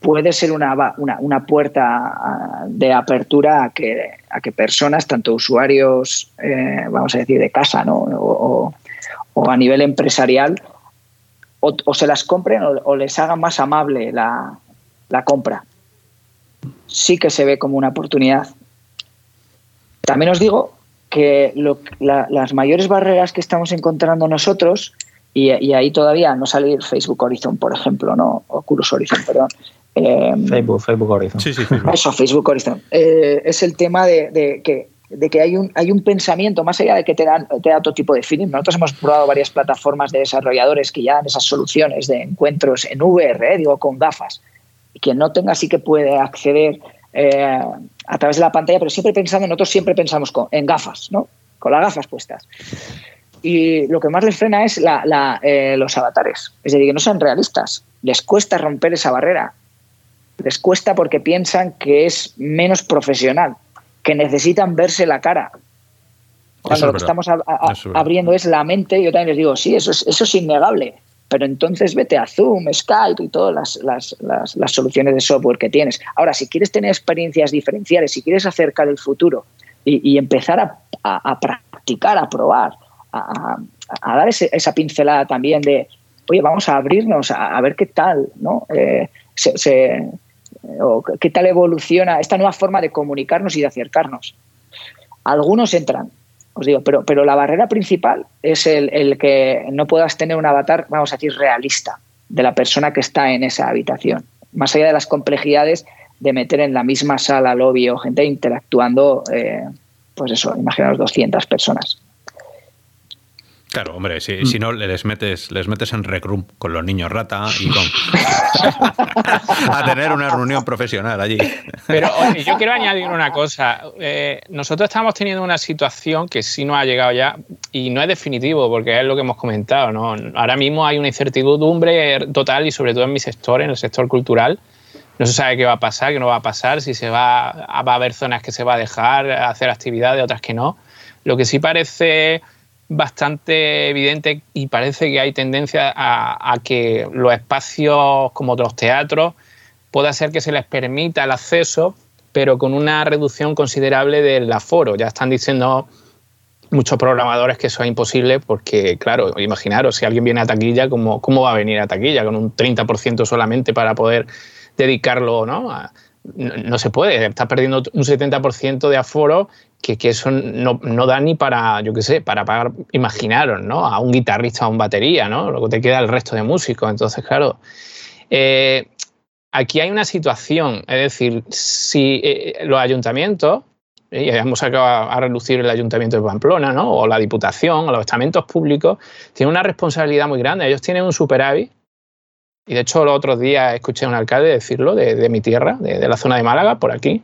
Puede 0.02 0.34
ser 0.34 0.52
una, 0.52 0.94
una, 0.98 1.20
una 1.22 1.46
puerta 1.46 2.66
de 2.68 2.92
apertura 2.92 3.64
a 3.64 3.70
que, 3.70 4.10
a 4.30 4.42
que 4.42 4.52
personas, 4.52 5.08
tanto 5.08 5.34
usuarios, 5.34 6.30
eh, 6.44 6.86
vamos 6.90 7.16
a 7.16 7.20
decir, 7.20 7.40
de 7.40 7.50
casa 7.50 7.86
¿no? 7.86 7.96
o, 7.96 8.74
o, 9.34 9.50
a 9.50 9.56
nivel 9.56 9.80
empresarial, 9.80 10.62
o, 11.62 11.94
se 11.94 12.08
las 12.08 12.26
compren 12.26 12.62
o, 12.62 12.96
les 12.98 13.18
hagan 13.18 13.40
más 13.40 13.62
amable 13.62 14.12
la, 14.12 14.60
la 15.08 15.24
compra 15.24 15.64
sí 16.88 17.18
que 17.18 17.30
se 17.30 17.46
ve 17.46 17.58
como 17.58 17.78
una 17.78 17.90
oportunidad. 17.90 18.48
También 20.02 20.32
os 20.32 20.40
digo 20.40 20.74
que 21.10 21.54
las 22.00 22.54
mayores 22.54 22.88
barreras 22.88 23.34
que 23.34 23.42
estamos 23.42 23.72
encontrando 23.72 24.28
nosotros, 24.28 24.94
y, 25.34 25.52
ahí 25.52 25.92
todavía 25.92 26.36
no 26.36 26.46
sale 26.46 26.78
Facebook 26.82 27.22
Horizon, 27.22 27.58
por 27.58 27.74
ejemplo, 27.74 28.16
¿no? 28.16 28.44
Oculus 28.48 28.92
Horizon, 28.92 29.20
perdón. 29.26 29.50
Em, 29.94 30.48
Facebook, 30.48 30.82
Facebook 30.82 31.10
Horizon. 31.10 31.40
Sí, 31.40 31.54
sí, 31.54 31.64
Facebook. 31.66 31.94
Eso, 31.94 32.12
Facebook 32.12 32.50
Horizon. 32.50 32.82
Eh, 32.92 33.42
es 33.46 33.64
el 33.64 33.76
tema 33.76 34.06
de, 34.06 34.62
que 34.64 34.90
de 35.10 35.30
que 35.30 35.42
hay 35.42 35.56
un, 35.56 35.72
hay 35.76 35.92
un 35.92 36.04
pensamiento, 36.04 36.64
más 36.64 36.80
allá 36.82 36.96
de 36.96 37.04
que 37.04 37.16
te 37.16 37.24
dan, 37.24 37.48
te 37.64 37.70
da 37.70 37.78
otro 37.78 37.94
tipo 37.94 38.14
de 38.14 38.24
feeling. 38.24 38.48
Nosotros 38.48 38.76
hemos 38.76 38.94
probado 38.94 39.28
varias 39.28 39.50
plataformas 39.50 40.12
de 40.12 40.20
desarrolladores 40.20 40.92
que 40.92 41.04
ya 41.04 41.16
dan 41.16 41.26
esas 41.26 41.44
soluciones 41.44 42.08
de 42.08 42.24
encuentros 42.24 42.86
en 42.86 43.02
VR, 43.02 43.54
eh, 43.54 43.58
digo, 43.58 43.78
con 43.78 43.98
gafas, 43.98 44.42
quien 45.00 45.18
no 45.18 45.32
tenga 45.32 45.56
sí 45.56 45.70
que 45.70 45.80
puede 45.80 46.18
acceder 46.18 46.80
eh, 47.14 47.62
a 48.08 48.18
través 48.18 48.38
de 48.38 48.42
la 48.42 48.52
pantalla, 48.52 48.80
pero 48.80 48.90
siempre 48.90 49.14
pensando, 49.14 49.48
nosotros 49.48 49.70
siempre 49.70 49.96
pensamos 49.96 50.32
en 50.52 50.66
gafas, 50.66 51.12
¿no? 51.12 51.28
Con 51.60 51.72
las 51.72 51.82
gafas 51.82 52.08
puestas. 52.08 52.48
Y 53.42 53.88
lo 53.88 54.00
que 54.00 54.10
más 54.10 54.24
les 54.24 54.38
frena 54.38 54.66
es 54.66 54.80
eh, 55.42 55.76
los 55.78 55.98
avatares. 55.98 56.54
Es 56.64 56.74
decir, 56.74 56.88
que 56.88 56.94
no 56.94 57.00
son 57.00 57.20
realistas. 57.20 57.84
Les 58.02 58.22
cuesta 58.22 58.58
romper 58.58 58.94
esa 58.94 59.12
barrera. 59.12 59.54
Les 60.44 60.60
cuesta 60.60 60.96
porque 60.96 61.20
piensan 61.20 61.74
que 61.74 62.06
es 62.06 62.34
menos 62.38 62.84
profesional, 62.84 63.56
que 64.04 64.16
necesitan 64.16 64.76
verse 64.76 65.06
la 65.06 65.22
cara. 65.22 65.52
Cuando 66.62 66.88
lo 66.88 66.94
que 66.94 66.98
estamos 66.98 67.28
abriendo 67.94 68.34
es 68.34 68.46
la 68.46 68.64
mente, 68.64 69.02
yo 69.02 69.12
también 69.12 69.30
les 69.30 69.38
digo, 69.38 69.56
sí, 69.56 69.76
eso 69.76 69.92
es, 69.92 70.06
eso 70.06 70.24
es 70.24 70.36
innegable. 70.36 70.96
Pero 71.30 71.46
entonces 71.46 71.94
vete 71.94 72.18
a 72.18 72.26
Zoom, 72.26 72.72
Skype 72.72 73.24
y 73.24 73.28
todas 73.28 73.80
las, 73.84 74.16
soluciones 74.72 75.14
de 75.14 75.22
software 75.22 75.58
que 75.58 75.70
tienes. 75.70 76.00
Ahora, 76.16 76.34
si 76.34 76.48
quieres 76.48 76.72
tener 76.72 76.90
experiencias 76.90 77.52
diferenciales, 77.52 78.14
si 78.14 78.22
quieres 78.22 78.46
acercar 78.46 78.88
el 78.88 78.98
futuro 78.98 79.46
y, 79.84 80.18
empezar 80.18 80.80
a, 81.04 81.40
practicar, 81.40 82.18
a 82.18 82.30
probar, 82.30 82.74
a, 83.12 83.58
dar 84.04 84.30
esa 84.30 84.74
pincelada 84.74 85.26
también 85.26 85.62
de, 85.62 85.88
oye, 86.30 86.42
vamos 86.42 86.70
a 86.70 86.78
abrirnos 86.78 87.32
a, 87.32 87.60
ver 87.62 87.76
qué 87.76 87.88
tal, 87.88 88.30
¿no? 88.36 88.66
Eh, 88.74 89.10
o 90.80 91.04
qué 91.20 91.30
tal 91.30 91.46
evoluciona 91.46 92.20
esta 92.20 92.38
nueva 92.38 92.52
forma 92.52 92.82
de 92.82 92.90
comunicarnos 92.90 93.56
y 93.56 93.62
de 93.62 93.68
acercarnos. 93.68 94.36
Algunos 95.24 95.74
entran, 95.74 96.10
os 96.58 96.66
digo, 96.66 96.82
pero, 96.82 97.04
pero 97.04 97.26
la 97.26 97.36
barrera 97.36 97.68
principal 97.68 98.26
es 98.42 98.68
el, 98.68 99.18
que 99.18 99.66
no 99.72 99.86
puedas 99.86 100.18
tener 100.18 100.38
un 100.38 100.46
avatar, 100.46 100.88
vamos 100.90 101.12
a 101.14 101.18
decir, 101.18 101.34
realista 101.38 102.00
de 102.30 102.44
la 102.44 102.54
persona 102.54 102.92
que 102.94 103.00
está 103.00 103.32
en 103.32 103.44
esa 103.44 103.70
habitación. 103.70 104.26
Más 104.54 104.76
allá 104.76 104.88
de 104.88 104.94
las 104.94 105.06
complejidades 105.06 105.86
de 106.20 106.34
meter 106.34 106.60
en 106.60 106.74
la 106.74 106.84
misma 106.84 107.18
sala, 107.18 107.56
lobby 107.56 107.90
o 107.90 107.98
gente 107.98 108.24
interactuando, 108.24 109.24
eh, 109.32 109.64
pues 110.16 110.32
eso, 110.32 110.56
imaginaos 110.58 110.98
200 110.98 111.46
personas. 111.46 112.02
Claro, 113.78 113.96
hombre, 113.96 114.20
si, 114.22 114.44
si, 114.48 114.58
no 114.58 114.72
les 114.72 115.06
metes, 115.06 115.52
les 115.52 115.68
metes 115.68 115.94
en 115.94 116.04
Rec 116.04 116.26
Room 116.26 116.48
con 116.58 116.74
los 116.74 116.84
niños 116.84 117.12
rata 117.12 117.46
y 117.60 117.70
con 117.70 117.84
a 119.72 119.86
tener 119.86 120.12
una 120.12 120.32
reunión 120.32 120.66
profesional 120.66 121.22
allí. 121.22 121.38
Pero 121.86 122.10
yo 122.44 122.58
quiero 122.58 122.74
añadir 122.74 123.08
una 123.08 123.32
cosa. 123.32 123.84
Eh, 124.00 124.42
nosotros 124.50 124.90
estamos 124.90 125.14
teniendo 125.14 125.44
una 125.44 125.60
situación 125.60 126.28
que 126.28 126.42
sí 126.42 126.66
nos 126.66 126.76
ha 126.76 126.86
llegado 126.86 127.12
ya 127.12 127.38
y 127.72 127.92
no 127.92 128.02
es 128.02 128.08
definitivo 128.08 128.68
porque 128.68 129.00
es 129.00 129.06
lo 129.06 129.14
que 129.14 129.22
hemos 129.22 129.38
comentado. 129.38 129.92
¿no? 129.92 130.16
Ahora 130.34 130.58
mismo 130.58 130.84
hay 130.84 130.98
una 130.98 131.10
incertidumbre 131.10 132.26
total 132.34 132.66
y 132.66 132.72
sobre 132.72 132.96
todo 132.96 133.04
en 133.04 133.14
mi 133.14 133.20
sector, 133.20 133.62
en 133.62 133.70
el 133.70 133.78
sector 133.78 134.08
cultural. 134.08 134.60
No 135.20 135.28
se 135.28 135.34
sabe 135.34 135.56
qué 135.56 135.66
va 135.66 135.74
a 135.74 135.80
pasar, 135.80 136.14
qué 136.14 136.20
no 136.20 136.26
va 136.26 136.38
a 136.38 136.42
pasar, 136.42 136.82
si 136.82 136.96
se 136.96 137.12
va, 137.12 137.52
va 137.52 137.92
a 137.92 137.96
haber 137.96 138.16
zonas 138.16 138.42
que 138.42 138.52
se 138.52 138.64
va 138.64 138.74
a 138.74 138.78
dejar 138.80 139.30
hacer 139.30 139.70
actividades, 139.70 140.24
otras 140.24 140.42
que 140.42 140.56
no. 140.56 140.78
Lo 141.26 141.38
que 141.38 141.46
sí 141.46 141.60
parece 141.60 142.42
bastante 142.90 143.90
evidente 143.90 144.42
y 144.54 144.68
parece 144.68 145.12
que 145.12 145.20
hay 145.20 145.34
tendencia 145.34 145.94
a, 145.96 146.56
que 146.64 147.08
los 147.12 147.34
espacios 147.34 148.32
como 148.34 148.56
los 148.56 148.76
teatros 148.76 149.34
pueda 149.92 150.14
ser 150.14 150.32
que 150.32 150.42
se 150.42 150.52
les 150.52 150.66
permita 150.66 151.24
el 151.24 151.32
acceso, 151.32 151.96
pero 152.32 152.58
con 152.58 152.74
una 152.74 153.04
reducción 153.04 153.56
considerable 153.56 154.22
del 154.22 154.52
aforo. 154.52 154.96
Ya 154.96 155.08
están 155.08 155.30
diciendo 155.30 155.88
muchos 156.70 156.98
programadores 156.98 157.58
que 157.58 157.68
eso 157.68 157.84
es 157.84 157.90
imposible 157.90 158.40
porque, 158.40 158.98
claro, 158.98 159.38
imaginaros, 159.40 159.96
si 159.96 160.06
alguien 160.06 160.24
viene 160.24 160.42
a 160.42 160.46
taquilla, 160.46 160.90
¿cómo, 160.90 161.22
cómo 161.22 161.42
va 161.42 161.52
a 161.52 161.56
venir 161.56 161.80
a 161.80 161.88
taquilla? 161.88 162.24
Con 162.24 162.36
un 162.36 162.56
30% 162.56 163.26
solamente 163.26 163.74
para 163.74 163.96
poder 163.96 164.28
dedicarlo 164.78 165.46
¿no? 165.46 165.72
A, 165.72 165.92
no, 166.36 166.78
se 166.78 166.90
puede, 166.90 167.26
está 167.26 167.48
perdiendo 167.48 167.84
un 167.94 168.04
70% 168.04 168.90
de 168.90 168.98
aforo 168.98 169.50
que, 169.82 169.98
eso 170.10 170.32
no, 170.32 171.06
da 171.06 171.20
ni 171.20 171.36
para, 171.36 171.82
yo 171.82 171.94
qué 171.94 172.02
sé, 172.02 172.22
para 172.22 172.46
pagar, 172.46 172.72
imaginaros, 172.92 173.64
¿no? 173.64 173.86
A 173.86 174.00
un 174.00 174.12
guitarrista 174.12 174.66
o 174.66 174.68
a 174.68 174.72
un 174.72 174.78
batería, 174.78 175.30
¿no? 175.30 175.52
Lo 175.52 175.64
que 175.64 175.70
te 175.70 175.82
queda 175.82 176.00
el 176.00 176.08
resto 176.08 176.36
de 176.36 176.44
músicos. 176.44 176.90
Entonces, 176.90 177.24
claro, 177.26 177.60
eh, 178.30 178.88
aquí 179.52 179.80
hay 179.80 179.90
una 179.90 180.06
situación, 180.06 180.84
es 180.88 181.02
decir, 181.02 181.44
si 181.50 182.20
eh, 182.24 182.66
los 182.66 182.80
ayuntamientos, 182.80 183.64
eh, 184.12 184.24
y 184.24 184.30
hemos 184.30 184.60
sacado 184.60 184.86
a, 184.86 185.20
relucir 185.20 185.60
el 185.60 185.70
ayuntamiento 185.70 186.18
de 186.18 186.24
Pamplona, 186.24 186.74
¿no? 186.74 186.92
O 186.92 187.08
la 187.08 187.20
diputación, 187.20 187.88
o 187.88 187.92
los 187.92 188.02
estamentos 188.02 188.46
públicos, 188.46 188.98
tienen 189.34 189.52
una 189.52 189.64
responsabilidad 189.64 190.28
muy 190.28 190.40
grande. 190.40 190.68
Ellos 190.68 190.82
tienen 190.82 191.04
un 191.04 191.14
superávit 191.14 191.72
y 192.68 192.74
de 192.74 192.82
hecho, 192.82 193.06
los 193.06 193.16
otros 193.16 193.40
días 193.40 193.74
escuché 193.74 194.06
a 194.06 194.10
un 194.10 194.14
alcalde 194.14 194.50
decirlo 194.50 194.94
de, 194.94 195.30
mi 195.30 195.40
tierra, 195.40 195.78
de, 195.80 196.06
la 196.06 196.18
zona 196.18 196.36
de 196.36 196.44
Málaga, 196.44 196.80
por 196.80 196.92
aquí. 196.92 197.24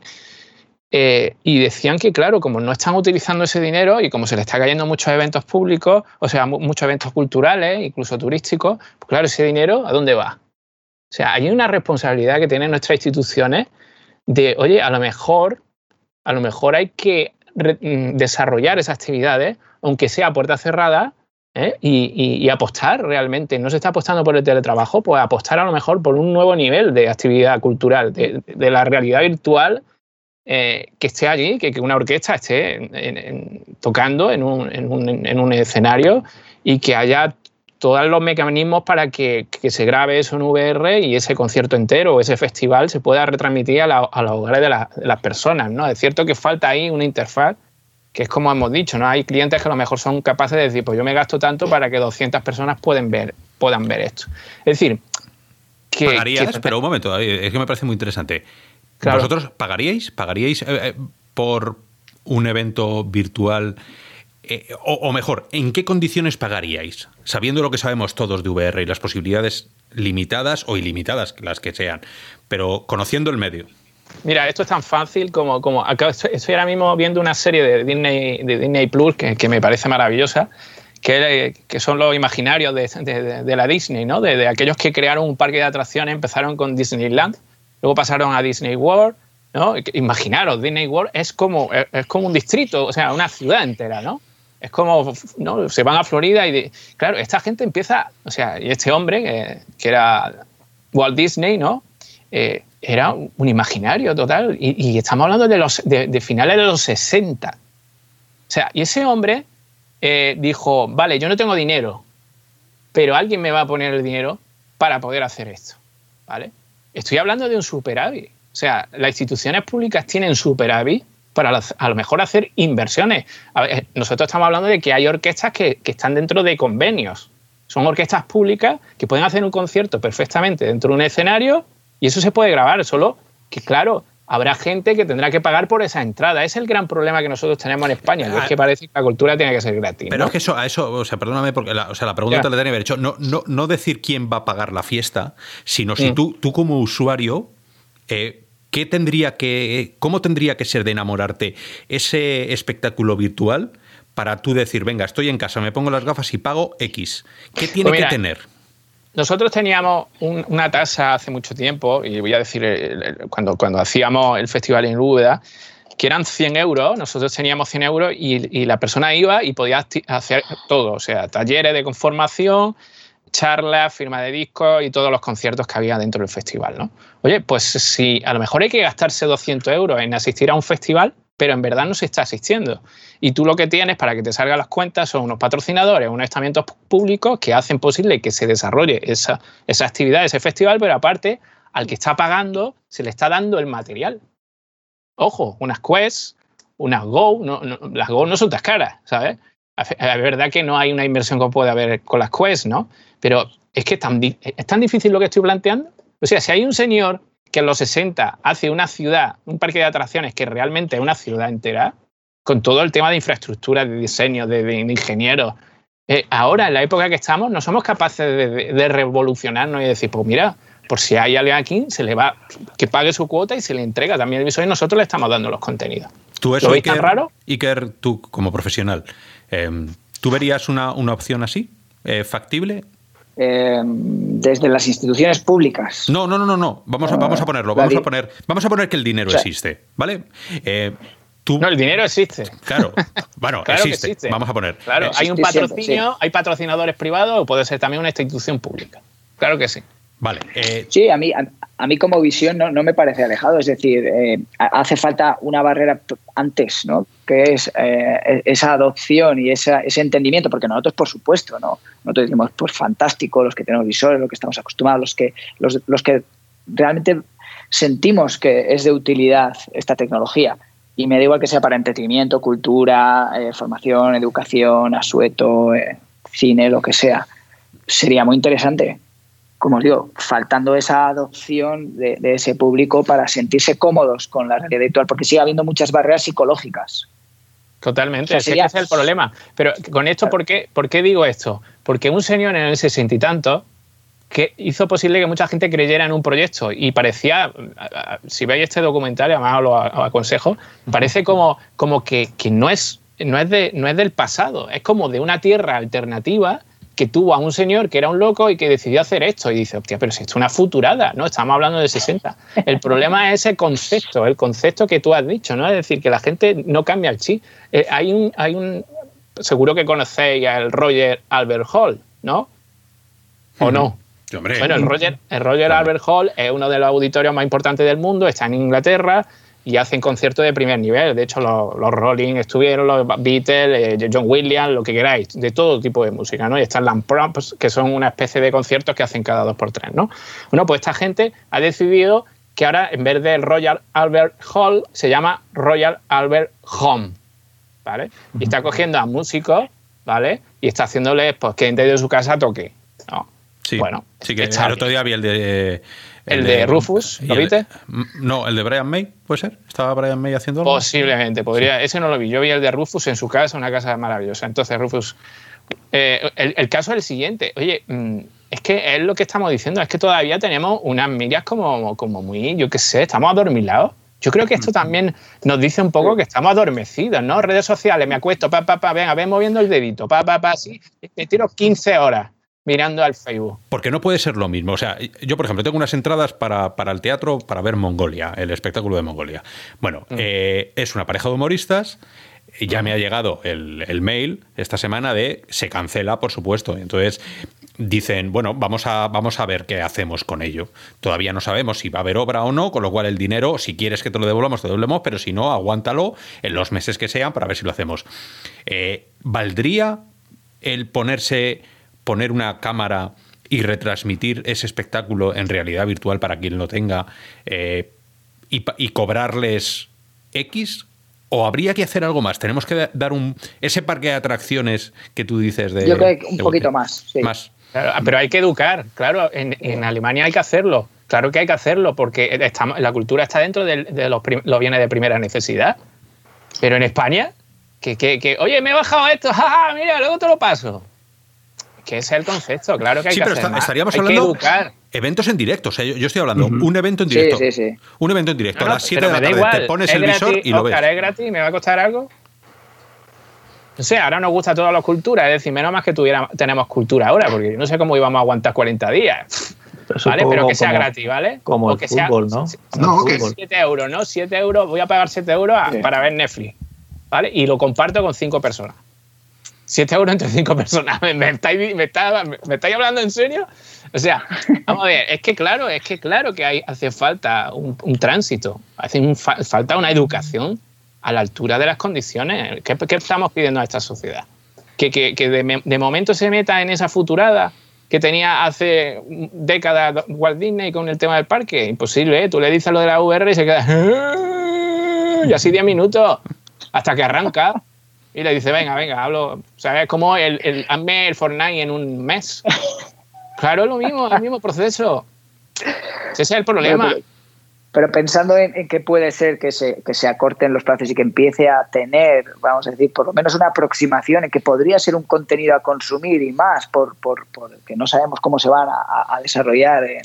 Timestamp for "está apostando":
23.76-24.24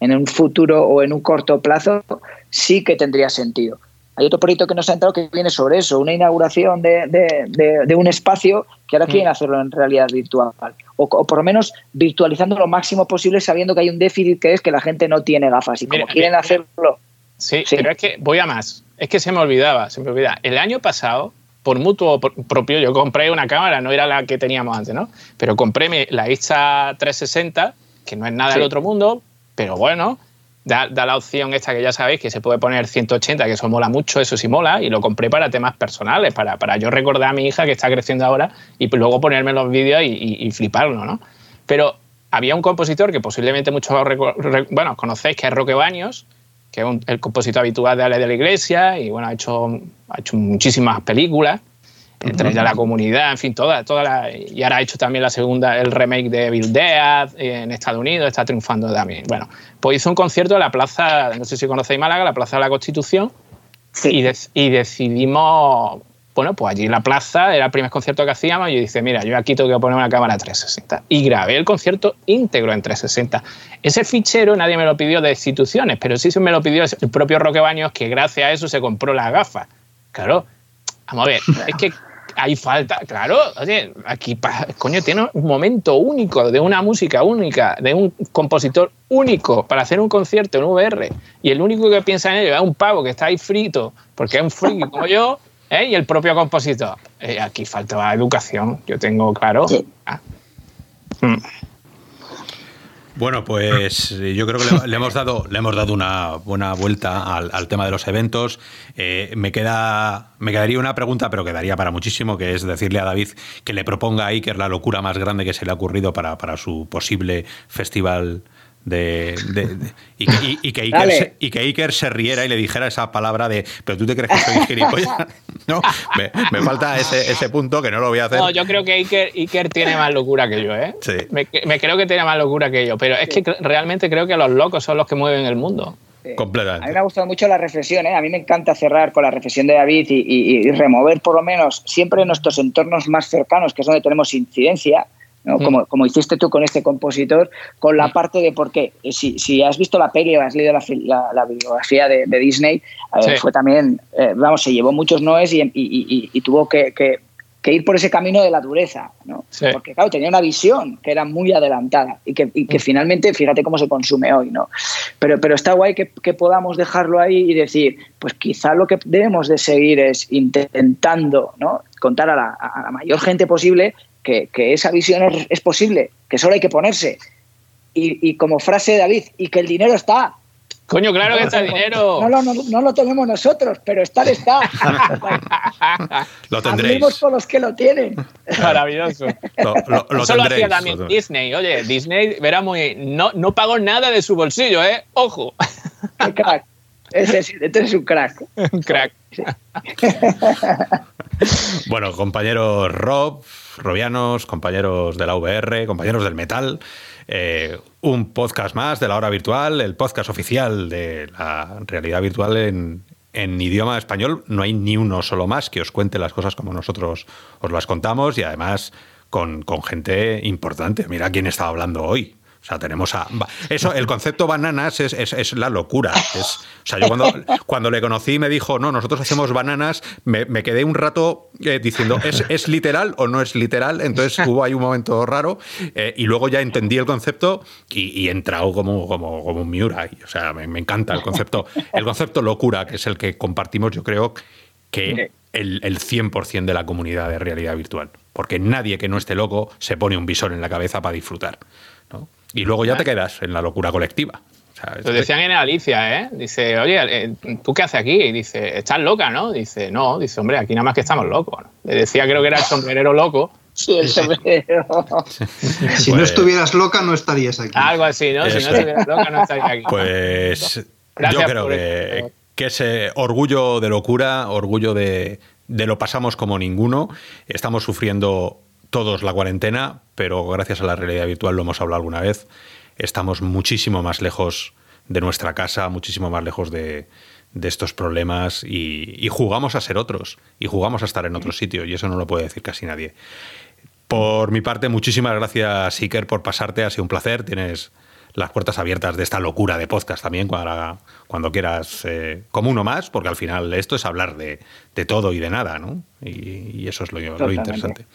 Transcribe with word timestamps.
en 0.00 0.16
un 0.16 0.26
futuro 0.26 0.84
o 0.84 1.02
en 1.02 1.12
un 1.12 1.20
corto 1.20 1.60
plazo, 1.60 2.04
sí 2.50 2.82
que 2.82 2.96
tendría 2.96 3.30
sentido. 3.30 3.78
Hay 4.22 4.26
otro 4.26 4.38
proyecto 4.38 4.68
que 4.68 4.74
nos 4.76 4.88
ha 4.88 4.92
entrado 4.92 5.12
que 5.12 5.28
viene 5.32 5.50
sobre 5.50 5.78
eso, 5.78 5.98
una 5.98 6.12
inauguración 6.12 6.80
de, 6.80 7.06
de, 7.08 7.44
de, 7.48 7.86
de 7.86 7.94
un 7.96 8.06
espacio 8.06 8.66
que 8.86 8.94
ahora 8.96 9.06
Mm. 9.06 9.10
quieren 9.10 9.28
hacerlo 9.28 9.60
en 9.60 9.70
realidad 9.72 10.06
virtual. 10.12 10.52
O, 10.96 11.04
o, 11.10 11.26
por 11.26 11.38
lo 11.38 11.42
menos 11.44 11.72
virtualizando 11.92 12.56
lo 12.56 12.68
máximo 12.68 13.08
posible 13.08 13.40
sabiendo 13.40 13.74
que 13.74 13.80
hay 13.80 13.90
un 13.90 13.98
déficit 13.98 14.40
que 14.40 14.52
es 14.52 14.60
que 14.60 14.70
la 14.70 14.80
gente 14.80 15.08
no 15.08 15.22
tiene 15.24 15.50
gafas. 15.50 15.82
Y 15.82 15.86
como 15.88 16.04
Mira, 16.04 16.12
quieren 16.12 16.30
mira, 16.30 16.38
hacerlo... 16.38 16.98
Sí, 17.36 17.64
Sí. 17.66 17.74
pero 17.76 17.90
es 17.90 17.96
que 17.96 18.14
voy 18.20 18.38
a 18.38 18.46
más. 18.46 18.84
Es 18.98 19.08
que 19.08 19.18
se 19.18 19.32
me 19.32 19.38
olvidaba, 19.40 19.90
se 19.90 20.00
me 20.00 20.10
olvidaba. 20.10 20.38
El 20.44 20.56
año 20.56 20.78
pasado, 20.78 21.32
por 21.64 21.80
mutuo 21.80 22.20
propio, 22.20 22.78
yo 22.78 22.92
compré 22.92 23.32
una 23.32 23.48
cámara, 23.48 23.80
no 23.80 23.90
era 23.90 24.06
la 24.06 24.24
que 24.26 24.38
teníamos 24.38 24.78
antes, 24.78 24.94
¿no? 24.94 25.08
Pero 25.38 25.56
compré 25.56 26.06
la 26.10 26.28
Insta360, 26.28 27.72
que 28.06 28.16
no 28.16 28.26
es 28.26 28.32
nada 28.32 28.52
Sí. 28.52 28.58
del 28.58 28.66
otro 28.66 28.80
mundo, 28.82 29.22
pero 29.56 29.76
bueno, 29.76 30.18
da, 30.64 30.88
da 30.88 31.06
la 31.06 31.16
opción 31.16 31.54
esta 31.54 31.74
que 31.74 31.82
ya 31.82 31.92
sabéis, 31.92 32.20
que 32.20 32.30
se 32.30 32.40
puede 32.40 32.58
poner 32.58 32.86
180, 32.86 33.44
que 33.44 33.52
eso 33.52 33.68
mola 33.68 33.88
mucho, 33.88 34.20
eso 34.20 34.36
sí 34.36 34.48
mola, 34.48 34.82
y 34.82 34.90
lo 34.90 35.00
compré 35.00 35.28
para 35.30 35.50
temas 35.50 35.76
personales, 35.76 36.32
para, 36.34 36.56
para 36.56 36.76
yo 36.76 36.90
recordar 36.90 37.30
a 37.30 37.32
mi 37.32 37.46
hija 37.46 37.64
que 37.64 37.72
está 37.72 37.88
creciendo 37.90 38.24
ahora 38.24 38.50
y 38.78 38.88
luego 38.88 39.20
ponerme 39.20 39.52
los 39.52 39.70
vídeos 39.70 40.02
y, 40.02 40.36
y- 40.46 40.50
fliparlo, 40.52 41.04
¿no? 41.04 41.20
Pero 41.66 41.96
había 42.30 42.54
un 42.54 42.62
compositor 42.62 43.10
que 43.12 43.20
posiblemente 43.20 43.70
muchos 43.70 43.96
bueno, 44.70 44.96
conocéis, 44.96 45.36
que 45.36 45.46
es 45.46 45.52
Roque 45.52 45.74
Baños, 45.74 46.26
que 46.70 46.80
es 46.80 46.86
un- 46.86 47.00
el 47.06 47.20
compositor 47.20 47.60
habitual 47.60 47.96
de 47.96 48.04
Ale 48.04 48.18
de 48.18 48.26
la 48.26 48.34
Iglesia 48.34 48.98
y 48.98 49.10
bueno, 49.10 49.28
ha 49.28 49.32
hecho, 49.32 49.66
ha 50.08 50.20
hecho 50.20 50.36
muchísimas 50.36 51.00
películas, 51.02 51.60
entre 52.22 52.50
ellas 52.50 52.64
La 52.64 52.74
Comunidad, 52.74 53.30
en 53.32 53.38
fin, 53.38 53.54
todas, 53.54 53.84
todas 53.84 54.04
las- 54.04 54.34
y 54.50 54.62
ahora 54.62 54.76
ha 54.76 54.80
hecho 54.80 54.98
también 54.98 55.22
la 55.22 55.30
segunda, 55.30 55.78
el 55.78 55.90
remake 55.90 56.30
de 56.30 56.50
Bill 56.50 56.72
Dead 56.72 57.30
en 57.36 57.70
Estados 57.72 58.00
Unidos, 58.00 58.28
está 58.28 58.44
triunfando 58.44 58.92
también. 58.92 59.24
Bueno, 59.28 59.48
pues 59.80 59.96
hizo 59.96 60.08
un 60.08 60.14
concierto 60.14 60.54
en 60.54 60.60
la 60.60 60.70
plaza, 60.70 61.30
no 61.36 61.44
sé 61.44 61.56
si 61.56 61.66
conocéis 61.66 61.98
Málaga, 61.98 62.24
la 62.24 62.32
Plaza 62.32 62.56
de 62.56 62.60
la 62.60 62.68
Constitución, 62.68 63.32
y 64.54 64.70
decidimos, 64.70 66.00
bueno, 66.34 66.54
pues 66.54 66.72
allí 66.72 66.86
en 66.86 66.92
la 66.92 67.00
plaza, 67.00 67.54
era 67.54 67.66
el 67.66 67.70
primer 67.70 67.90
concierto 67.90 68.24
que 68.24 68.30
hacíamos, 68.30 68.70
y 68.70 68.74
yo 68.74 68.80
dije, 68.80 69.02
mira, 69.02 69.22
yo 69.22 69.36
aquí 69.36 69.54
tengo 69.54 69.68
que 69.68 69.78
poner 69.78 69.96
una 69.96 70.08
cámara 70.08 70.38
360. 70.38 71.02
Y 71.08 71.24
grabé 71.24 71.56
el 71.56 71.64
concierto 71.64 72.14
íntegro 72.24 72.72
en 72.72 72.80
360. 72.80 73.42
Ese 73.82 74.04
fichero 74.04 74.56
nadie 74.56 74.78
me 74.78 74.84
lo 74.86 74.96
pidió 74.96 75.20
de 75.20 75.30
instituciones, 75.30 75.98
pero 76.00 76.16
sí 76.16 76.30
se 76.30 76.40
me 76.40 76.50
lo 76.50 76.62
pidió 76.62 76.84
el 76.84 77.10
propio 77.10 77.38
Roque 77.38 77.60
Baños, 77.60 77.92
que 77.92 78.08
gracias 78.08 78.46
a 78.46 78.52
eso 78.52 78.66
se 78.68 78.80
compró 78.80 79.12
las 79.12 79.30
gafas. 79.30 79.66
Claro, 80.12 80.46
vamos 81.08 81.26
a 81.26 81.30
ver, 81.30 81.40
es 81.66 81.74
que 81.76 81.92
hay 82.36 82.56
falta, 82.56 83.00
claro, 83.06 83.36
oye, 83.60 83.92
aquí, 84.04 84.38
coño, 84.78 85.02
tiene 85.02 85.28
un 85.32 85.44
momento 85.44 85.96
único 85.96 86.50
de 86.50 86.60
una 86.60 86.82
música 86.82 87.22
única, 87.22 87.76
de 87.80 87.94
un 87.94 88.10
compositor 88.32 88.92
único 89.08 89.66
para 89.66 89.82
hacer 89.82 90.00
un 90.00 90.08
concierto 90.08 90.58
en 90.58 90.64
VR. 90.64 91.10
Y 91.42 91.50
el 91.50 91.60
único 91.60 91.90
que 91.90 92.02
piensa 92.02 92.30
en 92.30 92.44
ello 92.44 92.54
es 92.54 92.60
un 92.60 92.74
pavo 92.74 93.02
que 93.02 93.10
está 93.10 93.26
ahí 93.26 93.38
frito, 93.38 93.92
porque 94.14 94.38
es 94.38 94.42
un 94.42 94.50
friki 94.50 94.80
como 94.90 95.06
yo, 95.06 95.38
¿eh? 95.70 95.86
y 95.86 95.94
el 95.94 96.04
propio 96.04 96.34
compositor. 96.34 96.96
Eh, 97.20 97.40
aquí 97.40 97.64
falta 97.64 98.12
educación, 98.14 98.80
yo 98.86 98.98
tengo 98.98 99.32
claro. 99.34 99.68
Sí. 99.68 99.86
Ah. 100.06 100.20
Mm. 101.20 101.36
Bueno, 103.14 103.44
pues 103.44 104.12
eh, 104.12 104.34
yo 104.34 104.46
creo 104.46 104.58
que 104.58 104.88
le, 104.88 104.96
hemos 104.96 105.12
dado 105.12 105.44
le 105.50 105.58
hemos 105.58 105.76
dado 105.76 105.92
una 105.92 106.36
buena 106.36 106.72
vuelta 106.72 107.36
al, 107.36 107.50
al 107.52 107.68
tema 107.68 107.84
de 107.84 107.90
los 107.90 108.08
eventos. 108.08 108.58
Eh, 108.96 109.32
me 109.36 109.52
queda 109.52 110.32
me 110.38 110.50
quedaría 110.50 110.78
una 110.78 110.94
pregunta, 110.94 111.28
pero 111.28 111.44
quedaría 111.44 111.76
para 111.76 111.90
muchísimo, 111.90 112.38
que 112.38 112.54
es 112.54 112.62
decirle 112.62 113.00
a 113.00 113.04
David 113.04 113.28
que 113.64 113.74
le 113.74 113.84
proponga 113.84 114.24
a 114.24 114.28
Iker 114.28 114.56
la 114.56 114.68
locura 114.68 115.02
más 115.02 115.18
grande 115.18 115.44
que 115.44 115.52
se 115.52 115.66
le 115.66 115.72
ha 115.72 115.74
ocurrido 115.74 116.12
para, 116.12 116.38
para 116.38 116.56
su 116.56 116.88
posible 116.90 117.44
festival 117.68 118.42
de, 118.84 119.36
de- 119.52 119.66
de- 119.76 119.90
y, 120.18 120.26
que- 120.26 120.44
y- 120.44 120.58
y 120.62 120.72
que 120.72 120.80
Iker 120.82 121.10
se, 121.12 121.34
y 121.38 121.50
que 121.50 121.58
Iker 121.60 121.92
se 121.92 122.10
riera 122.10 122.44
y 122.44 122.48
le 122.48 122.56
dijera 122.56 122.86
esa 122.88 123.12
palabra 123.12 123.48
de 123.48 123.64
pero 123.84 123.96
tú 123.96 124.06
te 124.06 124.16
crees 124.16 124.30
que 124.32 124.38
soy 124.52 124.66
gilipollas 124.66 125.08
no 125.68 125.80
me, 126.16 126.30
me 126.50 126.60
falta 126.62 126.98
ese, 126.98 127.30
ese 127.30 127.48
punto 127.48 127.80
que 127.80 127.90
no 127.92 128.00
lo 128.00 128.08
voy 128.08 128.18
a 128.18 128.24
hacer 128.24 128.38
No, 128.38 128.50
yo 128.50 128.64
creo 128.64 128.82
que 128.84 128.92
Iker, 128.94 129.30
Iker 129.36 129.68
tiene 129.68 129.94
más 129.96 130.12
locura 130.12 130.48
que 130.48 130.62
yo, 130.64 130.74
¿eh? 130.74 130.94
Sí. 131.00 131.12
Me, 131.30 131.46
me 131.64 131.78
creo 131.78 131.96
que 131.96 132.06
tiene 132.06 132.24
más 132.24 132.36
locura 132.38 132.70
que 132.70 132.86
yo, 132.86 132.96
pero 132.98 133.14
es 133.14 133.28
que 133.28 133.42
realmente 133.60 134.10
creo 134.10 134.26
que 134.26 134.36
los 134.36 134.50
locos 134.50 134.82
son 134.82 134.96
los 134.96 135.06
que 135.06 135.14
mueven 135.14 135.46
el 135.46 135.54
mundo. 135.56 135.96
A 136.24 136.28
mí 136.28 136.34
completamente 136.36 136.92
me 136.92 136.98
ha 136.98 137.02
gustado 137.02 137.26
mucho 137.26 137.46
la 137.48 137.58
reflexión, 137.58 138.06
¿eh? 138.06 138.14
a 138.14 138.20
mí 138.20 138.28
me 138.30 138.38
encanta 138.38 138.74
cerrar 138.74 139.12
con 139.12 139.22
la 139.24 139.30
reflexión 139.30 139.66
de 139.66 139.74
David 139.74 140.06
y, 140.10 140.14
y- 140.26 140.56
y 140.68 140.70
remover 140.72 141.20
por 141.20 141.34
lo 141.36 141.42
menos 141.42 141.82
siempre 141.86 142.24
nuestros 142.24 142.58
entornos 142.58 143.08
más 143.08 143.28
cercanos, 143.28 143.74
que 143.74 143.82
es 143.82 143.86
donde 143.86 144.00
tenemos 144.00 144.32
incidencia, 144.34 145.06
¿no? 145.44 145.58
Como, 145.58 145.86
como 145.86 146.06
hiciste 146.06 146.36
tú 146.36 146.48
con 146.50 146.62
este 146.62 146.82
compositor, 146.82 147.50
con 147.78 147.96
la 147.96 148.12
parte 148.12 148.38
de 148.40 148.52
por 148.52 148.70
qué. 148.70 148.92
Si, 149.10 149.38
si 149.38 149.62
has 149.62 149.76
visto 149.76 149.98
la 149.98 150.10
peli 150.12 150.36
o 150.36 150.42
has 150.42 150.54
leído 150.54 150.72
la, 150.72 150.82
la- 151.04 151.32
la 151.34 151.44
bibliografía 151.44 152.08
de, 152.08 152.24
de 152.26 152.38
Disney, 152.38 152.76
eh, 152.76 153.22
Sí. 153.22 153.30
fue 153.40 153.50
también, 153.52 154.00
eh, 154.16 154.34
vamos, 154.36 154.62
se 154.62 154.72
llevó 154.72 154.92
muchos 154.92 155.20
noes 155.20 155.52
y, 155.52 155.60
y- 155.60 155.70
y- 155.74 156.30
y 156.32 156.40
tuvo 156.42 156.68
que, 156.68 156.92
que- 156.94 157.18
que 157.60 157.72
ir 157.72 157.84
por 157.84 157.94
ese 157.94 158.10
camino 158.10 158.42
de 158.42 158.50
la 158.50 158.60
dureza, 158.60 159.12
¿no? 159.24 159.44
Sí. 159.50 159.66
Porque, 159.72 159.94
claro, 159.94 160.10
tenía 160.10 160.28
una 160.28 160.40
visión 160.40 160.96
que 161.00 161.12
era 161.12 161.24
muy 161.24 161.52
adelantada 161.52 162.18
y 162.24 162.34
que, 162.34 162.50
y 162.54 162.66
que 162.66 162.78
Mm. 162.78 162.80
finalmente, 162.80 163.34
fíjate 163.34 163.62
cómo 163.62 163.78
se 163.78 163.88
consume 163.88 164.32
hoy, 164.34 164.50
¿no? 164.50 164.68
Pero, 165.20 165.38
pero 165.40 165.54
está 165.54 165.72
guay 165.74 165.94
que, 165.94 166.10
que 166.24 166.34
podamos 166.34 166.76
dejarlo 166.76 167.20
ahí 167.20 167.52
y 167.52 167.54
decir, 167.54 167.98
pues 168.18 168.34
quizá 168.34 168.74
lo 168.74 168.88
que 168.88 168.98
debemos 169.04 169.46
de 169.46 169.58
seguir 169.58 170.00
es 170.00 170.26
intentando, 170.32 171.52
¿no? 171.58 171.82
Contar 172.00 172.30
a 172.30 172.36
la, 172.36 172.56
a 172.60 172.82
la 172.82 172.90
mayor 172.90 173.20
gente 173.20 173.46
posible 173.46 173.94
que, 174.22 174.48
que 174.52 174.72
esa 174.72 174.90
visión 174.90 175.22
es, 175.32 175.46
es 175.50 175.60
posible, 175.60 176.10
que 176.28 176.38
solo 176.38 176.54
hay 176.54 176.60
que 176.60 176.68
ponerse. 176.68 177.18
Y, 177.94 178.18
y 178.26 178.36
como 178.36 178.58
frase 178.58 178.92
de 178.92 178.98
David, 178.98 179.24
y 179.36 179.48
que 179.48 179.60
el 179.60 179.66
dinero 179.66 179.94
está. 179.94 180.34
Coño, 180.86 181.12
claro 181.12 181.36
que 181.38 181.44
está 181.44 181.60
el 181.60 181.68
dinero. 181.68 182.20
No, 182.20 182.28
lo- 182.28 182.42
no, 182.42 182.52
no 182.54 182.80
lo 182.82 182.92
tenemos 182.92 183.26
nosotros, 183.26 183.78
pero 183.84 184.02
estar 184.02 184.28
está. 184.28 184.60
lo 186.50 186.58
Hablemos 186.58 186.62
tendréis 186.62 187.18
con 187.18 187.32
los 187.32 187.46
que 187.46 187.60
lo 187.60 187.74
tienen. 187.74 188.14
Maravilloso. 188.60 189.26
lo, 189.58 189.74
lo- 189.86 190.06
lo 190.10 190.22
Eso 190.24 190.36
lo 190.36 190.42
hacía 190.42 190.68
también 190.68 191.06
Disney. 191.08 191.54
Oye, 191.54 191.82
Disney 191.84 192.36
verá 192.40 192.60
muy. 192.60 192.94
No, 192.96 193.30
no 193.34 193.54
pagó 193.54 193.78
nada 193.78 194.10
de 194.10 194.20
su 194.22 194.34
bolsillo, 194.36 194.82
¿eh? 194.84 195.04
Ojo. 195.14 195.54
Qué 196.18 196.34
crack. 196.34 196.64
Ese 197.12 197.42
sí, 197.42 197.54
este 197.60 197.80
es 197.84 197.94
un 197.94 198.04
crack. 198.04 198.42
Un 198.72 198.82
crack. 198.82 199.12
Bueno, 201.88 202.12
compañeros 202.12 202.92
Rob, 202.92 203.42
Robianos, 203.78 204.46
compañeros 204.46 205.16
de 205.16 205.26
la 205.26 205.36
VR, 205.36 205.86
compañeros 205.86 206.24
del 206.24 206.34
metal, 206.34 206.80
eh, 207.28 207.78
un 208.00 208.32
podcast 208.32 208.74
más 208.74 209.00
de 209.00 209.08
la 209.08 209.16
hora 209.16 209.30
virtual, 209.30 209.80
el 209.80 209.96
podcast 209.96 210.30
oficial 210.30 210.88
de 210.88 211.30
la 211.38 211.80
realidad 211.86 212.20
virtual 212.22 212.56
en, 212.56 213.04
en 213.32 213.60
idioma 213.60 213.98
español. 213.98 214.44
No 214.46 214.62
hay 214.62 214.72
ni 214.72 214.96
uno 214.96 215.22
solo 215.22 215.46
más 215.46 215.70
que 215.70 215.80
os 215.80 215.92
cuente 215.92 216.18
las 216.18 216.32
cosas 216.32 216.54
como 216.54 216.72
nosotros 216.72 217.26
os 217.60 217.72
las 217.72 217.86
contamos 217.86 218.38
y 218.38 218.42
además 218.42 218.92
con, 219.30 219.62
con 219.62 219.82
gente 219.82 220.40
importante. 220.42 221.06
Mira 221.08 221.30
quién 221.30 221.46
estaba 221.46 221.70
hablando 221.70 222.02
hoy. 222.02 222.36
O 222.62 222.64
sea, 222.64 222.78
tenemos 222.78 223.12
a. 223.16 223.26
Eso, 223.70 223.92
el 223.92 224.06
concepto 224.06 224.46
bananas 224.46 225.00
es, 225.00 225.12
es, 225.14 225.52
la 225.54 225.68
locura. 225.68 226.12
Es, 226.14 226.58
o 226.58 226.84
sea, 226.84 227.00
yo 227.00 227.08
cuando, 227.08 227.34
cuando 227.66 227.90
le 227.90 228.00
conocí 228.00 228.38
me 228.38 228.48
dijo, 228.48 228.78
no, 228.78 228.92
nosotros 228.92 229.20
hacemos 229.20 229.52
bananas, 229.52 230.02
me, 230.24 230.44
me 230.44 230.62
quedé 230.62 230.84
un 230.84 230.94
rato 230.94 231.50
eh, 231.58 231.80
diciendo, 231.82 232.20
¿es, 232.22 232.44
¿es, 232.48 232.68
literal 232.68 233.14
o 233.18 233.26
no 233.26 233.42
es 233.42 233.56
literal? 233.56 234.00
Entonces 234.00 234.46
hubo 234.46 234.62
ahí 234.62 234.74
un 234.74 234.82
momento 234.82 235.26
raro 235.26 235.58
eh, 235.96 236.14
y 236.16 236.26
luego 236.26 236.48
ya 236.48 236.60
entendí 236.60 236.98
el 236.98 237.04
concepto 237.04 237.64
y, 237.90 238.20
y 238.20 238.28
he 238.28 238.30
entrado 238.30 238.72
como, 238.72 239.08
como, 239.08 239.42
como 239.42 239.62
un 239.62 239.68
Miura. 239.68 240.08
O 240.22 240.28
sea, 240.28 240.52
me, 240.52 240.68
me, 240.68 240.78
encanta 240.78 241.14
el 241.14 241.22
concepto, 241.22 241.66
el 241.92 242.04
concepto 242.04 242.42
locura, 242.42 242.86
que 242.86 242.94
es 242.94 243.06
el 243.08 243.18
que 243.18 243.36
compartimos, 243.36 243.90
yo 243.90 244.04
creo, 244.04 244.34
que 244.92 245.32
el, 245.52 245.80
el 245.82 245.98
100% 245.98 246.64
de 246.64 246.74
la 246.74 246.86
comunidad 246.86 247.28
de 247.28 247.40
realidad 247.40 247.76
virtual. 247.76 248.10
Porque 248.32 248.60
nadie 248.60 248.98
que 248.98 249.08
no 249.08 249.18
esté 249.18 249.34
loco 249.34 249.70
se 249.78 249.96
pone 249.96 250.16
un 250.16 250.26
visor 250.26 250.52
en 250.52 250.60
la 250.60 250.68
cabeza 250.68 251.02
para 251.02 251.14
disfrutar. 251.14 251.58
Y 252.54 252.64
luego 252.64 252.84
ya 252.84 252.96
te 252.96 253.04
quedas 253.04 253.42
en 253.42 253.52
la 253.52 253.62
locura 253.62 253.90
colectiva. 253.90 254.40
O 254.72 254.74
sea, 254.74 254.96
Lo 255.04 255.12
decían 255.12 255.40
en 255.40 255.52
Alicia, 255.52 256.20
¿eh? 256.20 256.28
Dice, 256.32 256.78
oye, 256.78 256.98
eh, 257.24 257.34
¿tú 257.62 257.72
qué 257.72 257.82
haces 257.82 258.00
aquí? 258.00 258.22
Y 258.22 258.32
dice, 258.32 258.78
¿estás 258.78 258.98
loca, 258.98 259.30
no? 259.30 259.52
Dice, 259.52 259.90
no, 259.90 260.18
dice, 260.18 260.40
hombre, 260.40 260.58
aquí 260.58 260.74
nada 260.74 260.84
más 260.84 260.94
que 260.94 261.02
estamos 261.02 261.26
locos. 261.26 261.64
Le 261.84 261.94
decía, 261.94 262.24
creo 262.24 262.40
que 262.40 262.48
era 262.48 262.58
el 262.58 262.64
sombrerero 262.64 263.12
loco. 263.12 263.52
Sí, 263.74 263.98
el 263.98 264.10
sombrero. 264.10 264.86
si 265.38 265.78
pues, 265.78 266.08
no 266.08 266.22
estuvieras 266.22 266.74
loca, 266.74 267.00
no 267.00 267.14
estarías 267.14 267.58
aquí. 267.58 267.70
Algo 267.72 268.04
así, 268.04 268.30
¿no? 268.34 268.44
Si 268.50 268.62
no 268.62 268.70
estuvieras 268.70 269.06
loca, 269.06 269.30
no 269.30 269.40
estarías 269.40 269.66
aquí. 269.66 269.82
Pues 269.88 270.86
Gracias 271.16 271.42
yo 271.42 271.48
creo 271.48 271.68
que, 271.68 272.32
que 272.54 272.66
ese 272.66 273.12
orgullo 273.14 273.80
de 273.80 273.88
locura, 273.88 274.50
orgullo 274.50 274.92
de, 274.92 275.40
de 275.68 275.86
lo 275.86 275.98
pasamos 275.98 276.36
como 276.36 276.58
ninguno. 276.58 277.08
Estamos 277.46 277.82
sufriendo 277.82 278.60
todos 278.90 279.22
la 279.22 279.32
cuarentena, 279.32 280.01
pero 280.22 280.46
gracias 280.46 280.80
a 280.80 280.84
la 280.84 280.94
realidad 280.94 281.26
virtual, 281.26 281.56
lo 281.56 281.62
hemos 281.62 281.80
hablado 281.80 281.96
alguna 281.96 282.20
vez, 282.20 282.46
estamos 282.96 283.42
muchísimo 283.42 284.04
más 284.04 284.22
lejos 284.22 284.72
de 285.08 285.20
nuestra 285.20 285.52
casa, 285.52 285.88
muchísimo 285.88 286.30
más 286.30 286.44
lejos 286.44 286.70
de, 286.70 287.08
de 287.54 287.66
estos 287.66 287.92
problemas 287.92 288.62
y, 288.62 289.16
y, 289.18 289.26
jugamos 289.30 289.74
a 289.74 289.80
ser 289.80 289.98
otros 289.98 290.38
y 290.60 290.68
jugamos 290.68 291.02
a 291.02 291.06
estar 291.06 291.26
en 291.26 291.34
otro 291.34 291.50
sitio 291.50 291.84
y 291.84 291.94
eso 291.94 292.08
no 292.08 292.14
lo 292.14 292.28
puede 292.28 292.44
decir 292.44 292.62
casi 292.62 292.86
nadie. 292.86 293.14
Por 294.06 294.52
mi 294.52 294.60
parte, 294.60 294.88
muchísimas 294.88 295.34
gracias, 295.34 296.00
Iker, 296.00 296.28
por 296.28 296.44
pasarte. 296.44 296.84
Ha 296.84 296.90
sido 296.90 297.02
un 297.02 297.08
placer. 297.08 297.42
Tienes 297.42 297.90
las 298.34 298.50
puertas 298.50 298.78
abiertas 298.78 299.16
de 299.16 299.24
esta 299.24 299.40
locura 299.40 299.76
de 299.76 299.88
podcast 299.88 300.22
también 300.22 300.46
cuando, 300.46 300.98
cuando 301.26 301.50
quieras, 301.50 302.04
eh, 302.04 302.44
como 302.52 302.70
uno 302.70 302.84
más, 302.84 303.10
porque 303.10 303.28
al 303.28 303.36
final 303.36 303.74
esto 303.74 303.96
es 303.96 304.06
hablar 304.06 304.36
de, 304.36 304.60
de 304.94 305.04
todo 305.04 305.32
y 305.32 305.40
de 305.40 305.50
nada, 305.50 305.80
¿no? 305.80 306.04
Y, 306.20 306.82
y 306.82 306.86
eso 306.86 307.02
es 307.02 307.10
lo, 307.10 307.18
lo 307.18 307.52
interesante. 307.52 308.06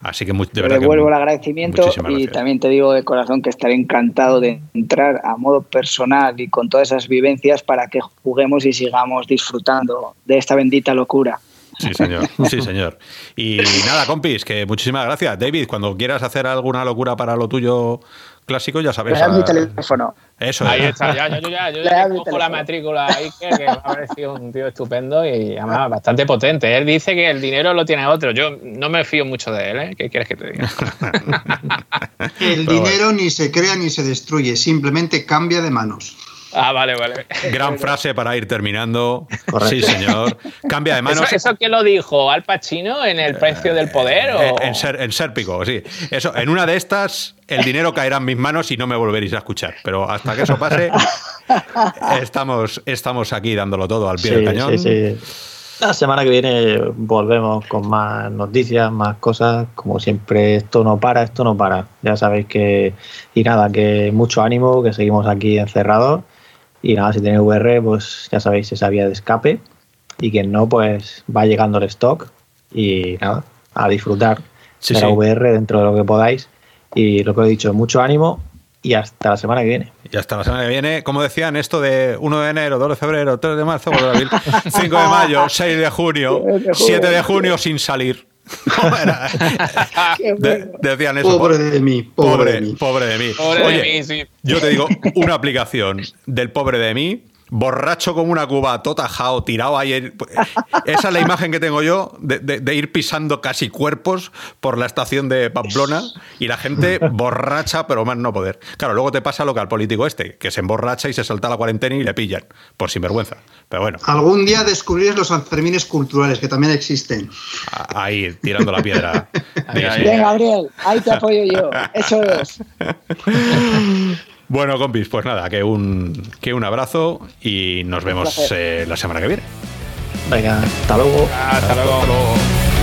Así 0.00 0.24
que 0.24 0.32
muy, 0.32 0.48
de 0.52 0.62
verdad 0.62 0.78
devuelvo 0.78 1.06
que, 1.06 1.08
el 1.08 1.14
agradecimiento 1.14 1.90
y 2.08 2.28
también 2.28 2.60
te 2.60 2.68
digo 2.68 2.92
de 2.92 3.02
corazón 3.02 3.42
que 3.42 3.50
estaré 3.50 3.74
encantado 3.74 4.40
de 4.40 4.60
entrar 4.72 5.20
a 5.24 5.36
modo 5.36 5.62
personal 5.62 6.40
y 6.40 6.48
con 6.48 6.68
todas 6.68 6.88
esas 6.88 7.08
vivencias 7.08 7.62
para 7.62 7.88
que 7.88 8.00
juguemos 8.22 8.64
y 8.64 8.72
sigamos 8.72 9.26
disfrutando 9.26 10.14
de 10.24 10.38
esta 10.38 10.54
bendita 10.54 10.94
locura. 10.94 11.40
Sí, 11.78 11.94
señor. 11.94 12.28
Sí, 12.48 12.60
señor. 12.60 12.98
Y 13.36 13.58
nada, 13.86 14.06
compis, 14.06 14.44
que 14.44 14.66
muchísimas 14.66 15.04
gracias. 15.04 15.38
David, 15.38 15.66
cuando 15.68 15.96
quieras 15.96 16.22
hacer 16.22 16.46
alguna 16.46 16.84
locura 16.84 17.16
para 17.16 17.36
lo 17.36 17.48
tuyo 17.48 18.00
clásico, 18.48 18.80
ya 18.80 18.92
sabes. 18.92 19.22
a... 19.22 19.28
mi 19.28 19.44
teléfono. 19.44 20.14
Eso 20.40 20.66
Ahí 20.66 20.82
está, 20.82 21.14
ya, 21.14 21.40
yo 21.40 21.48
ya, 21.48 21.70
yo 21.70 21.82
ya 21.84 22.08
cojo 22.08 22.38
la 22.38 22.48
matrícula 22.48 23.06
ahí, 23.06 23.28
que, 23.38 23.48
que 23.50 23.64
me 23.64 23.70
ha 23.70 23.82
parecido 23.82 24.34
un 24.34 24.52
tío 24.52 24.66
estupendo 24.66 25.24
y 25.24 25.56
además 25.56 25.90
bastante 25.90 26.26
potente. 26.26 26.76
Él 26.76 26.86
dice 26.86 27.14
que 27.14 27.30
el 27.30 27.40
dinero 27.40 27.74
lo 27.74 27.84
tiene 27.84 28.06
otro. 28.06 28.32
Yo 28.32 28.56
no 28.62 28.88
me 28.88 29.04
fío 29.04 29.24
mucho 29.24 29.52
de 29.52 29.70
él, 29.70 29.78
¿eh? 29.78 29.94
¿Qué 29.96 30.08
quieres 30.10 30.28
que 30.28 30.36
te 30.36 30.50
diga? 30.50 30.68
el 32.40 32.64
Pero 32.66 32.72
dinero 32.72 33.04
bueno. 33.06 33.12
ni 33.12 33.30
se 33.30 33.52
crea 33.52 33.76
ni 33.76 33.90
se 33.90 34.02
destruye, 34.02 34.56
simplemente 34.56 35.24
cambia 35.24 35.60
de 35.60 35.70
manos. 35.70 36.16
Ah, 36.52 36.72
vale, 36.72 36.96
vale. 36.96 37.26
Gran 37.52 37.78
frase 37.80 38.14
para 38.14 38.36
ir 38.36 38.48
terminando. 38.48 39.26
Correcto. 39.50 39.68
Sí, 39.68 39.82
señor. 39.82 40.36
Cambia 40.68 40.94
de 40.96 41.02
manos. 41.02 41.24
¿Eso, 41.24 41.36
¿Eso 41.36 41.56
quién 41.56 41.70
lo 41.70 41.82
dijo? 41.82 42.30
¿Al 42.30 42.42
Pacino 42.42 43.04
en 43.04 43.20
el 43.20 43.36
precio 43.36 43.74
del 43.74 43.90
poder? 43.90 44.34
O? 44.34 44.40
Eh, 44.40 44.54
En, 44.62 44.74
ser, 44.74 45.00
en 45.00 45.12
Sérpico, 45.12 45.64
sí. 45.64 45.82
Eso, 46.10 46.34
en 46.36 46.48
una 46.48 46.66
de 46.66 46.76
estas, 46.76 47.34
el 47.46 47.64
dinero 47.64 47.92
caerá 47.92 48.16
en 48.16 48.24
mis 48.24 48.36
manos 48.36 48.70
y 48.70 48.76
no 48.76 48.86
me 48.86 48.96
volveréis 48.96 49.34
a 49.34 49.38
escuchar. 49.38 49.74
Pero 49.82 50.10
hasta 50.10 50.34
que 50.34 50.42
eso 50.42 50.58
pase, 50.58 50.90
estamos, 52.20 52.82
estamos 52.86 53.32
aquí 53.32 53.54
dándolo 53.54 53.88
todo 53.88 54.08
al 54.08 54.16
pie 54.16 54.30
sí, 54.30 54.36
del 54.36 54.44
cañón. 54.44 54.78
Sí, 54.78 55.16
sí. 55.16 55.18
La 55.80 55.94
semana 55.94 56.24
que 56.24 56.30
viene 56.30 56.80
volvemos 56.96 57.64
con 57.66 57.88
más 57.88 58.32
noticias, 58.32 58.90
más 58.90 59.16
cosas. 59.18 59.68
Como 59.76 60.00
siempre, 60.00 60.56
esto 60.56 60.82
no 60.82 60.98
para, 60.98 61.22
esto 61.22 61.44
no 61.44 61.56
para. 61.56 61.86
Ya 62.02 62.16
sabéis 62.16 62.46
que. 62.46 62.94
Y 63.34 63.44
nada, 63.44 63.70
que 63.70 64.10
mucho 64.12 64.42
ánimo, 64.42 64.82
que 64.82 64.92
seguimos 64.92 65.26
aquí 65.28 65.56
encerrados. 65.58 66.22
Y 66.82 66.94
nada, 66.94 67.12
si 67.12 67.20
tenéis 67.20 67.40
VR, 67.40 67.82
pues 67.82 68.28
ya 68.30 68.40
sabéis 68.40 68.70
esa 68.72 68.88
vía 68.88 69.06
de 69.06 69.12
escape. 69.12 69.60
Y 70.20 70.30
quien 70.30 70.52
no, 70.52 70.68
pues 70.68 71.24
va 71.34 71.46
llegando 71.46 71.78
el 71.78 71.84
stock. 71.84 72.28
Y 72.72 73.16
nada, 73.20 73.44
a 73.74 73.88
disfrutar 73.88 74.40
sí, 74.78 74.94
de 74.94 75.00
la 75.00 75.08
sí. 75.08 75.12
VR 75.12 75.52
dentro 75.52 75.78
de 75.78 75.84
lo 75.84 75.94
que 75.94 76.04
podáis. 76.04 76.48
Y 76.94 77.22
lo 77.24 77.34
que 77.34 77.42
he 77.42 77.48
dicho, 77.48 77.72
mucho 77.72 78.00
ánimo 78.00 78.40
y 78.82 78.94
hasta 78.94 79.30
la 79.30 79.36
semana 79.36 79.62
que 79.62 79.68
viene. 79.68 79.92
Y 80.10 80.16
hasta 80.16 80.36
la 80.36 80.44
semana 80.44 80.62
que 80.62 80.68
viene, 80.70 81.02
como 81.02 81.22
decían, 81.22 81.56
esto 81.56 81.80
de 81.80 82.16
1 82.18 82.40
de 82.40 82.50
enero, 82.50 82.78
2 82.78 82.90
de 82.90 82.96
febrero, 82.96 83.38
3 83.38 83.56
de 83.56 83.64
marzo, 83.64 83.90
5 83.92 84.80
de 84.82 84.88
mayo, 84.88 85.48
6 85.48 85.78
de 85.78 85.90
junio, 85.90 86.42
7 86.72 87.06
de 87.10 87.22
junio 87.22 87.58
sin 87.58 87.78
salir. 87.78 88.27
de, 90.38 90.70
decían 90.80 91.18
eso. 91.18 91.38
Pobre 91.38 91.58
de 91.58 91.80
mí, 91.80 92.02
pobre, 92.02 92.34
pobre 92.34 92.54
de 92.54 92.60
mí. 92.60 92.74
Pobre 92.74 93.06
de 93.06 93.18
mí. 93.18 93.34
Pobre 93.36 93.64
Oye, 93.64 93.76
de 93.78 93.82
mí, 93.82 94.04
sí. 94.04 94.24
yo 94.42 94.60
te 94.60 94.68
digo, 94.68 94.88
una 95.14 95.34
aplicación 95.34 96.02
del 96.26 96.50
pobre 96.50 96.78
de 96.78 96.94
mí 96.94 97.22
borracho 97.50 98.14
como 98.14 98.32
una 98.32 98.46
cuba, 98.46 98.82
totajao, 98.82 99.44
tirado 99.44 99.78
ahí. 99.78 100.12
Esa 100.84 101.08
es 101.08 101.14
la 101.14 101.20
imagen 101.20 101.52
que 101.52 101.60
tengo 101.60 101.82
yo 101.82 102.12
de, 102.20 102.38
de, 102.38 102.60
de, 102.60 102.74
ir 102.74 102.92
pisando 102.92 103.40
casi 103.40 103.68
cuerpos 103.68 104.32
por 104.60 104.78
la 104.78 104.86
estación 104.86 105.28
de 105.28 105.50
Pamplona 105.50 106.02
y 106.38 106.46
la 106.46 106.56
gente 106.56 106.98
borracha, 106.98 107.86
pero 107.86 108.04
más 108.04 108.16
no 108.16 108.32
poder. 108.32 108.58
Claro, 108.76 108.94
luego 108.94 109.12
te 109.12 109.22
pasa 109.22 109.44
lo 109.44 109.54
que 109.54 109.60
al 109.60 109.68
político 109.68 110.06
este, 110.06 110.36
que 110.36 110.50
se 110.50 110.60
emborracha 110.60 111.08
y 111.08 111.12
se 111.12 111.24
salta 111.24 111.48
la 111.48 111.56
cuarentena 111.56 111.96
y 111.96 112.04
le 112.04 112.14
pillan, 112.14 112.44
por 112.76 112.90
sinvergüenza. 112.90 113.36
Pero 113.68 113.82
bueno. 113.82 113.98
Algún 114.04 114.44
día 114.46 114.64
descubrirás 114.64 115.16
los 115.16 115.28
Sanfermines 115.28 115.84
culturales, 115.84 116.38
que 116.38 116.48
también 116.48 116.72
existen. 116.72 117.30
Ahí, 117.94 118.36
tirando 118.42 118.72
la 118.72 118.82
piedra. 118.82 119.28
Bien, 119.74 120.20
Gabriel, 120.20 120.68
ahí 120.84 121.00
te 121.00 121.12
apoyo 121.12 121.44
yo. 121.44 121.70
Eso 121.94 122.22
es. 122.22 122.60
Bueno, 124.48 124.78
compis, 124.78 125.08
pues 125.08 125.24
nada, 125.26 125.48
que 125.50 125.62
un, 125.62 126.12
que 126.40 126.54
un 126.54 126.64
abrazo 126.64 127.20
y 127.42 127.82
nos 127.84 128.02
vemos 128.02 128.50
eh, 128.50 128.86
la 128.88 128.96
semana 128.96 129.20
que 129.20 129.28
viene. 129.28 129.42
Venga, 130.30 130.60
hasta 130.62 130.96
luego. 130.96 131.28
Hasta, 131.34 131.56
hasta 131.58 131.74
luego. 131.74 132.06
luego. 132.06 132.77